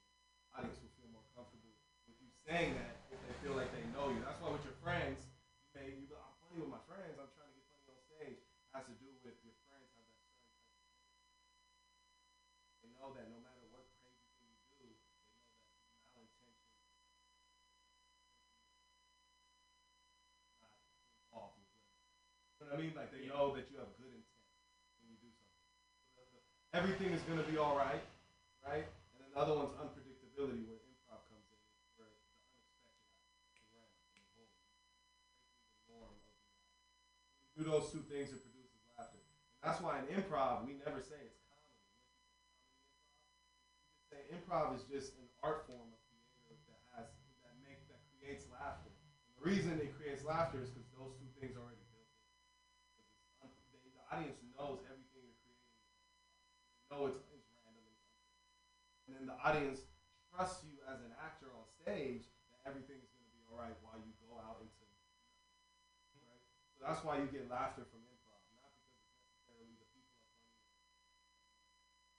Audience 0.56 0.80
will 0.80 0.96
feel 0.96 1.12
more 1.12 1.28
comfortable 1.36 1.76
with 2.08 2.16
you 2.24 2.32
saying 2.48 2.72
that 2.80 3.04
if 3.12 3.20
they 3.20 3.36
feel 3.44 3.52
like 3.52 3.68
they 3.76 3.84
know 3.92 4.08
you. 4.08 4.24
That's 4.24 4.40
why 4.40 4.48
with 4.48 4.64
your 4.64 4.80
friends, 4.80 5.28
you 5.60 5.76
may 5.76 5.92
you 5.92 6.08
be 6.08 6.16
like, 6.16 6.24
I'm 6.24 6.40
funny 6.40 6.56
with 6.56 6.72
my 6.72 6.80
friends. 6.88 7.20
I'm 7.20 7.28
trying 7.36 7.52
to 7.52 7.56
get 7.60 7.68
funny 7.68 7.92
on 7.92 8.00
stage. 8.08 8.40
It 8.40 8.72
has 8.72 8.88
to 8.88 8.96
do 9.04 9.12
with 9.28 9.36
your 9.44 9.60
friends 9.68 9.92
have 9.92 10.08
that 10.08 10.24
certain 10.24 10.48
type 10.56 10.72
of 10.72 10.88
they 12.80 12.88
know 12.96 13.12
that 13.12 13.28
no 13.28 13.44
matter 13.44 13.60
what 13.68 13.84
crazy 14.00 14.32
thing 14.40 14.56
you 14.56 14.72
do, 14.72 14.88
they 14.88 15.12
know 15.20 15.36
that 15.36 16.00
malintention 16.08 16.68
not 20.64 20.74
involved 21.28 21.56
with 21.60 21.70
it. 21.70 21.84
You 21.88 22.57
know 22.57 22.57
what 22.72 22.80
I 22.80 22.84
mean? 22.84 22.94
Like 22.96 23.12
they 23.12 23.26
know 23.28 23.54
that 23.56 23.70
you 23.72 23.78
have 23.80 23.90
good 23.98 24.12
intent 24.12 24.48
when 25.00 25.08
you 25.12 25.18
do 25.22 25.30
something. 25.32 25.64
Everything 26.74 27.12
is 27.16 27.22
gonna 27.24 27.48
be 27.48 27.58
all 27.58 27.76
right, 27.78 28.04
right? 28.66 28.86
And 29.14 29.18
then 29.24 29.30
the 29.34 29.40
other 29.40 29.56
one's 29.56 29.74
unpredictability, 29.80 30.68
where 30.68 30.80
improv 30.84 31.24
comes 31.32 31.48
in, 31.52 31.62
where 31.96 32.12
the 33.72 33.80
unexpected 33.80 34.46
happens, 35.88 36.22
do 37.56 37.64
those 37.66 37.90
two 37.90 38.04
things, 38.06 38.30
it 38.36 38.40
produces 38.44 38.78
laughter. 38.94 39.18
And 39.18 39.64
that's 39.66 39.82
why 39.82 39.98
in 40.04 40.06
improv, 40.14 40.62
we 40.68 40.78
never 40.86 41.02
say 41.02 41.18
it's 41.24 41.40
comedy. 41.50 41.82
Say 44.12 44.20
improv 44.36 44.76
is 44.78 44.84
just 44.86 45.16
an 45.18 45.26
art 45.42 45.66
form 45.66 45.90
of 45.90 46.00
theater 46.12 46.54
that 46.70 46.80
has 46.94 47.08
that 47.48 47.56
make 47.64 47.82
that 47.90 47.98
creates 48.20 48.46
laughter. 48.54 48.92
And 49.26 49.32
the 49.40 49.44
reason 49.48 49.80
it 49.82 49.96
creates 49.98 50.22
laughter 50.24 50.62
is 50.62 50.70
because 50.70 50.92
those 50.94 51.16
two 51.18 51.30
things 51.40 51.56
are 51.58 51.64
already 51.66 51.82
built 51.90 52.06
in. 52.14 52.22
'Cause 52.94 53.08
it's 53.10 53.34
un- 53.42 53.54
the, 53.74 53.78
the 53.88 53.94
audience 54.12 54.38
knows 54.56 54.80
everything 54.88 55.24
you're 55.24 55.40
creating. 55.44 55.76
They 56.80 56.96
know 56.96 57.06
it's, 57.06 57.20
it's 57.34 57.48
random 57.52 57.84
and 59.08 59.16
then 59.16 59.26
the 59.26 59.38
audience 59.40 59.88
trusts 60.30 60.60
you 60.64 60.76
as 60.92 61.00
an 61.00 61.12
actor 61.16 61.48
on 61.56 61.64
stage 61.72 62.28
that 62.52 62.60
everything 62.68 63.00
is 63.00 63.08
going 63.16 63.24
to 63.24 63.32
be 63.32 63.42
all 63.48 63.56
right 63.56 63.76
while 63.80 63.96
you 63.96 64.12
go 64.20 64.36
out 64.44 64.60
into 64.60 64.84
right. 66.20 66.44
So 66.76 66.80
that's 66.86 67.02
why 67.04 67.16
you 67.18 67.28
get 67.32 67.48
laughter 67.48 67.88
from 67.88 68.04
improv, 68.06 68.42
not 68.54 68.70
because 68.76 69.00
it's 69.08 69.16
necessarily 69.24 69.74
the 69.80 69.88
people 69.96 70.12
are 70.20 70.28
funny. 70.44 70.60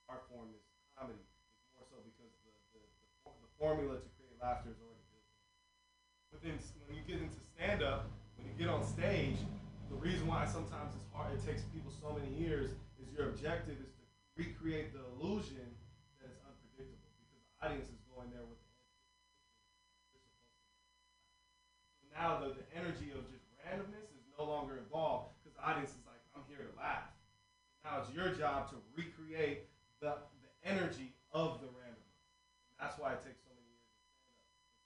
Art 0.09 0.23
form 0.27 0.49
is 0.57 0.65
comedy. 0.97 1.21
It's 1.21 1.69
more 1.77 1.85
so 1.87 2.01
because 2.03 2.33
the 2.43 2.53
the, 2.73 2.81
the, 3.29 3.31
the 3.45 3.51
formula 3.61 4.01
to 4.01 4.09
create 4.17 4.35
laughter 4.41 4.73
is 4.73 4.81
already 4.81 5.05
built. 5.13 5.29
Within 6.33 6.57
s- 6.57 6.73
when 6.89 6.97
you 6.97 7.05
get 7.05 7.21
into 7.21 7.41
stand 7.55 7.85
up, 7.85 8.09
when 8.37 8.49
you 8.49 8.55
get 8.57 8.69
on 8.73 8.83
stage, 8.85 9.39
the 9.99 10.07
reason 10.07 10.31
why 10.31 10.47
sometimes 10.47 10.95
it's 10.95 11.11
hard, 11.11 11.35
it 11.35 11.43
takes 11.43 11.67
people 11.75 11.91
so 11.91 12.15
many 12.15 12.31
years, 12.39 12.71
is 13.03 13.11
your 13.11 13.35
objective 13.35 13.75
is 13.83 13.91
to 13.99 14.05
recreate 14.39 14.95
the 14.95 15.03
illusion 15.19 15.67
that 16.23 16.31
it's 16.31 16.39
unpredictable 16.47 17.03
because 17.19 17.35
the 17.35 17.43
audience 17.59 17.91
is 17.91 17.99
going 18.15 18.31
there 18.31 18.47
with 18.47 18.63
the 20.15 20.23
energy. 20.23 20.47
Now 22.15 22.39
the, 22.39 22.55
the 22.55 22.67
energy 22.79 23.11
of 23.11 23.27
just 23.27 23.43
randomness 23.59 24.07
is 24.15 24.23
no 24.39 24.47
longer 24.47 24.79
involved 24.79 25.35
because 25.43 25.59
the 25.59 25.67
audience 25.67 25.91
is 25.91 26.07
like, 26.07 26.23
I'm 26.31 26.47
here 26.47 26.63
to 26.63 26.71
laugh. 26.79 27.11
Now 27.83 27.99
it's 27.99 28.15
your 28.15 28.31
job 28.39 28.71
to 28.71 28.79
recreate 28.95 29.67
the, 29.99 30.15
the 30.15 30.53
energy 30.63 31.11
of 31.35 31.59
the 31.59 31.67
randomness. 31.75 32.23
And 32.71 32.79
that's 32.79 32.95
why 33.03 33.19
it 33.19 33.21
takes 33.27 33.43
so 33.43 33.51
many 33.51 33.67
years 33.67 33.83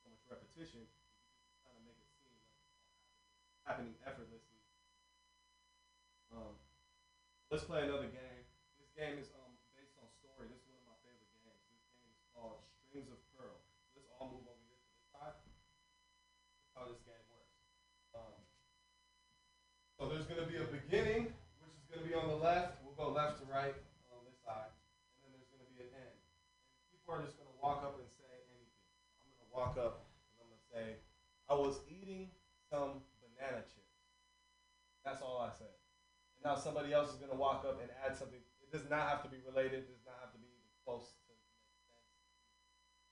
so 0.00 0.08
much 0.08 0.24
repetition 0.24 0.80
to 0.80 1.52
kind 1.68 1.76
of 1.76 1.84
make 1.84 2.00
it 2.00 2.08
seem 2.16 2.32
like 2.32 2.48
happening 3.68 3.92
effortlessly. 4.08 4.31
Let's 7.52 7.68
play 7.68 7.84
another 7.84 8.08
game. 8.08 8.40
This 8.80 8.88
game 8.96 9.20
is 9.20 9.28
um 9.36 9.52
based 9.76 9.92
on 10.00 10.08
story. 10.24 10.48
This 10.48 10.56
is 10.56 10.72
one 10.72 10.80
of 10.88 10.88
my 10.88 10.96
favorite 11.04 11.28
games. 11.36 11.60
This 11.68 11.84
game 12.00 12.08
is 12.16 12.24
called 12.32 12.64
Strings 12.88 13.12
of 13.12 13.20
Pearl. 13.36 13.60
Let's 13.92 14.08
all 14.16 14.32
move 14.32 14.48
over 14.48 14.64
here 14.64 14.80
to 14.80 14.88
side. 15.12 15.36
How 16.72 16.88
this 16.88 17.04
game 17.04 17.20
works. 17.28 17.52
Um, 18.16 18.40
so 20.00 20.08
there's 20.08 20.24
gonna 20.24 20.48
be 20.48 20.64
a 20.64 20.64
beginning, 20.64 21.28
which 21.60 21.76
is 21.76 21.84
gonna 21.92 22.08
be 22.08 22.16
on 22.16 22.32
the 22.32 22.40
left. 22.40 22.80
We'll 22.88 22.96
go 22.96 23.12
left 23.12 23.44
to 23.44 23.46
right 23.52 23.76
on 24.08 24.24
this 24.24 24.40
side, 24.40 24.72
and 25.20 25.28
then 25.28 25.36
there's 25.36 25.52
gonna 25.52 25.68
be 25.76 25.84
an 25.84 25.92
end. 25.92 26.16
And 26.16 26.88
people 26.88 27.12
are 27.12 27.20
just 27.20 27.36
gonna 27.36 27.52
walk 27.60 27.84
up 27.84 28.00
and 28.00 28.08
say 28.16 28.32
anything. 28.48 28.64
I'm 29.20 29.28
gonna 29.28 29.52
walk 29.52 29.76
up 29.76 30.08
and 30.32 30.40
I'm 30.40 30.48
gonna 30.48 30.68
say, 30.72 30.96
I 31.52 31.54
was 31.60 31.84
eating 31.84 32.32
some 32.72 33.04
banana 33.20 33.60
chips. 33.68 34.00
That's 35.04 35.20
all 35.20 35.36
I 35.36 35.52
said. 35.52 35.71
Now 36.42 36.58
somebody 36.58 36.92
else 36.92 37.14
is 37.14 37.22
gonna 37.22 37.38
walk 37.38 37.62
up 37.62 37.78
and 37.78 37.88
add 38.02 38.18
something. 38.18 38.42
It 38.62 38.70
does 38.74 38.90
not 38.90 39.06
have 39.06 39.22
to 39.22 39.30
be 39.30 39.38
related. 39.46 39.86
It 39.86 39.94
does 39.94 40.02
not 40.02 40.18
have 40.18 40.34
to 40.34 40.38
be 40.42 40.50
even 40.50 40.70
close 40.82 41.14
to. 41.14 41.30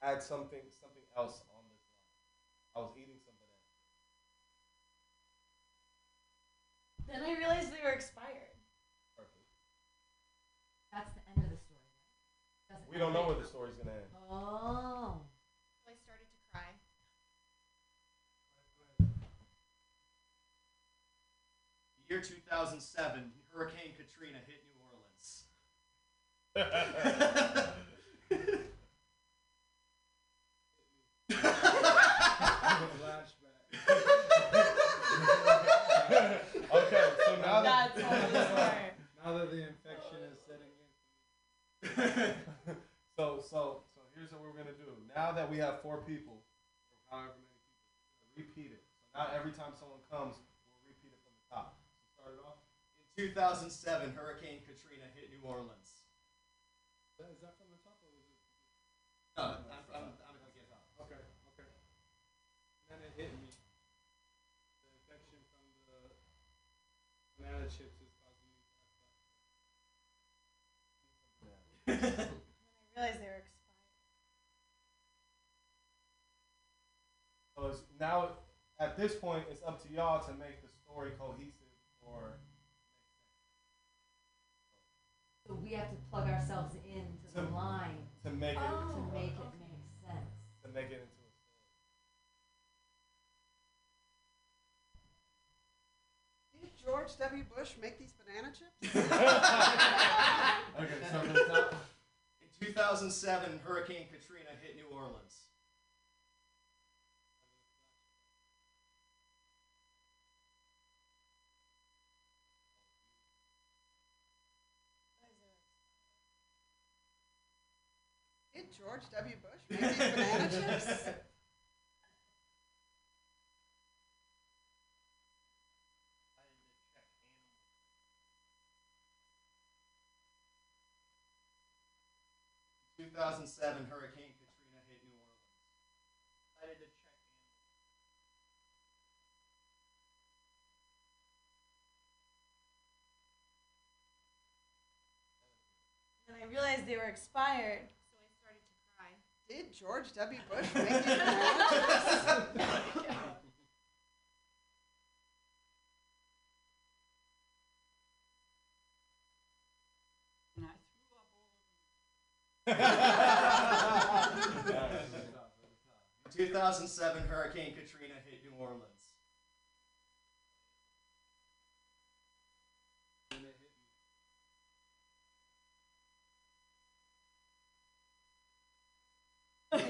Add 0.02 0.22
something 0.22 0.66
something 0.74 1.06
else 1.14 1.46
on 1.54 1.62
this 1.70 1.86
line. 1.94 2.10
I 2.74 2.78
was 2.82 2.90
eating 2.98 3.22
some 3.22 3.38
banana. 3.38 3.70
Then 7.06 7.22
I 7.22 7.38
realized 7.38 7.70
they 7.70 7.84
were 7.86 7.94
expired. 7.94 8.58
Perfect. 9.14 9.46
That's 10.90 11.14
the 11.14 11.22
end 11.30 11.38
of 11.46 11.54
the 11.54 11.60
story. 11.62 11.86
Doesn't 12.66 12.90
We 12.90 12.98
don't 12.98 13.14
know 13.14 13.30
where 13.30 13.38
the 13.38 13.46
story's 13.46 13.78
gonna 13.78 13.94
end. 13.94 14.10
Oh. 14.26 15.22
I 15.86 15.94
started 15.94 16.26
to 16.26 16.40
cry. 16.50 16.74
Year 22.20 22.36
2007, 22.52 23.32
Hurricane 23.48 23.92
Katrina 23.96 24.36
hit 24.46 24.60
New 24.68 24.76
Orleans. 24.84 25.44
okay, 36.74 37.08
so 37.24 37.36
now 37.40 37.62
that 37.62 37.94
the. 37.94 38.02
Now 39.22 39.36
that 39.38 39.50
the 39.50 39.62
infection 39.62 40.18
is 40.30 40.38
setting 40.46 40.72
in. 41.82 42.34
so 43.16 43.38
so 43.48 43.82
so 43.94 44.00
here's 44.14 44.32
what 44.32 44.42
we're 44.42 44.52
gonna 44.52 44.76
do. 44.76 44.92
Now 45.16 45.32
that 45.32 45.50
we 45.50 45.56
have 45.58 45.80
four 45.80 45.98
people, 45.98 46.42
however 47.10 47.32
many 47.36 47.46
people, 47.46 48.28
repeat 48.36 48.72
it. 48.72 48.82
So 49.12 49.20
now 49.20 49.28
every 49.34 49.52
time 49.52 49.72
someone 49.78 50.00
comes, 50.10 50.36
2007, 53.20 54.16
Hurricane 54.16 54.64
Katrina 54.64 55.04
hit 55.12 55.28
New 55.28 55.44
Orleans. 55.44 56.08
Is 57.20 57.44
that 57.44 57.52
from 57.60 57.68
the 57.68 57.76
top 57.84 58.00
or 58.00 58.08
was 58.16 58.24
it? 58.24 58.40
No, 59.36 59.60
I'm, 59.68 59.84
I'm, 59.92 60.16
I'm 60.24 60.40
gonna 60.40 60.56
get 60.56 60.64
up. 60.72 60.88
Okay, 61.04 61.20
okay. 61.52 61.68
Then 62.88 62.96
it 63.04 63.12
hit 63.20 63.28
me. 63.36 63.44
The 63.44 64.96
infection 65.04 65.36
from 65.52 65.68
the 65.84 66.16
banana 67.36 67.68
chips 67.68 68.00
is 68.00 68.08
causing 68.24 68.48
me 68.48 68.56
to 71.44 71.92
have 71.92 72.24
I 72.96 73.04
realized 73.04 73.20
they 73.20 73.28
were 73.28 73.44
expired. 73.44 73.84
Oh, 77.60 77.68
so 77.76 77.84
now 78.00 78.40
at 78.80 78.96
this 78.96 79.12
point, 79.12 79.44
it's 79.52 79.60
up 79.68 79.76
to 79.84 79.92
y'all 79.92 80.24
to 80.24 80.32
make 80.40 80.64
the 80.64 80.72
story 80.72 81.12
cohesive 81.20 81.76
or 82.00 82.40
So 85.50 85.58
we 85.60 85.70
have 85.70 85.90
to 85.90 85.96
plug 86.12 86.28
ourselves 86.28 86.76
into 86.86 87.26
the 87.34 87.42
line 87.52 88.06
to 88.22 88.30
make 88.30 88.54
it 88.54 88.70
to 88.94 89.00
make 89.12 89.34
it 89.34 89.50
make 89.58 89.82
sense. 90.06 90.30
to 90.62 90.68
make 90.70 90.86
it 90.86 91.02
into 91.02 91.10
a 91.10 91.30
story. 91.34 91.50
Did 96.62 96.70
George 96.86 97.18
W. 97.18 97.42
Bush 97.56 97.72
make 97.82 97.98
these 97.98 98.12
banana 98.12 98.52
chips? 98.54 98.94
Okay, 100.78 100.94
start 101.08 101.26
from 101.26 101.34
the 101.34 101.44
top. 101.46 101.74
In 102.40 102.66
2007, 102.68 103.60
Hurricane 103.64 104.06
Katrina 104.06 104.50
hit 104.62 104.76
New 104.76 104.86
Orleans. 104.96 105.39
Did 118.60 118.76
George 118.76 119.08
W. 119.16 119.36
Bush 119.40 119.64
make 119.72 119.80
these 119.80 119.96
banana 119.96 120.44
chips? 120.52 121.08
In 133.00 133.08
2007, 133.16 133.88
Hurricane 133.88 134.36
Katrina 134.36 134.84
hit 134.92 135.00
New 135.08 135.16
Orleans. 135.16 135.56
I 136.36 136.44
decided 136.52 136.84
to 136.84 136.88
check 137.00 137.16
Then 146.28 146.36
I 146.44 146.46
realized 146.46 146.86
they 146.86 146.96
were 146.96 147.08
expired. 147.08 147.88
So 148.06 148.14
I 148.14 148.30
started 148.38 148.62
to 148.62 148.74
cry. 148.94 149.10
Did 149.50 149.74
George 149.74 150.12
W. 150.12 150.38
Bush 150.48 150.66
make 150.76 150.88
these 150.88 151.02
banana? 151.02 151.64
And 160.56 160.66
I 160.66 160.70
over 162.68 162.76
In 166.26 166.30
2007, 166.46 167.22
Hurricane 167.24 167.74
Katrina 167.74 168.14
hit 168.24 168.44
New 168.44 168.56
Orleans. 168.56 168.99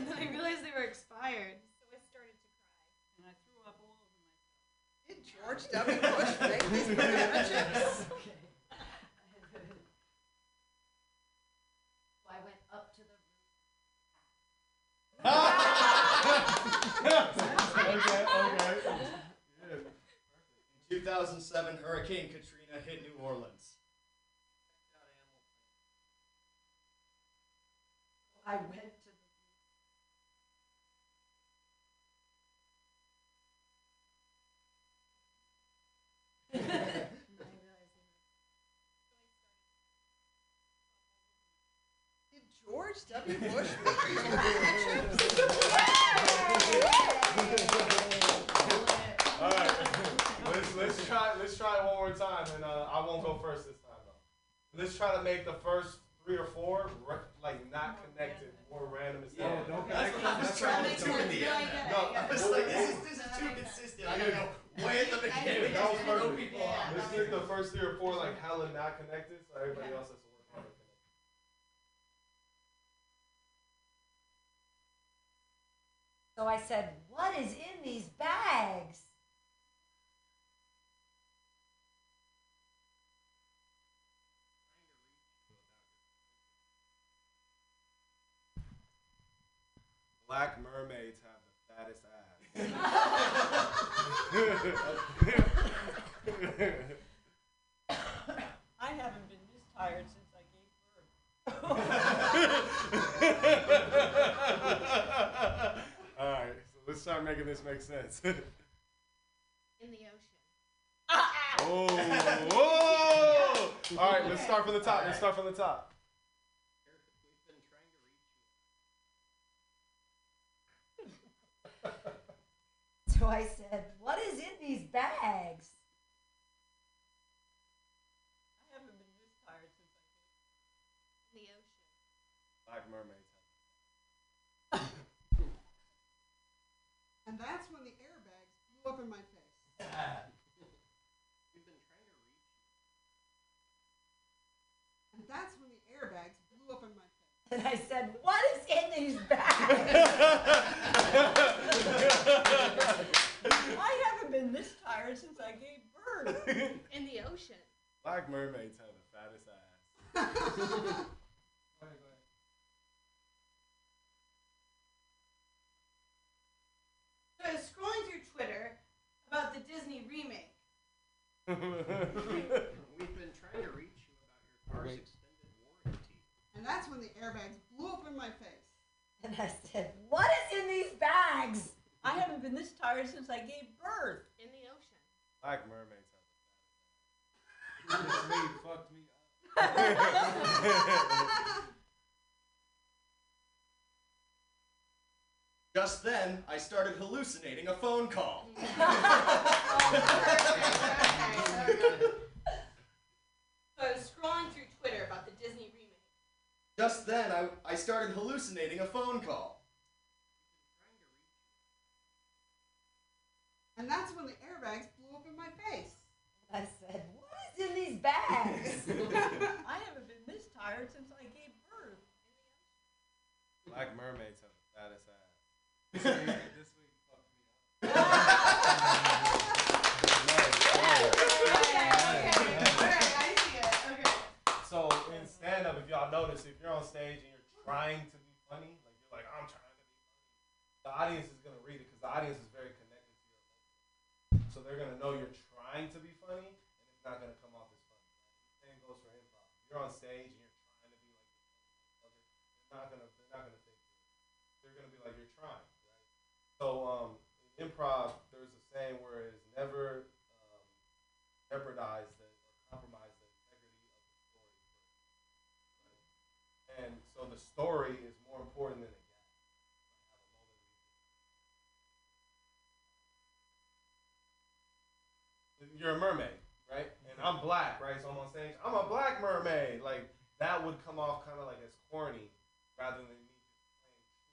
And 0.00 0.08
then 0.08 0.16
I 0.16 0.32
realized 0.32 0.64
they 0.64 0.72
were 0.72 0.80
expired. 0.84 1.60
So 1.76 1.84
I 1.92 2.00
started 2.08 2.32
to 2.32 2.48
cry. 2.64 2.72
and 3.20 3.28
I 3.28 3.36
threw 3.44 3.60
up 3.68 3.76
all 3.84 4.00
over 4.00 4.08
myself. 4.16 4.48
Did 5.04 5.20
George 5.28 5.68
W. 5.76 6.00
Bush 6.00 6.40
make 6.40 6.64
these 6.72 6.88
banana 6.96 7.44
chips? 7.44 8.08
So 12.16 12.24
I 12.32 12.40
went 12.40 12.56
up 12.72 12.96
to 12.96 13.04
the 13.04 13.12
okay, 18.00 18.24
okay. 18.24 19.04
In 20.90 20.96
2007, 20.96 21.76
Hurricane 21.84 22.28
Katrina 22.28 22.80
hit 22.86 23.02
New 23.02 23.12
Orleans. 23.22 23.74
I 28.46 28.56
went 28.56 28.72
to 28.72 28.78
the 29.04 29.10
Did 36.49 36.49
George 42.70 42.96
W. 43.08 43.38
Bush? 43.38 43.68
All 49.40 49.50
right, 49.50 49.72
let's 50.46 50.76
let's 50.76 51.06
try 51.06 51.32
let's 51.38 51.56
try 51.56 51.78
it 51.78 51.84
one 51.84 51.96
more 51.96 52.10
time, 52.10 52.46
and 52.54 52.64
uh, 52.64 52.86
I 52.92 53.04
won't 53.06 53.24
go 53.24 53.38
first 53.42 53.66
this 53.66 53.76
time 53.78 53.98
though. 54.04 54.80
Let's 54.80 54.96
try 54.96 55.16
to 55.16 55.22
make 55.22 55.44
the 55.44 55.54
first 55.54 55.98
three 56.24 56.36
or 56.36 56.46
four 56.46 56.90
like 57.42 57.72
not 57.72 57.98
connected, 58.04 58.52
more 58.70 58.88
random 58.92 59.22
and 59.22 59.30
stuff. 59.32 59.50
Yeah, 59.50 59.74
don't 59.74 59.88
That's 59.88 60.14
what 60.14 60.24
I 60.26 60.40
was 60.40 60.58
trying 60.58 60.94
to 60.94 61.04
do 61.04 61.10
in 61.16 61.28
the 61.28 61.46
end. 61.46 61.68
No, 61.90 61.96
I 62.14 62.28
was 62.30 62.50
like, 62.50 62.66
this 62.66 62.90
is, 62.90 62.96
this 63.00 63.18
is 63.18 63.38
too 63.38 63.48
consistent. 63.56 64.08
I 64.08 64.18
gotta 64.18 64.30
go 64.30 64.48
Way 64.84 65.00
at 65.00 65.10
the 65.10 65.16
beginning. 65.18 65.72
That 65.74 65.90
was 65.92 66.00
perfect. 66.06 66.54
Yeah, 66.56 66.90
Let's 66.96 67.12
get 67.12 67.30
the 67.30 67.40
first 67.42 67.72
three 67.72 67.86
or 67.86 67.94
four 67.96 68.14
like 68.14 68.40
hella 68.40 68.70
not 68.72 68.98
connected, 68.98 69.38
so 69.48 69.60
everybody 69.60 69.88
yeah. 69.90 69.96
else 69.98 70.08
has 70.08 70.18
to 70.18 70.28
work 70.32 70.46
harder. 70.52 70.68
So 76.36 76.46
I 76.46 76.58
said, 76.58 76.94
"What 77.08 77.36
is 77.38 77.52
in 77.52 77.84
these 77.84 78.08
bags?" 78.18 79.04
Black 90.26 90.62
mermaid. 90.62 91.14
I 98.78 98.92
haven't 98.92 99.28
been 99.28 99.38
this 99.52 99.64
tired 99.76 100.04
since 100.06 100.30
I 100.34 100.42
gave 100.52 100.68
birth. 100.94 101.14
All 106.18 106.32
right, 106.32 106.52
so 106.72 106.78
let's 106.86 107.00
start 107.00 107.24
making 107.24 107.46
this 107.46 107.62
make 107.64 107.80
sense. 107.80 108.20
In 108.24 108.34
the 109.90 110.06
ocean. 110.06 110.18
oh, 111.60 111.86
whoa! 112.52 113.98
All 113.98 114.12
right, 114.12 114.26
let's 114.28 114.42
start 114.42 114.64
from 114.64 114.74
the 114.74 114.80
top. 114.80 115.04
Let's 115.06 115.16
start 115.18 115.34
from 115.34 115.46
the 115.46 115.52
top. 115.52 115.89
So 123.20 123.28
I 123.28 123.44
said, 123.44 123.84
What 124.00 124.16
is 124.32 124.40
in 124.40 124.56
these 124.64 124.88
bags? 124.88 125.76
I 128.64 128.72
haven't 128.72 128.96
been 128.96 129.12
this 129.20 129.36
tired 129.44 129.68
since 129.76 129.92
I 129.92 130.08
In 131.28 131.44
the 131.44 131.52
ocean. 131.52 131.84
Black 132.64 132.88
mermaids. 132.88 133.28
And 137.28 137.38
that's 137.38 137.68
when 137.70 137.84
the 137.84 137.92
airbags 138.00 138.56
blew 138.72 138.90
up 138.90 138.98
in 138.98 139.06
my 139.12 139.20
face. 139.20 139.54
We've 141.52 141.62
been 141.62 141.78
trying 141.86 142.02
to 142.02 142.10
reach 142.24 142.42
And 145.14 145.22
that's 145.28 145.54
when 145.60 145.68
the 145.68 145.78
airbags 145.92 146.40
blew 146.50 146.72
up 146.72 146.82
in 146.82 146.90
my 146.96 147.04
face. 147.04 147.52
And 147.52 147.62
I 147.68 147.76
said, 147.76 148.16
What 148.16 148.16
is 148.16 148.19
in 148.70 149.04
these 149.06 149.18
bags? 149.28 149.44
I 153.78 154.02
haven't 154.12 154.30
been 154.32 154.52
this 154.52 154.74
tired 154.84 155.18
since 155.18 155.40
I 155.40 155.52
gave 155.52 155.80
birth. 155.94 156.48
In 156.92 157.06
the 157.06 157.20
ocean. 157.32 157.56
Black 158.04 158.30
mermaids 158.30 158.76
have 158.78 158.88
the 158.94 159.04
fattest 159.12 159.46
ass. 159.48 161.06
So 167.40 167.48
I 167.48 167.52
was 167.54 167.62
scrolling 167.62 168.04
through 168.08 168.20
Twitter 168.36 168.72
about 169.28 169.54
the 169.54 169.60
Disney 169.60 170.04
remake. 170.10 170.52
We've 171.48 173.16
been 173.16 173.32
trying 173.32 173.64
to 173.64 173.72
reach 173.72 173.96
you 174.04 174.12
about 174.20 174.44
your 174.44 174.60
car's 174.68 174.92
extended 174.92 175.48
warranty. 175.56 176.20
And 176.54 176.66
that's 176.66 176.88
when 176.90 177.00
the 177.00 177.08
airbags 177.16 177.56
blew 177.72 177.88
up 177.88 178.04
in 178.08 178.16
my 178.16 178.28
face. 178.28 178.59
And 179.22 179.34
I 179.38 179.50
said, 179.72 179.92
What 180.08 180.30
is 180.52 180.58
in 180.60 180.68
these 180.68 180.90
bags? 180.98 181.70
I 182.04 182.12
haven't 182.12 182.42
been 182.42 182.54
this 182.54 182.72
tired 182.72 183.08
since 183.08 183.28
I 183.28 183.38
gave 183.38 183.66
birth. 183.82 184.22
In 184.38 184.46
the 184.50 184.68
ocean. 184.72 184.96
Black 185.42 185.66
mermaids 185.68 186.08
have 187.88 187.88
the 187.88 187.96
fattest 187.96 188.16
ass. 188.16 188.22
This 188.22 188.36
maid 188.36 188.50
fucked 188.64 188.92
me 188.92 189.00
up. 189.06 189.10
Just 195.76 196.02
then, 196.02 196.42
I 196.48 196.58
started 196.58 196.96
hallucinating 196.96 197.68
a 197.68 197.74
phone 197.74 198.08
call. 198.08 198.50
Oh, 203.82 203.86
so 203.86 203.86
I 203.86 203.92
was 203.92 204.10
scrolling 204.10 204.52
through 204.52 204.64
Twitter 204.80 205.04
about 205.06 205.24
the 205.24 205.32
Disney 205.32 205.70
remake. 205.72 206.04
Just 206.80 207.04
then, 207.06 207.30
I, 207.30 207.48
I 207.66 207.74
started 207.74 208.14
hallucinating 208.14 208.80
a 208.80 208.86
phone 208.86 209.20
call. 209.20 209.62
And 213.76 213.86
that's 213.86 214.16
when 214.16 214.24
the 214.24 214.32
airbags 214.32 214.86
blew 214.96 215.14
up 215.14 215.26
in 215.28 215.36
my 215.36 215.48
face. 215.68 215.92
I 216.50 216.60
said, 216.80 217.02
What 217.12 217.28
is 217.58 217.68
in 217.68 217.74
these 217.74 217.96
bags? 217.96 218.86
I 218.88 219.76
haven't 219.84 220.08
been 220.08 220.24
this 220.26 220.44
tired 220.58 220.88
since 220.96 221.12
I 221.12 221.24
gave 221.24 221.52
birth. 221.68 222.00
Black 223.66 223.94
mermaids 223.94 224.40
have 224.40 224.56
the 224.56 224.64
fattest 224.72 225.06
ass. 225.06 225.36
This 225.92 226.04
week, 226.06 226.36
this 226.56 226.72
week 226.78 226.94
fucked 227.10 227.28
me 227.36 227.92
up. 227.92 228.16
So 234.70 234.88
in 235.10 235.26
stand 235.26 235.66
up, 235.66 235.76
if 235.82 235.90
y'all 235.90 236.08
notice, 236.20 236.44
if 236.44 236.60
you're 236.60 236.68
on 236.68 236.84
stage 236.84 237.24
and 237.24 237.32
you're 237.32 237.48
trying 237.64 238.04
to 238.12 238.18
be 238.20 238.36
funny, 238.44 238.76
like 238.84 238.92
you're 239.00 239.08
like, 239.08 239.24
I'm 239.32 239.48
trying 239.48 239.64
to 239.64 239.76
be 239.80 239.88
funny, 239.88 240.20
the 240.84 240.92
audience 240.92 241.32
is 241.32 241.40
gonna 241.40 241.64
read 241.64 241.80
it 241.80 241.88
because 241.88 242.04
the 242.04 242.12
audience 242.12 242.36
is 242.36 242.50
very 242.52 242.76
connected 242.76 243.16
to 243.16 243.24
your. 243.24 244.44
So 244.52 244.60
they're 244.60 244.76
gonna 244.76 245.00
know 245.00 245.16
you're 245.16 245.32
trying 245.48 245.88
to 245.96 245.98
be 246.04 246.12
funny, 246.20 246.52
and 246.52 246.88
it's 246.92 247.04
not 247.08 247.24
gonna 247.24 247.40
come 247.40 247.56
off 247.56 247.72
as 247.72 247.80
funny. 247.88 248.04
Same 248.60 248.76
goes 248.84 249.00
for 249.00 249.08
improv. 249.16 249.48
If 249.64 249.64
you're 249.72 249.80
on 249.80 249.88
stage 249.88 250.28
and 250.28 250.44
you're 250.44 250.60
trying 250.76 250.92
to 250.92 251.00
be 251.00 251.08
like, 252.04 252.12
they're 252.68 252.76
not 252.76 252.92
gonna, 252.92 253.08
they're 253.16 253.32
not 253.32 253.48
gonna 253.48 253.64
think. 253.64 253.80
They're 254.60 254.76
gonna 254.76 254.92
be 254.92 255.00
like, 255.00 255.16
you're 255.16 255.32
trying, 255.40 255.64
right? 255.88 256.04
So 256.60 256.84
um, 256.84 257.10
improv, 257.56 258.20
there's 258.28 258.52
a 258.52 258.60
saying 258.68 259.00
where 259.00 259.32
it's 259.32 259.48
never 259.56 260.04
um, 260.36 260.64
jeopardize 261.48 262.12
the 262.20 262.28
or 262.28 262.52
compromise 262.68 263.16
the 263.16 263.24
integrity 263.24 263.72
of 263.72 264.04
the 264.12 264.20
story. 264.28 264.52
Right? 266.68 266.84
And 266.86 266.92
so 267.12 267.26
the 267.26 267.36
story 267.60 267.92
is 268.08 268.16
more 268.24 268.40
important 268.40 268.80
than 268.80 268.88
the 268.88 268.96
gag. 275.60 275.76
You're 275.76 275.96
a 275.96 275.98
mermaid, 276.00 276.40
right? 276.72 276.88
And 277.04 277.20
I'm 277.20 277.44
black, 277.44 277.84
right? 277.84 278.00
So 278.00 278.08
I'm 278.08 278.16
on 278.16 278.32
stage. 278.32 278.56
I'm 278.64 278.72
a 278.72 278.88
black 278.88 279.20
mermaid. 279.20 279.84
Like 279.84 280.08
that 280.40 280.64
would 280.64 280.80
come 280.88 280.96
off 280.96 281.28
kind 281.28 281.36
of 281.36 281.44
like 281.44 281.60
as 281.60 281.76
corny, 281.92 282.32
rather 282.80 283.04
than 283.04 283.12
me 283.12 283.28
just 283.28 283.76
playing 283.84 284.00
true 284.08 284.24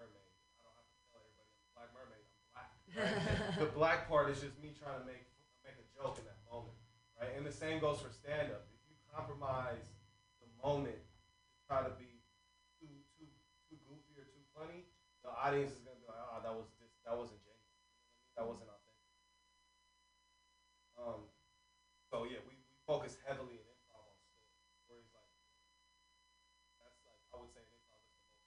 mermaid. 0.00 0.32
I 0.56 0.64
don't 0.64 0.72
have 0.80 0.88
to 0.88 0.96
tell 1.12 1.20
everybody 1.20 1.52
I'm 1.52 1.60
a 1.60 1.76
black 1.76 1.92
mermaid. 1.92 2.24
I'm 2.24 2.40
black. 2.48 2.72
Right? 2.96 3.60
the 3.60 3.68
black 3.76 4.08
part 4.08 4.32
is 4.32 4.40
just 4.40 4.56
me 4.64 4.72
trying 4.80 4.96
to 4.96 5.04
make 5.04 5.28
make 5.60 5.76
a 5.76 5.84
joke 5.92 6.16
in 6.16 6.24
that 6.24 6.40
moment, 6.48 6.72
right? 7.20 7.36
And 7.36 7.44
the 7.44 7.52
same 7.52 7.84
goes 7.84 8.00
for 8.00 8.08
stand 8.08 8.48
up. 8.48 8.64
If 8.72 8.80
you 8.88 8.96
compromise 9.12 9.84
the 10.40 10.48
moment 10.64 10.96
try 11.72 11.80
to 11.80 11.94
be 11.96 12.20
too 12.76 13.00
too 13.16 13.32
too 13.64 13.80
goofy 13.88 14.12
or 14.20 14.28
too 14.28 14.44
funny, 14.52 14.84
the 15.24 15.32
audience 15.32 15.72
is 15.72 15.80
gonna 15.80 15.96
be 15.96 16.04
like, 16.04 16.20
oh, 16.20 16.36
that 16.44 16.52
was 16.52 16.68
this 16.76 16.92
that 17.08 17.16
wasn't 17.16 17.40
genuine. 17.40 17.80
That 18.36 18.44
wasn't 18.44 18.68
authentic. 18.68 19.08
Um, 20.96 21.24
so 22.10 22.24
yeah, 22.28 22.44
we, 22.44 22.60
we 22.68 22.76
focus 22.84 23.16
heavily 23.24 23.56
in 23.56 23.64
improv 23.64 24.04
on 24.04 24.16
story. 24.20 24.52
Stories 24.84 25.08
like 25.16 25.24
that's 26.76 27.00
like 27.08 27.16
I 27.32 27.40
would 27.40 27.48
say 27.48 27.64
improv 27.64 27.96
is 28.04 28.12
the 28.12 28.20
most 28.28 28.44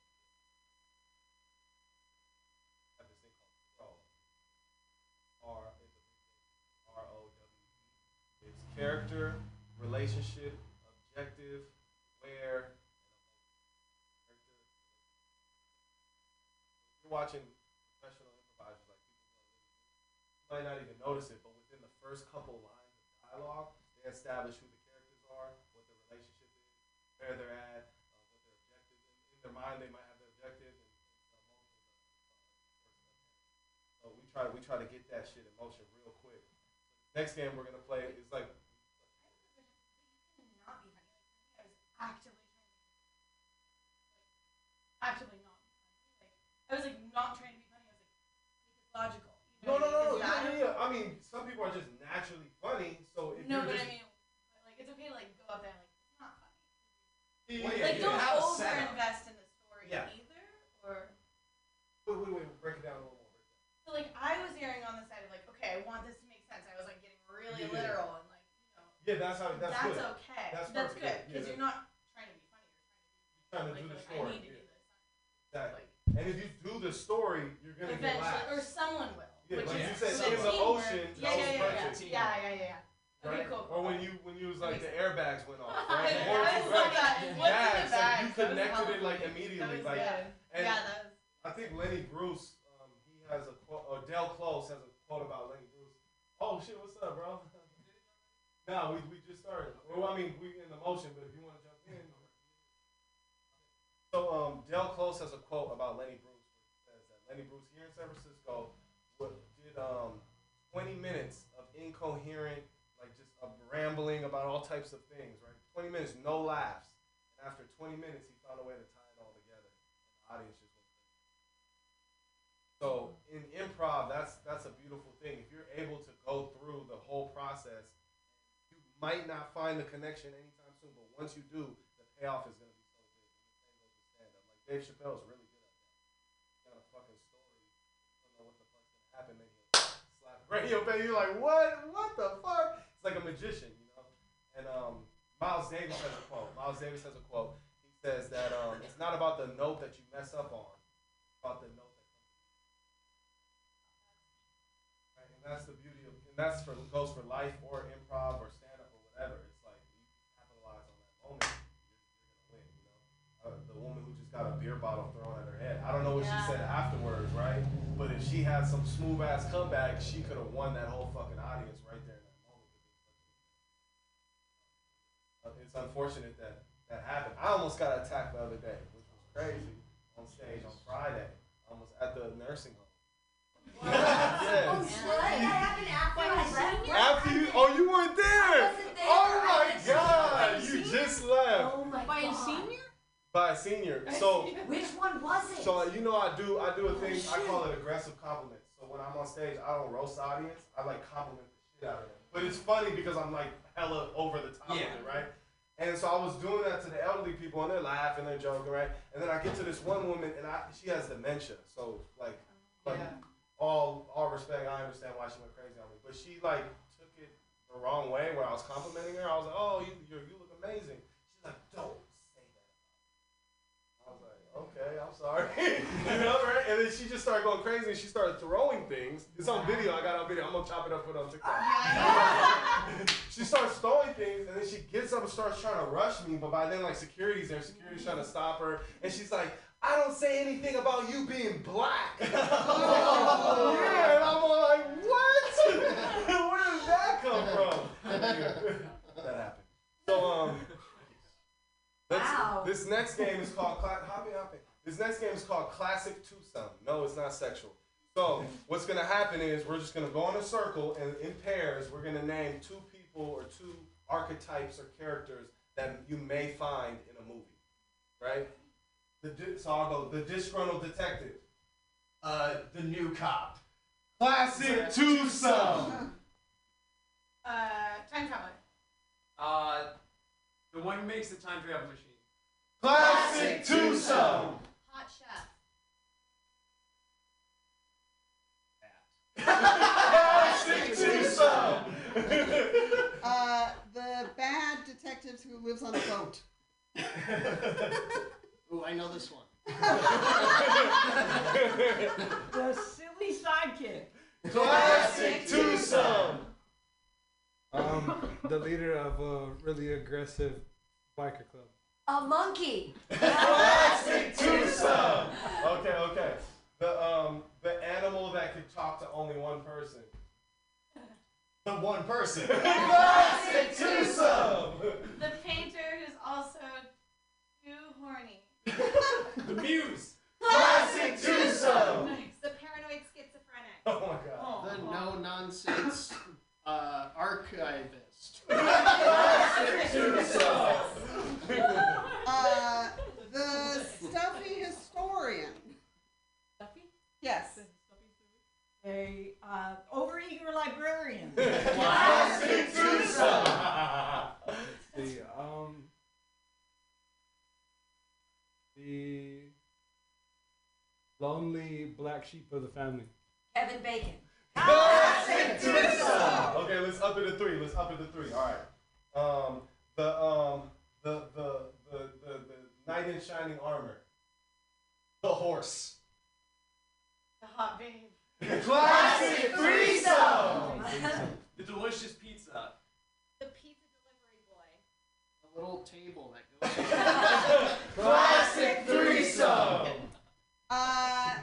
have 3.01 3.07
this 3.09 3.17
thing 3.21 3.33
called 3.77 3.97
ROW. 5.41 5.57
R 5.57 5.73
is 5.81 5.91
R 6.87 7.05
O 7.09 7.31
W. 7.33 7.65
It's 8.41 8.61
character, 8.75 9.35
relationship, 9.77 10.53
objective, 10.87 11.61
where, 12.21 12.71
and 14.29 14.37
emotion. 14.37 14.65
Character. 14.85 14.99
If 16.85 16.94
you're 17.05 17.13
watching 17.13 17.45
professional 18.01 18.33
improvisers 18.33 18.81
like 18.89 18.97
people 18.97 19.29
might 20.49 20.65
not 20.65 20.81
even 20.81 20.97
notice 20.97 21.29
it, 21.29 21.37
but 21.45 21.53
within 21.53 21.77
the 21.85 21.93
first 22.01 22.25
couple 22.33 22.57
lines 22.65 22.97
of 22.97 23.05
dialogue, 23.29 23.69
they 24.01 24.09
establish 24.09 24.57
who 24.57 24.65
the 24.65 24.81
characters 24.89 25.21
are, 25.29 25.53
what 25.77 25.85
the 25.85 25.93
relationship 26.09 26.49
is, 26.49 26.65
where 27.21 27.37
they're 27.37 27.53
at, 27.53 27.85
uh, 27.85 28.25
what 28.33 28.41
their 28.49 28.57
objective 28.65 28.97
is. 28.97 29.13
In 29.29 29.37
their 29.45 29.53
mind, 29.53 29.77
they 29.77 29.89
might 29.93 30.01
have 30.09 30.17
their 30.17 30.33
objective, 30.33 30.73
and, 30.73 30.89
the 30.89 31.29
emotions 31.29 31.77
uh, 31.77 32.01
So 34.01 34.09
we 34.17 34.25
try 34.25 34.49
we 34.49 34.57
try 34.65 34.81
to 34.81 34.89
get 34.89 35.05
that 35.13 35.29
shit 35.29 35.45
in 35.45 35.53
motion 35.61 35.85
real 35.93 36.13
quick. 36.25 36.41
Next 37.13 37.37
game 37.37 37.53
we're 37.53 37.65
gonna 37.69 37.81
play 37.85 38.09
is 38.17 38.29
like 38.33 38.49
actively 39.37 40.57
trying 40.65 40.81
to 40.81 40.89
like, 41.57 41.69
actively 45.01 45.37
not 45.45 45.57
be 45.61 45.69
funny. 45.77 45.93
Like 46.21 46.33
I 46.75 46.83
was 46.83 46.91
like 46.91 46.99
not 47.15 47.39
trying 47.39 47.55
to 47.55 47.59
be 47.63 47.67
funny. 47.71 47.87
I 47.87 47.95
was 47.95 48.03
like, 48.03 48.03
make 48.03 48.91
logical. 48.91 49.31
You 49.63 49.71
no 49.71 49.79
know 49.79 49.87
no 49.87 49.95
what 49.95 49.95
I 49.95 50.11
no 50.11 50.11
mean? 50.11 50.19
yeah, 50.19 50.43
yeah, 50.43 50.59
yeah. 50.59 50.83
I 50.83 50.85
mean, 50.91 51.07
some 51.23 51.47
people 51.47 51.63
are 51.63 51.71
just 51.71 51.87
naturally 52.03 52.51
funny, 52.59 52.99
so 53.15 53.31
if 53.39 53.47
No, 53.47 53.63
you're 53.63 53.71
but 53.71 53.79
just, 53.79 53.87
I 53.87 53.95
mean, 53.95 54.03
like 54.67 54.75
it's 54.75 54.91
okay 54.91 55.07
to 55.07 55.15
like 55.15 55.31
go 55.39 55.47
up 55.55 55.63
there 55.63 55.71
and 55.71 55.79
like 55.79 55.95
it's 56.03 56.19
not 56.19 56.35
funny. 56.43 56.59
Yeah, 57.47 57.63
like 57.63 57.79
yeah, 57.79 57.95
yeah, 57.95 58.03
don't 58.03 58.19
have 58.19 58.35
a 58.35 58.43
over 58.43 58.67
invest 58.91 59.23
in 59.31 59.39
the 59.39 59.47
story 59.63 59.87
Yeah. 59.87 60.11
either. 60.11 60.43
Or 60.83 61.15
wait 62.11 62.19
wait 62.19 62.43
wait, 62.43 62.59
break 62.59 62.83
it 62.83 62.83
down 62.83 62.99
a 62.99 63.07
little 63.07 63.23
more. 63.23 63.39
so 63.87 63.95
like 63.95 64.11
I 64.19 64.35
was 64.43 64.51
erring 64.59 64.83
on 64.83 64.99
the 64.99 65.07
side 65.07 65.23
of 65.23 65.31
like, 65.31 65.47
okay, 65.55 65.79
I 65.79 65.87
want 65.87 66.03
this 66.03 66.19
to 66.19 66.27
make 66.27 66.43
sense. 66.51 66.67
I 66.67 66.75
was 66.75 66.83
like 66.91 66.99
getting 66.99 67.23
really 67.31 67.55
Yeah, 67.55 67.71
yeah, 67.71 67.71
yeah. 67.71 67.79
literal 67.79 68.11
and 68.19 68.27
like 68.27 68.43
you 68.67 68.75
know. 68.75 68.85
Yeah, 69.07 69.17
that's 69.23 69.39
how 69.39 69.55
that's, 69.55 69.71
that's, 69.71 69.95
good. 69.95 70.11
okay. 70.19 70.45
That's, 70.51 70.69
That's, 70.75 70.91
perfect. 70.91 70.99
good 70.99 71.07
Yeah, 71.07 71.25
because 71.31 71.45
yeah, 71.47 71.55
you're 71.55 71.63
not 71.63 71.87
trying 72.11 72.27
to 72.29 72.35
be 72.35 72.43
funny. 72.51 72.67
You're 72.67 73.49
trying 73.55 73.65
to 73.71 73.73
You're 73.79 73.87
do 73.87 73.93
the 73.95 73.97
like, 73.97 74.11
story. 74.11 74.27
I 74.27 74.33
need 74.35 74.43
to 74.43 74.51
yeah. 74.51 74.59
do 74.59 74.67
this. 74.67 74.83
Exactly. 75.49 75.85
And 76.17 76.27
if 76.29 76.35
you 76.37 76.49
do 76.63 76.79
the 76.79 76.93
story, 76.93 77.43
you're 77.63 77.73
gonna 77.73 77.93
get 77.99 78.15
Eventually, 78.15 78.57
or 78.57 78.61
someone 78.61 79.09
will. 79.17 79.23
Yeah, 79.49 79.57
which 79.57 79.67
like 79.67 79.75
is 79.81 79.89
you 79.89 79.95
said, 80.07 80.15
so 80.15 80.25
in 80.25 80.31
the 80.31 80.51
teamwork. 80.51 80.79
ocean, 80.81 81.07
Yeah, 81.19 81.29
that 81.29 81.37
yeah, 81.37 81.45
yeah, 81.45 81.59
yeah, 81.59 81.91
yeah, 82.01 82.09
yeah, 82.09 82.49
yeah, 82.49 82.55
yeah. 82.55 82.75
Okay, 83.25 83.37
Right? 83.41 83.49
cool. 83.49 83.67
Or 83.69 83.81
when 83.83 84.01
you 84.01 84.11
when 84.23 84.35
you 84.37 84.47
was 84.49 84.59
like 84.59 84.81
the 84.81 84.89
airbags 84.95 85.45
went 85.49 85.61
off. 85.61 85.75
Right? 85.89 86.13
Yeah, 86.13 86.23
The 86.23 86.29
air 86.29 86.41
I 86.41 86.59
was 86.61 86.65
saw 86.65 86.83
that. 86.89 87.13
What's 87.13 87.25
in 87.25 87.33
the 87.35 87.41
Yeah, 87.41 87.81
like 87.81 87.91
bags? 87.91 88.21
you 88.21 88.29
connected 88.33 88.89
it 88.95 89.01
like 89.03 89.21
immediately. 89.25 89.57
That 89.59 89.69
was 89.75 89.85
like, 89.85 90.01
good. 90.01 90.25
and 90.55 90.61
Yeah, 90.65 90.73
that 90.73 90.85
was- 90.85 91.13
I 91.45 91.49
think 91.53 91.67
Lenny 91.77 92.01
Bruce, 92.09 92.57
um, 92.81 92.89
he 93.05 93.21
has 93.29 93.45
a 93.45 93.53
quote, 93.69 93.85
or 93.89 94.01
Del 94.09 94.29
Close 94.33 94.69
has 94.73 94.81
a 94.81 94.89
quote 95.05 95.21
about 95.25 95.49
Lenny 95.53 95.69
Bruce. 95.69 95.93
Oh 96.41 96.57
shit, 96.57 96.73
what's 96.81 96.97
up, 97.05 97.13
bro? 97.17 97.37
no, 98.67 98.97
we, 98.97 98.99
we 99.13 99.17
just 99.21 99.41
started. 99.45 99.77
Well, 99.85 100.09
I 100.09 100.17
mean, 100.17 100.33
we 100.41 100.57
in 100.57 100.69
the 100.73 100.81
motion, 100.81 101.13
but 101.13 101.21
if 101.29 101.33
you 101.37 101.41
want 101.45 101.53
to 101.53 101.54
jump 101.54 101.54
in. 101.54 101.54
So, 104.15 104.31
um, 104.31 104.63
Del 104.71 104.95
Close 104.95 105.19
has 105.19 105.35
a 105.35 105.43
quote 105.43 105.75
about 105.75 105.99
Lenny 105.99 106.15
Bruce. 106.23 106.47
Says 106.87 107.03
that 107.11 107.19
Lenny 107.27 107.43
Bruce 107.43 107.67
here 107.75 107.83
in 107.83 107.91
San 107.91 108.07
Francisco 108.07 108.71
did 109.19 109.75
um, 109.75 110.23
20 110.71 110.95
minutes 111.03 111.51
of 111.59 111.67
incoherent, 111.75 112.63
like 112.95 113.11
just 113.19 113.35
a 113.43 113.51
rambling 113.67 114.23
about 114.23 114.47
all 114.47 114.63
types 114.63 114.95
of 114.95 115.03
things, 115.11 115.43
right? 115.43 115.59
20 115.75 115.91
minutes, 115.91 116.15
no 116.23 116.39
laughs. 116.39 116.95
And 117.35 117.43
after 117.43 117.67
20 117.75 117.99
minutes, 117.99 118.23
he 118.23 118.31
found 118.39 118.55
a 118.55 118.63
way 118.63 118.79
to 118.79 118.87
tie 118.95 119.03
it 119.03 119.19
all 119.19 119.35
together. 119.35 119.67
And 119.67 119.83
The 120.07 120.23
audience 120.31 120.55
just 120.63 120.71
went. 120.79 120.95
So 122.79 123.19
in 123.27 123.43
improv, 123.51 124.07
that's 124.07 124.39
that's 124.47 124.63
a 124.63 124.71
beautiful 124.79 125.11
thing. 125.19 125.43
If 125.43 125.51
you're 125.51 125.67
able 125.75 125.99
to 125.99 126.13
go 126.23 126.55
through 126.55 126.87
the 126.87 126.95
whole 127.03 127.35
process, 127.35 127.91
you 128.71 128.79
might 129.03 129.27
not 129.27 129.51
find 129.51 129.75
the 129.75 129.87
connection 129.91 130.31
anytime 130.31 130.71
soon, 130.79 130.95
but 130.95 131.03
once 131.19 131.35
you 131.35 131.43
do, 131.51 131.67
the 131.99 132.07
payoff 132.15 132.47
is 132.47 132.55
going 132.55 132.71
to 132.71 132.79
be 132.79 132.87
so 132.95 133.03
big. 133.11 133.25
And 133.35 133.51
the 133.51 133.67
same 133.67 133.79
goes 133.83 133.95
with 133.99 134.07
stand-up. 134.15 134.43
Like 134.47 134.54
Dave 134.65 134.81
Chappelle 134.81 135.21
is 135.21 135.25
really 135.29 135.45
good 135.53 135.61
at 135.61 135.77
that. 135.77 135.93
Got 136.65 136.81
a 136.81 136.85
fucking 136.89 137.21
story. 137.21 137.53
Don't 138.25 138.33
know 138.33 138.49
what 138.49 138.57
the 138.57 138.65
fuck's 138.73 138.97
to 138.97 139.05
happen, 139.13 139.37
then 139.37 139.45
he'll 139.53 139.77
slap 140.17 140.41
in 140.41 140.65
your. 140.65 140.81
You're 141.05 141.13
like, 141.13 141.37
what? 141.37 141.85
What 141.93 142.17
the 142.17 142.41
fuck? 142.41 142.81
It's 142.81 143.05
like 143.05 143.13
a 143.13 143.21
magician, 143.21 143.69
you 143.77 143.85
know. 143.93 144.09
And 144.57 144.65
um, 144.65 145.05
Miles 145.37 145.69
Davis 145.69 146.01
has 146.01 146.17
a 146.17 146.23
quote. 146.33 146.49
Miles 146.57 146.81
Davis 146.81 147.05
has 147.05 147.13
a 147.13 147.21
quote. 147.29 147.61
He 147.85 147.93
says 147.93 148.33
that 148.33 148.57
um, 148.65 148.81
it's 148.81 148.97
not 148.97 149.13
about 149.13 149.37
the 149.37 149.53
note 149.53 149.85
that 149.85 149.93
you 150.01 150.05
mess 150.09 150.33
up 150.33 150.49
on, 150.49 150.73
it's 151.29 151.37
about 151.45 151.61
the 151.61 151.69
note 151.77 151.93
that 151.93 152.09
comes. 152.09 152.33
Right? 155.13 155.29
And 155.29 155.45
that's 155.45 155.69
the 155.69 155.77
beauty 155.77 156.09
of, 156.09 156.17
and 156.25 156.33
that's 156.33 156.65
for 156.65 156.73
goes 156.89 157.13
for 157.13 157.21
life 157.29 157.53
or 157.61 157.85
improv 157.93 158.41
or 158.41 158.49
stand 158.49 158.64
got 164.35 164.47
a 164.47 164.51
beer 164.59 164.75
bottle 164.75 165.13
thrown 165.15 165.39
at 165.39 165.47
her 165.47 165.57
head. 165.63 165.79
I 165.87 165.91
don't 165.93 166.03
know 166.03 166.15
what 166.15 166.25
she 166.25 166.51
said 166.51 166.59
afterwards, 166.61 167.31
right? 167.33 167.63
But 167.97 168.11
if 168.11 168.27
she 168.27 168.43
had 168.43 168.67
some 168.67 168.85
smooth 168.85 169.21
ass 169.21 169.49
comeback, 169.49 170.01
she 170.01 170.19
could 170.21 170.35
have 170.37 170.51
won 170.51 170.73
that 170.73 170.87
whole 170.87 171.09
fucking 171.15 171.39
audience 171.39 171.79
right 171.87 172.03
there 172.05 172.19
in 172.19 172.27
that 172.27 172.39
moment. 172.43 172.67
Uh, 175.45 175.61
It's 175.63 175.75
unfortunate 175.75 176.35
that 176.37 176.63
that 176.89 177.03
happened. 177.07 177.35
I 177.41 177.47
almost 177.55 177.79
got 177.79 178.05
attacked 178.05 178.33
the 178.35 178.41
other 178.41 178.57
day, 178.57 178.75
which 178.93 179.05
was 179.07 179.23
crazy, 179.33 179.79
on 180.17 180.27
stage 180.27 180.63
on 180.67 180.73
Friday, 180.85 181.27
almost 181.71 181.91
at 182.01 182.13
the 182.13 182.35
nursing 182.37 182.73
home. 182.75 182.83
yes. 183.83 184.67
Oh, 184.69 184.83
shit. 184.83 185.07
That 185.07 185.39
happened 185.39 185.87
after 185.89 186.21
I 186.21 186.51
left? 186.51 186.89
After 186.89 187.31
you, 187.39 187.47
oh, 187.55 187.73
you 187.75 187.89
weren't 187.89 188.15
there. 188.15 188.61
wasn't 188.73 188.95
there. 188.95 189.05
Oh 189.07 189.43
my 189.47 189.75
was- 189.75 189.87
God, 189.87 190.31
By 190.33 190.47
a 190.49 190.59
you 190.59 190.65
senior? 190.67 190.85
just 190.91 191.23
left 191.25 191.73
Oh 191.75 191.85
my 191.85 192.05
By 192.05 192.19
a 192.19 192.33
senior? 192.33 192.79
By 193.35 193.51
a 193.51 193.55
senior. 193.55 194.01
So 194.17 194.49
Which 194.67 194.87
one 194.95 195.21
was 195.21 195.43
it? 195.51 195.63
so 195.63 195.83
you 195.93 195.99
know 195.99 196.15
I 196.15 196.35
do 196.37 196.57
I 196.59 196.73
do 196.75 196.87
a 196.87 196.91
oh, 196.91 196.95
thing 196.95 197.19
I 197.35 197.37
call 197.45 197.65
it 197.65 197.77
aggressive 197.77 198.15
compliments. 198.23 198.63
So 198.79 198.87
when 198.87 199.01
I'm 199.01 199.15
on 199.17 199.27
stage, 199.27 199.57
I 199.59 199.75
don't 199.77 199.91
roast 199.91 200.15
the 200.15 200.23
audience. 200.23 200.61
I 200.77 200.85
like 200.85 201.03
compliment 201.11 201.43
the 201.51 201.59
shit 201.75 201.89
out 201.89 201.99
of 202.03 202.07
them. 202.07 202.19
But 202.31 202.43
it's 202.43 202.57
funny 202.57 202.91
because 202.95 203.17
I'm 203.17 203.33
like 203.33 203.51
hella 203.75 204.09
over 204.15 204.39
the 204.39 204.55
top 204.55 204.69
Yeah. 204.79 204.87
of 204.95 205.03
it, 205.03 205.05
right? 205.05 205.27
And 205.77 205.97
so 205.97 206.07
I 206.07 206.15
was 206.23 206.33
doing 206.39 206.63
that 206.63 206.81
to 206.85 206.89
the 206.89 207.03
elderly 207.03 207.33
people, 207.35 207.61
and 207.63 207.69
they're 207.71 207.83
laughing, 207.83 208.23
they're 208.23 208.39
joking, 208.39 208.71
right? 208.71 208.87
And 209.13 209.21
then 209.21 209.29
I 209.29 209.43
get 209.43 209.53
to 209.59 209.63
this 209.63 209.83
one 209.83 210.07
woman, 210.07 210.31
and 210.37 210.47
I 210.47 210.63
she 210.71 210.87
has 210.89 211.07
dementia. 211.11 211.59
So 211.75 212.07
like, 212.17 212.39
like 212.85 212.99
all 213.59 214.07
all 214.15 214.31
respect, 214.31 214.63
I 214.63 214.83
understand 214.87 215.11
why 215.19 215.27
she 215.27 215.43
went 215.43 215.51
crazy 215.59 215.75
on 215.83 215.91
me, 215.91 215.99
but 215.99 216.15
she 216.15 216.39
like 216.39 216.63
took 216.95 217.11
it 217.19 217.35
the 217.67 217.75
wrong 217.83 218.09
way 218.15 218.31
where 218.31 218.47
I 218.47 218.53
was 218.55 218.63
complimenting 218.63 219.15
her. 219.19 219.27
I 219.27 219.35
was 219.35 219.47
like, 219.51 219.59
oh, 219.59 219.83
you 219.83 219.91
you 220.07 220.23
you 220.31 220.35
look 220.39 220.55
amazing. 220.63 221.03
She's 221.03 221.43
like, 221.43 221.59
don't 221.75 221.99
say 222.31 222.43
that. 222.55 222.63
I 224.07 224.15
was 224.15 224.21
like, 224.23 224.39
okay, 224.55 224.97
I'm 225.01 225.13
sorry. 225.13 225.47
you 225.57 226.19
know, 226.23 226.39
right? 226.43 226.63
And 226.69 226.79
then 226.81 226.91
she 226.91 227.07
just 227.09 227.23
started 227.23 227.43
going 227.43 227.61
crazy 227.61 227.89
and 227.89 227.97
she 227.97 228.07
started 228.07 228.39
throwing 228.39 228.85
things. 228.87 229.25
It's 229.37 229.47
on 229.47 229.65
video. 229.67 229.93
I 229.93 230.01
got 230.01 230.15
it 230.15 230.21
on 230.21 230.27
video. 230.27 230.45
I'm 230.45 230.53
gonna 230.53 230.67
chop 230.67 230.87
it 230.87 230.93
up 230.93 231.05
put 231.05 231.15
it 231.15 231.19
on 231.19 231.29
TikTok. 231.29 231.59
she 233.29 233.43
starts 233.43 233.77
throwing 233.79 234.13
things 234.13 234.47
and 234.47 234.57
then 234.57 234.67
she 234.67 234.77
gets 234.91 235.13
up 235.13 235.21
and 235.21 235.29
starts 235.29 235.61
trying 235.61 235.83
to 235.83 235.91
rush 235.91 236.25
me. 236.27 236.37
But 236.37 236.51
by 236.51 236.69
then, 236.69 236.83
like 236.83 236.95
security's 236.95 237.49
there. 237.49 237.61
Security's 237.61 238.03
trying 238.03 238.17
to 238.17 238.25
stop 238.25 238.59
her, 238.59 238.81
and 239.01 239.11
she's 239.11 239.31
like. 239.31 239.51
I 239.87 239.97
don't 239.97 240.15
say 240.15 240.41
anything 240.41 240.77
about 240.77 241.09
you 241.11 241.27
being 241.27 241.61
black. 241.63 242.17
yeah, 242.19 244.15
and 244.15 244.23
I'm 244.23 244.41
like, 244.41 244.83
what? 245.03 245.43
Where 245.67 246.63
did 246.63 246.87
that 246.87 247.21
come 247.21 247.45
from? 247.53 247.79
that 248.03 249.35
happened. 249.35 249.63
So 250.07 250.25
um, 250.25 250.47
let's- 250.49 250.74
Wow. 252.09 252.63
this 252.65 252.87
next 252.87 253.15
game 253.17 253.39
is 253.41 253.49
called 253.51 253.79
Cla- 253.79 254.01
Hoppy 254.07 254.31
Hoppy. 254.35 254.57
This 254.85 254.99
next 254.99 255.19
game 255.19 255.31
is 255.33 255.43
called 255.43 255.71
Classic 255.71 256.15
Twosome. 256.23 256.69
No, 256.85 257.03
it's 257.03 257.15
not 257.17 257.33
sexual. 257.33 257.71
So 258.15 258.45
what's 258.67 258.85
gonna 258.85 259.03
happen 259.03 259.41
is 259.41 259.65
we're 259.65 259.79
just 259.79 259.93
gonna 259.93 260.07
go 260.09 260.29
in 260.29 260.35
a 260.35 260.43
circle 260.43 260.95
and 261.01 261.15
in 261.17 261.33
pairs 261.43 261.91
we're 261.91 262.03
gonna 262.03 262.23
name 262.23 262.59
two 262.61 262.77
people 262.91 263.23
or 263.23 263.43
two 263.43 263.75
archetypes 264.07 264.79
or 264.79 264.85
characters 264.99 265.49
that 265.75 265.99
you 266.07 266.15
may 266.17 266.51
find 266.51 266.97
in 267.09 267.15
a 267.17 267.27
movie, 267.27 267.57
right? 268.21 268.47
The 269.21 269.29
di- 269.29 269.57
so 269.57 269.71
I'll 269.71 269.89
go 269.89 270.09
the 270.09 270.21
disgruntled 270.21 270.83
detective. 270.83 271.33
Uh, 272.23 272.55
the 272.73 272.83
new 272.83 273.09
cop. 273.15 273.59
Classic 274.19 274.93
twosome. 274.93 276.13
Uh, 277.43 277.69
time 278.11 278.27
traveler. 278.27 278.49
Uh, 279.37 279.83
the 280.75 280.81
one 280.81 280.99
who 280.99 281.07
makes 281.07 281.29
the 281.29 281.37
time 281.37 281.63
travel 281.63 281.87
machine. 281.87 282.11
Classic 282.81 283.65
twosome. 283.65 284.59
Hot 284.87 285.09
chef. 285.17 285.47
Classic 289.43 290.93
twosome. 290.93 291.95
Uh, 293.23 293.69
the 293.93 294.29
bad 294.37 294.79
detective 294.85 295.43
who 295.49 295.57
lives 295.65 295.81
on 295.81 295.95
a 295.95 295.99
boat. 295.99 296.41
Ooh, 298.73 298.83
I 298.85 298.93
know 298.93 299.11
this 299.11 299.31
one. 299.31 299.45
The 302.51 302.73
silly 302.73 303.33
sidekick. 303.33 304.07
Classic 304.51 305.47
twosome. 305.47 306.54
Um, 307.75 308.29
the 308.49 308.59
leader 308.59 308.95
of 308.95 309.19
a 309.19 309.47
really 309.63 309.93
aggressive 309.93 310.53
biker 311.19 311.43
club. 311.51 311.65
A 312.07 312.21
monkey. 312.21 312.93
Classic 313.09 314.33
twosome. 314.37 315.27
Okay, 315.65 315.93
okay. 315.93 316.33
The 316.79 317.03
um 317.03 317.43
the 317.61 317.83
animal 317.83 318.31
that 318.33 318.53
could 318.53 318.73
talk 318.73 318.99
to 318.99 319.07
only 319.11 319.35
one 319.37 319.61
person. 319.61 320.01
The 321.65 321.73
one 321.73 322.03
person. 322.03 322.45
Classic 322.47 323.75
twosome. 323.75 324.73
The 325.19 325.31
painter 325.43 325.79
who's 325.99 326.15
also 326.23 326.59
too 327.63 327.71
horny. 327.99 328.41
The 329.47 329.61
muse. 329.61 330.13
Classic 330.39 331.19
twosome. 331.19 332.05
Nice. 332.05 332.19
The 332.43 332.51
paranoid 332.51 333.01
schizophrenic. 333.15 333.81
Oh 333.87 333.99
my 334.01 334.29
god. 334.29 334.69
The 334.69 334.91
no 334.91 335.19
nonsense 335.19 336.13
uh, 336.65 337.09
archivist. 337.15 338.41
Uh, 342.27 342.89
the 343.31 343.85
stuffy 344.01 344.55
historian. 344.55 345.53
Stuffy? 346.55 346.83
Yes. 347.21 347.59
A 348.85 349.33
uh, 349.43 349.75
overeager 349.93 350.53
librarian. 350.53 351.31
Classic 351.35 352.73
twosome. 352.73 353.45
Let's 354.95 355.09
see. 355.09 355.19
Um, 355.37 355.85
the 358.77 359.51
lonely 361.19 361.93
black 361.97 362.25
sheep 362.25 362.51
of 362.51 362.61
the 362.61 362.67
family. 362.69 363.05
Kevin 363.55 363.81
Bacon. 363.81 364.24
Classic 364.55 365.61
twosome. 365.61 366.57
Okay, 366.63 366.79
let's 366.79 367.01
up 367.01 367.17
it 367.17 367.23
to 367.23 367.31
three. 367.37 367.59
Let's 367.59 367.75
up 367.75 367.91
it 367.91 367.97
to 367.97 368.05
three. 368.05 368.31
All 368.33 368.41
right. 368.41 368.55
Um, 369.15 369.61
the 369.95 370.21
um, 370.21 370.61
the 371.03 371.23
the 371.35 371.61
the 371.91 371.97
the, 372.23 372.33
the 372.33 372.87
knight 372.87 373.09
in 373.09 373.21
shining 373.21 373.59
armor. 373.59 374.01
The 375.21 375.29
horse. 375.29 375.97
The 377.41 377.47
hot 377.47 377.79
babe. 377.79 378.61
Classic 378.63 379.55
threesome. 379.55 380.83
the 381.57 381.63
delicious 381.63 382.13
pizza. 382.13 382.73
The 383.39 383.47
pizza 383.47 383.85
delivery 383.95 384.43
boy. 384.47 384.67
The 385.41 385.59
little 385.59 385.83
table 385.83 386.33
that 386.33 386.45
goes. 386.59 387.77
Classic 387.95 388.83
threesome. 388.85 389.87
Uh, 390.69 391.33
the 391.35 391.41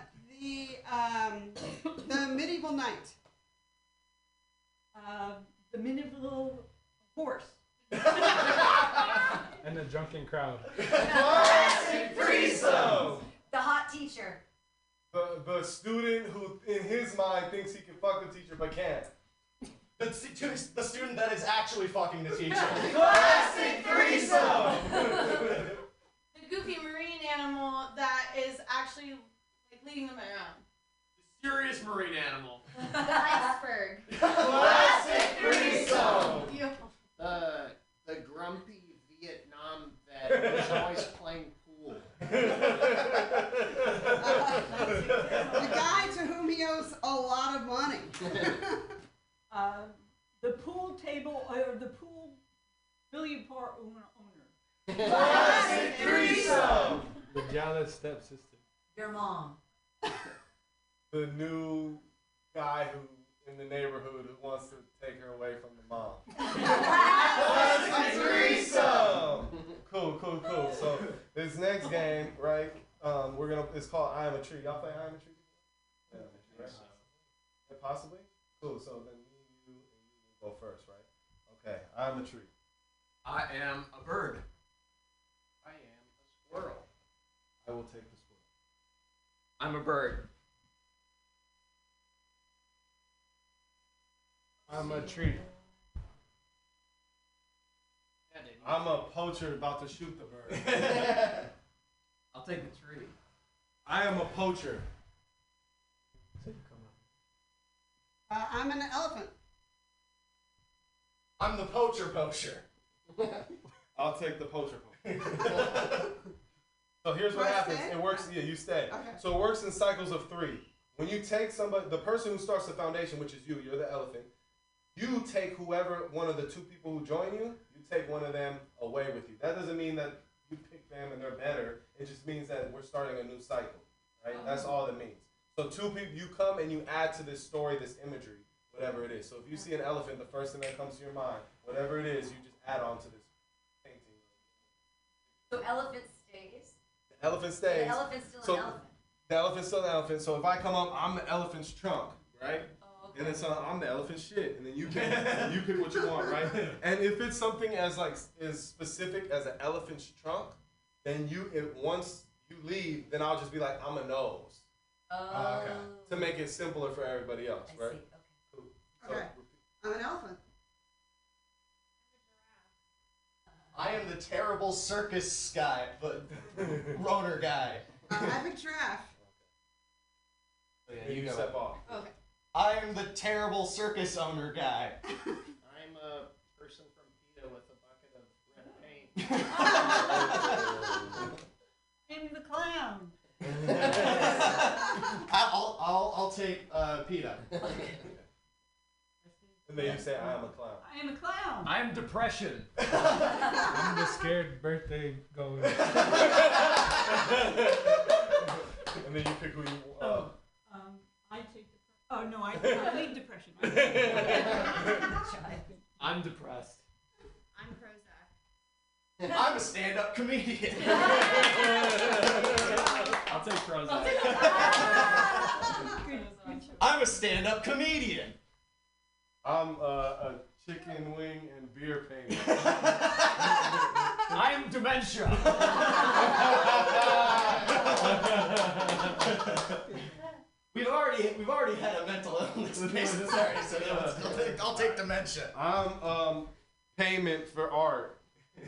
um, 0.92 1.50
the 2.08 2.28
medieval 2.34 2.72
knight. 2.72 3.08
Uh, 4.94 5.32
the 5.72 5.78
medieval 5.78 6.64
horse. 7.16 7.44
And 9.64 9.76
the 9.76 9.84
drunken 9.84 10.26
crowd. 10.26 10.58
Classic 10.76 12.16
threesome. 12.16 13.18
The 13.52 13.58
hot 13.58 13.86
teacher. 13.92 14.40
The, 15.12 15.40
the 15.46 15.62
student 15.62 16.26
who, 16.26 16.58
in 16.66 16.82
his 16.82 17.16
mind, 17.16 17.46
thinks 17.52 17.72
he 17.72 17.80
can 17.82 17.94
fuck 17.94 18.28
the 18.28 18.36
teacher 18.36 18.56
but 18.58 18.72
can't. 18.72 19.04
The, 19.98 20.12
stu- 20.12 20.74
the 20.74 20.82
student 20.82 21.16
that 21.16 21.32
is 21.32 21.44
actually 21.44 21.86
fucking 21.86 22.24
the 22.24 22.30
teacher. 22.30 22.54
Classic 22.92 23.86
threesome. 23.86 24.74
The 26.34 26.56
goofy 26.56 26.76
marine 26.82 27.20
animal 27.38 27.90
that 27.96 28.34
is 28.36 28.56
actually 28.68 29.10
like 29.12 29.80
leading 29.86 30.08
them 30.08 30.16
around. 30.16 30.56
Serious 31.44 31.82
marine 31.84 32.14
animal. 32.14 32.60
The 32.92 32.98
iceberg. 32.98 33.98
Classic 34.18 35.38
threesome. 35.40 36.56
Yo. 36.56 36.70
The 37.18 37.72
the 38.06 38.14
grumpy 38.20 38.94
Vietnam 39.20 39.90
vet 40.08 40.58
who's 40.60 40.70
always 40.70 41.02
playing 41.20 41.46
pool. 41.66 41.96
The 45.52 45.68
guy 45.68 46.06
to 46.14 46.20
whom 46.20 46.48
he 46.48 46.64
owes 46.64 46.94
a 47.02 47.14
lot 47.14 47.56
of 47.56 47.66
money. 47.66 47.98
Uh, 49.50 49.82
the 50.42 50.50
pool 50.50 50.98
table 51.04 51.44
or 51.48 51.76
the 51.78 51.86
pool 51.86 52.30
billiard 53.12 53.48
bar 53.48 53.72
owner. 53.80 54.04
owner. 54.18 55.08
Classic 55.08 55.94
threesome. 56.00 57.02
The 57.34 57.42
jealous 57.52 57.94
stepsister. 57.94 58.56
Your 58.96 59.12
mom. 59.12 59.56
The 61.12 61.26
new 61.36 61.98
guy 62.54 62.88
who 62.92 63.00
in 63.50 63.58
the 63.58 63.64
neighborhood 63.64 64.26
who 64.26 64.46
wants 64.46 64.68
to 64.68 64.76
take 65.04 65.20
her 65.20 65.34
away 65.34 65.54
from 65.60 65.70
the 65.76 65.82
mom. 65.88 66.12
Classic 66.64 68.20
threesome. 68.20 69.46
Cool, 69.90 70.18
cool, 70.18 70.42
cool. 70.42 70.72
So 70.72 70.98
this 71.34 71.58
next 71.58 71.90
game, 71.90 72.28
right? 72.40 72.72
Um, 73.02 73.36
we're 73.36 73.50
gonna. 73.50 73.66
It's 73.74 73.86
called 73.86 74.12
I 74.16 74.26
Am 74.26 74.34
a 74.34 74.38
Tree. 74.38 74.60
Y'all 74.64 74.80
play 74.80 74.90
I 74.90 75.06
Am 75.06 75.14
a 75.14 75.18
Tree? 75.18 75.34
Yeah, 76.14 76.20
right? 76.58 76.70
Yeah, 77.70 77.76
possibly. 77.82 78.18
Cool. 78.62 78.78
So 78.78 79.02
then 79.04 79.18
me, 79.30 79.44
you, 79.66 79.74
and 79.74 80.02
you 80.08 80.16
go 80.40 80.54
first, 80.60 80.84
right? 80.88 81.04
Okay. 81.60 81.78
I 81.94 82.10
am 82.10 82.22
a 82.22 82.24
tree. 82.24 82.40
I 83.26 83.44
am 83.62 83.84
a 84.00 84.02
bird. 84.04 84.38
I 85.66 85.70
am 85.70 85.74
a 85.76 86.24
squirrel. 86.46 86.86
I 87.68 87.72
will 87.72 87.84
take 87.84 88.10
the 88.10 88.16
squirrel. 88.16 88.40
I'm 89.60 89.74
a 89.74 89.80
bird. 89.80 90.28
I'm 94.72 94.90
a 94.90 95.02
tree. 95.02 95.34
I'm 98.66 98.86
a 98.86 98.98
poacher 99.12 99.54
about 99.54 99.86
to 99.86 99.92
shoot 99.92 100.16
the 100.18 100.24
bird. 100.24 100.60
I'll 102.34 102.44
take 102.44 102.62
the 102.62 102.78
tree. 102.78 103.06
I 103.86 104.04
am 104.04 104.20
a 104.20 104.24
poacher. 104.24 104.80
Uh, 108.30 108.44
I'm 108.50 108.70
an 108.70 108.82
elephant. 108.92 109.28
I'm 111.40 111.58
the 111.58 111.66
poacher 111.66 112.06
poacher. 112.06 112.62
I'll 113.98 114.16
take 114.16 114.38
the 114.38 114.46
poacher. 114.46 114.76
Poacher. 115.04 115.20
so 117.04 117.12
here's 117.12 117.34
what 117.34 117.48
happens. 117.48 117.78
stay? 117.78 117.90
It 117.90 118.02
works. 118.02 118.28
Yeah, 118.32 118.42
you 118.42 118.54
stay. 118.54 118.88
Okay. 118.90 119.10
So 119.20 119.34
it 119.34 119.40
works 119.40 119.64
in 119.64 119.72
cycles 119.72 120.12
of 120.12 120.30
three. 120.30 120.60
When 120.96 121.08
you 121.08 121.20
take 121.20 121.50
somebody, 121.50 121.90
the 121.90 121.98
person 121.98 122.32
who 122.32 122.38
starts 122.38 122.66
the 122.66 122.72
foundation, 122.72 123.18
which 123.18 123.34
is 123.34 123.40
you, 123.46 123.58
you're 123.62 123.76
the 123.76 123.90
elephant. 123.92 124.24
You 124.96 125.24
take 125.30 125.56
whoever 125.56 126.08
one 126.12 126.28
of 126.28 126.36
the 126.36 126.44
two 126.44 126.60
people 126.60 126.98
who 126.98 127.04
join 127.04 127.32
you. 127.34 127.54
You 127.74 127.82
take 127.90 128.08
one 128.10 128.24
of 128.24 128.32
them 128.32 128.56
away 128.80 129.06
with 129.14 129.28
you. 129.28 129.36
That 129.40 129.56
doesn't 129.56 129.76
mean 129.76 129.96
that 129.96 130.20
you 130.50 130.58
pick 130.70 130.88
them 130.90 131.12
and 131.12 131.22
they're 131.22 131.30
better. 131.32 131.80
It 131.98 132.08
just 132.08 132.26
means 132.26 132.48
that 132.48 132.70
we're 132.72 132.82
starting 132.82 133.18
a 133.18 133.24
new 133.24 133.40
cycle. 133.40 133.80
Right. 134.24 134.34
Uh-huh. 134.34 134.44
That's 134.46 134.64
all 134.64 134.86
it 134.86 134.98
means. 134.98 135.18
So 135.56 135.68
two 135.68 135.88
people, 135.90 136.14
you 136.14 136.26
come 136.36 136.58
and 136.58 136.70
you 136.70 136.84
add 136.88 137.14
to 137.14 137.22
this 137.22 137.42
story, 137.42 137.78
this 137.78 137.96
imagery, 138.06 138.40
whatever 138.72 139.04
it 139.04 139.10
is. 139.10 139.28
So 139.28 139.36
if 139.44 139.50
you 139.50 139.56
see 139.56 139.74
an 139.74 139.80
elephant, 139.80 140.18
the 140.18 140.24
first 140.24 140.52
thing 140.52 140.60
that 140.62 140.76
comes 140.76 140.96
to 140.96 141.04
your 141.04 141.12
mind, 141.12 141.40
whatever 141.64 141.98
it 141.98 142.06
is, 142.06 142.26
you 142.26 142.36
just 142.42 142.56
add 142.66 142.80
on 142.80 142.98
to 142.98 143.04
this 143.04 143.22
painting. 143.84 144.00
So 145.50 145.60
elephant 145.66 146.04
stays. 146.28 146.74
The 147.10 147.26
elephant 147.26 147.54
stays. 147.54 147.86
The 147.86 147.88
elephant's 147.88 148.28
still 148.28 148.42
so 148.42 148.54
an 148.54 148.60
elephant. 148.60 148.82
The 149.28 149.36
elephant's 149.36 149.68
still 149.68 149.84
an 149.84 149.90
elephant. 149.90 150.22
So 150.22 150.36
if 150.36 150.44
I 150.44 150.56
come 150.58 150.74
up, 150.74 150.92
I'm 150.94 151.16
the 151.16 151.28
elephant's 151.28 151.72
trunk, 151.72 152.10
right? 152.42 152.62
And 153.18 153.26
then 153.26 153.34
so 153.34 153.62
I'm 153.68 153.78
the 153.80 153.88
elephant 153.88 154.18
shit, 154.18 154.56
and 154.56 154.66
then 154.66 154.74
you 154.76 154.86
pick, 154.88 155.04
you 155.52 155.60
pick 155.62 155.80
what 155.80 155.92
you 155.94 156.06
want, 156.06 156.28
right? 156.30 156.46
And 156.82 157.00
if 157.00 157.20
it's 157.20 157.36
something 157.36 157.74
as 157.74 157.98
like 157.98 158.14
as 158.40 158.62
specific 158.62 159.30
as 159.30 159.46
an 159.46 159.52
elephant's 159.60 160.10
trunk, 160.22 160.48
then 161.04 161.28
you 161.28 161.50
it 161.52 161.76
once 161.76 162.24
you 162.48 162.56
leave, 162.64 163.10
then 163.10 163.20
I'll 163.22 163.38
just 163.38 163.52
be 163.52 163.58
like 163.58 163.80
I'm 163.86 163.98
a 163.98 164.04
nose. 164.06 164.60
Oh. 165.10 165.60
okay. 165.62 165.74
To 166.10 166.16
make 166.16 166.38
it 166.38 166.48
simpler 166.48 166.90
for 166.92 167.04
everybody 167.04 167.46
else, 167.48 167.68
right? 167.78 168.00
Cool. 168.54 168.64
So, 169.06 169.14
Okay. 169.14 169.26
I'm 169.84 169.92
an 169.92 170.00
elephant. 170.00 170.38
I 173.76 173.90
am 173.92 174.08
the 174.08 174.16
terrible 174.16 174.72
circus 174.72 175.50
guy, 175.54 175.86
but 176.00 176.26
rotor 176.98 177.38
guy. 177.40 177.78
Uh, 178.10 178.16
I'm 178.20 178.46
a 178.46 178.56
giraffe. 178.56 179.00
Oh, 180.90 180.94
yeah, 180.94 181.14
you 181.14 181.22
you 181.22 181.28
go. 181.28 181.32
step 181.32 181.54
off. 181.54 181.76
Okay. 181.90 182.10
I 182.54 182.74
am 182.74 182.92
the 182.94 183.04
terrible 183.14 183.64
circus 183.66 184.16
owner 184.18 184.52
guy. 184.52 184.92
I'm 185.04 185.96
a 185.96 186.26
person 186.58 186.84
from 186.94 187.06
PETA 187.34 187.48
with 187.48 187.62
a 187.70 187.76
bucket 187.80 188.12
of 188.14 188.22
red 188.54 188.66
paint. 188.82 189.08
I'm 192.10 192.28
the 192.34 192.40
clown. 192.40 193.10
I'll, 195.32 195.78
I'll, 195.80 196.12
I'll 196.16 196.30
take 196.30 196.68
uh, 196.72 197.02
PETA. 197.04 197.38
And 199.68 199.78
then 199.78 199.86
you 199.86 199.98
say 199.98 200.16
I 200.16 200.34
am 200.34 200.44
a 200.44 200.48
clown. 200.48 200.76
I 200.94 200.98
am 201.00 201.08
a 201.08 201.16
clown. 201.16 201.64
I'm 201.66 201.94
depression. 201.94 202.66
I'm 202.78 203.96
the 203.96 204.04
scared 204.04 204.60
birthday 204.60 205.16
going. 205.34 205.64
And 205.64 205.74
then 209.16 209.24
you 209.26 209.34
pick 209.40 209.52
who 209.52 209.62
you. 209.62 209.68
Uh, 210.00 210.24
Um, 210.74 210.98
I 211.30 211.38
take. 211.54 211.70
The, 211.72 211.78
oh 212.12 212.24
no, 212.28 212.42
I, 212.42 212.54
I 212.62 212.94
leave 212.94 213.14
depression. 213.14 213.52
I'm 216.00 216.20
depressed. 216.22 216.78
I'm 217.58 217.68
Prozac. 217.80 218.28
I'm 219.38 219.56
a 219.56 219.60
stand-up 219.60 220.14
comedian. 220.14 220.74
I'll 223.28 223.40
take 223.44 223.54
Prozac. 223.54 224.06
I'm 226.80 227.02
a 227.02 227.06
stand-up 227.06 227.64
comedian. 227.64 228.34
I'm 229.44 229.76
uh, 229.80 229.84
a 229.84 230.34
chicken 230.66 231.14
wing 231.16 231.48
and 231.56 231.74
beer 231.74 232.06
painter. 232.08 232.38
I'm 234.30 234.68
dementia. 234.70 235.28
We've 240.74 240.86
already 240.86 241.34
we've 241.38 241.50
already 241.50 241.78
had 241.80 241.96
a 241.96 242.06
mental 242.06 242.38
illness 242.56 242.80
patient 242.92 243.28
already, 243.32 243.60
so 243.62 243.78
no, 243.80 244.14
I'll 244.24 244.36
take 244.36 244.64
I'll 244.64 244.74
take 244.74 244.96
dementia. 244.96 245.50
I'm 245.56 246.02
um 246.02 246.48
payment 246.96 247.46
for 247.46 247.70
art. 247.70 248.18